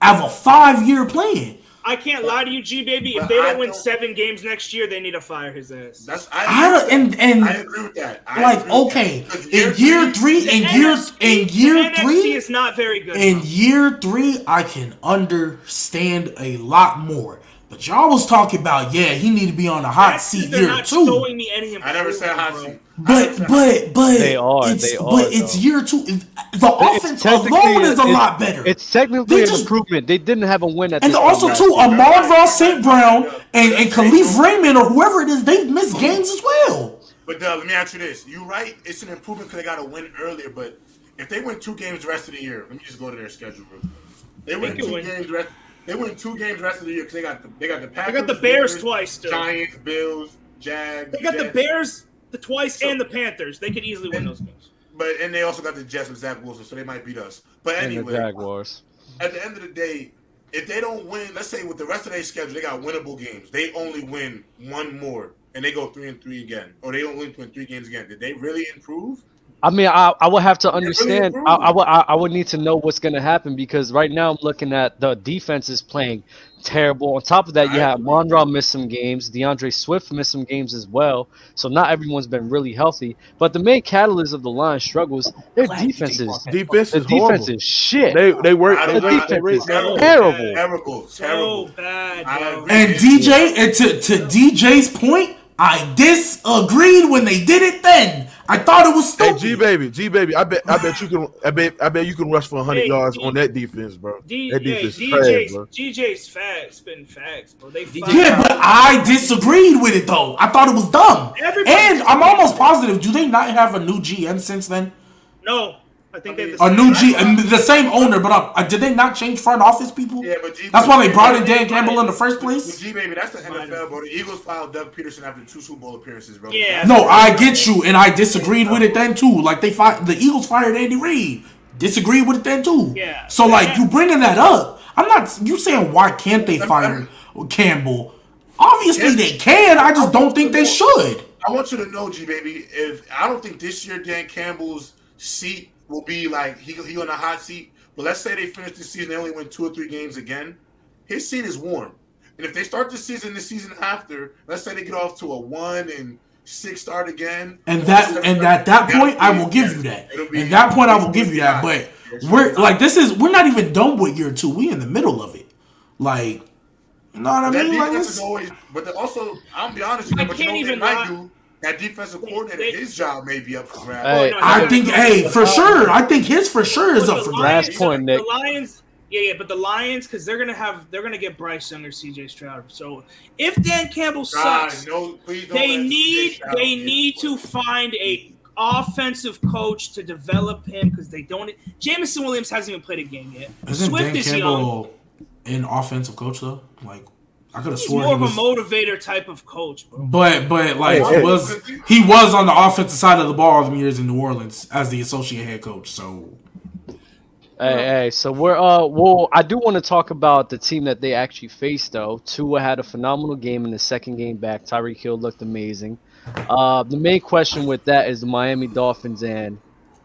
of 0.00 0.20
a 0.20 0.28
five 0.28 0.86
year 0.86 1.04
plan. 1.04 1.58
I 1.84 1.96
can't 1.96 2.24
lie 2.24 2.44
to 2.44 2.50
you, 2.50 2.62
G 2.62 2.84
baby. 2.84 3.16
If 3.16 3.28
they 3.28 3.36
don't 3.36 3.58
win 3.58 3.70
don't- 3.70 3.76
seven 3.76 4.14
games 4.14 4.44
next 4.44 4.72
year, 4.72 4.86
they 4.86 5.00
need 5.00 5.12
to 5.12 5.20
fire 5.20 5.52
his 5.52 5.72
ass. 5.72 6.00
That's 6.00 6.28
I, 6.32 6.46
I 6.46 6.70
don't, 6.70 6.92
and 6.92 7.20
and 7.20 7.44
I 7.44 7.52
agree 7.54 7.82
with 7.82 7.94
that. 7.94 8.22
I 8.26 8.42
like 8.42 8.68
okay, 8.70 9.20
that. 9.20 9.30
'Cause 9.30 9.46
in 9.46 9.74
year 9.76 10.12
three, 10.12 10.38
in 10.48 10.62
The 10.64 10.72
year 10.78 10.96
in 11.20 11.46
the 11.48 11.52
year 11.52 11.74
NFC 11.90 12.00
three, 12.02 12.32
is 12.34 12.48
not 12.50 12.76
very 12.76 13.00
good. 13.00 13.16
in 13.16 13.38
bro. 13.38 13.46
year 13.46 13.98
three, 14.00 14.38
I 14.46 14.62
can 14.62 14.94
understand 15.02 16.32
a 16.38 16.56
lot 16.58 16.98
more. 17.00 17.40
But 17.72 17.86
y'all 17.86 18.10
was 18.10 18.26
talking 18.26 18.60
about 18.60 18.92
yeah, 18.92 19.14
he 19.14 19.30
need 19.30 19.46
to 19.46 19.52
be 19.56 19.66
on 19.66 19.80
the 19.80 19.88
hot 19.88 20.10
That's 20.10 20.30
'cause 20.30 20.42
seat 20.42 20.50
they're 20.50 20.60
year 20.60 20.68
not 20.68 20.84
two. 20.84 21.06
showing 21.06 21.38
me 21.38 21.50
any 21.54 21.82
I 21.82 21.94
never 21.94 22.12
said 22.12 22.36
hot 22.36 22.54
seat. 22.54 22.78
bro. 22.98 23.14
I 23.14 23.22
never 23.24 23.38
But 23.38 23.48
but 23.48 23.94
but 23.94 24.18
They 24.18 24.36
are, 24.36 24.70
It's, 24.70 24.90
they 24.90 24.96
are, 24.98 25.10
but 25.10 25.32
it's 25.32 25.54
though. 25.54 25.60
year 25.60 25.82
two. 25.82 26.02
The 26.02 26.26
It's 26.52 26.62
offense 26.62 27.24
alone 27.24 27.80
is 27.82 27.88
a 27.98 28.02
it's- 28.02 28.08
lot 28.08 28.38
better. 28.38 28.62
It's 28.66 28.92
technically 28.92 29.36
They 29.36 29.42
an 29.44 29.48
just- 29.48 29.62
improvement. 29.62 30.06
They 30.06 30.18
didn't 30.18 30.42
have 30.44 30.60
a 30.60 30.66
win 30.66 30.92
at 30.92 31.02
And 31.02 31.14
this 31.14 31.18
also 31.18 31.46
point 31.46 31.56
too, 31.60 31.68
last 31.70 31.90
year. 31.92 31.98
Amon 32.02 32.30
Ra 32.30 32.44
St. 32.44 32.82
Brown 32.82 33.24
and, 33.54 33.72
and 33.72 33.90
Kalif 33.90 34.38
Raymond 34.38 34.76
or 34.76 34.90
whoever 34.90 35.22
it 35.22 35.30
is, 35.30 35.42
they've 35.44 35.66
missed 35.66 35.98
games 35.98 36.28
as 36.30 36.42
well. 36.42 37.00
But 37.24 37.40
Doug, 37.40 37.60
let 37.60 37.66
me 37.68 37.72
ask 37.72 37.94
you 37.94 38.00
this: 38.00 38.26
You're 38.28 38.44
right? 38.44 38.76
It's 38.84 39.02
an 39.02 39.08
improvement 39.08 39.48
because 39.48 39.64
they 39.64 39.68
got 39.70 39.78
a 39.78 39.84
win 39.84 40.10
earlier. 40.20 40.50
But 40.50 40.78
if 41.16 41.30
they 41.30 41.40
win 41.40 41.58
two 41.58 41.74
games 41.76 42.02
the 42.02 42.08
rest 42.08 42.28
of 42.28 42.34
the 42.34 42.42
year, 42.42 42.66
let 42.68 42.72
me 42.72 42.84
just 42.84 42.98
go 43.00 43.10
to 43.10 43.16
their 43.16 43.30
schedule. 43.30 43.64
Real 43.72 43.80
quick. 43.80 43.92
They 44.44 44.56
win 44.56 44.76
can 44.76 44.84
two 44.86 44.92
win. 44.92 45.06
games. 45.06 45.30
Rest, 45.30 45.48
they 45.86 45.94
win 45.94 46.14
two 46.16 46.36
games 46.38 46.58
the 46.58 46.64
rest 46.64 46.80
of 46.80 46.86
the 46.86 46.92
year 46.92 47.02
because 47.04 47.14
they 47.14 47.22
got 47.22 47.42
the 47.42 47.50
they 47.58 47.68
got 47.68 47.80
the 47.80 47.88
I 47.88 47.90
Packers. 47.90 48.14
got 48.20 48.26
the 48.26 48.34
Bears 48.34 48.70
Raiders, 48.72 48.82
twice 48.82 49.10
still. 49.12 49.30
Giants, 49.30 49.76
Bills, 49.78 50.36
Jags. 50.60 51.12
They 51.12 51.20
got 51.22 51.36
the 51.36 51.50
Bears 51.50 52.06
the 52.30 52.38
twice 52.38 52.78
So- 52.78 52.88
and 52.88 53.00
the 53.00 53.04
Panthers. 53.04 53.58
They 53.58 53.70
could 53.70 53.84
easily 53.84 54.08
win 54.10 54.24
those 54.24 54.40
games. 54.40 54.70
But 54.96 55.20
and 55.20 55.32
they 55.34 55.42
also 55.42 55.62
got 55.62 55.74
the 55.74 55.84
Jets 55.84 56.08
with 56.10 56.18
Zach 56.18 56.42
Wilson, 56.44 56.64
so 56.64 56.76
they 56.76 56.84
might 56.84 57.04
beat 57.04 57.18
us. 57.18 57.42
But 57.62 57.76
And 57.76 57.90
the 57.92 57.96
anyway, 57.96 58.12
Jaguars. 58.14 58.82
at 59.20 59.32
the 59.32 59.44
end 59.44 59.56
of 59.56 59.62
the 59.62 59.68
day, 59.68 60.12
if 60.52 60.66
they 60.66 60.80
don't 60.80 61.06
win, 61.06 61.32
let's 61.34 61.48
say 61.48 61.64
with 61.64 61.78
the 61.78 61.86
rest 61.86 62.06
of 62.06 62.12
their 62.12 62.22
schedule, 62.22 62.52
they 62.54 62.60
got 62.60 62.80
winnable 62.82 63.18
games. 63.18 63.50
They 63.50 63.72
only 63.72 64.04
win 64.04 64.44
one 64.58 64.98
more, 65.00 65.32
and 65.54 65.64
they 65.64 65.72
go 65.72 65.86
three 65.88 66.08
and 66.08 66.22
three 66.22 66.42
again, 66.42 66.74
or 66.82 66.92
they 66.92 67.00
don't 67.00 67.16
win 67.16 67.34
win 67.38 67.50
three 67.50 67.64
games 67.64 67.88
again. 67.88 68.06
Did 68.08 68.20
they 68.20 68.34
really 68.34 68.66
improve? 68.74 69.22
I 69.62 69.70
mean, 69.70 69.86
I, 69.86 70.12
I 70.20 70.26
would 70.28 70.42
have 70.42 70.58
to 70.60 70.72
understand. 70.72 71.36
I, 71.46 71.54
I, 71.54 71.70
would, 71.70 71.82
I, 71.84 72.04
I 72.08 72.14
would 72.16 72.32
need 72.32 72.48
to 72.48 72.58
know 72.58 72.76
what's 72.76 72.98
going 72.98 73.14
to 73.14 73.20
happen 73.20 73.54
because 73.54 73.92
right 73.92 74.10
now 74.10 74.30
I'm 74.32 74.38
looking 74.42 74.72
at 74.72 74.98
the 75.00 75.14
defense 75.14 75.68
is 75.68 75.80
playing 75.80 76.24
terrible. 76.64 77.14
On 77.14 77.22
top 77.22 77.46
of 77.48 77.54
that, 77.54 77.72
you 77.72 77.78
have 77.78 78.00
Monroe 78.00 78.44
missed 78.44 78.70
some 78.70 78.88
games. 78.88 79.28
D'Andre 79.28 79.70
Swift 79.70 80.10
missed 80.12 80.32
some 80.32 80.42
games 80.44 80.74
as 80.74 80.88
well. 80.88 81.28
So 81.54 81.68
not 81.68 81.90
everyone's 81.90 82.26
been 82.26 82.48
really 82.50 82.72
healthy. 82.72 83.16
But 83.38 83.52
the 83.52 83.58
main 83.60 83.82
catalyst 83.82 84.32
of 84.34 84.42
the 84.42 84.50
line 84.50 84.80
struggles, 84.80 85.32
their 85.54 85.66
Glad 85.66 85.86
defense 85.86 86.18
is 86.20 86.38
Defense 86.50 86.90
the 86.90 86.98
is 86.98 87.06
horrible. 87.06 87.28
defense 87.28 87.48
is 87.48 87.62
shit. 87.62 88.14
They 88.14 88.32
they 88.32 88.54
work. 88.54 88.78
I 88.78 88.86
They 88.86 89.00
don't- 89.00 89.04
rate, 89.12 89.28
the 89.28 89.34
defense 89.36 89.58
is 89.62 89.66
better. 89.66 89.96
terrible. 89.98 90.54
Terrible, 90.54 91.06
So 91.08 91.24
terrible. 91.24 91.68
bad, 91.76 92.24
I 92.26 92.38
bro. 92.38 92.62
agree. 92.64 92.74
And 92.74 92.94
DJ, 92.94 93.58
and 93.58 93.74
to, 93.74 94.00
to 94.00 94.12
DJ's 94.26 94.88
point, 94.88 95.36
I 95.58 95.92
disagreed 95.96 97.10
when 97.10 97.24
they 97.24 97.44
did 97.44 97.62
it 97.62 97.82
then. 97.82 98.28
I 98.48 98.58
thought 98.58 98.86
it 98.86 98.94
was 98.94 99.12
stupid. 99.12 99.40
Hey. 99.40 99.50
G 99.50 99.54
baby, 99.54 99.90
G 99.90 100.08
baby, 100.08 100.34
I 100.34 100.44
bet 100.44 100.62
I 100.68 100.76
bet 100.78 101.00
you 101.00 101.08
can 101.08 101.28
I 101.44 101.50
bet 101.50 101.74
I 101.80 101.88
bet 101.88 102.06
you 102.06 102.14
can 102.14 102.30
rush 102.30 102.48
for 102.48 102.62
hundred 102.64 102.82
Hey, 102.82 102.88
yards 102.88 103.16
D- 103.16 103.24
on 103.24 103.34
that 103.34 103.54
defense, 103.54 103.96
bro. 103.96 104.20
D- 104.26 104.50
that 104.50 104.62
yeah, 104.62 104.74
defense 104.74 104.98
is 104.98 105.00
DJ's, 105.00 105.10
trash, 105.10 105.52
bro. 105.52 105.66
DJ's 105.66 106.28
facts, 106.28 106.76
spitting 106.78 107.06
facts, 107.06 107.54
bro. 107.54 107.70
They 107.70 107.84
DJ 107.84 108.00
fired- 108.00 108.14
Yeah, 108.14 108.42
but 108.42 108.52
I 108.60 109.02
disagreed 109.04 109.80
with 109.80 109.94
it 109.94 110.06
though. 110.06 110.36
I 110.38 110.48
thought 110.48 110.68
it 110.68 110.74
was 110.74 110.90
dumb. 110.90 111.34
Everybody- 111.42 111.76
And 111.76 112.02
I'm 112.02 112.22
almost 112.22 112.56
positive. 112.58 113.00
Do 113.00 113.12
they 113.12 113.26
not 113.26 113.48
have 113.50 113.74
a 113.74 113.80
new 113.80 114.00
GM 114.00 114.40
since 114.40 114.66
then? 114.66 114.92
no, 115.44 115.76
I 116.14 116.20
think 116.20 116.36
they 116.36 116.54
A 116.60 116.70
new 116.70 116.94
G, 116.94 117.12
the 117.48 117.56
same 117.56 117.86
owner, 117.86 118.20
but 118.20 118.32
uh, 118.32 118.52
uh, 118.54 118.62
did 118.68 118.80
they 118.82 118.94
not 118.94 119.14
change 119.16 119.40
front 119.40 119.62
office 119.62 119.90
people? 119.90 120.22
Yeah, 120.24 120.34
but 120.42 120.54
G- 120.56 120.68
That's 120.68 120.86
why 120.86 121.06
they 121.06 121.12
brought 121.12 121.36
in 121.36 121.44
Dan 121.44 121.66
Campbell 121.68 122.00
in 122.00 122.06
the 122.06 122.12
first 122.12 122.38
place. 122.38 122.78
G 122.78 122.92
baby, 122.92 123.14
that's 123.14 123.30
the 123.32 123.38
NFL, 123.38 123.88
bro. 123.88 124.02
The 124.02 124.08
Eagles 124.14 124.40
filed 124.40 124.74
Doug 124.74 124.94
Pederson 124.94 125.22
after 125.22 125.42
two 125.44 125.62
Super 125.62 125.80
Bowl 125.80 125.96
appearances, 125.96 126.36
bro. 126.36 126.50
Yeah. 126.50 126.84
No, 126.84 127.04
I 127.04 127.34
get 127.36 127.66
you, 127.66 127.82
and 127.84 127.96
I 127.96 128.10
disagreed 128.14 128.70
with 128.70 128.82
it 128.82 128.92
then 128.92 129.14
too. 129.14 129.40
Like 129.40 129.60
they 129.62 129.70
fired 129.70 130.06
the 130.06 130.14
Eagles 130.16 130.46
fired 130.46 130.76
Andy 130.76 130.96
Reid. 130.96 131.44
Disagreed 131.78 132.28
with 132.28 132.38
it 132.38 132.44
then 132.44 132.62
too. 132.62 132.92
Yeah. 132.94 133.26
So 133.28 133.46
like 133.46 133.78
you 133.78 133.86
bringing 133.88 134.20
that 134.20 134.36
up, 134.36 134.80
I'm 134.96 135.08
not. 135.08 135.38
You 135.42 135.58
saying 135.58 135.92
why 135.92 136.10
can't 136.12 136.46
they 136.46 136.58
fire 136.58 137.08
Campbell? 137.48 138.14
Obviously 138.58 139.08
Yeah. 139.08 139.14
they 139.16 139.38
can. 139.38 139.78
I 139.78 139.92
just 139.92 140.12
don't 140.12 140.34
think 140.34 140.52
they 140.52 140.64
should. 140.66 141.24
I 141.48 141.50
want 141.50 141.72
you 141.72 141.78
to 141.78 141.90
know, 141.90 142.08
G 142.10 142.24
baby, 142.26 142.66
if 142.70 143.10
I 143.10 143.28
don't 143.28 143.42
think 143.42 143.58
this 143.58 143.84
year 143.86 143.98
Dan 143.98 144.28
Campbell's 144.28 144.92
seat 145.16 145.71
will 145.88 146.02
be 146.02 146.28
like 146.28 146.58
he 146.58 146.72
he 146.72 146.98
on 146.98 147.08
a 147.08 147.12
hot 147.12 147.40
seat. 147.40 147.72
But 147.96 148.04
let's 148.04 148.20
say 148.20 148.34
they 148.34 148.46
finish 148.46 148.72
the 148.72 148.84
season, 148.84 149.10
they 149.10 149.16
only 149.16 149.30
win 149.30 149.48
two 149.48 149.66
or 149.66 149.74
three 149.74 149.88
games 149.88 150.16
again. 150.16 150.56
His 151.04 151.28
seat 151.28 151.44
is 151.44 151.58
warm. 151.58 151.92
And 152.38 152.46
if 152.46 152.54
they 152.54 152.64
start 152.64 152.90
the 152.90 152.96
season 152.96 153.34
the 153.34 153.40
season 153.40 153.74
after, 153.80 154.34
let's 154.46 154.62
say 154.62 154.74
they 154.74 154.84
get 154.84 154.94
off 154.94 155.18
to 155.20 155.32
a 155.32 155.38
one 155.38 155.90
and 155.90 156.18
six 156.44 156.80
start 156.80 157.08
again. 157.08 157.58
And 157.66 157.82
that 157.82 158.24
and 158.24 158.42
at 158.42 158.66
that 158.66 158.90
point, 158.90 159.18
I 159.18 159.30
will 159.38 159.48
give 159.48 159.76
you 159.76 159.82
that. 159.82 160.12
It'll 160.12 160.26
At 160.36 160.50
that 160.50 160.72
point, 160.72 160.90
I 160.90 160.96
will 160.96 161.12
give 161.12 161.28
you 161.28 161.40
that. 161.40 161.62
But 161.62 161.90
we're 162.30 162.54
like 162.54 162.78
this 162.78 162.96
is 162.96 163.12
we're 163.12 163.30
not 163.30 163.46
even 163.46 163.72
done 163.72 163.98
with 163.98 164.18
year 164.18 164.32
two. 164.32 164.48
We 164.48 164.70
in 164.70 164.80
the 164.80 164.86
middle 164.86 165.22
of 165.22 165.34
it. 165.34 165.46
Like, 165.98 166.42
you 167.14 167.20
know 167.20 167.30
what 167.30 167.44
I 167.44 167.50
mean? 167.50 167.78
Like, 167.78 167.90
defense 167.90 168.06
it's, 168.06 168.16
is 168.16 168.20
always, 168.20 168.50
but 168.72 168.88
also, 168.96 169.36
I'm 169.54 169.74
be 169.74 169.82
honest, 169.82 170.10
with 170.10 170.18
I 170.18 170.24
but 170.24 170.36
can't 170.36 170.50
what 170.50 170.54
they 170.54 170.58
even 170.58 170.78
might 170.80 171.06
do? 171.06 171.30
That 171.62 171.78
defensive 171.78 172.22
coordinator, 172.22 172.76
his 172.76 172.94
job 172.94 173.24
may 173.24 173.38
be 173.40 173.56
up 173.56 173.68
for 173.68 173.84
grabs. 173.84 174.08
Hey, 174.08 174.32
I 174.42 174.66
think, 174.68 174.86
no, 174.86 174.92
hey, 174.94 175.28
for 175.28 175.46
sure, 175.46 175.88
I 175.88 176.02
think 176.02 176.24
his 176.24 176.48
for 176.48 176.64
sure 176.64 176.96
is 176.96 177.06
But 177.06 177.18
up 177.18 177.24
the 177.24 177.30
for 177.30 177.36
grabs. 177.36 177.68
Last 177.68 177.78
point, 177.78 178.06
the 178.06 178.18
Lions, 178.28 178.82
yeah, 179.10 179.20
yeah, 179.20 179.32
but 179.38 179.46
the 179.46 179.54
Lions, 179.54 180.06
because 180.06 180.26
they're 180.26 180.38
gonna 180.38 180.54
have, 180.54 180.90
they're 180.90 181.02
gonna 181.02 181.18
get 181.18 181.38
Bryce 181.38 181.70
Young 181.70 181.84
or 181.84 181.90
CJ 181.90 182.30
Stroud. 182.30 182.64
So 182.66 183.04
if 183.38 183.54
Dan 183.62 183.88
Campbell 183.88 184.22
God, 184.22 184.72
sucks, 184.72 184.86
no, 184.86 185.18
they 185.26 185.76
need, 185.76 186.40
they 186.54 186.74
need 186.74 187.18
to 187.20 187.36
find 187.36 187.94
a 187.94 188.32
offensive 188.56 189.40
coach 189.42 189.92
to 189.92 190.02
develop 190.02 190.66
him 190.66 190.90
because 190.90 191.08
they 191.08 191.22
don't. 191.22 191.50
Jameson 191.78 192.24
Williams 192.24 192.50
hasn't 192.50 192.70
even 192.70 192.82
played 192.84 192.98
a 192.98 193.04
game 193.04 193.32
yet. 193.38 193.50
Isn't 193.68 193.88
Swift 193.88 194.06
Dan 194.06 194.16
is 194.16 194.32
young. 194.32 194.40
Campbell 194.40 194.94
an 195.46 195.64
offensive 195.64 196.16
coach 196.16 196.40
though? 196.40 196.60
Like, 196.84 197.04
I 197.54 197.60
could 197.60 197.72
have 197.72 197.78
He's 197.78 197.88
sworn 197.88 198.04
more 198.04 198.18
he 198.18 198.24
of 198.24 198.30
a 198.30 198.34
motivator 198.34 198.98
type 198.98 199.28
of 199.28 199.44
coach, 199.44 199.88
bro. 199.90 200.00
But 200.04 200.48
but 200.48 200.76
like 200.78 201.02
Hey, 201.02 201.18
he 201.18 201.22
was 201.22 201.66
he 201.86 202.04
was 202.04 202.34
on 202.34 202.46
the 202.46 202.54
offensive 202.56 202.98
side 202.98 203.18
of 203.18 203.28
the 203.28 203.34
ball 203.34 203.64
all 203.64 203.70
the 203.70 203.76
years 203.76 203.98
in 203.98 204.06
New 204.06 204.20
Orleans 204.20 204.66
as 204.70 204.88
the 204.90 205.00
associate 205.00 205.44
head 205.44 205.60
coach. 205.60 205.90
So 205.90 206.30
Hey, 207.60 207.86
hey, 207.86 208.10
so 208.10 208.32
we're 208.32 208.58
uh 208.58 208.86
well 208.86 209.28
I 209.32 209.42
do 209.42 209.58
want 209.58 209.74
to 209.74 209.82
talk 209.82 210.10
about 210.10 210.48
the 210.48 210.58
team 210.58 210.84
that 210.84 211.00
they 211.00 211.12
actually 211.12 211.48
faced 211.48 211.92
though. 211.92 212.20
Tua 212.24 212.60
had 212.60 212.78
a 212.78 212.82
phenomenal 212.82 213.36
game 213.36 213.64
in 213.64 213.70
the 213.70 213.78
second 213.78 214.16
game 214.16 214.36
back. 214.36 214.64
Tyreek 214.64 214.96
Hill 214.96 215.18
looked 215.18 215.42
amazing. 215.42 215.98
Uh 216.48 216.82
the 216.84 216.96
main 216.96 217.20
question 217.20 217.66
with 217.66 217.84
that 217.84 218.08
is 218.08 218.22
the 218.22 218.26
Miami 218.26 218.66
Dolphins 218.66 219.22
and 219.22 219.58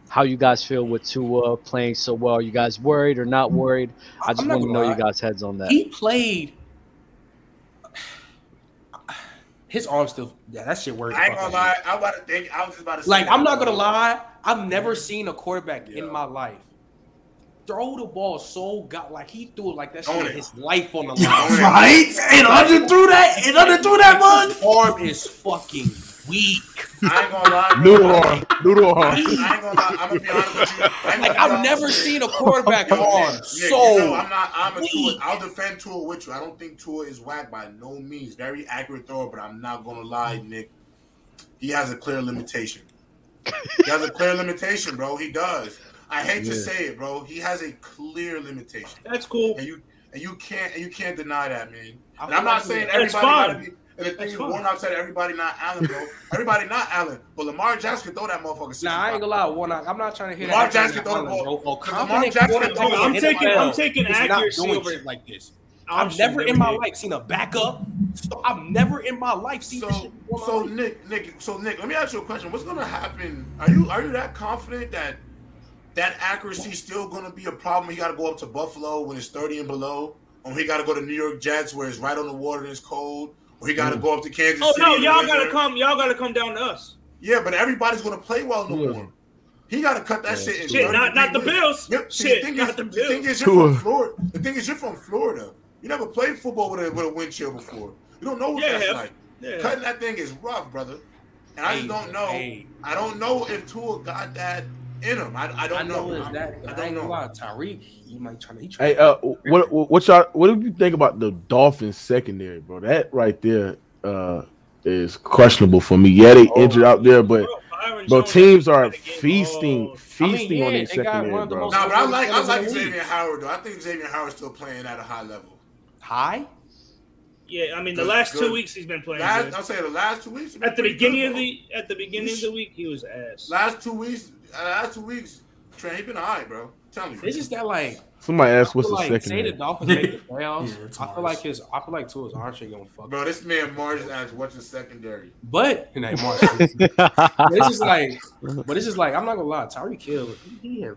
how 0.08 0.22
you 0.22 0.36
guys 0.36 0.64
feel 0.64 0.84
with 0.84 1.04
Tua 1.04 1.56
playing 1.56 1.94
so 1.94 2.14
well. 2.14 2.34
Are 2.34 2.42
you 2.42 2.50
guys 2.50 2.78
worried 2.78 3.18
or 3.18 3.24
not 3.24 3.52
worried? 3.52 3.90
I 4.26 4.32
just 4.32 4.46
want 4.46 4.62
to 4.62 4.66
gonna 4.66 4.72
know 4.72 4.82
you 4.82 4.90
lie. 4.90 5.10
guys' 5.10 5.20
heads 5.20 5.42
on 5.42 5.58
that. 5.58 5.70
He 5.70 5.84
played. 5.86 6.52
His 9.68 9.86
arm 9.86 10.08
still. 10.08 10.36
Yeah, 10.50 10.64
that 10.64 10.78
shit 10.78 10.96
worked. 10.96 11.16
I 11.16 11.26
ain't 11.26 11.34
gonna 11.36 11.52
lie. 11.52 11.76
I'm 11.84 11.98
about 11.98 12.14
to 12.16 12.22
think. 12.22 12.50
I 12.54 12.60
was 12.64 12.70
just 12.70 12.80
about 12.80 12.96
to 12.96 13.02
say. 13.02 13.10
Like 13.10 13.26
that, 13.26 13.32
I'm 13.32 13.44
not 13.44 13.58
gonna 13.58 13.70
lie. 13.70 14.20
I've 14.44 14.66
never 14.66 14.94
seen 14.94 15.28
a 15.28 15.32
quarterback 15.32 15.88
in 15.90 16.10
my 16.10 16.24
life 16.24 16.56
throw 17.66 17.98
the 17.98 18.06
ball 18.06 18.38
so 18.38 18.80
got 18.84 19.12
like 19.12 19.28
he 19.28 19.52
threw 19.54 19.70
it 19.72 19.76
like 19.76 19.92
that 19.92 20.02
shit 20.06 20.14
Own 20.14 20.22
with 20.22 20.32
it. 20.32 20.36
his 20.36 20.54
life 20.54 20.94
on 20.94 21.06
the 21.06 21.12
line. 21.12 21.22
right, 21.60 22.14
and 22.32 22.46
under 22.46 22.88
through 22.88 23.06
that, 23.08 23.42
and 23.46 23.56
under 23.58 23.76
through 23.82 23.98
that 23.98 24.18
bug. 24.18 24.48
His 24.48 24.64
arm 24.64 25.02
is 25.02 25.26
fucking 25.26 25.84
weak. 26.28 26.86
I 27.02 27.22
ain't 27.22 27.30
gonna 27.32 27.50
lie. 27.54 27.80
Noodle 27.82 28.06
arm, 28.16 28.44
noodle 28.64 28.94
I 28.98 29.16
ain't 29.16 29.26
gonna 29.62 29.80
lie. 29.80 29.96
I'm 29.98 30.08
gonna 30.08 30.20
be 30.20 30.28
honest 30.30 30.54
with 30.54 30.78
you. 30.78 31.20
Like 31.22 31.38
I've 31.38 31.62
never 31.62 31.90
seen 31.90 32.22
a 32.22 32.28
quarterback 32.28 32.88
Yo, 32.90 32.96
arm 33.02 33.32
Nick, 33.34 33.42
Nick, 33.42 33.42
so. 33.42 33.92
you 33.92 33.98
know, 33.98 34.14
I'm 34.14 34.28
not. 34.28 34.50
I'm 34.54 34.72
a 34.76 34.80
Tua. 34.80 34.88
weak. 34.94 35.18
I'll 35.22 35.38
defend 35.38 35.80
Tua 35.80 36.02
with 36.02 36.26
you. 36.26 36.32
I 36.32 36.40
don't 36.40 36.58
think 36.58 36.78
Tua 36.80 37.04
is 37.06 37.20
whack 37.20 37.50
by 37.50 37.70
no 37.78 37.98
means. 38.00 38.34
Very 38.34 38.66
accurate 38.68 39.06
thrower, 39.06 39.28
but 39.30 39.40
I'm 39.40 39.60
not 39.60 39.84
gonna 39.84 40.02
lie, 40.02 40.40
Nick. 40.44 40.70
He 41.58 41.68
has 41.70 41.90
a 41.92 41.96
clear 41.96 42.20
limitation. 42.22 42.82
He 43.84 43.90
has 43.90 44.02
a 44.02 44.10
clear 44.10 44.34
limitation, 44.34 44.96
bro. 44.96 45.16
He 45.16 45.32
does. 45.32 45.78
I 46.10 46.22
hate 46.22 46.44
to 46.46 46.54
say 46.54 46.86
it, 46.86 46.98
bro. 46.98 47.22
He 47.24 47.38
has 47.38 47.62
a 47.62 47.72
clear 47.72 48.40
limitation, 48.40 48.98
That's 49.04 49.26
cool. 49.26 49.56
and 49.58 49.66
you 49.66 49.82
and 50.12 50.22
you 50.22 50.36
can't 50.36 50.72
and 50.74 50.82
you 50.82 50.90
can't 50.90 51.16
deny 51.16 51.48
that, 51.48 51.70
man. 51.70 51.98
I 52.18 52.24
And 52.24 52.30
feel 52.30 52.38
I'm 52.38 52.44
not 52.44 52.62
saying 52.64 52.86
we- 52.86 52.92
That's 52.98 53.14
everybody 53.14 53.26
gotta 53.26 53.58
be. 53.58 53.76
And 53.98 54.06
the 54.06 54.10
thing 54.10 54.18
That's 54.20 54.32
is, 54.32 54.38
fine. 54.38 54.50
Warnock 54.50 54.78
said 54.78 54.92
everybody 54.92 55.34
not 55.34 55.56
Allen, 55.60 55.84
bro. 55.86 56.06
everybody 56.32 56.68
not 56.68 56.88
Allen, 56.92 57.18
but 57.36 57.46
Lamar 57.46 57.76
Jackson 57.76 58.12
can 58.12 58.16
throw 58.16 58.28
that 58.28 58.42
motherfucker. 58.44 58.82
Nah, 58.84 58.96
I 58.96 59.10
ain't 59.12 59.20
gonna 59.20 59.30
lie, 59.32 59.48
Warnock. 59.48 59.88
I'm 59.88 59.98
not 59.98 60.14
trying 60.14 60.30
to 60.30 60.36
hit 60.36 60.48
Lamar 60.48 60.64
that. 60.66 60.72
Jackson 60.72 61.02
throw 61.02 61.16
the 61.24 61.28
ball. 61.30 61.62
Oh, 61.66 61.70
Lamar 61.72 61.78
confident 61.82 62.32
Jackson 62.34 62.50
quarterback 62.60 62.76
throw 62.76 62.88
the 62.88 62.94
in 62.94 62.98
ball. 63.00 63.04
I'm 63.06 63.14
taking- 63.14 63.48
I'm 63.58 63.72
taking 63.72 64.06
is 64.06 64.10
not 64.18 64.30
accuracy 64.30 64.62
doing 64.66 64.76
over- 64.78 64.90
shit 64.92 65.04
like 65.04 65.26
this. 65.26 65.52
I'm 65.90 66.06
I've 66.08 66.18
never 66.18 66.40
shooting 66.40 66.48
in 66.54 66.58
my 66.58 66.66
every 66.66 66.76
day. 66.76 66.82
life 66.90 66.96
seen 66.96 67.12
a 67.14 67.20
backup. 67.20 67.82
So 68.14 68.40
I've 68.44 68.62
never 68.64 69.00
in 69.00 69.18
my 69.18 69.32
life 69.32 69.62
seen 69.62 69.80
this 69.80 69.90
So, 69.96 70.02
shit. 70.02 70.12
so. 70.46 70.62
Nick, 70.64 71.08
Nick, 71.08 71.34
so 71.40 71.56
Nick, 71.56 71.78
let 71.78 71.88
me 71.88 71.94
ask 71.94 72.12
you 72.12 72.20
a 72.20 72.24
question. 72.24 72.52
What's 72.52 72.64
gonna 72.64 72.84
happen? 72.84 73.46
Are 73.58 73.70
you 73.70 73.88
are 73.90 74.02
you 74.02 74.12
that 74.12 74.34
confident 74.34 74.92
that 74.92 75.16
that 75.94 76.16
accuracy 76.20 76.70
is 76.72 76.78
still 76.78 77.08
gonna 77.08 77.30
be 77.32 77.46
a 77.46 77.52
problem? 77.52 77.90
He 77.90 77.96
got 77.96 78.08
to 78.08 78.16
go 78.16 78.26
up 78.30 78.36
to 78.38 78.46
Buffalo 78.46 79.00
when 79.00 79.16
it's 79.16 79.28
thirty 79.28 79.58
and 79.60 79.66
below, 79.66 80.14
or 80.44 80.52
he 80.52 80.66
got 80.66 80.76
to 80.76 80.84
go 80.84 80.92
to 80.94 81.00
New 81.00 81.14
York 81.14 81.40
Jets 81.40 81.72
where 81.74 81.88
it's 81.88 81.98
right 81.98 82.18
on 82.18 82.26
the 82.26 82.32
water 82.34 82.60
and 82.64 82.70
it's 82.70 82.80
cold, 82.80 83.34
or 83.60 83.68
he 83.68 83.74
got 83.74 83.90
to 83.90 83.98
go 83.98 84.16
up 84.16 84.22
to 84.22 84.30
Kansas 84.30 84.60
Oh 84.62 84.72
City. 84.72 84.82
no, 84.82 84.96
y'all 84.96 85.26
gotta 85.26 85.50
come. 85.50 85.76
Y'all 85.76 85.96
gotta 85.96 86.14
come 86.14 86.32
down 86.32 86.54
to 86.54 86.60
us. 86.60 86.96
Yeah, 87.20 87.40
but 87.42 87.54
everybody's 87.54 88.00
gonna 88.02 88.18
play 88.18 88.42
well 88.44 88.66
in 88.66 88.72
the 88.72 88.78
Yeah. 88.84 88.90
warm. 88.90 89.12
He 89.68 89.82
got 89.82 89.94
to 89.98 90.00
cut 90.02 90.22
that 90.22 90.38
shit 90.38 90.62
in. 90.62 90.68
Shit, 90.68 90.90
not 90.92 91.14
not 91.14 91.32
the 91.34 91.40
Bills. 91.40 91.90
Yep. 91.90 92.10
See, 92.12 92.28
Shit, 92.28 92.40
the 92.42 92.46
thing 92.48 92.56
not 92.56 92.70
is, 92.70 92.76
the 92.76 92.84
the 92.84 92.90
thing 93.08 93.24
is, 93.24 93.40
you're 93.40 93.54
from 93.54 93.76
Florida. 93.76 94.14
The 94.32 94.38
thing 94.38 94.54
is, 94.56 94.66
you're 94.66 94.76
from 94.76 94.96
Florida. 94.96 95.52
You 95.82 95.88
never 95.90 96.06
played 96.06 96.38
football 96.38 96.70
with 96.70 96.86
a 96.86 96.90
with 96.90 97.04
a 97.04 97.08
wind 97.12 97.32
chill 97.32 97.52
before. 97.52 97.92
You 98.20 98.26
don't 98.26 98.38
know 98.38 98.52
what 98.52 98.62
Yeah, 98.62 98.72
that's 98.78 98.86
yeah. 98.86 98.92
like. 98.92 99.12
Yeah. 99.40 99.58
Cutting 99.58 99.82
that 99.82 100.00
thing 100.00 100.16
is 100.16 100.32
rough, 100.42 100.70
brother. 100.72 100.96
And 101.56 101.66
I 101.66 101.76
just 101.76 101.88
don't 101.88 102.12
know. 102.12 102.26
hey. 102.28 102.66
I 102.82 102.94
don't 102.94 103.18
know 103.18 103.44
if 103.46 103.70
Tua 103.70 103.98
got 104.02 104.32
that 104.34 104.64
in 105.02 105.18
him. 105.18 105.36
I, 105.36 105.46
I 105.46 105.64
I 105.64 105.68
don't 105.68 105.88
know 105.88 106.08
know. 106.08 106.14
is 106.14 106.32
that 106.32 106.54
I 106.66 106.70
I 106.70 106.74
don't 106.74 106.84
ain't 106.86 106.94
gonna 106.96 107.08
know. 107.08 107.28
Tyreek, 107.34 107.80
he 107.82 108.18
might 108.18 108.40
try 108.40 108.54
to. 108.56 108.60
He 108.62 108.74
Hey, 108.78 108.96
uh, 108.96 109.16
what 109.16 109.70
what 109.72 109.90
what 109.90 110.06
y'all 110.08 110.26
what 110.32 110.46
do 110.54 110.60
you 110.66 110.72
think 110.72 110.94
about 110.94 111.18
the 111.20 111.30
Dolphins 111.32 111.96
secondary, 111.96 112.60
bro? 112.60 112.80
That 112.80 113.12
right 113.12 113.40
there 113.42 113.76
uh 114.04 114.42
is 114.84 115.16
questionable 115.16 115.80
for 115.80 115.98
me. 115.98 116.08
Yeah, 116.10 116.34
they 116.34 116.48
injured 116.56 116.84
out 116.84 117.02
there, 117.02 117.22
but 117.22 117.46
Bro, 117.46 118.06
bro, 118.08 118.22
teams 118.22 118.68
are 118.68 118.84
had 118.84 118.92
to 118.92 118.98
get 118.98 119.06
feasting 119.20 119.88
all- 119.88 119.96
feasting 119.96 120.58
yeah, 120.58 120.66
on 120.66 120.72
their 120.72 120.80
they 120.80 120.86
secondary, 120.86 121.30
one 121.32 121.48
the 121.48 121.54
bro. 121.56 121.68
Nah, 121.68 121.88
but 121.88 121.96
I 121.96 122.04
like 122.06 122.28
I 122.28 122.32
Players 122.32 122.48
like 122.48 122.60
the 122.62 122.70
league. 122.70 122.84
Xavier 122.84 123.02
Howard 123.02 123.40
though. 123.42 123.48
I 123.48 123.56
think 123.58 123.80
Xavier 123.82 124.06
Howard's 124.08 124.36
still 124.36 124.50
playing 124.50 124.86
at 124.86 124.98
a 124.98 125.02
high 125.02 125.22
level. 125.22 125.58
high. 126.00 126.46
Yeah, 127.50 127.74
I 127.76 127.82
mean 127.82 127.94
the 127.94 128.02
Good, 128.02 128.08
last 128.08 128.38
two 128.38 128.52
weeks 128.52 128.74
he's 128.74 128.84
been 128.84 129.00
playing. 129.02 129.20
Last. 129.22 129.54
I'm 129.56 129.62
saying 129.62 129.82
the 129.82 129.88
last 129.88 130.22
two 130.22 130.30
weeks. 130.30 130.56
At 130.60 130.76
the 130.76 130.82
beginning 130.82 131.20
good, 131.20 131.30
of 131.30 131.36
the 131.36 131.60
at 131.74 131.88
the 131.88 131.94
beginning 131.94 132.34
of 132.34 132.40
the 132.42 132.52
week, 132.52 132.72
he 132.74 132.86
was 132.86 133.04
ass. 133.04 133.48
last 133.50 133.80
two 133.80 133.94
weeks, 133.94 134.32
last 134.52 134.94
two 134.94 135.00
weeks, 135.02 135.42
Trent, 135.76 135.96
he 135.96 136.02
been 136.02 136.16
alright, 136.16 136.48
bro. 136.48 136.70
Tell 136.90 137.10
me. 137.10 137.18
It's 137.22 137.36
just 137.36 137.50
that 137.50 137.66
like 137.66 138.00
Somebody 138.20 138.50
asked 138.50 138.74
what's 138.74 138.88
feel 138.88 138.96
the 138.96 139.02
like, 139.02 139.22
second. 139.22 139.28
say 139.28 139.42
the? 139.42 139.52
Dolphins 139.52 139.88
make 139.94 140.10
the 140.12 140.18
playoffs. 140.34 140.68
Yeah, 140.76 141.04
I 141.06 141.14
feel 141.14 141.22
like 141.22 141.38
his. 141.40 141.62
I 141.72 141.80
feel 141.80 141.92
like 141.92 142.08
Tua's 142.08 142.34
arms 142.34 142.60
ain't 142.60 142.72
gonna 142.72 142.84
fuck. 142.86 143.10
Bro, 143.10 143.24
this 143.24 143.44
man 143.44 143.74
Mars 143.76 144.08
asked, 144.08 144.34
"What's 144.34 144.56
the 144.56 144.62
secondary?" 144.62 145.32
But 145.44 145.90
and 145.94 146.04
that 146.04 146.20
Mars. 146.20 146.40
but 146.96 147.52
it's 147.52 147.68
just 147.68 147.80
like, 147.80 148.20
but 148.66 148.76
it's 148.76 148.86
just 148.86 148.98
like 148.98 149.14
I'm 149.14 149.24
not 149.24 149.36
gonna 149.36 149.48
lie. 149.48 149.66
Tyreek 149.66 150.02
Hill, 150.02 150.34
he, 150.62 150.80
he 150.80 150.88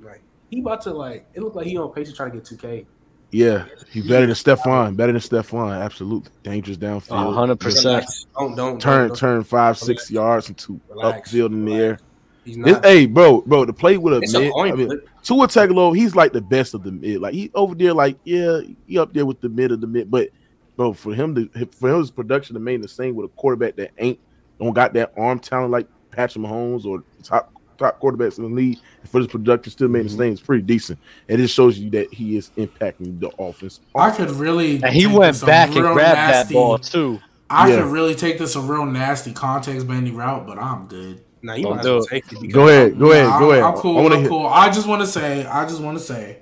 like 0.00 0.22
he 0.50 0.60
about 0.60 0.82
to 0.82 0.92
like. 0.92 1.26
It 1.34 1.42
looked 1.42 1.56
like 1.56 1.66
he 1.66 1.78
on 1.78 1.92
pace 1.92 2.10
to 2.10 2.14
try 2.14 2.28
to 2.28 2.34
get 2.34 2.44
2K. 2.44 2.84
Yeah, 3.32 3.66
he's 3.90 4.06
better 4.06 4.26
than 4.26 4.34
Stefon. 4.36 4.96
Better 4.96 5.12
than 5.12 5.20
Stefon. 5.20 5.82
Absolutely 5.82 6.30
dangerous 6.42 6.76
downfield. 6.76 7.34
hundred 7.34 7.58
percent. 7.58 8.04
Don't 8.38 8.54
don't 8.54 8.80
Turn 8.80 9.08
don't, 9.08 9.16
turn 9.16 9.44
five 9.44 9.78
six 9.78 10.10
yards 10.10 10.48
into 10.48 10.80
Relax, 10.88 11.32
upfield 11.32 11.46
in 11.46 11.64
the 11.64 11.74
air. 11.74 11.98
He's 12.46 12.56
It's, 12.58 12.86
hey, 12.86 13.04
bro, 13.06 13.42
bro, 13.42 13.64
to 13.66 13.72
play 13.72 13.98
with 13.98 14.14
a 14.14 14.18
It's 14.18 14.32
a 14.34 14.40
mid, 14.40 14.52
coin 14.52 14.72
I 14.72 14.76
mean. 14.76 15.00
Tua 15.22 15.48
Tagovailoa, 15.48 15.96
he's 15.96 16.14
like 16.14 16.32
the 16.32 16.40
best 16.40 16.72
of 16.74 16.82
the 16.84 16.92
mid. 16.92 17.20
Like 17.20 17.34
he 17.34 17.50
over 17.54 17.74
there, 17.74 17.92
like 17.92 18.16
yeah, 18.24 18.60
he 18.86 18.98
up 18.98 19.12
there 19.12 19.26
with 19.26 19.40
the 19.40 19.48
mid 19.48 19.72
of 19.72 19.80
the 19.80 19.86
mid. 19.86 20.10
But 20.10 20.30
bro, 20.76 20.92
for 20.92 21.12
him 21.14 21.34
to 21.34 21.66
for 21.72 21.94
his 21.98 22.10
production 22.10 22.54
to 22.54 22.60
maintain 22.60 22.80
the 22.82 22.88
same 22.88 23.14
with 23.16 23.26
a 23.26 23.28
quarterback 23.36 23.76
that 23.76 23.90
ain't 23.98 24.18
don't 24.60 24.72
got 24.72 24.94
that 24.94 25.12
arm 25.18 25.38
talent 25.40 25.70
like 25.72 25.86
Patrick 26.12 26.44
Mahomes 26.44 26.84
or 26.86 27.02
top 27.22 27.52
top 27.76 28.00
quarterbacks 28.00 28.38
in 28.38 28.44
the 28.44 28.50
league, 28.50 28.78
and 29.02 29.10
for 29.10 29.18
his 29.18 29.26
production 29.26 29.70
still 29.70 29.88
maintain 29.88 30.06
Mm-hmm. 30.08 30.16
the 30.18 30.24
same, 30.24 30.32
it's 30.32 30.40
pretty 30.40 30.62
decent. 30.62 30.98
And 31.28 31.40
it 31.42 31.48
shows 31.48 31.78
you 31.78 31.90
that 31.90 32.14
he 32.14 32.36
is 32.36 32.50
impacting 32.56 33.20
the 33.20 33.30
offense. 33.38 33.80
I 33.94 34.10
could 34.12 34.30
really. 34.30 34.82
And 34.82 34.94
he 34.94 35.06
went 35.06 35.44
back 35.44 35.70
and 35.74 35.80
grabbed 35.92 36.14
nasty- 36.14 36.54
that 36.54 36.58
ball 36.58 36.78
too. 36.78 37.18
I 37.50 37.68
Yeah. 37.68 37.82
could 37.82 37.92
really 37.92 38.14
take 38.14 38.38
this 38.38 38.56
a 38.56 38.60
real 38.60 38.86
nasty 38.86 39.32
context 39.32 39.86
bending 39.86 40.16
route, 40.16 40.46
but 40.46 40.58
I'm 40.58 40.86
good. 40.86 41.20
Nah, 41.46 41.54
you 41.54 41.68
might 41.70 41.78
as 41.80 41.86
well 41.86 42.02
take 42.04 42.32
it. 42.32 42.48
Go 42.52 42.66
ahead, 42.68 42.98
go 42.98 43.12
ahead, 43.12 43.26
Nah, 43.26 43.38
go 43.38 43.44
I'm, 43.46 43.50
ahead. 43.52 43.64
I'm 43.64 43.74
cool. 43.74 43.98
I 43.98 44.02
wanna 44.02 44.14
I'm 44.16 44.20
hear- 44.22 44.28
cool. 44.30 44.46
I 44.46 44.68
just 44.70 44.86
want 44.88 45.02
to 45.02 45.06
say. 45.06 45.46
I 45.46 45.64
just 45.64 45.80
want 45.80 45.96
to 45.96 46.02
say. 46.04 46.38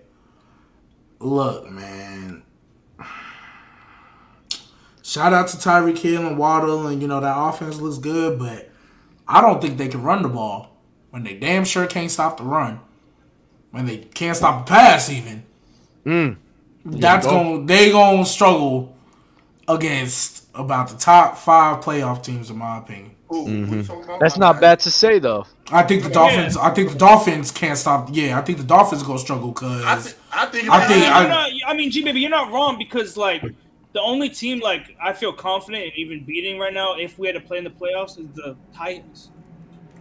Look, 1.21 1.71
man. 1.71 2.43
Shout 5.03 5.33
out 5.35 5.49
to 5.49 5.57
Tyreek 5.59 5.99
Hill 5.99 6.27
and 6.27 6.39
Waddle, 6.39 6.87
and 6.87 7.03
you 7.03 7.09
know 7.09 7.21
that 7.21 7.35
offense 7.37 7.79
looks 7.81 7.99
good, 7.99 8.39
but 8.39 8.71
I 9.29 9.41
don't 9.41 9.61
think 9.61 9.77
they 9.77 9.89
can 9.89 10.03
run 10.03 10.23
the 10.23 10.29
ball 10.29 10.77
when 11.11 11.23
they 11.25 11.35
damn 11.35 11.65
sure 11.65 11.87
can't 11.87 12.11
stop 12.11 12.39
the 12.39 12.45
run. 12.45 12.81
When 13.71 13.87
they 13.87 13.99
can't 13.99 14.37
stop 14.37 14.65
the 14.67 14.71
pass, 14.71 15.11
even 15.11 15.43
Mm. 16.07 16.37
that's 16.87 17.27
go. 17.27 17.33
going 17.33 17.67
they 17.67 17.91
gonna 17.91 18.25
struggle 18.25 18.97
against 19.69 20.45
about 20.55 20.89
the 20.89 20.97
top 20.97 21.37
five 21.37 21.83
playoff 21.85 22.23
teams, 22.23 22.51
in 22.51 22.57
my 22.59 22.79
opinion. 22.79 23.14
Ooh, 23.33 23.47
Mm-hmm. 23.47 23.75
you 23.75 23.83
talking 23.83 24.05
about? 24.05 24.21
That's 24.21 24.37
not 24.37 24.61
bad 24.61 24.81
to 24.81 24.91
say 24.91 25.19
though. 25.19 25.47
I 25.73 25.83
think 25.83 26.03
the 26.03 26.11
Dolphins. 26.11 26.57
I 26.57 26.71
think 26.71 26.93
the 26.93 26.99
Dolphins 26.99 27.51
can't 27.51 27.79
stop. 27.79 28.09
Yeah, 28.13 28.39
I 28.39 28.43
think 28.43 28.59
the 28.59 28.65
Dolphins 28.65 29.03
gonna 29.03 29.19
struggle 29.19 29.49
because 29.53 29.83
I, 29.85 29.99
th- 30.01 30.15
I 30.33 30.47
think. 30.47 30.69
I 30.71 30.87
think 30.87 31.07
I- 31.07 31.27
not- 31.29 31.51
I 31.67 31.75
mean, 31.75 31.91
G 31.91 32.05
baby, 32.05 32.21
you're 32.21 32.31
not 32.31 32.53
wrong 32.53 32.77
because 32.79 33.17
like 33.17 33.43
the 33.93 34.01
only 34.01 34.29
team 34.29 34.61
like 34.61 34.95
I 35.03 35.13
feel 35.13 35.33
confident 35.33 35.85
in 35.85 35.93
even 35.97 36.25
beating 36.25 36.59
right 36.59 36.73
now 36.75 36.97
if 36.97 37.19
we 37.19 37.27
had 37.27 37.33
to 37.35 37.41
play 37.41 37.59
in 37.59 37.65
the 37.65 37.71
playoffs 37.71 38.19
is 38.19 38.27
the 38.35 38.57
Titans. 38.75 39.31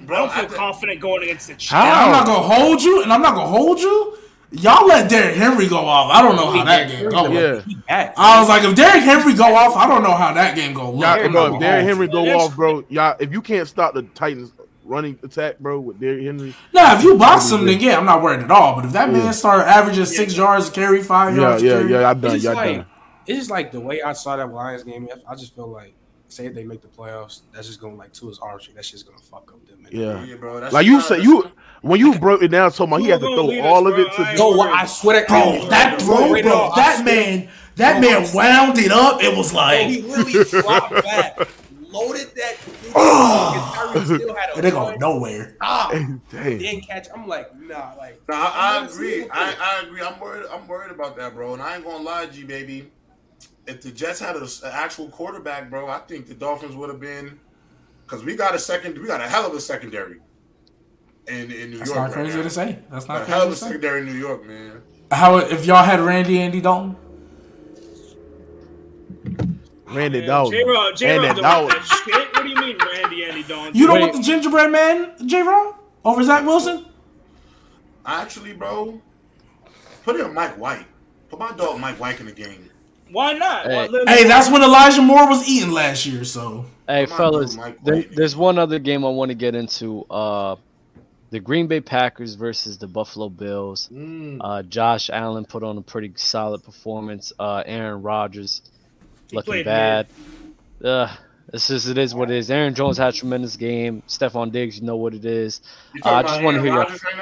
I 0.02 0.06
don't 0.06 0.32
feel 0.34 0.44
I 0.44 0.48
thi- 0.48 0.56
confident 0.56 1.00
going 1.00 1.24
against 1.24 1.48
the 1.48 1.54
Chiefs. 1.54 1.72
I'm 1.74 2.12
not 2.12 2.26
gonna 2.26 2.46
hold 2.46 2.82
you, 2.84 3.04
and 3.04 3.14
I'm 3.14 3.22
not 3.22 3.36
gonna 3.36 3.48
hold 3.48 3.80
you. 3.80 4.18
Y'all 4.54 4.86
let 4.88 5.10
Derrick 5.10 5.36
Henry 5.36 5.68
go 5.68 5.78
off. 5.80 6.12
I 6.12 6.22
don't 6.22 6.36
know 6.36 6.52
how 6.52 6.64
that 6.64 6.88
game 6.90 7.10
go. 7.10 7.32
Yeah. 7.32 8.14
I 8.16 8.40
was 8.40 8.50
like, 8.50 8.64
if 8.64 8.76
Derrick 8.76 9.04
Henry 9.04 9.34
go 9.34 9.56
off, 9.56 9.76
I 9.76 9.88
don't 9.88 10.04
know 10.04 10.14
how 10.14 10.34
that 10.34 10.56
game 10.56 10.74
go. 10.74 10.92
Y'all, 10.92 11.00
bro, 11.00 11.26
if 11.26 11.34
gonna 11.34 11.60
Derrick 11.60 11.86
Henry 11.86 12.06
you. 12.06 12.12
go 12.12 12.38
off, 12.40 12.56
bro, 12.56 12.84
y'all, 12.90 13.16
if 13.20 13.32
you 13.32 13.42
can't 13.42 13.68
stop 13.68 13.94
the 13.96 14.04
Titans 14.04 14.52
running 14.86 15.18
attack, 15.24 15.58
bro, 15.60 15.80
with 15.80 16.00
Derrick 16.00 16.24
Henry, 16.24 16.56
Nah, 16.72 16.98
if 16.98 17.04
you 17.04 17.18
box 17.18 17.50
him, 17.52 17.66
then 17.66 17.80
yeah, 17.80 17.98
I'm 17.98 18.06
not 18.06 18.22
worried 18.22 18.42
at 18.44 18.52
all. 18.52 18.76
But 18.76 18.86
if 18.86 18.92
that 18.92 19.10
Yeah. 19.12 19.18
man 19.24 19.34
start 19.34 19.66
averaging 19.68 20.06
six 20.06 20.38
yards 20.38 20.70
carry, 20.70 21.02
five 21.02 21.36
yeah, 21.36 21.42
yards, 21.42 21.64
yeah, 21.64 21.74
to 21.74 21.80
carry, 21.80 21.92
yeah, 21.92 22.10
I'm 22.10 22.20
done, 22.22 22.36
It's 22.36 22.44
y'all 22.44 22.54
just 22.54 22.66
like 22.66 22.76
done. 22.78 22.86
it's 23.26 23.38
just 23.40 23.50
like 23.52 23.72
the 23.72 23.80
way 23.80 24.02
I 24.04 24.14
saw 24.14 24.36
that 24.36 24.52
Lions 24.54 24.84
game. 24.84 25.08
I 25.28 25.36
just 25.36 25.56
feel 25.56 25.68
like 25.68 25.96
say 26.28 26.46
if 26.48 26.54
they 26.54 26.64
make 26.64 26.82
the 26.82 26.88
playoffs, 26.88 27.42
that's 27.54 27.68
just 27.68 27.80
gonna 27.82 27.96
like 27.96 28.12
to 28.14 28.28
his 28.28 28.40
arm. 28.40 28.60
That's 28.76 28.90
just 28.90 29.06
gonna 29.08 29.20
fuck 29.20 29.52
up 29.54 29.66
them. 29.68 29.88
Yeah, 29.92 30.24
Yeah, 30.24 30.36
bro. 30.36 30.60
That's 30.60 30.74
like 30.74 30.86
you 30.86 31.00
said, 31.02 31.24
you 31.24 31.44
not- 31.44 31.52
when 31.84 32.00
you 32.00 32.18
broke 32.18 32.42
it 32.42 32.48
down, 32.48 32.72
so 32.72 32.88
much 32.88 33.02
he 33.02 33.10
had 33.10 33.20
to 33.20 33.28
throw 33.28 33.62
all 33.62 33.88
of 33.88 34.00
it 34.00 34.06
to. 34.14 34.22
I 34.22 34.36
No, 34.36 34.60
I 34.62 34.86
swear 34.86 35.22
to 35.22 35.28
bro, 35.28 35.60
God, 35.60 35.72
that 35.72 36.02
throw, 36.02 36.32
Wait, 36.32 36.44
bro, 36.44 36.72
that 36.76 37.04
man, 37.04 37.50
that 37.76 38.00
man 38.00 38.26
wound 38.34 38.78
it 38.78 38.92
up. 38.92 39.22
It 39.22 39.36
was 39.36 39.54
like, 39.54 39.88
he 39.88 40.02
really 40.02 40.46
dropped 40.46 41.04
back, 41.04 41.38
loaded 41.82 42.34
that. 42.36 42.56
Tyreek 42.94 44.06
still 44.16 44.34
had 44.34 44.52
a 44.52 44.56
and 44.56 44.64
they 44.64 44.72
go 44.72 44.92
run, 44.92 45.00
nowhere. 45.00 45.56
stop, 45.56 45.92
Damn. 45.92 46.22
Didn't 46.30 46.88
catch. 46.88 47.08
I'm 47.14 47.28
like, 47.28 47.54
nah, 47.60 47.94
like. 47.98 48.22
Nah, 48.30 48.36
I, 48.36 48.80
I 48.80 48.86
agree. 48.86 49.28
I, 49.30 49.54
I 49.60 49.86
agree. 49.86 50.02
I'm 50.02 50.18
worried. 50.20 50.46
I'm 50.50 50.66
worried 50.68 50.92
about 50.92 51.18
that, 51.18 51.34
bro. 51.34 51.54
And 51.54 51.62
I 51.62 51.76
ain't 51.76 51.84
gonna 51.84 52.02
lie, 52.02 52.28
G 52.28 52.46
baby. 52.46 52.90
If 53.68 53.82
the 53.82 53.92
Jets 53.92 54.22
had 54.22 54.38
an 54.38 54.48
actual 54.64 55.10
quarterback, 55.10 55.70
bro, 55.70 55.90
I 55.90 56.00
think 56.00 56.28
the 56.28 56.34
Dolphins 56.34 56.76
would 56.78 56.90
have 56.90 57.02
been. 57.02 57.40
Because 58.06 58.24
we 58.24 58.36
got 58.38 58.56
a 58.56 58.60
second. 58.60 58.98
We 58.98 59.08
got 59.08 59.20
a 59.20 59.28
hell 59.28 59.46
of 59.46 59.54
a 59.54 59.62
secondary. 59.62 60.20
In, 61.28 61.52
in 61.52 61.72
New 61.72 61.78
That's 61.78 61.90
York, 61.90 62.00
not 62.00 62.04
right 62.08 62.14
crazy 62.14 62.38
now. 62.38 62.44
to 62.44 62.50
say. 62.50 62.80
That's 62.92 63.06
A 63.06 63.08
not 63.08 63.28
hell 63.28 63.42
of 63.44 63.48
crazy 63.48 63.48
a 63.48 63.50
to 63.52 63.56
say. 63.56 63.66
secondary 63.68 64.00
in 64.02 64.06
New 64.08 64.20
York, 64.20 64.46
man. 64.46 64.82
How 65.12 65.38
if 65.38 65.66
y'all 65.66 65.84
had 65.84 66.00
Randy 66.02 66.40
Andy 66.42 66.60
Dalton? 66.60 66.96
Randy 69.88 70.20
Yeah, 70.20 70.26
Dalton. 70.26 70.52
J-Rod, 70.60 70.96
J-Rod 70.98 71.16
And 71.16 71.24
that 71.24 71.36
don't 71.42 71.64
want 71.66 71.72
Dalton. 71.72 72.30
What 72.34 72.44
do 72.44 72.50
you 72.50 72.56
mean, 72.56 72.78
Randy 72.80 73.26
Andy 73.26 73.44
Dalton? 73.44 73.76
You 73.76 73.86
don't 73.88 73.96
Wait. 73.96 74.02
want 74.02 74.14
the 74.14 74.22
gingerbread 74.22 74.72
man, 74.72 75.12
J. 75.28 75.42
Rob, 75.44 75.76
over 76.04 76.24
Zach 76.24 76.44
Wilson? 76.46 76.86
Actually, 78.06 78.54
bro, 78.54 79.00
put 80.04 80.20
in 80.20 80.34
Mike 80.34 80.58
White. 80.58 80.86
Put 81.30 81.40
my 81.40 81.52
dog 81.54 81.80
Mike 81.80 82.00
White 82.00 82.20
in 82.20 82.26
the 82.26 82.32
game. 82.32 82.70
Why 83.12 83.34
not? 83.34 83.66
Hey. 83.66 83.88
Why- 83.88 84.04
Hey, 84.08 84.24
that's 84.28 84.50
when 84.50 84.62
Elijah 84.64 85.02
Moore 85.02 85.28
was 85.30 85.48
eating 85.48 85.72
last 85.72 86.06
year. 86.06 86.24
So 86.26 86.66
Hey 86.88 87.06
fellas, 87.06 87.58
there, 87.84 88.02
there's 88.02 88.36
one 88.36 88.58
other 88.58 88.78
game 88.80 89.06
I 89.06 89.10
want 89.10 89.30
to 89.30 89.36
get 89.36 89.56
into. 89.56 90.04
Uh, 90.10 90.56
the 91.34 91.40
Green 91.40 91.66
Bay 91.66 91.82
Packers 91.82 92.36
versus 92.36 92.78
the 92.78 92.86
Buffalo 92.88 93.28
Bills. 93.28 93.90
Mm. 93.92 94.38
Uh, 94.40 94.62
Josh 94.62 95.10
Allen 95.10 95.46
put 95.46 95.64
on 95.64 95.78
a 95.80 95.82
pretty 95.82 96.14
solid 96.16 96.64
performance. 96.64 97.34
Uh, 97.40 97.64
Aaron 97.66 98.04
Rodgers 98.04 98.62
He 99.32 99.36
looking 99.36 99.64
bad. 99.66 100.06
Uh, 100.84 101.12
it's 101.52 101.68
just 101.68 101.88
it 101.90 101.98
is 101.98 102.14
what 102.14 102.30
it 102.30 102.38
is. 102.38 102.52
Aaron 102.52 102.76
Jones 102.76 103.00
had 103.00 103.10
a 103.10 103.12
tremendous 103.18 103.56
game. 103.56 104.04
Stefon 104.08 104.52
Diggs, 104.52 104.80
you 104.80 104.86
know 104.86 104.96
what 104.98 105.16
it 105.16 105.26
is. 105.26 105.62
Uh, 106.06 106.10
I 106.12 106.22
just 106.22 106.44
wanna 106.44 106.60
hear 106.62 106.68
your- 106.68 106.78
Rodgers? 106.84 107.02
You 107.04 107.22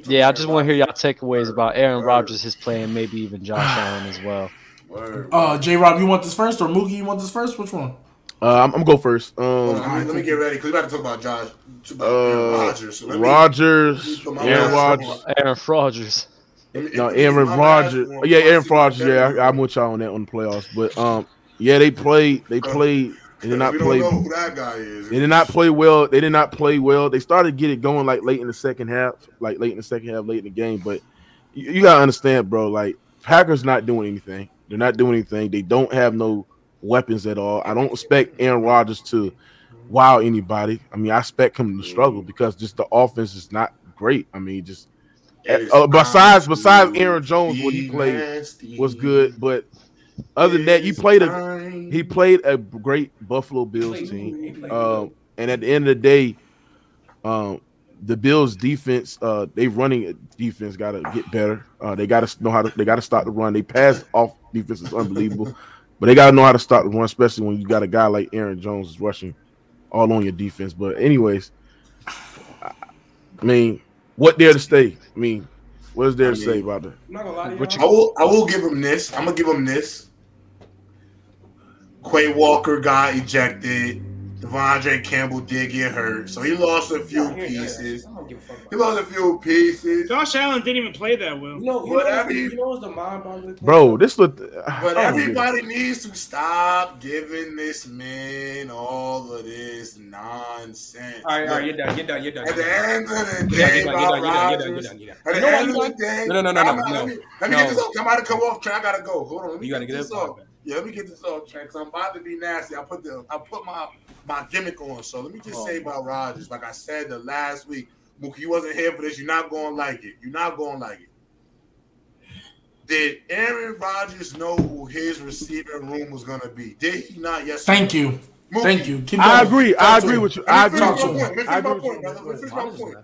talking 0.00 0.12
Yeah, 0.12 0.28
I 0.28 0.32
just 0.32 0.48
want 0.48 0.66
to 0.66 0.72
hear 0.72 0.78
y'all 0.78 0.86
Rodgers? 0.88 1.02
takeaways 1.02 1.48
about 1.50 1.76
Aaron 1.76 2.02
Rodgers, 2.02 2.42
his 2.42 2.56
play, 2.56 2.82
and 2.82 2.92
maybe 2.92 3.20
even 3.20 3.44
Josh 3.44 3.60
Allen 3.78 4.06
as 4.08 4.20
well. 4.22 4.50
Word. 4.88 5.28
uh, 5.32 5.56
J. 5.58 5.76
Rob, 5.76 6.00
you 6.00 6.06
want 6.06 6.22
this 6.24 6.34
first 6.34 6.60
or 6.60 6.68
Mookie? 6.68 6.90
You 6.96 7.04
want 7.04 7.20
this 7.20 7.30
first? 7.30 7.58
Which 7.58 7.72
one? 7.72 7.94
Uh, 8.42 8.56
I'm, 8.56 8.64
I'm 8.74 8.82
gonna 8.82 8.84
go 8.84 8.96
first. 8.96 9.34
Hold 9.38 9.76
on, 9.76 9.82
Um, 9.82 9.82
let, 9.82 10.00
me, 10.00 10.04
let 10.06 10.16
me 10.16 10.22
get 10.22 10.32
ready 10.32 10.56
because 10.56 10.72
we 10.72 10.78
about 10.78 10.90
to 10.90 10.96
talk 10.96 11.00
about 11.00 11.22
Josh. 11.22 11.48
About 11.92 12.04
uh, 12.10 12.28
Aaron 12.28 12.52
Rodgers. 12.52 12.98
So 12.98 13.06
let 13.06 13.18
Rodgers, 13.20 14.26
me 14.26 14.38
Aaron 14.40 14.72
last 14.72 14.72
Rodgers. 14.72 15.24
Aaron 15.38 15.58
Rodgers. 15.68 16.26
No, 16.74 17.08
Aaron 17.08 17.46
get 17.46 17.56
Rodgers. 17.56 18.08
one 18.08 18.18
Oh, 18.18 18.24
Yeah, 18.24 18.38
Aaron 18.38 18.64
Rodgers. 18.68 19.06
Yeah, 19.06 19.42
I, 19.44 19.48
I'm 19.48 19.56
with 19.58 19.76
y'all 19.76 19.92
on 19.92 20.00
that 20.00 20.10
on 20.10 20.24
the 20.24 20.30
playoffs. 20.30 20.66
But 20.74 20.98
um, 20.98 21.26
yeah, 21.58 21.78
they 21.78 21.92
played. 21.92 22.44
They 22.48 22.60
played. 22.60 23.14
They 23.42 23.48
did 23.48 23.58
not 23.58 23.74
play. 23.74 23.98
who 23.98 24.28
that 24.30 24.56
guy 24.56 24.74
is. 24.74 25.08
They 25.08 25.20
did 25.20 25.28
not 25.28 25.46
play 25.48 25.70
well. 25.70 26.08
They 26.08 26.20
did 26.20 26.30
not 26.30 26.50
play 26.50 26.80
well. 26.80 27.10
They 27.10 27.20
started 27.20 27.52
to 27.52 27.56
get 27.56 27.70
it 27.70 27.80
going 27.80 28.06
like 28.06 28.22
late 28.22 28.40
in 28.40 28.46
the 28.48 28.52
second 28.52 28.88
half, 28.88 29.14
like 29.38 29.58
late 29.60 29.70
in 29.70 29.76
the 29.76 29.82
second 29.84 30.08
half, 30.08 30.24
late 30.26 30.38
in 30.38 30.44
the 30.44 30.50
game. 30.50 30.78
But 30.78 31.00
you, 31.54 31.70
you 31.72 31.82
gotta 31.82 32.00
understand, 32.02 32.50
bro. 32.50 32.68
Like 32.68 32.96
Packers 33.22 33.64
not 33.64 33.86
doing 33.86 34.08
anything. 34.08 34.48
They're 34.68 34.78
not 34.78 34.96
doing 34.96 35.12
anything. 35.14 35.50
They 35.50 35.62
don't 35.62 35.92
have 35.92 36.14
no 36.14 36.46
weapons 36.82 37.26
at 37.26 37.38
all. 37.38 37.62
I 37.64 37.74
don't 37.74 37.90
expect 37.92 38.40
Aaron 38.40 38.62
Rodgers 38.62 39.00
to 39.02 39.32
wow 39.88 40.18
anybody. 40.18 40.80
I 40.92 40.96
mean, 40.96 41.12
I 41.12 41.18
expect 41.18 41.56
him 41.56 41.80
to 41.80 41.86
struggle 41.86 42.22
because 42.22 42.54
just 42.56 42.76
the 42.76 42.86
offense 42.92 43.34
is 43.34 43.50
not 43.52 43.74
great. 43.96 44.26
I 44.34 44.38
mean, 44.38 44.64
just 44.64 44.88
uh, 45.72 45.86
besides- 45.86 46.46
besides 46.46 46.92
Aaron 46.96 47.22
Jones, 47.22 47.62
what 47.62 47.74
he 47.74 47.88
played 47.88 48.14
was 48.78 48.94
good. 48.94 49.40
But 49.40 49.64
other 50.36 50.56
than 50.56 50.66
that, 50.66 50.84
you 50.84 50.94
played 50.94 51.22
a 51.22 51.26
he 51.90 52.02
played 52.02 52.40
a 52.44 52.56
great 52.58 53.10
Buffalo 53.28 53.64
Bills 53.64 54.08
team. 54.10 54.64
Um, 54.70 55.10
and 55.38 55.50
at 55.50 55.60
the 55.60 55.72
end 55.72 55.88
of 55.88 55.96
the 55.96 56.00
day, 56.02 56.36
um, 57.24 57.60
the 58.04 58.16
Bills 58.16 58.56
defense, 58.56 59.18
uh, 59.22 59.46
they 59.54 59.68
running 59.68 60.16
defense 60.36 60.76
got 60.76 60.92
to 60.92 61.02
get 61.14 61.30
better. 61.30 61.64
Uh, 61.80 61.94
they 61.94 62.06
got 62.06 62.26
to 62.26 62.42
know 62.42 62.50
how 62.50 62.62
to. 62.62 62.76
They 62.76 62.84
got 62.84 62.96
to 62.96 63.02
start 63.02 63.24
the 63.24 63.30
run. 63.30 63.52
They 63.52 63.62
pass 63.62 64.04
off 64.12 64.34
defense 64.52 64.82
is 64.82 64.92
unbelievable, 64.92 65.54
but 66.02 66.08
they 66.08 66.16
got 66.16 66.30
to 66.30 66.32
know 66.32 66.42
how 66.42 66.50
to 66.50 66.58
stop 66.58 66.82
the 66.82 66.88
run, 66.90 67.04
especially 67.04 67.46
when 67.46 67.60
you 67.60 67.64
got 67.64 67.84
a 67.84 67.86
guy 67.86 68.06
like 68.08 68.28
Aaron 68.32 68.60
Jones 68.60 68.88
is 68.88 69.00
rushing 69.00 69.36
all 69.92 70.12
on 70.12 70.24
your 70.24 70.32
defense. 70.32 70.72
But 70.72 70.98
anyways, 70.98 71.52
I 72.08 72.72
mean, 73.40 73.80
what 74.16 74.36
there 74.36 74.52
to 74.52 74.58
say? 74.58 74.96
I 75.14 75.18
mean, 75.18 75.46
what 75.94 76.08
is 76.08 76.16
there 76.16 76.34
to 76.34 76.40
I 76.40 76.44
say 76.44 76.54
mean- 76.54 76.64
about 76.64 76.82
that? 76.82 76.94
I'm 77.06 77.12
not 77.12 77.22
gonna 77.22 77.36
lie 77.36 77.50
to 77.50 77.54
What 77.54 77.76
y'all. 77.76 77.84
I 77.84 77.86
will. 77.86 78.14
I 78.18 78.24
will 78.24 78.46
give 78.46 78.64
him 78.64 78.80
this. 78.80 79.12
I'm 79.14 79.26
gonna 79.26 79.36
give 79.36 79.46
him 79.46 79.64
this. 79.64 80.08
Quay 82.10 82.32
Walker 82.32 82.80
got 82.80 83.14
ejected. 83.14 84.02
De'Vondre 84.42 85.04
Campbell 85.04 85.38
did 85.40 85.70
get 85.70 85.92
hurt, 85.92 86.28
so 86.28 86.42
he 86.42 86.52
lost 86.56 86.90
a 86.90 86.98
few 86.98 87.22
Yeah, 87.22 87.36
yeah, 87.36 87.44
yeah. 87.44 87.60
pieces. 87.62 88.04
I 88.04 88.12
don't 88.12 88.28
give 88.28 88.38
a 88.38 88.40
fuck 88.40 88.56
about 88.58 88.70
He 88.72 88.76
lost 88.76 89.00
a 89.00 89.04
few 89.06 89.38
pieces. 89.38 90.08
Josh 90.08 90.34
Allen 90.34 90.62
didn't 90.62 90.78
even 90.78 90.92
play 90.92 91.14
that 91.14 91.40
well. 91.40 91.60
You 91.60 91.64
know, 91.64 91.86
you 91.86 91.92
Whatever 91.92 92.30
know, 92.30 92.34
you- 92.36 92.50
you 92.50 92.56
know 92.56 92.76
the 92.80 92.90
mind 92.90 93.22
boggling? 93.22 93.54
Bro, 93.62 93.98
this 93.98 94.18
look. 94.18 94.36
But 94.38 94.96
everybody 94.96 95.62
needs 95.62 96.02
to 96.08 96.14
stop 96.16 97.00
giving 97.00 97.54
this 97.54 97.86
man 97.86 98.68
all 98.72 99.32
of 99.32 99.44
this 99.44 99.96
nonsense. 99.96 101.22
All 101.24 101.38
right, 101.38 101.48
all 101.48 101.54
right, 101.58 101.64
you're 101.64 101.76
Look, 101.76 101.86
done, 101.86 101.96
you're 101.98 102.06
done, 102.06 102.22
you're 102.24 102.32
done. 102.32 102.48
At 102.48 102.56
you're 102.56 102.64
the 102.64 102.70
done. 102.70 102.90
end 102.90 103.04
of 103.04 103.10
the 103.10 103.14
You're 103.14 103.48
done, 103.48 103.48
day, 103.48 103.76
you're 103.76 103.84
done, 103.84 103.94
Bob 103.94 104.10
you're 104.10 104.32
done, 104.32 104.50
you're 104.50 104.58
done, 104.58 104.66
you're 104.66 104.74
Rodgers. 104.74 104.86
done, 104.88 104.98
you're 104.98 105.14
done. 105.14 105.16
At 105.24 105.34
You 105.34 105.34
the 105.34 105.40
know 105.40 105.46
why 105.46 105.58
end 105.58 105.68
you 105.68 105.74
of 105.76 105.82
done? 105.82 105.90
the 105.92 106.04
day, 106.04 106.24
No, 106.26 106.34
no, 106.34 106.40
no, 106.42 106.50
no, 106.52 106.60
I'm 106.60 106.66
no, 106.66 106.82
not- 106.82 106.90
no. 106.90 106.98
Let 106.98 107.06
me, 107.06 107.16
let 107.40 107.50
me 107.50 107.56
No. 107.56 107.62
get 107.62 107.68
this 107.70 107.78
off. 107.78 107.92
I'm 107.96 108.02
about 108.06 108.16
to 108.18 108.24
come 108.24 108.40
off 108.40 108.60
track. 108.60 108.80
I 108.80 108.82
gotta 108.82 109.02
go. 109.04 109.24
Hold 109.24 109.42
on. 109.42 109.50
Let 109.52 109.60
me 109.60 109.66
You 109.68 109.72
gotta 109.72 109.86
get 109.86 109.98
this 109.98 110.10
it. 110.10 110.14
off. 110.14 110.38
Yeah, 110.64 110.76
let 110.76 110.86
me 110.86 110.92
get 110.92 111.08
this 111.08 111.24
off 111.24 111.48
track. 111.48 111.66
Cause 111.70 111.76
I'm 111.80 111.88
about 111.88 112.14
to 112.14 112.20
be 112.20 112.36
nasty. 112.36 112.76
I 112.76 112.82
put 112.82 113.02
the 113.02 113.24
I 113.28 113.38
put 113.38 113.64
my 113.64 113.88
my 114.26 114.46
gimmick 114.50 114.80
on. 114.80 115.02
So 115.02 115.20
let 115.20 115.32
me 115.32 115.40
just 115.40 115.56
Oh, 115.56 115.66
say 115.66 115.78
about 115.78 116.04
Rodgers. 116.04 116.50
Like 116.50 116.64
I 116.64 116.72
said 116.72 117.08
the 117.08 117.18
last 117.18 117.68
week, 117.68 117.88
Mookie, 118.22 118.38
you 118.38 118.50
wasn't 118.50 118.76
here 118.76 118.92
for 118.92 119.02
this. 119.02 119.18
You're 119.18 119.26
not 119.26 119.50
gonna 119.50 119.74
like 119.74 120.04
it. 120.04 120.14
You're 120.22 120.30
not 120.32 120.56
gonna 120.56 120.78
like 120.78 121.00
it. 121.00 121.08
Did 122.86 123.22
Aaron 123.30 123.76
Rodgers 123.78 124.36
know 124.36 124.56
who 124.56 124.86
his 124.86 125.20
receiving 125.20 125.86
room 125.90 126.10
was 126.10 126.24
gonna 126.24 126.48
be? 126.48 126.74
Did 126.74 127.04
he 127.04 127.18
not? 127.18 127.46
Yes. 127.46 127.64
Thank 127.64 127.94
you. 127.94 128.20
Mookie, 128.52 128.62
Thank 128.62 128.86
you. 128.88 129.00
Keep 129.02 129.20
I 129.20 129.42
agree. 129.42 129.72
Talk 129.72 129.82
I 129.82 129.98
agree 129.98 130.18
with 130.18 130.36
you. 130.36 130.44
Let 130.46 130.54
I 130.54 130.66
agree 130.66 130.80
with 130.80 130.98
you. 131.00 131.06
Let 131.12 131.36
me 131.36 131.42
I 131.42 131.44
finish 131.44 131.46
my 131.46 131.58
agree 131.58 131.72
with 131.72 131.82
point, 131.82 132.02
you. 132.02 132.08
Let 132.08 132.24
me 132.24 132.34
finish 132.36 132.52
my 132.52 132.56
Why 132.56 132.70
does 132.70 132.74
it 132.74 132.82
point. 132.82 132.96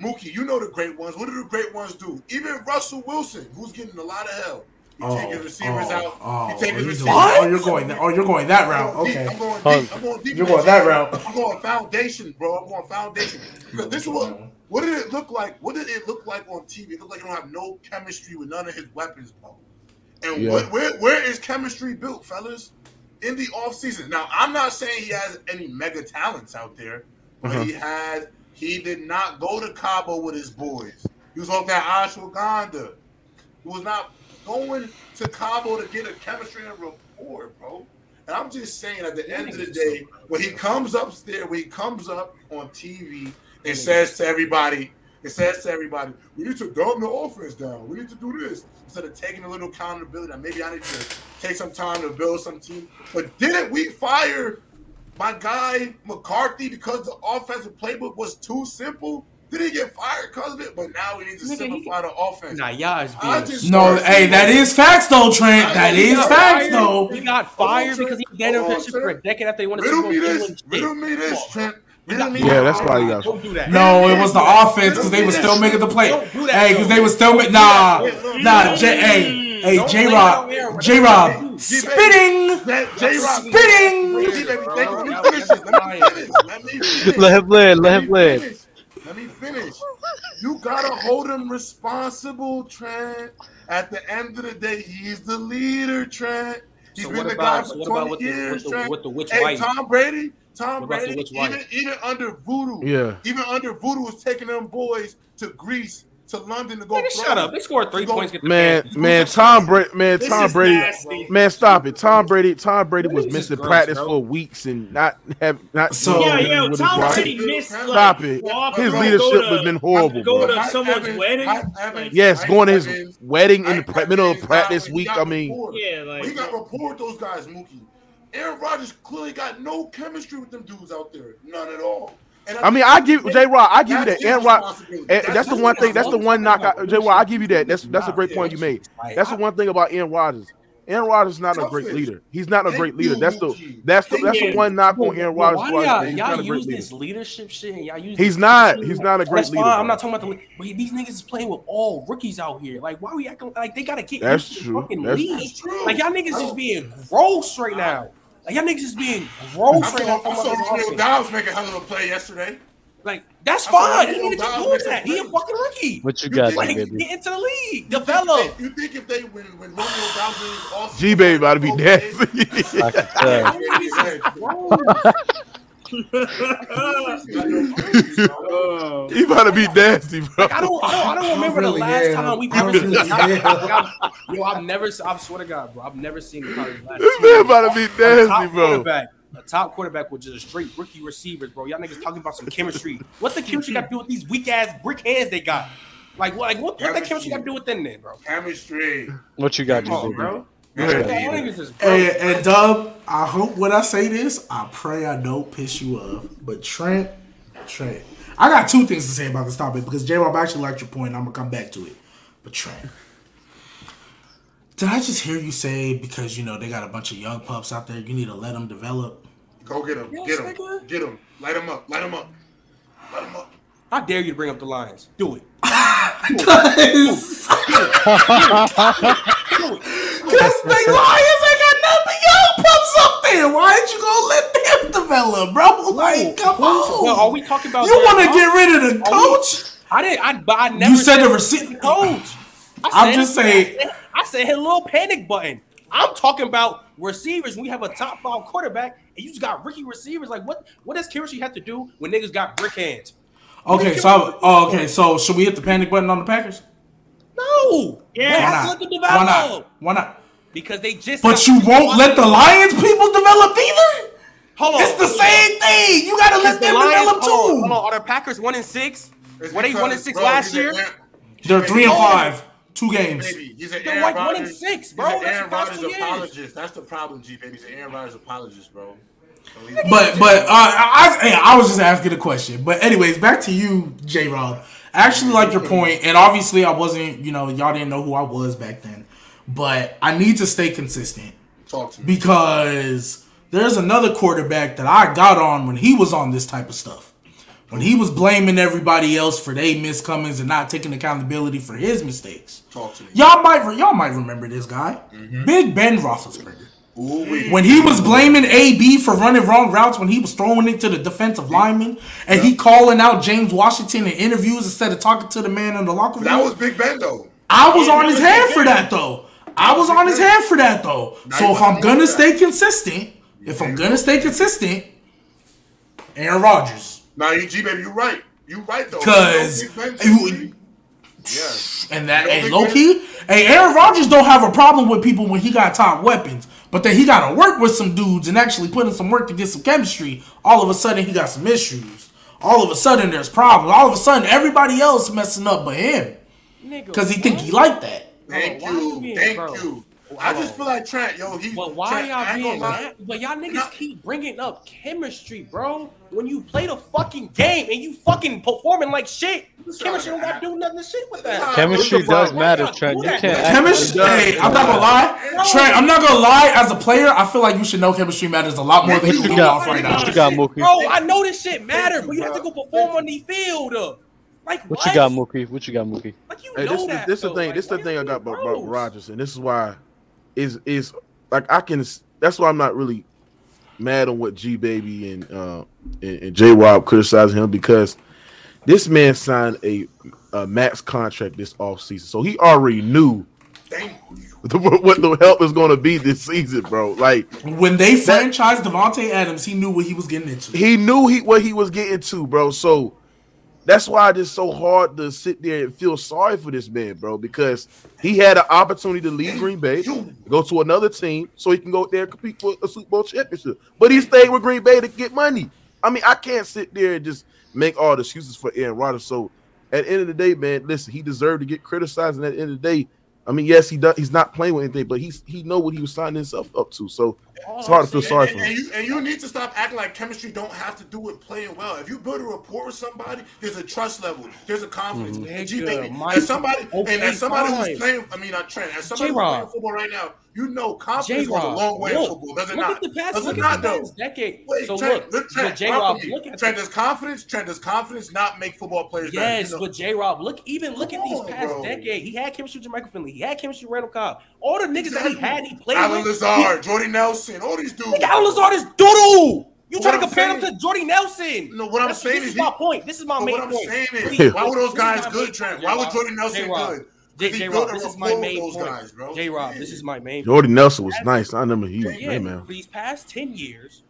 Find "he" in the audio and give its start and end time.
4.98-5.04, 6.48-6.60, 17.20-17.26, 25.02-25.10, 27.64-27.72, 28.54-28.78, 31.34-31.40, 33.62-33.68, 40.40-40.50, 41.58-41.66, 59.60-59.70, 61.50-61.56, 65.94-66.08, 67.12-67.20, 68.18-68.36, 70.16-70.20, 126.24-126.32, 164.08-164.12, 165.06-165.18, 179.12-179.24, 295.76-295.94, 297.80-297.94, 307.64-307.80, 310.08-310.18, 312.42-312.54, 335.40-335.52, 336.96-337.04, 341.04-341.12, 347.08-347.20, 347.38-347.52, 351.38-351.54, 392.22-392.38, 399.44-399.54, 399.86-399.94, 400.56-400.76, 401.08-401.20, 401.42-401.52, 408.00-408.18, 411.50-411.58, 413.90-414.00, 420.92-421.02, 423.68-423.76, 425.26-425.44, 425.74-425.80, 452.02-452.14, 453.12-453.20, 455.06-455.16, 455.44-455.54, 462.34-462.40, 471.66-471.84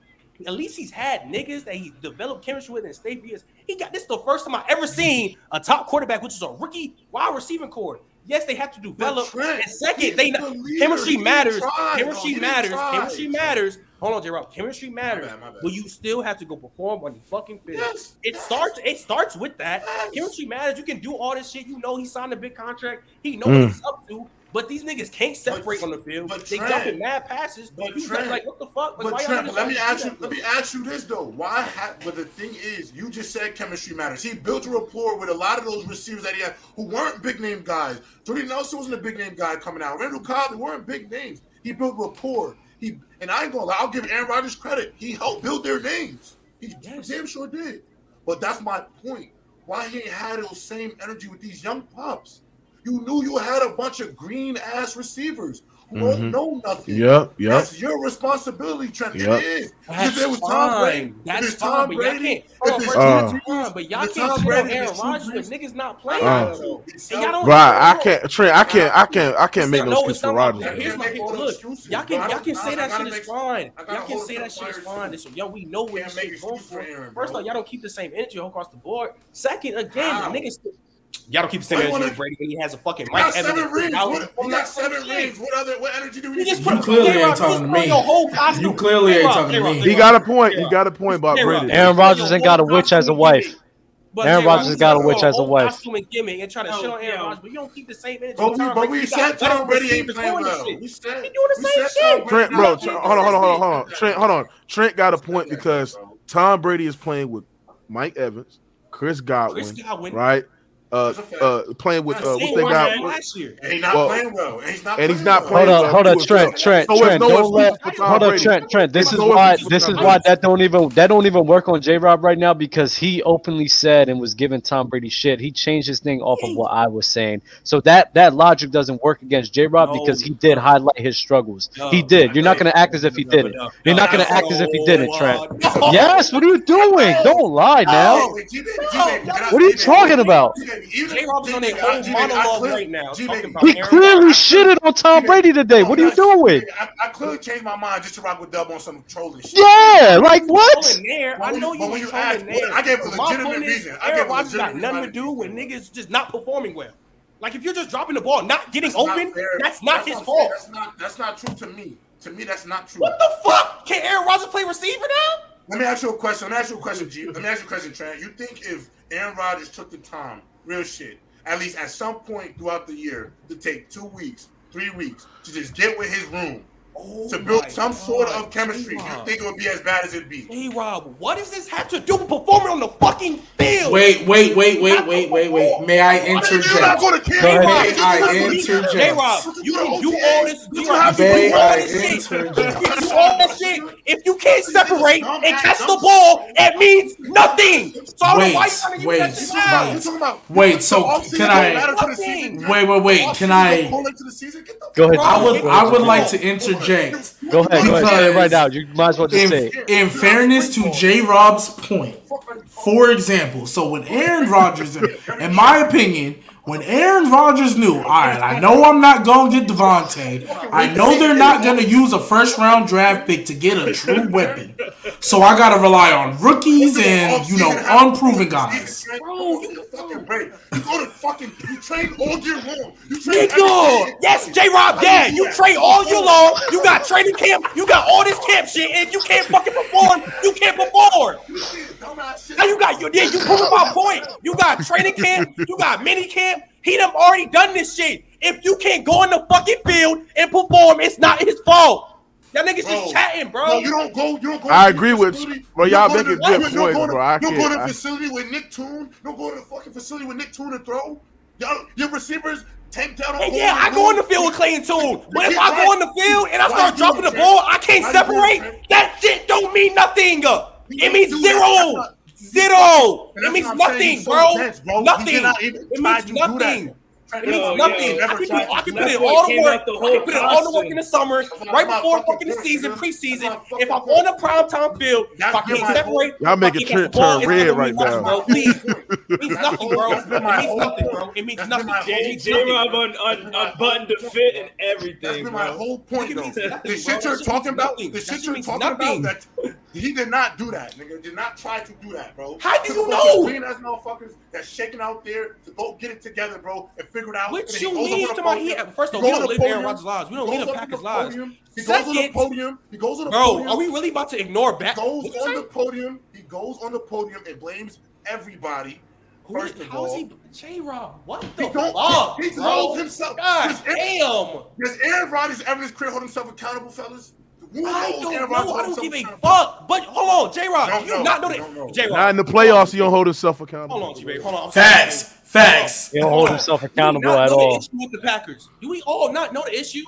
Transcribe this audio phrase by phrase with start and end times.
[0.45, 3.45] at least he's had niggas that he developed chemistry with and stayed for years.
[3.67, 6.43] He got this is the first time I ever seen a top quarterback, which is
[6.43, 8.01] a rookie wide receiving core.
[8.27, 9.29] Yes, they have to develop.
[9.29, 11.61] Trent, and second, he's they the chemistry matters.
[11.61, 12.41] try, chemistry though.
[12.41, 12.71] Matters.
[12.71, 12.91] try.
[12.99, 13.79] Chemistry matters.
[14.03, 14.53] Hold on, J Rob.
[14.53, 15.29] Chemistry matters.
[15.29, 15.61] bad, my bad.
[15.63, 17.79] But you still have to go perform on the fucking field.
[17.79, 18.45] Yes, It yes.
[18.45, 18.81] starts.
[18.85, 19.85] It starts with that.
[19.87, 20.11] Yes.
[20.15, 20.77] Chemistry matters.
[20.77, 21.69] You can do all this shit.
[21.69, 23.05] You know he signed a big contract.
[23.23, 23.61] He know Mm.
[23.61, 24.27] what he's up to.
[24.53, 26.29] But these niggas can't separate on the field.
[26.29, 27.71] but they Trent- jumping mad passes.
[27.71, 28.99] but you Trent- like what the fuck?
[28.99, 30.11] Like, But why Trent, let me ask you.
[30.11, 31.23] that, Let me ask you this though.
[31.23, 31.63] Why?
[31.63, 34.21] Ha- but the thing is, you just said chemistry matters.
[34.23, 37.23] He built a rapport with a lot of those receivers that he had, who weren't
[37.23, 38.01] big name guys.
[38.25, 39.99] Jordy Nelson wasn't a big name guy coming out.
[40.01, 41.41] Randall Cobb they weren't big names.
[41.63, 42.57] He built rapport.
[42.83, 43.77] He and I ain't gonna lie.
[43.79, 44.93] I'll give Aaron Rodgers credit.
[44.97, 46.37] He helped build their names.
[46.61, 47.07] He Yes.
[47.07, 47.83] damn sure did.
[48.27, 49.31] But that's my point.
[49.67, 52.41] Why he ain't had those same energy with these young pups?
[52.85, 55.63] You knew you had a bunch of green ass receivers
[55.93, 56.31] won't mm-hmm.
[56.31, 56.97] know nothing.
[56.97, 57.51] Yep, yep.
[57.51, 59.15] That's your responsibility, Trent.
[59.15, 59.29] Yep.
[59.29, 59.73] It is.
[59.89, 63.73] That's if it was Tom Brady, that's Tom fine, Brady, but if it's uh, Tom,
[63.73, 66.25] but y'all can't oh, throw Aaron Rodgers if niggas not playing.
[66.25, 68.57] Uh, y'all don't right, I can't, Trent.
[68.57, 70.63] I can't, I can't, I can't make no excuse for Rodgers.
[70.63, 73.73] Look, y'all can, y'all can say that shit is fine.
[73.89, 75.15] Y'all can say that shit is fine.
[75.35, 77.11] Yo, we know where you're going for.
[77.15, 79.13] First off, y'all don't keep the same energy across the board.
[79.33, 80.59] Second, again, niggas
[81.29, 83.23] Y'all don't keep the same energy wanna, Brady when he has a fucking mic.
[83.23, 83.95] Got seven rings.
[83.95, 85.39] What, got seven rings.
[85.39, 85.81] What other?
[85.81, 86.39] What energy do we?
[86.39, 87.87] You, just put, you clearly ain't talking to me.
[87.87, 88.65] Your whole costume.
[88.65, 89.81] You clearly ain't talking to me.
[89.81, 90.55] He got a point.
[90.55, 91.73] He got a point about Brady.
[91.73, 93.55] Aaron Rodgers ain't got a witch as a wife.
[94.15, 95.71] But Aaron Rodgers has got a witch as a wife.
[95.71, 97.89] Costume and gimmick and try to oh, shit on Aaron Rodgers, but you don't keep
[97.89, 98.35] the same energy.
[98.37, 100.67] But we, but we said Tom Brady ain't playing well.
[100.67, 102.29] We said he doing the same shit.
[102.29, 103.89] Trent, bro, hold on, hold on, hold on, hold on.
[103.89, 104.45] Trent, hold on.
[104.69, 107.45] Trent got a point because Tom Brady is playing with
[107.89, 108.61] Mike Evans,
[108.91, 110.13] Chris Godwin, Chris Godwin.
[110.13, 110.45] right?
[110.93, 113.01] uh, uh, playing with uh, what's got.
[113.01, 113.57] last year.
[113.63, 114.61] And he's not well, playing well.
[114.61, 115.91] And he's not playing hold well.
[115.91, 117.21] Hold on, hold on, Trent, Trent, Trent.
[117.21, 118.93] Don't let, hold on, Trent, Trent.
[118.93, 121.97] This is why this is why that don't even that don't even work on J.
[121.97, 125.41] Rob right now because he openly said and was giving Tom Brady shit.
[125.41, 127.41] He changed his thing off of what I was saying.
[127.65, 129.69] So that that logic doesn't work against J.
[129.69, 130.05] Rob no.
[130.05, 131.71] because he did highlight his struggles.
[131.91, 132.35] he did.
[132.35, 133.55] You're not going to act as if he didn't.
[133.85, 135.41] You're not going to act as if he didn't, Trent.
[135.91, 136.33] Yes.
[136.35, 137.17] What are you doing?
[137.25, 138.29] Don't lie now.
[138.29, 140.55] What are you talking about?
[140.93, 143.13] even J Rob's on a whole monologue right now.
[143.13, 144.37] About he clearly Rodgers.
[144.37, 145.83] shitted on Tom Brady today.
[145.83, 146.63] What are you doing?
[146.79, 149.59] I, I, clearly changed my mind just to rock with Dub on some trolling shit.
[149.59, 151.01] Yeah, like what?
[151.41, 152.73] I know you were trolling there.
[152.73, 153.97] I gave a legitimate reason.
[154.01, 156.93] I gave a legitimate got nothing to do when niggas just not performing well.
[157.41, 160.19] Like if you're just dropping the ball, not getting that's open, not that's not that's
[160.19, 160.51] his fault.
[160.51, 161.97] That's not that's not true to me.
[162.21, 163.01] To me, that's not true.
[163.01, 163.85] What the fuck?
[163.85, 165.49] Can Aaron Rodgers play receiver now?
[165.69, 166.49] Let me ask you a question.
[166.49, 167.27] Let me ask you a question, G.
[167.27, 168.21] Let me ask you a question, Trent.
[168.21, 171.19] You think if Aaron Rodgers took the time real shit.
[171.45, 175.53] At least at some point throughout the year, to take two weeks, three weeks to
[175.53, 176.65] just get with his room
[176.95, 177.99] Oh to build some God.
[177.99, 178.97] sort of chemistry.
[178.97, 179.19] A-Rob.
[179.19, 180.43] You think it would be as bad as it be?
[180.43, 183.93] Hey Rob, what does this have to do with performing on the fucking field?
[183.93, 185.87] Wait, wait, wait, wait, wait, wait, wait.
[185.87, 187.01] May I interject?
[187.01, 187.27] Go ahead.
[187.43, 187.57] May
[187.99, 188.95] I interject?
[188.95, 190.69] Hey Rob, you you all this.
[190.73, 193.77] You have to do all this shit.
[193.79, 194.01] You do shit.
[194.05, 197.95] If you can't separate and catch the ball, it means nothing.
[198.17, 198.55] So wait,
[199.05, 199.33] wait,
[199.71, 200.07] wait,
[200.51, 200.83] wait.
[200.83, 201.95] So can I?
[202.69, 203.37] Wait, wait, wait.
[203.37, 203.91] Can I?
[204.95, 205.19] Go ahead.
[205.19, 207.35] I would, I would like to interject object.
[207.51, 208.35] Go ahead, go ahead.
[208.35, 209.67] Right now, you might as well just in, say.
[209.69, 209.91] It.
[209.91, 211.21] In fairness to J.
[211.21, 212.17] Rob's point,
[212.67, 218.41] for example, so when Aaron Rodgers, in my opinion, when Aaron Rodgers knew, all right,
[218.41, 220.47] I know I'm not going to get Davante.
[220.73, 223.93] I know they're not going to use a first round draft pick to get a
[223.93, 224.77] true weapon.
[225.19, 229.05] So I got to rely on rookies and, you know, unproven guys.
[229.19, 230.53] Bro, fucking.
[230.75, 232.97] You go to fucking, you train all year long.
[233.09, 236.59] You train Nigga, yes, J Rob, yeah, you train all year long.
[236.71, 240.23] You got training camp, you got all this camp shit, and you can't fucking perform.
[240.43, 241.37] You can't perform.
[242.57, 244.27] Now you got you, yeah, you prove my point.
[244.43, 246.65] You got training camp, you got mini camp.
[246.83, 248.25] He done already done this shit.
[248.41, 252.12] If you can't go in the fucking field and perform, it's not his fault.
[252.55, 253.67] Y'all niggas bro, just chatting, bro.
[253.67, 254.31] No, you don't go.
[254.33, 254.69] You don't go.
[254.69, 255.63] I agree with you.
[255.75, 257.35] Bro, y'all make it good bro.
[257.35, 258.87] You don't go to the facility with Nick Tune.
[258.87, 261.21] You Don't go to the fucking facility with Nick Tune to throw.
[261.59, 263.37] Y'all, your receivers take down.
[263.37, 265.23] Hey, yeah, I go on the field with Clay and Toon.
[265.33, 268.05] But if I go on the field and I start dropping the ball, I can't
[268.07, 268.89] separate.
[268.89, 270.43] That shit don't mean nothing.
[270.91, 272.05] It means zero.
[272.37, 273.33] Zero.
[273.37, 274.55] It means nothing, bro.
[275.03, 275.43] Nothing.
[275.61, 276.95] It means nothing.
[277.35, 278.17] It means nothing.
[278.17, 279.83] Yo, I can, I can put in all the work.
[279.83, 282.93] I can put in all the work in the summer, right before fucking the season,
[282.93, 283.61] preseason.
[283.81, 287.49] If I'm on a primetime field, if I can't separate, y'all make it turn, turn
[287.49, 288.23] red right now.
[288.23, 288.43] Bro.
[288.43, 290.13] Please, it means nothing, bro.
[290.13, 291.33] It means nothing, bro.
[291.35, 292.39] It means nothing.
[292.39, 295.45] J-Rob unbuttoned to fit and everything.
[295.45, 296.51] That's my whole point, though.
[296.51, 299.47] The shit you're talking about, the shit you're talking about,
[299.93, 301.23] he did not do that, nigga.
[301.23, 302.59] Did not try to do that, bro.
[302.61, 303.45] How do you know?
[303.45, 307.31] Green ass motherfuckers that's shaking out there to go get it together, bro, and figure
[307.31, 307.53] it out.
[307.53, 308.35] Which you mean?
[308.35, 310.31] Come on, he, first of all, we don't live Aaron Rodgers' lives.
[310.31, 311.37] We don't live in Packers lives.
[311.75, 312.79] He Second, goes on the podium.
[312.91, 313.63] He goes on the bro, podium.
[313.65, 314.97] Bro, are we really about to ignore back?
[314.97, 316.21] Goes on the podium.
[316.35, 319.01] He goes on the podium and blames everybody.
[319.45, 321.21] Who, first of all, he J Rob?
[321.25, 322.41] What the he fuck?
[322.41, 323.37] He, he, himself.
[323.37, 324.63] God his, damn.
[324.79, 327.33] Does Aaron Rodgers ever in his career hold himself accountable, fellas?
[327.75, 328.75] I don't know.
[328.75, 329.89] I don't give a fuck.
[329.89, 331.07] But hold on, J Rock.
[331.07, 331.95] You not know that.
[331.95, 332.13] J Rock.
[332.13, 334.01] Not in the playoffs, you don't hold yourself accountable.
[334.01, 334.73] Hold on, T Hold on.
[334.73, 335.23] Facts.
[335.45, 336.11] Facts.
[336.11, 337.79] He don't hold himself accountable at all.
[337.93, 338.69] with the Packers.
[338.81, 340.05] Do we all not know the issue?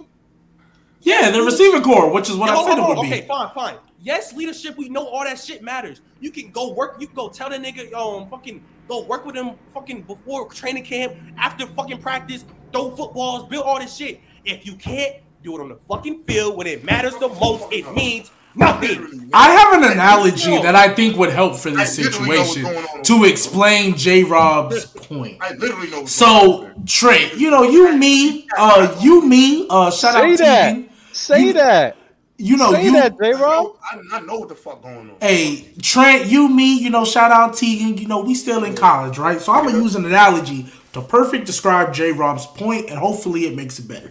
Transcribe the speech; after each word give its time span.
Yeah, 1.01 1.31
the 1.31 1.43
receiver 1.43 1.82
core, 1.82 2.11
which 2.11 2.31
is 2.31 2.36
what 2.36 2.49
yeah, 2.49 2.57
I 2.57 2.65
said 2.65 2.78
on, 2.78 2.85
it 2.85 2.89
would 2.89 2.99
okay, 2.99 3.09
be. 3.09 3.16
Okay, 3.16 3.27
fine, 3.27 3.51
fine. 3.55 3.77
Yes, 4.01 4.32
leadership. 4.32 4.78
We 4.78 4.89
know 4.89 5.07
all 5.07 5.24
that 5.24 5.39
shit 5.39 5.62
matters. 5.62 6.01
You 6.20 6.31
can 6.31 6.51
go 6.51 6.73
work. 6.73 6.97
You 6.99 7.07
can 7.07 7.16
go 7.16 7.28
tell 7.28 7.51
the 7.51 7.57
nigga, 7.57 7.93
um, 7.93 8.28
fucking 8.31 8.65
go 8.89 9.03
work 9.05 9.27
with 9.27 9.35
him, 9.35 9.53
fucking 9.74 10.03
before 10.03 10.49
training 10.51 10.85
camp, 10.85 11.15
after 11.36 11.66
fucking 11.66 12.01
practice, 12.01 12.45
throw 12.73 12.97
footballs, 12.97 13.49
build 13.49 13.65
all 13.65 13.78
this 13.78 13.95
shit. 13.95 14.20
If 14.47 14.65
you 14.65 14.77
can't, 14.77 15.16
do 15.45 15.57
it 15.57 15.61
on 15.61 15.69
the 15.69 15.77
fucking 15.89 16.23
field 16.23 16.57
when 16.57 16.66
it 16.66 16.85
matters 16.85 17.15
the 17.16 17.29
most. 17.29 17.71
It 17.71 17.93
means 17.95 18.31
nothing. 18.55 19.29
I 19.35 19.51
have 19.51 19.83
an 19.83 19.93
analogy 19.93 20.57
that 20.62 20.75
I 20.75 20.89
think 20.95 21.19
would 21.19 21.29
help 21.29 21.57
for 21.57 21.71
this 21.71 21.99
I 21.99 22.03
literally 22.03 22.29
know 22.31 22.37
what's 22.39 22.53
situation 22.55 23.03
to 23.19 23.25
explain 23.25 23.95
J 23.95 24.25
Rob's 24.25 24.87
point. 24.87 25.37
I 25.43 25.53
literally 25.53 25.91
know. 25.91 26.01
what's 26.01 26.12
So 26.12 26.61
going 26.62 26.71
on. 26.73 26.87
Trent, 26.87 27.35
you 27.37 27.51
know, 27.51 27.62
you 27.62 27.95
me, 27.95 28.49
uh, 28.57 28.97
you 29.03 29.21
me, 29.29 29.66
uh, 29.69 29.91
shout 29.91 30.15
Say 30.15 30.19
out 30.33 30.37
to 30.39 30.43
that. 30.45 30.77
you. 30.79 30.89
Say 31.12 31.43
You- 31.49 31.53
that. 31.53 31.97
You 32.39 32.57
know, 32.57 32.73
Say 32.73 32.87
you, 32.87 32.93
that, 32.95 33.16
J. 33.16 33.29
I 33.33 33.41
Rob. 33.41 33.65
know, 33.65 33.77
I, 34.12 34.16
I 34.16 34.21
know 34.23 34.39
what 34.41 34.49
the 34.49 34.57
fuck 34.57 34.83
going 34.83 34.97
on. 34.97 35.12
Hey, 35.21 35.69
Trent, 35.81 36.27
you, 36.27 36.49
me, 36.49 36.77
you 36.81 36.91
know, 36.91 37.05
shout 37.05 37.31
out 37.31 37.55
Tegan. 37.55 37.97
You 37.97 38.09
know, 38.09 38.23
we 38.23 38.35
still 38.35 38.65
in 38.65 38.75
college, 38.75 39.19
right? 39.19 39.41
So 39.41 39.53
I'm 39.53 39.66
gonna 39.66 39.79
use 39.79 39.95
an 39.95 40.05
analogy 40.07 40.66
to 40.95 41.01
perfect 41.03 41.45
describe 41.47 41.93
J 41.95 42.11
Rob's 42.12 42.45
point, 42.47 42.89
and 42.91 42.99
hopefully 42.99 43.47
it 43.47 43.55
makes 43.55 43.79
it 43.79 43.87
better. 43.87 44.11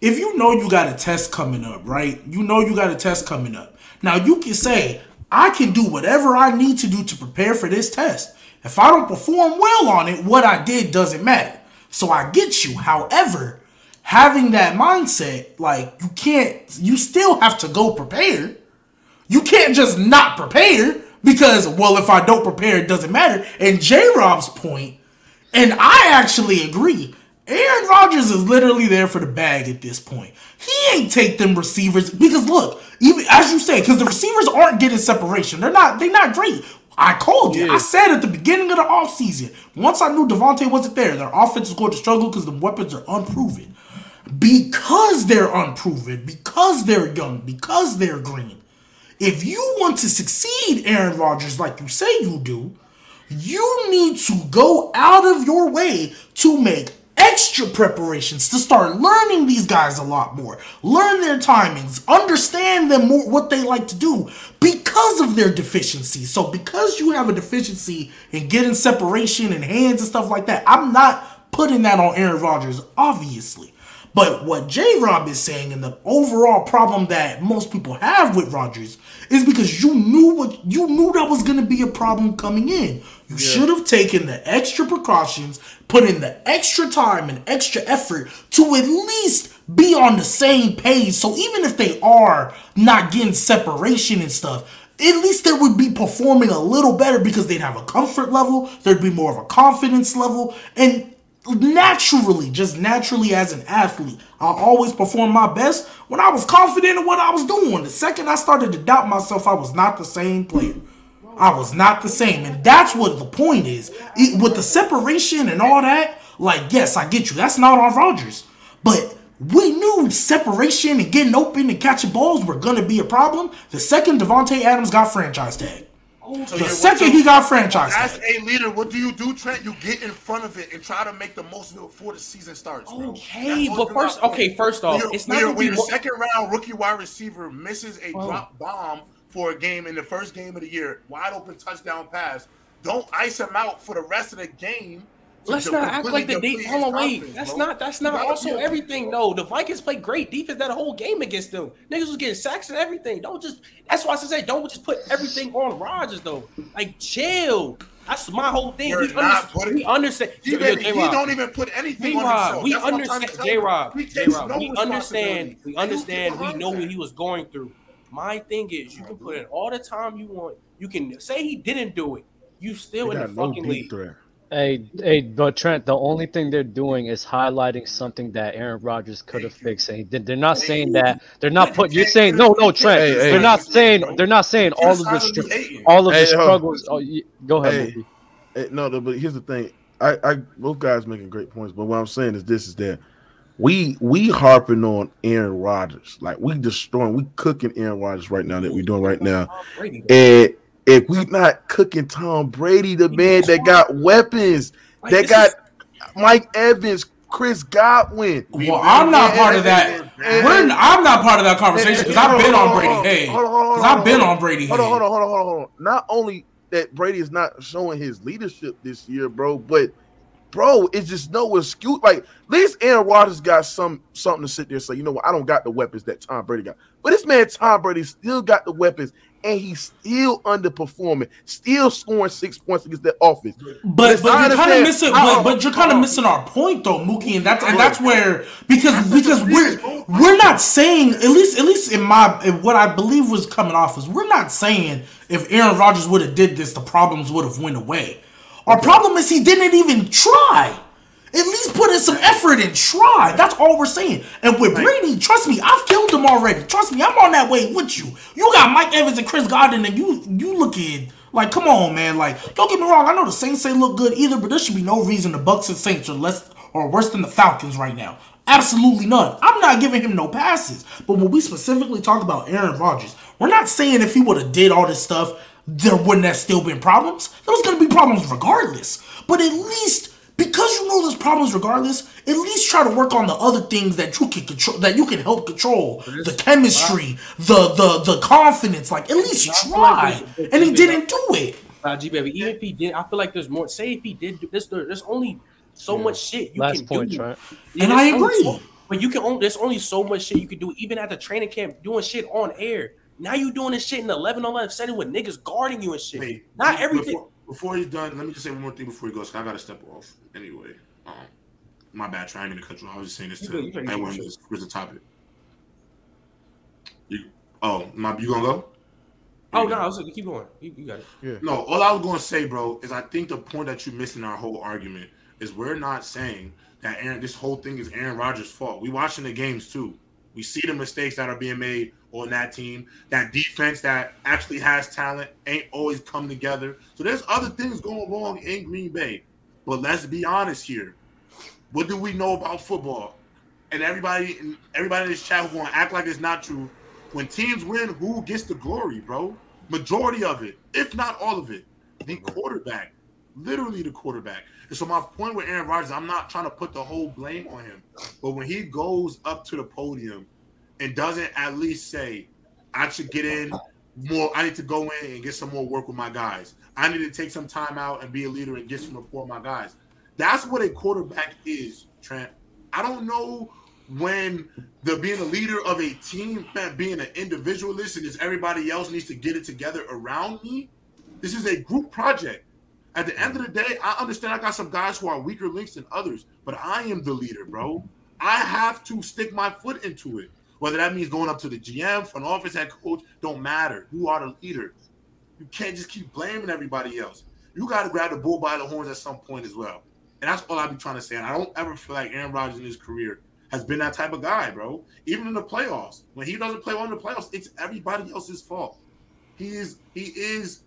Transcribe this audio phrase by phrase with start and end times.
[0.00, 2.22] If you know you got a test coming up, right?
[2.26, 3.76] You know you got a test coming up.
[4.02, 5.00] Now you can say,
[5.30, 8.36] I can do whatever I need to do to prepare for this test.
[8.64, 11.58] If I don't perform well on it, what I did doesn't matter.
[11.90, 12.78] So I get you.
[12.78, 13.60] However,
[14.02, 18.58] having that mindset, like you can't, you still have to go prepared.
[19.28, 23.46] You can't just not prepare because, well, if I don't prepare, it doesn't matter.
[23.60, 24.98] And J Rob's point,
[25.52, 27.14] and I actually agree,
[27.50, 30.32] Aaron Rodgers is literally there for the bag at this point.
[30.58, 34.80] He ain't take them receivers because look, even as you say, because the receivers aren't
[34.80, 35.60] getting separation.
[35.60, 35.98] They're not.
[35.98, 36.64] They're not great.
[36.96, 37.70] I called it.
[37.70, 41.30] I said at the beginning of the offseason, once I knew Davante wasn't there, their
[41.32, 43.74] offense is going to struggle because the weapons are unproven.
[44.38, 48.60] Because they're unproven, because they're young, because they're green.
[49.18, 52.74] If you want to succeed, Aaron Rodgers, like you say you do,
[53.30, 59.46] you need to go out of your way to make extra preparations to start learning
[59.46, 60.58] these guys a lot more.
[60.82, 62.06] Learn their timings.
[62.08, 64.28] Understand them more what they like to do
[64.60, 66.24] because of their deficiency.
[66.24, 70.62] so because you have a deficiency in getting separation and hands and stuff like that
[70.66, 73.69] i'm not putting that on aaron rodgers obviously
[74.14, 78.52] but what J Rob is saying and the overall problem that most people have with
[78.52, 78.98] Rodgers
[79.30, 83.02] is because you knew what you knew that was gonna be a problem coming in.
[83.28, 88.28] You should have taken the extra precautions, put in the extra time and extra effort
[88.50, 91.14] to at least be on the same page.
[91.14, 94.68] So even if they are not getting separation and stuff,
[94.98, 98.68] at least they would be performing a little better because they'd have a comfort level,
[98.82, 101.14] there'd be more of a confidence level, and
[101.48, 106.98] naturally, just naturally as an athlete, I always perform my best when I was confident
[106.98, 107.82] in what I was doing.
[107.82, 110.74] The second I started to doubt myself, I was not the same player.
[111.38, 112.44] I was not the same.
[112.44, 113.90] And that's what the point is.
[114.16, 117.36] It- with the separation and all that, like, yes, I get you.
[117.36, 118.44] That's not on Rodgers.
[118.82, 123.04] But we knew separation and getting open and catching balls were going to be a
[123.04, 123.50] problem.
[123.70, 125.56] The second Davante Adams got franchise.
[126.46, 129.64] So The second what- he got franchise As a leader, what do you do, Trent?
[129.64, 132.12] You get in front of it and try to make the most of it before
[132.12, 132.90] the season starts.
[132.92, 133.10] bro.
[133.10, 136.12] Okay, but first- okay, first off, When your- it's when not your, when your second
[136.18, 138.26] round rookie wide receiver misses a Oh.
[138.26, 139.00] drop bomb
[139.30, 142.46] for a game in the first game of the year, wide open touchdown pass.
[142.82, 145.06] Don't ice him out for the rest of the game.
[145.46, 147.20] To Let's not act like the deplete Hold on, wait.
[147.20, 147.58] confidence, That's bro.
[147.66, 147.78] not.
[147.78, 149.10] That's not also everything.
[149.10, 151.70] No, the Vikings played great defense that whole game against them.
[151.90, 153.20] Niggas was getting sacks and everything.
[153.22, 153.60] Don't just.
[153.88, 156.48] That's why I say don't just put everything on Rodgers though.
[156.74, 157.78] Like chill.
[158.06, 158.90] That's my whole thing.
[158.90, 160.30] We're we, not understand, putting- we understand.
[160.42, 162.64] He, Yo, he don't even put anything J on himself.
[162.64, 163.46] we That's what I'm trying to understand.
[163.46, 163.60] J you.
[163.62, 165.56] Rob, J Rob, no we understand.
[165.64, 166.40] We understand.
[166.40, 167.72] We know what he was going through.
[168.10, 170.56] My thing is, you can put in all the time you want.
[170.78, 172.24] You can say he didn't do it.
[172.58, 173.90] You still They in the got no fucking league.
[173.90, 174.16] threat.
[174.50, 179.22] Hey, hey, but Trent, the only thing they're doing is highlighting something that Aaron Rodgers
[179.22, 179.88] could have fixed.
[179.88, 181.22] And they- they're not saying that.
[181.38, 181.92] They're not put.
[181.92, 183.00] You're saying no, no, Trent.
[183.00, 183.30] Hey, hey.
[183.30, 184.16] they're not saying.
[184.16, 186.88] They're not saying all of the Criticizing str- all of the Hey, hold struggles.
[186.90, 187.90] Oh, you, go ahead.
[187.90, 188.04] Hey.
[188.56, 188.72] Mookie.
[188.72, 189.70] No, no, but here's the thing.
[190.00, 192.98] I, I both guys making great points, but what I'm saying is this is that
[193.58, 196.18] we we harping on Aaron Rodgers.
[196.20, 199.46] Like we destroying, we cooking Aaron Rodgers right now that we're doing right now.
[199.78, 200.54] Tom And
[200.90, 204.72] if we not cooking Tom Brady, the man that got weapons,
[205.02, 205.54] Like, that got is-
[206.16, 208.44] Mike Evans, Chris Godwin.
[208.50, 210.12] Well, I'm not part of that.
[210.18, 213.26] We're, I'm not part of that conversation because I've been on Brady Hay.
[213.26, 215.22] Hold on, hold on, Because hold I've been on Brady Hold on, hold on, hold
[215.22, 215.68] on, hold on, hold on.
[215.78, 219.90] Not only that Brady is not showing his leadership this year, bro, but
[220.50, 222.00] bro, it's just no excuse.
[222.02, 225.12] Like, at least Aaron Rodgers got some something to sit there and say, you know
[225.12, 226.76] what, I don't got the weapons that Tom Brady got.
[227.02, 229.12] But this man, Tom Brady, still got the weapons,
[229.42, 233.56] and he's still underperforming, still scoring six points against that offense.
[233.84, 235.12] But Listen, but you're kind of missing.
[235.12, 238.44] But, but you're kind of missing our point though, Mookie, and that's and that's where
[238.68, 242.94] because because we're we're not saying at least at least in my in what I
[242.94, 246.72] believe was coming off is we're not saying if Aaron Rodgers would have did this,
[246.72, 248.20] the problems would have went away.
[248.66, 250.78] Our problem is he didn't even try.
[251.32, 253.34] At least put in some effort and try.
[253.36, 254.24] That's all we're saying.
[254.42, 256.64] And with Brady, trust me, I've killed him already.
[256.64, 258.06] Trust me, I'm on that way with you.
[258.34, 262.18] You got Mike Evans and Chris Godwin, and you you looking like, come on, man.
[262.18, 263.08] Like, don't get me wrong.
[263.08, 265.38] I know the Saints ain't look good either, but there should be no reason the
[265.38, 268.18] Bucs and Saints are less or worse than the Falcons right now.
[268.46, 269.38] Absolutely none.
[269.40, 270.84] I'm not giving him no passes.
[271.06, 274.52] But when we specifically talk about Aaron Rodgers, we're not saying if he would have
[274.52, 275.32] did all this stuff,
[275.68, 277.28] there wouldn't have still been problems.
[277.44, 279.00] There was gonna be problems regardless.
[279.28, 280.09] But at least
[280.50, 283.96] because you know there's problems regardless, at least try to work on the other things
[283.96, 286.02] that you can control that you can help control.
[286.06, 290.22] The chemistry, the the the confidence, like at least try.
[290.52, 291.56] And he didn't do it.
[292.00, 293.68] G baby, even if he did, I feel like there's more.
[293.68, 295.38] Say if he did do this, there, there's only
[295.72, 297.16] so much shit you Last can point, do.
[297.16, 297.38] Trent.
[297.74, 298.42] Yeah, And I agree.
[298.42, 301.08] so- but you can only there's only so much shit you can do, even at
[301.08, 302.92] the training camp, doing shit on air.
[303.20, 305.92] Now you're doing this shit in the 11 on 11 setting with niggas guarding you
[305.92, 306.20] and shit.
[306.20, 307.14] Wait, Not everything.
[307.14, 309.34] Before, before he's done, let me just say one more thing before he goes.
[309.34, 310.70] I gotta step off anyway.
[311.04, 311.14] Um,
[311.92, 312.86] my bad, trying to cut you.
[312.86, 312.94] off.
[312.94, 314.16] I was just saying this to good, you good, everyone.
[314.16, 315.00] Where's where's the topic?
[317.08, 317.24] You,
[317.60, 318.64] oh, my, you gonna go?
[319.52, 320.46] Oh no, I was like, keep going.
[320.60, 321.06] You, you got it.
[321.22, 321.38] Yeah.
[321.42, 323.90] No, all I was going to say, bro, is I think the point that you
[323.90, 325.10] missed in our whole argument
[325.40, 326.52] is we're not saying
[326.82, 327.20] that Aaron.
[327.20, 328.80] This whole thing is Aaron Rodgers' fault.
[328.80, 329.98] We watching the games too.
[330.36, 332.86] We see the mistakes that are being made on that team.
[333.10, 336.78] That defense that actually has talent ain't always come together.
[336.94, 339.22] So there's other things going wrong in Green Bay.
[339.66, 340.94] But let's be honest here.
[341.72, 343.16] What do we know about football?
[343.72, 346.68] And everybody, everybody in this chat who going to act like it's not true.
[347.12, 349.36] When teams win, who gets the glory, bro?
[349.68, 351.64] Majority of it, if not all of it,
[352.06, 352.92] the quarterback,
[353.36, 354.42] literally the quarterback.
[354.68, 357.46] And so my point with Aaron Rodgers, I'm not trying to put the whole blame
[357.48, 357.82] on him,
[358.20, 360.26] but when he goes up to the podium
[360.80, 362.26] and doesn't at least say,
[362.74, 363.52] "I should get in
[363.96, 364.30] more.
[364.34, 366.54] I need to go in and get some more work with my guys.
[366.76, 369.22] I need to take some time out and be a leader and get some rapport
[369.22, 369.76] with my guys."
[370.16, 372.30] That's what a quarterback is, Trent.
[372.72, 373.52] I don't know
[373.98, 374.48] when
[374.84, 376.46] the being a leader of a team,
[376.76, 380.68] being an individualist, and just everybody else needs to get it together around me.
[381.20, 382.44] This is a group project.
[382.94, 385.48] At the end of the day, I understand I got some guys who are weaker
[385.48, 387.88] links than others, but I am the leader, bro.
[388.20, 390.30] I have to stick my foot into it.
[390.60, 393.88] Whether that means going up to the GM, front office, head coach, don't matter.
[393.90, 394.74] You are the leader.
[395.38, 397.24] You can't just keep blaming everybody else.
[397.54, 399.82] You got to grab the bull by the horns at some point as well.
[400.20, 401.16] And that's all I be trying to say.
[401.16, 403.20] And I don't ever feel like Aaron Rodgers in his career
[403.50, 404.84] has been that type of guy, bro.
[405.06, 408.42] Even in the playoffs, when he doesn't play well in the playoffs, it's everybody else's
[408.42, 408.78] fault.
[409.36, 410.60] He is he is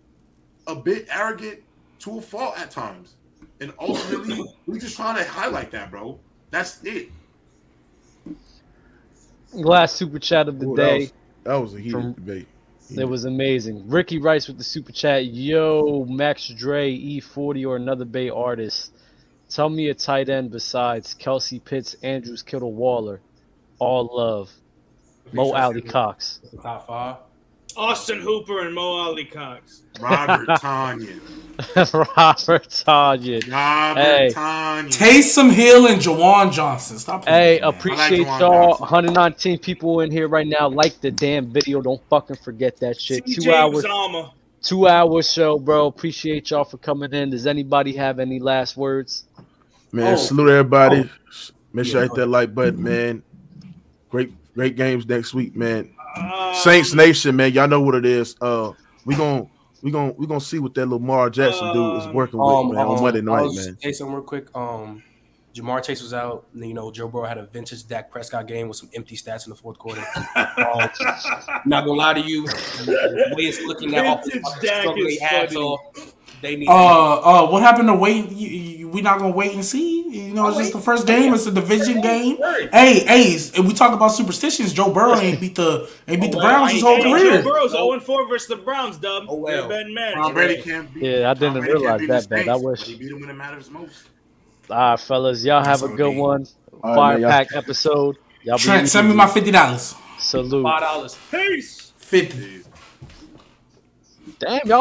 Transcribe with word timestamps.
a 0.66 0.74
bit 0.74 1.06
arrogant 1.08 1.60
to 2.00 2.18
a 2.18 2.20
fault 2.20 2.58
at 2.58 2.72
times, 2.72 3.14
and 3.60 3.72
ultimately, 3.78 4.44
we're 4.66 4.80
just 4.80 4.96
trying 4.96 5.16
to 5.16 5.30
highlight 5.30 5.70
that, 5.70 5.90
bro. 5.92 6.18
That's 6.50 6.82
it. 6.82 7.10
Last 9.54 9.96
super 9.96 10.18
chat 10.18 10.48
of 10.48 10.58
the 10.58 10.66
Ooh, 10.66 10.76
that 10.76 10.86
day. 10.86 10.98
was, 10.98 11.12
that 11.44 11.54
was 11.54 11.74
a 11.74 11.78
heated 11.78 11.92
From- 11.92 12.12
debate. 12.12 12.48
It 12.90 13.08
was 13.08 13.24
amazing. 13.24 13.88
Ricky 13.88 14.18
Rice 14.18 14.46
with 14.46 14.58
the 14.58 14.64
super 14.64 14.92
chat. 14.92 15.24
Yo, 15.24 16.04
Max 16.06 16.48
Dre, 16.48 16.94
E40, 16.94 17.66
or 17.66 17.76
another 17.76 18.04
Bay 18.04 18.28
artist. 18.28 18.92
Tell 19.48 19.70
me 19.70 19.88
a 19.88 19.94
tight 19.94 20.28
end 20.28 20.50
besides 20.50 21.14
Kelce 21.14 21.64
Pitts, 21.64 21.96
Andrews, 22.02 22.42
Kittle, 22.42 22.72
Waller. 22.72 23.20
All 23.78 24.10
love. 24.12 24.50
Mo 25.32 25.52
Alie-Cox. 25.52 26.40
Top 26.62 26.86
five. 26.86 27.16
Austin 27.76 28.20
Hooper 28.20 28.60
and 28.66 28.74
Mo 28.74 28.82
Alie-Cox. 29.08 29.82
Robert 30.00 30.46
Tonyan, 30.60 31.20
Robert 32.16 32.68
Tonyan. 32.68 33.50
Robert 33.52 34.00
Hey. 34.00 34.30
Tonyan. 34.32 34.88
Taysom 34.96 35.52
Hill 35.52 35.86
and 35.86 36.00
Juwan 36.00 36.52
Johnson. 36.52 36.98
Stop. 36.98 37.24
Hey, 37.26 37.58
playing, 37.58 37.60
man. 37.60 37.68
appreciate 37.74 38.26
Juwan 38.26 38.40
y'all. 38.40 38.68
Johnson. 38.70 38.80
119 38.82 39.58
people 39.58 40.00
in 40.00 40.10
here 40.10 40.26
right 40.28 40.46
now. 40.46 40.68
Like 40.68 41.00
the 41.00 41.10
damn 41.10 41.52
video. 41.52 41.80
Don't 41.80 42.02
fucking 42.10 42.36
forget 42.36 42.76
that 42.78 43.00
shit. 43.00 43.24
Two 43.26 43.40
CJ 43.42 43.54
hours, 43.54 43.84
Uzama. 43.84 44.32
two 44.62 44.88
hour 44.88 45.22
show, 45.22 45.58
bro. 45.58 45.86
Appreciate 45.86 46.50
y'all 46.50 46.64
for 46.64 46.78
coming 46.78 47.12
in. 47.12 47.30
Does 47.30 47.46
anybody 47.46 47.92
have 47.94 48.18
any 48.18 48.40
last 48.40 48.76
words? 48.76 49.24
Man, 49.92 50.14
Oh. 50.14 50.16
salute 50.16 50.50
everybody. 50.50 51.08
Oh. 51.08 51.54
Make 51.72 51.86
sure 51.86 52.00
Yeah. 52.00 52.04
you 52.04 52.08
hit 52.10 52.16
that 52.16 52.26
like 52.26 52.52
button, 52.54 52.82
man. 52.82 53.22
Great, 54.10 54.32
great 54.54 54.76
games 54.76 55.06
next 55.06 55.34
week, 55.34 55.54
man. 55.56 55.90
Um, 56.16 56.54
Saints 56.54 56.94
Nation, 56.94 57.36
man. 57.36 57.52
Y'all 57.52 57.68
know 57.68 57.80
what 57.80 57.94
it 57.94 58.06
is. 58.06 58.36
Uh, 58.40 58.72
we 59.04 59.14
gon' 59.16 59.48
we 59.82 59.90
gon' 59.90 60.14
we 60.16 60.26
gonna 60.26 60.40
see 60.40 60.58
what 60.58 60.74
that 60.74 60.86
Lamar 60.86 61.28
Jackson 61.30 61.72
dude 61.74 61.98
is 61.98 62.06
Um, 62.06 62.14
working 62.14 62.38
with, 62.38 62.48
Um, 62.48 62.72
man, 62.74 62.86
on 62.86 62.96
um, 62.96 63.02
Monday 63.02 63.20
I'll 63.20 63.46
night, 63.48 63.54
man. 63.54 63.78
Say 63.80 63.92
something 63.92 64.14
real 64.14 64.24
quick. 64.24 64.48
Um, 64.56 65.02
Ja'Marr 65.54 65.84
Chase 65.84 66.02
was 66.02 66.12
out. 66.12 66.46
and, 66.52 66.66
You 66.66 66.74
know, 66.74 66.90
Joe 66.90 67.06
Burrow 67.06 67.26
had 67.26 67.38
a 67.38 67.46
vintage 67.46 67.86
Dak 67.86 68.10
Prescott 68.10 68.48
game 68.48 68.66
with 68.66 68.76
some 68.76 68.90
empty 68.94 69.16
stats 69.16 69.46
in 69.46 69.50
the 69.50 69.56
fourth 69.56 69.78
quarter. 69.78 70.02
Um, 70.56 70.88
not 71.66 71.84
gonna 71.84 71.92
lie 71.92 72.14
to 72.14 72.20
you, 72.20 72.46
the 72.46 73.34
way 73.36 73.44
it's 73.44 73.60
looking 73.60 73.90
now, 73.90 74.16
Vintage 74.16 74.42
Dak 74.62 74.80
struggling 74.80 75.06
is 75.08 75.20
ass 75.22 75.52
funny. 75.52 75.78
Off, 76.44 76.50
They 76.50 76.56
need. 76.56 76.68
Uh, 76.68 77.44
uh, 77.44 77.50
what 77.50 77.62
happened 77.62 77.88
to 77.88 77.94
wait? 77.94 78.30
You, 78.30 78.48
you, 78.48 78.88
we 78.88 79.00
not 79.02 79.18
gonna 79.18 79.34
wait 79.34 79.52
and 79.54 79.64
see. 79.64 80.02
You 80.28 80.34
know, 80.34 80.48
it's 80.48 80.58
just 80.58 80.72
the 80.72 80.80
first 80.80 81.06
game. 81.06 81.34
It's 81.34 81.46
a 81.46 81.50
division 81.50 82.00
game. 82.00 82.36
Hey, 82.72 83.00
hey, 83.04 83.32
if 83.34 83.58
we 83.58 83.72
talk 83.74 83.92
about 83.92 84.08
superstitions. 84.08 84.72
Joe 84.72 84.92
Burrow 84.92 85.16
ain't 85.16 85.40
beat 85.40 85.56
the 85.56 85.90
ain't 86.06 86.20
beat 86.20 86.32
the 86.32 86.38
Oh, 86.38 86.42
Browns 86.42 86.72
his 86.72 86.82
whole 86.82 86.96
Hey, 86.96 87.02
career. 87.02 87.42
Joe 87.42 87.50
Burrow's 87.50 87.72
0 87.72 88.00
4 88.00 88.28
versus 88.28 88.48
the 88.48 88.56
Browns, 88.56 88.96
dub. 88.98 89.24
Oh, 89.28 89.36
well. 89.36 89.68
They're 89.68 89.84
Ben 89.84 89.94
Man. 89.94 90.14
Tom 90.14 90.32
Brady 90.34 90.62
can't 90.62 90.92
beat. 90.94 91.02
Yeah, 91.02 91.30
I 91.30 91.34
didn't 91.34 91.60
realize 91.62 92.00
beat 92.00 92.08
that, 92.08 92.28
the 92.28 92.36
man. 92.36 92.48
I 92.48 92.56
wish. 92.56 92.82
He 92.84 92.94
beat 92.96 93.10
him 93.10 93.20
when 93.20 93.30
it 93.30 93.34
matters 93.34 93.70
most. 93.70 94.08
All 94.70 94.76
right, 94.76 95.00
fellas. 95.00 95.44
Y'all 95.44 95.64
have 95.64 95.80
That's 95.80 95.92
a 95.92 95.96
good 95.96 96.12
it 96.12 96.16
one. 96.16 96.46
All 96.82 96.90
right, 96.90 96.96
Fire 96.96 97.18
man, 97.18 97.30
pack 97.30 97.54
episode. 97.54 98.16
Y'all 98.44 98.56
be 98.56 98.62
Trent, 98.62 98.88
send 98.88 99.08
me 99.08 99.14
my 99.14 99.26
fifty 99.26 99.50
dollars. 99.50 99.94
salute. 100.18 100.62
Five 100.62 100.80
dollars. 100.80 101.18
Peace. 101.30 101.92
Fifty. 101.98 102.60
Damn, 104.38 104.60
y'all. 104.66 104.80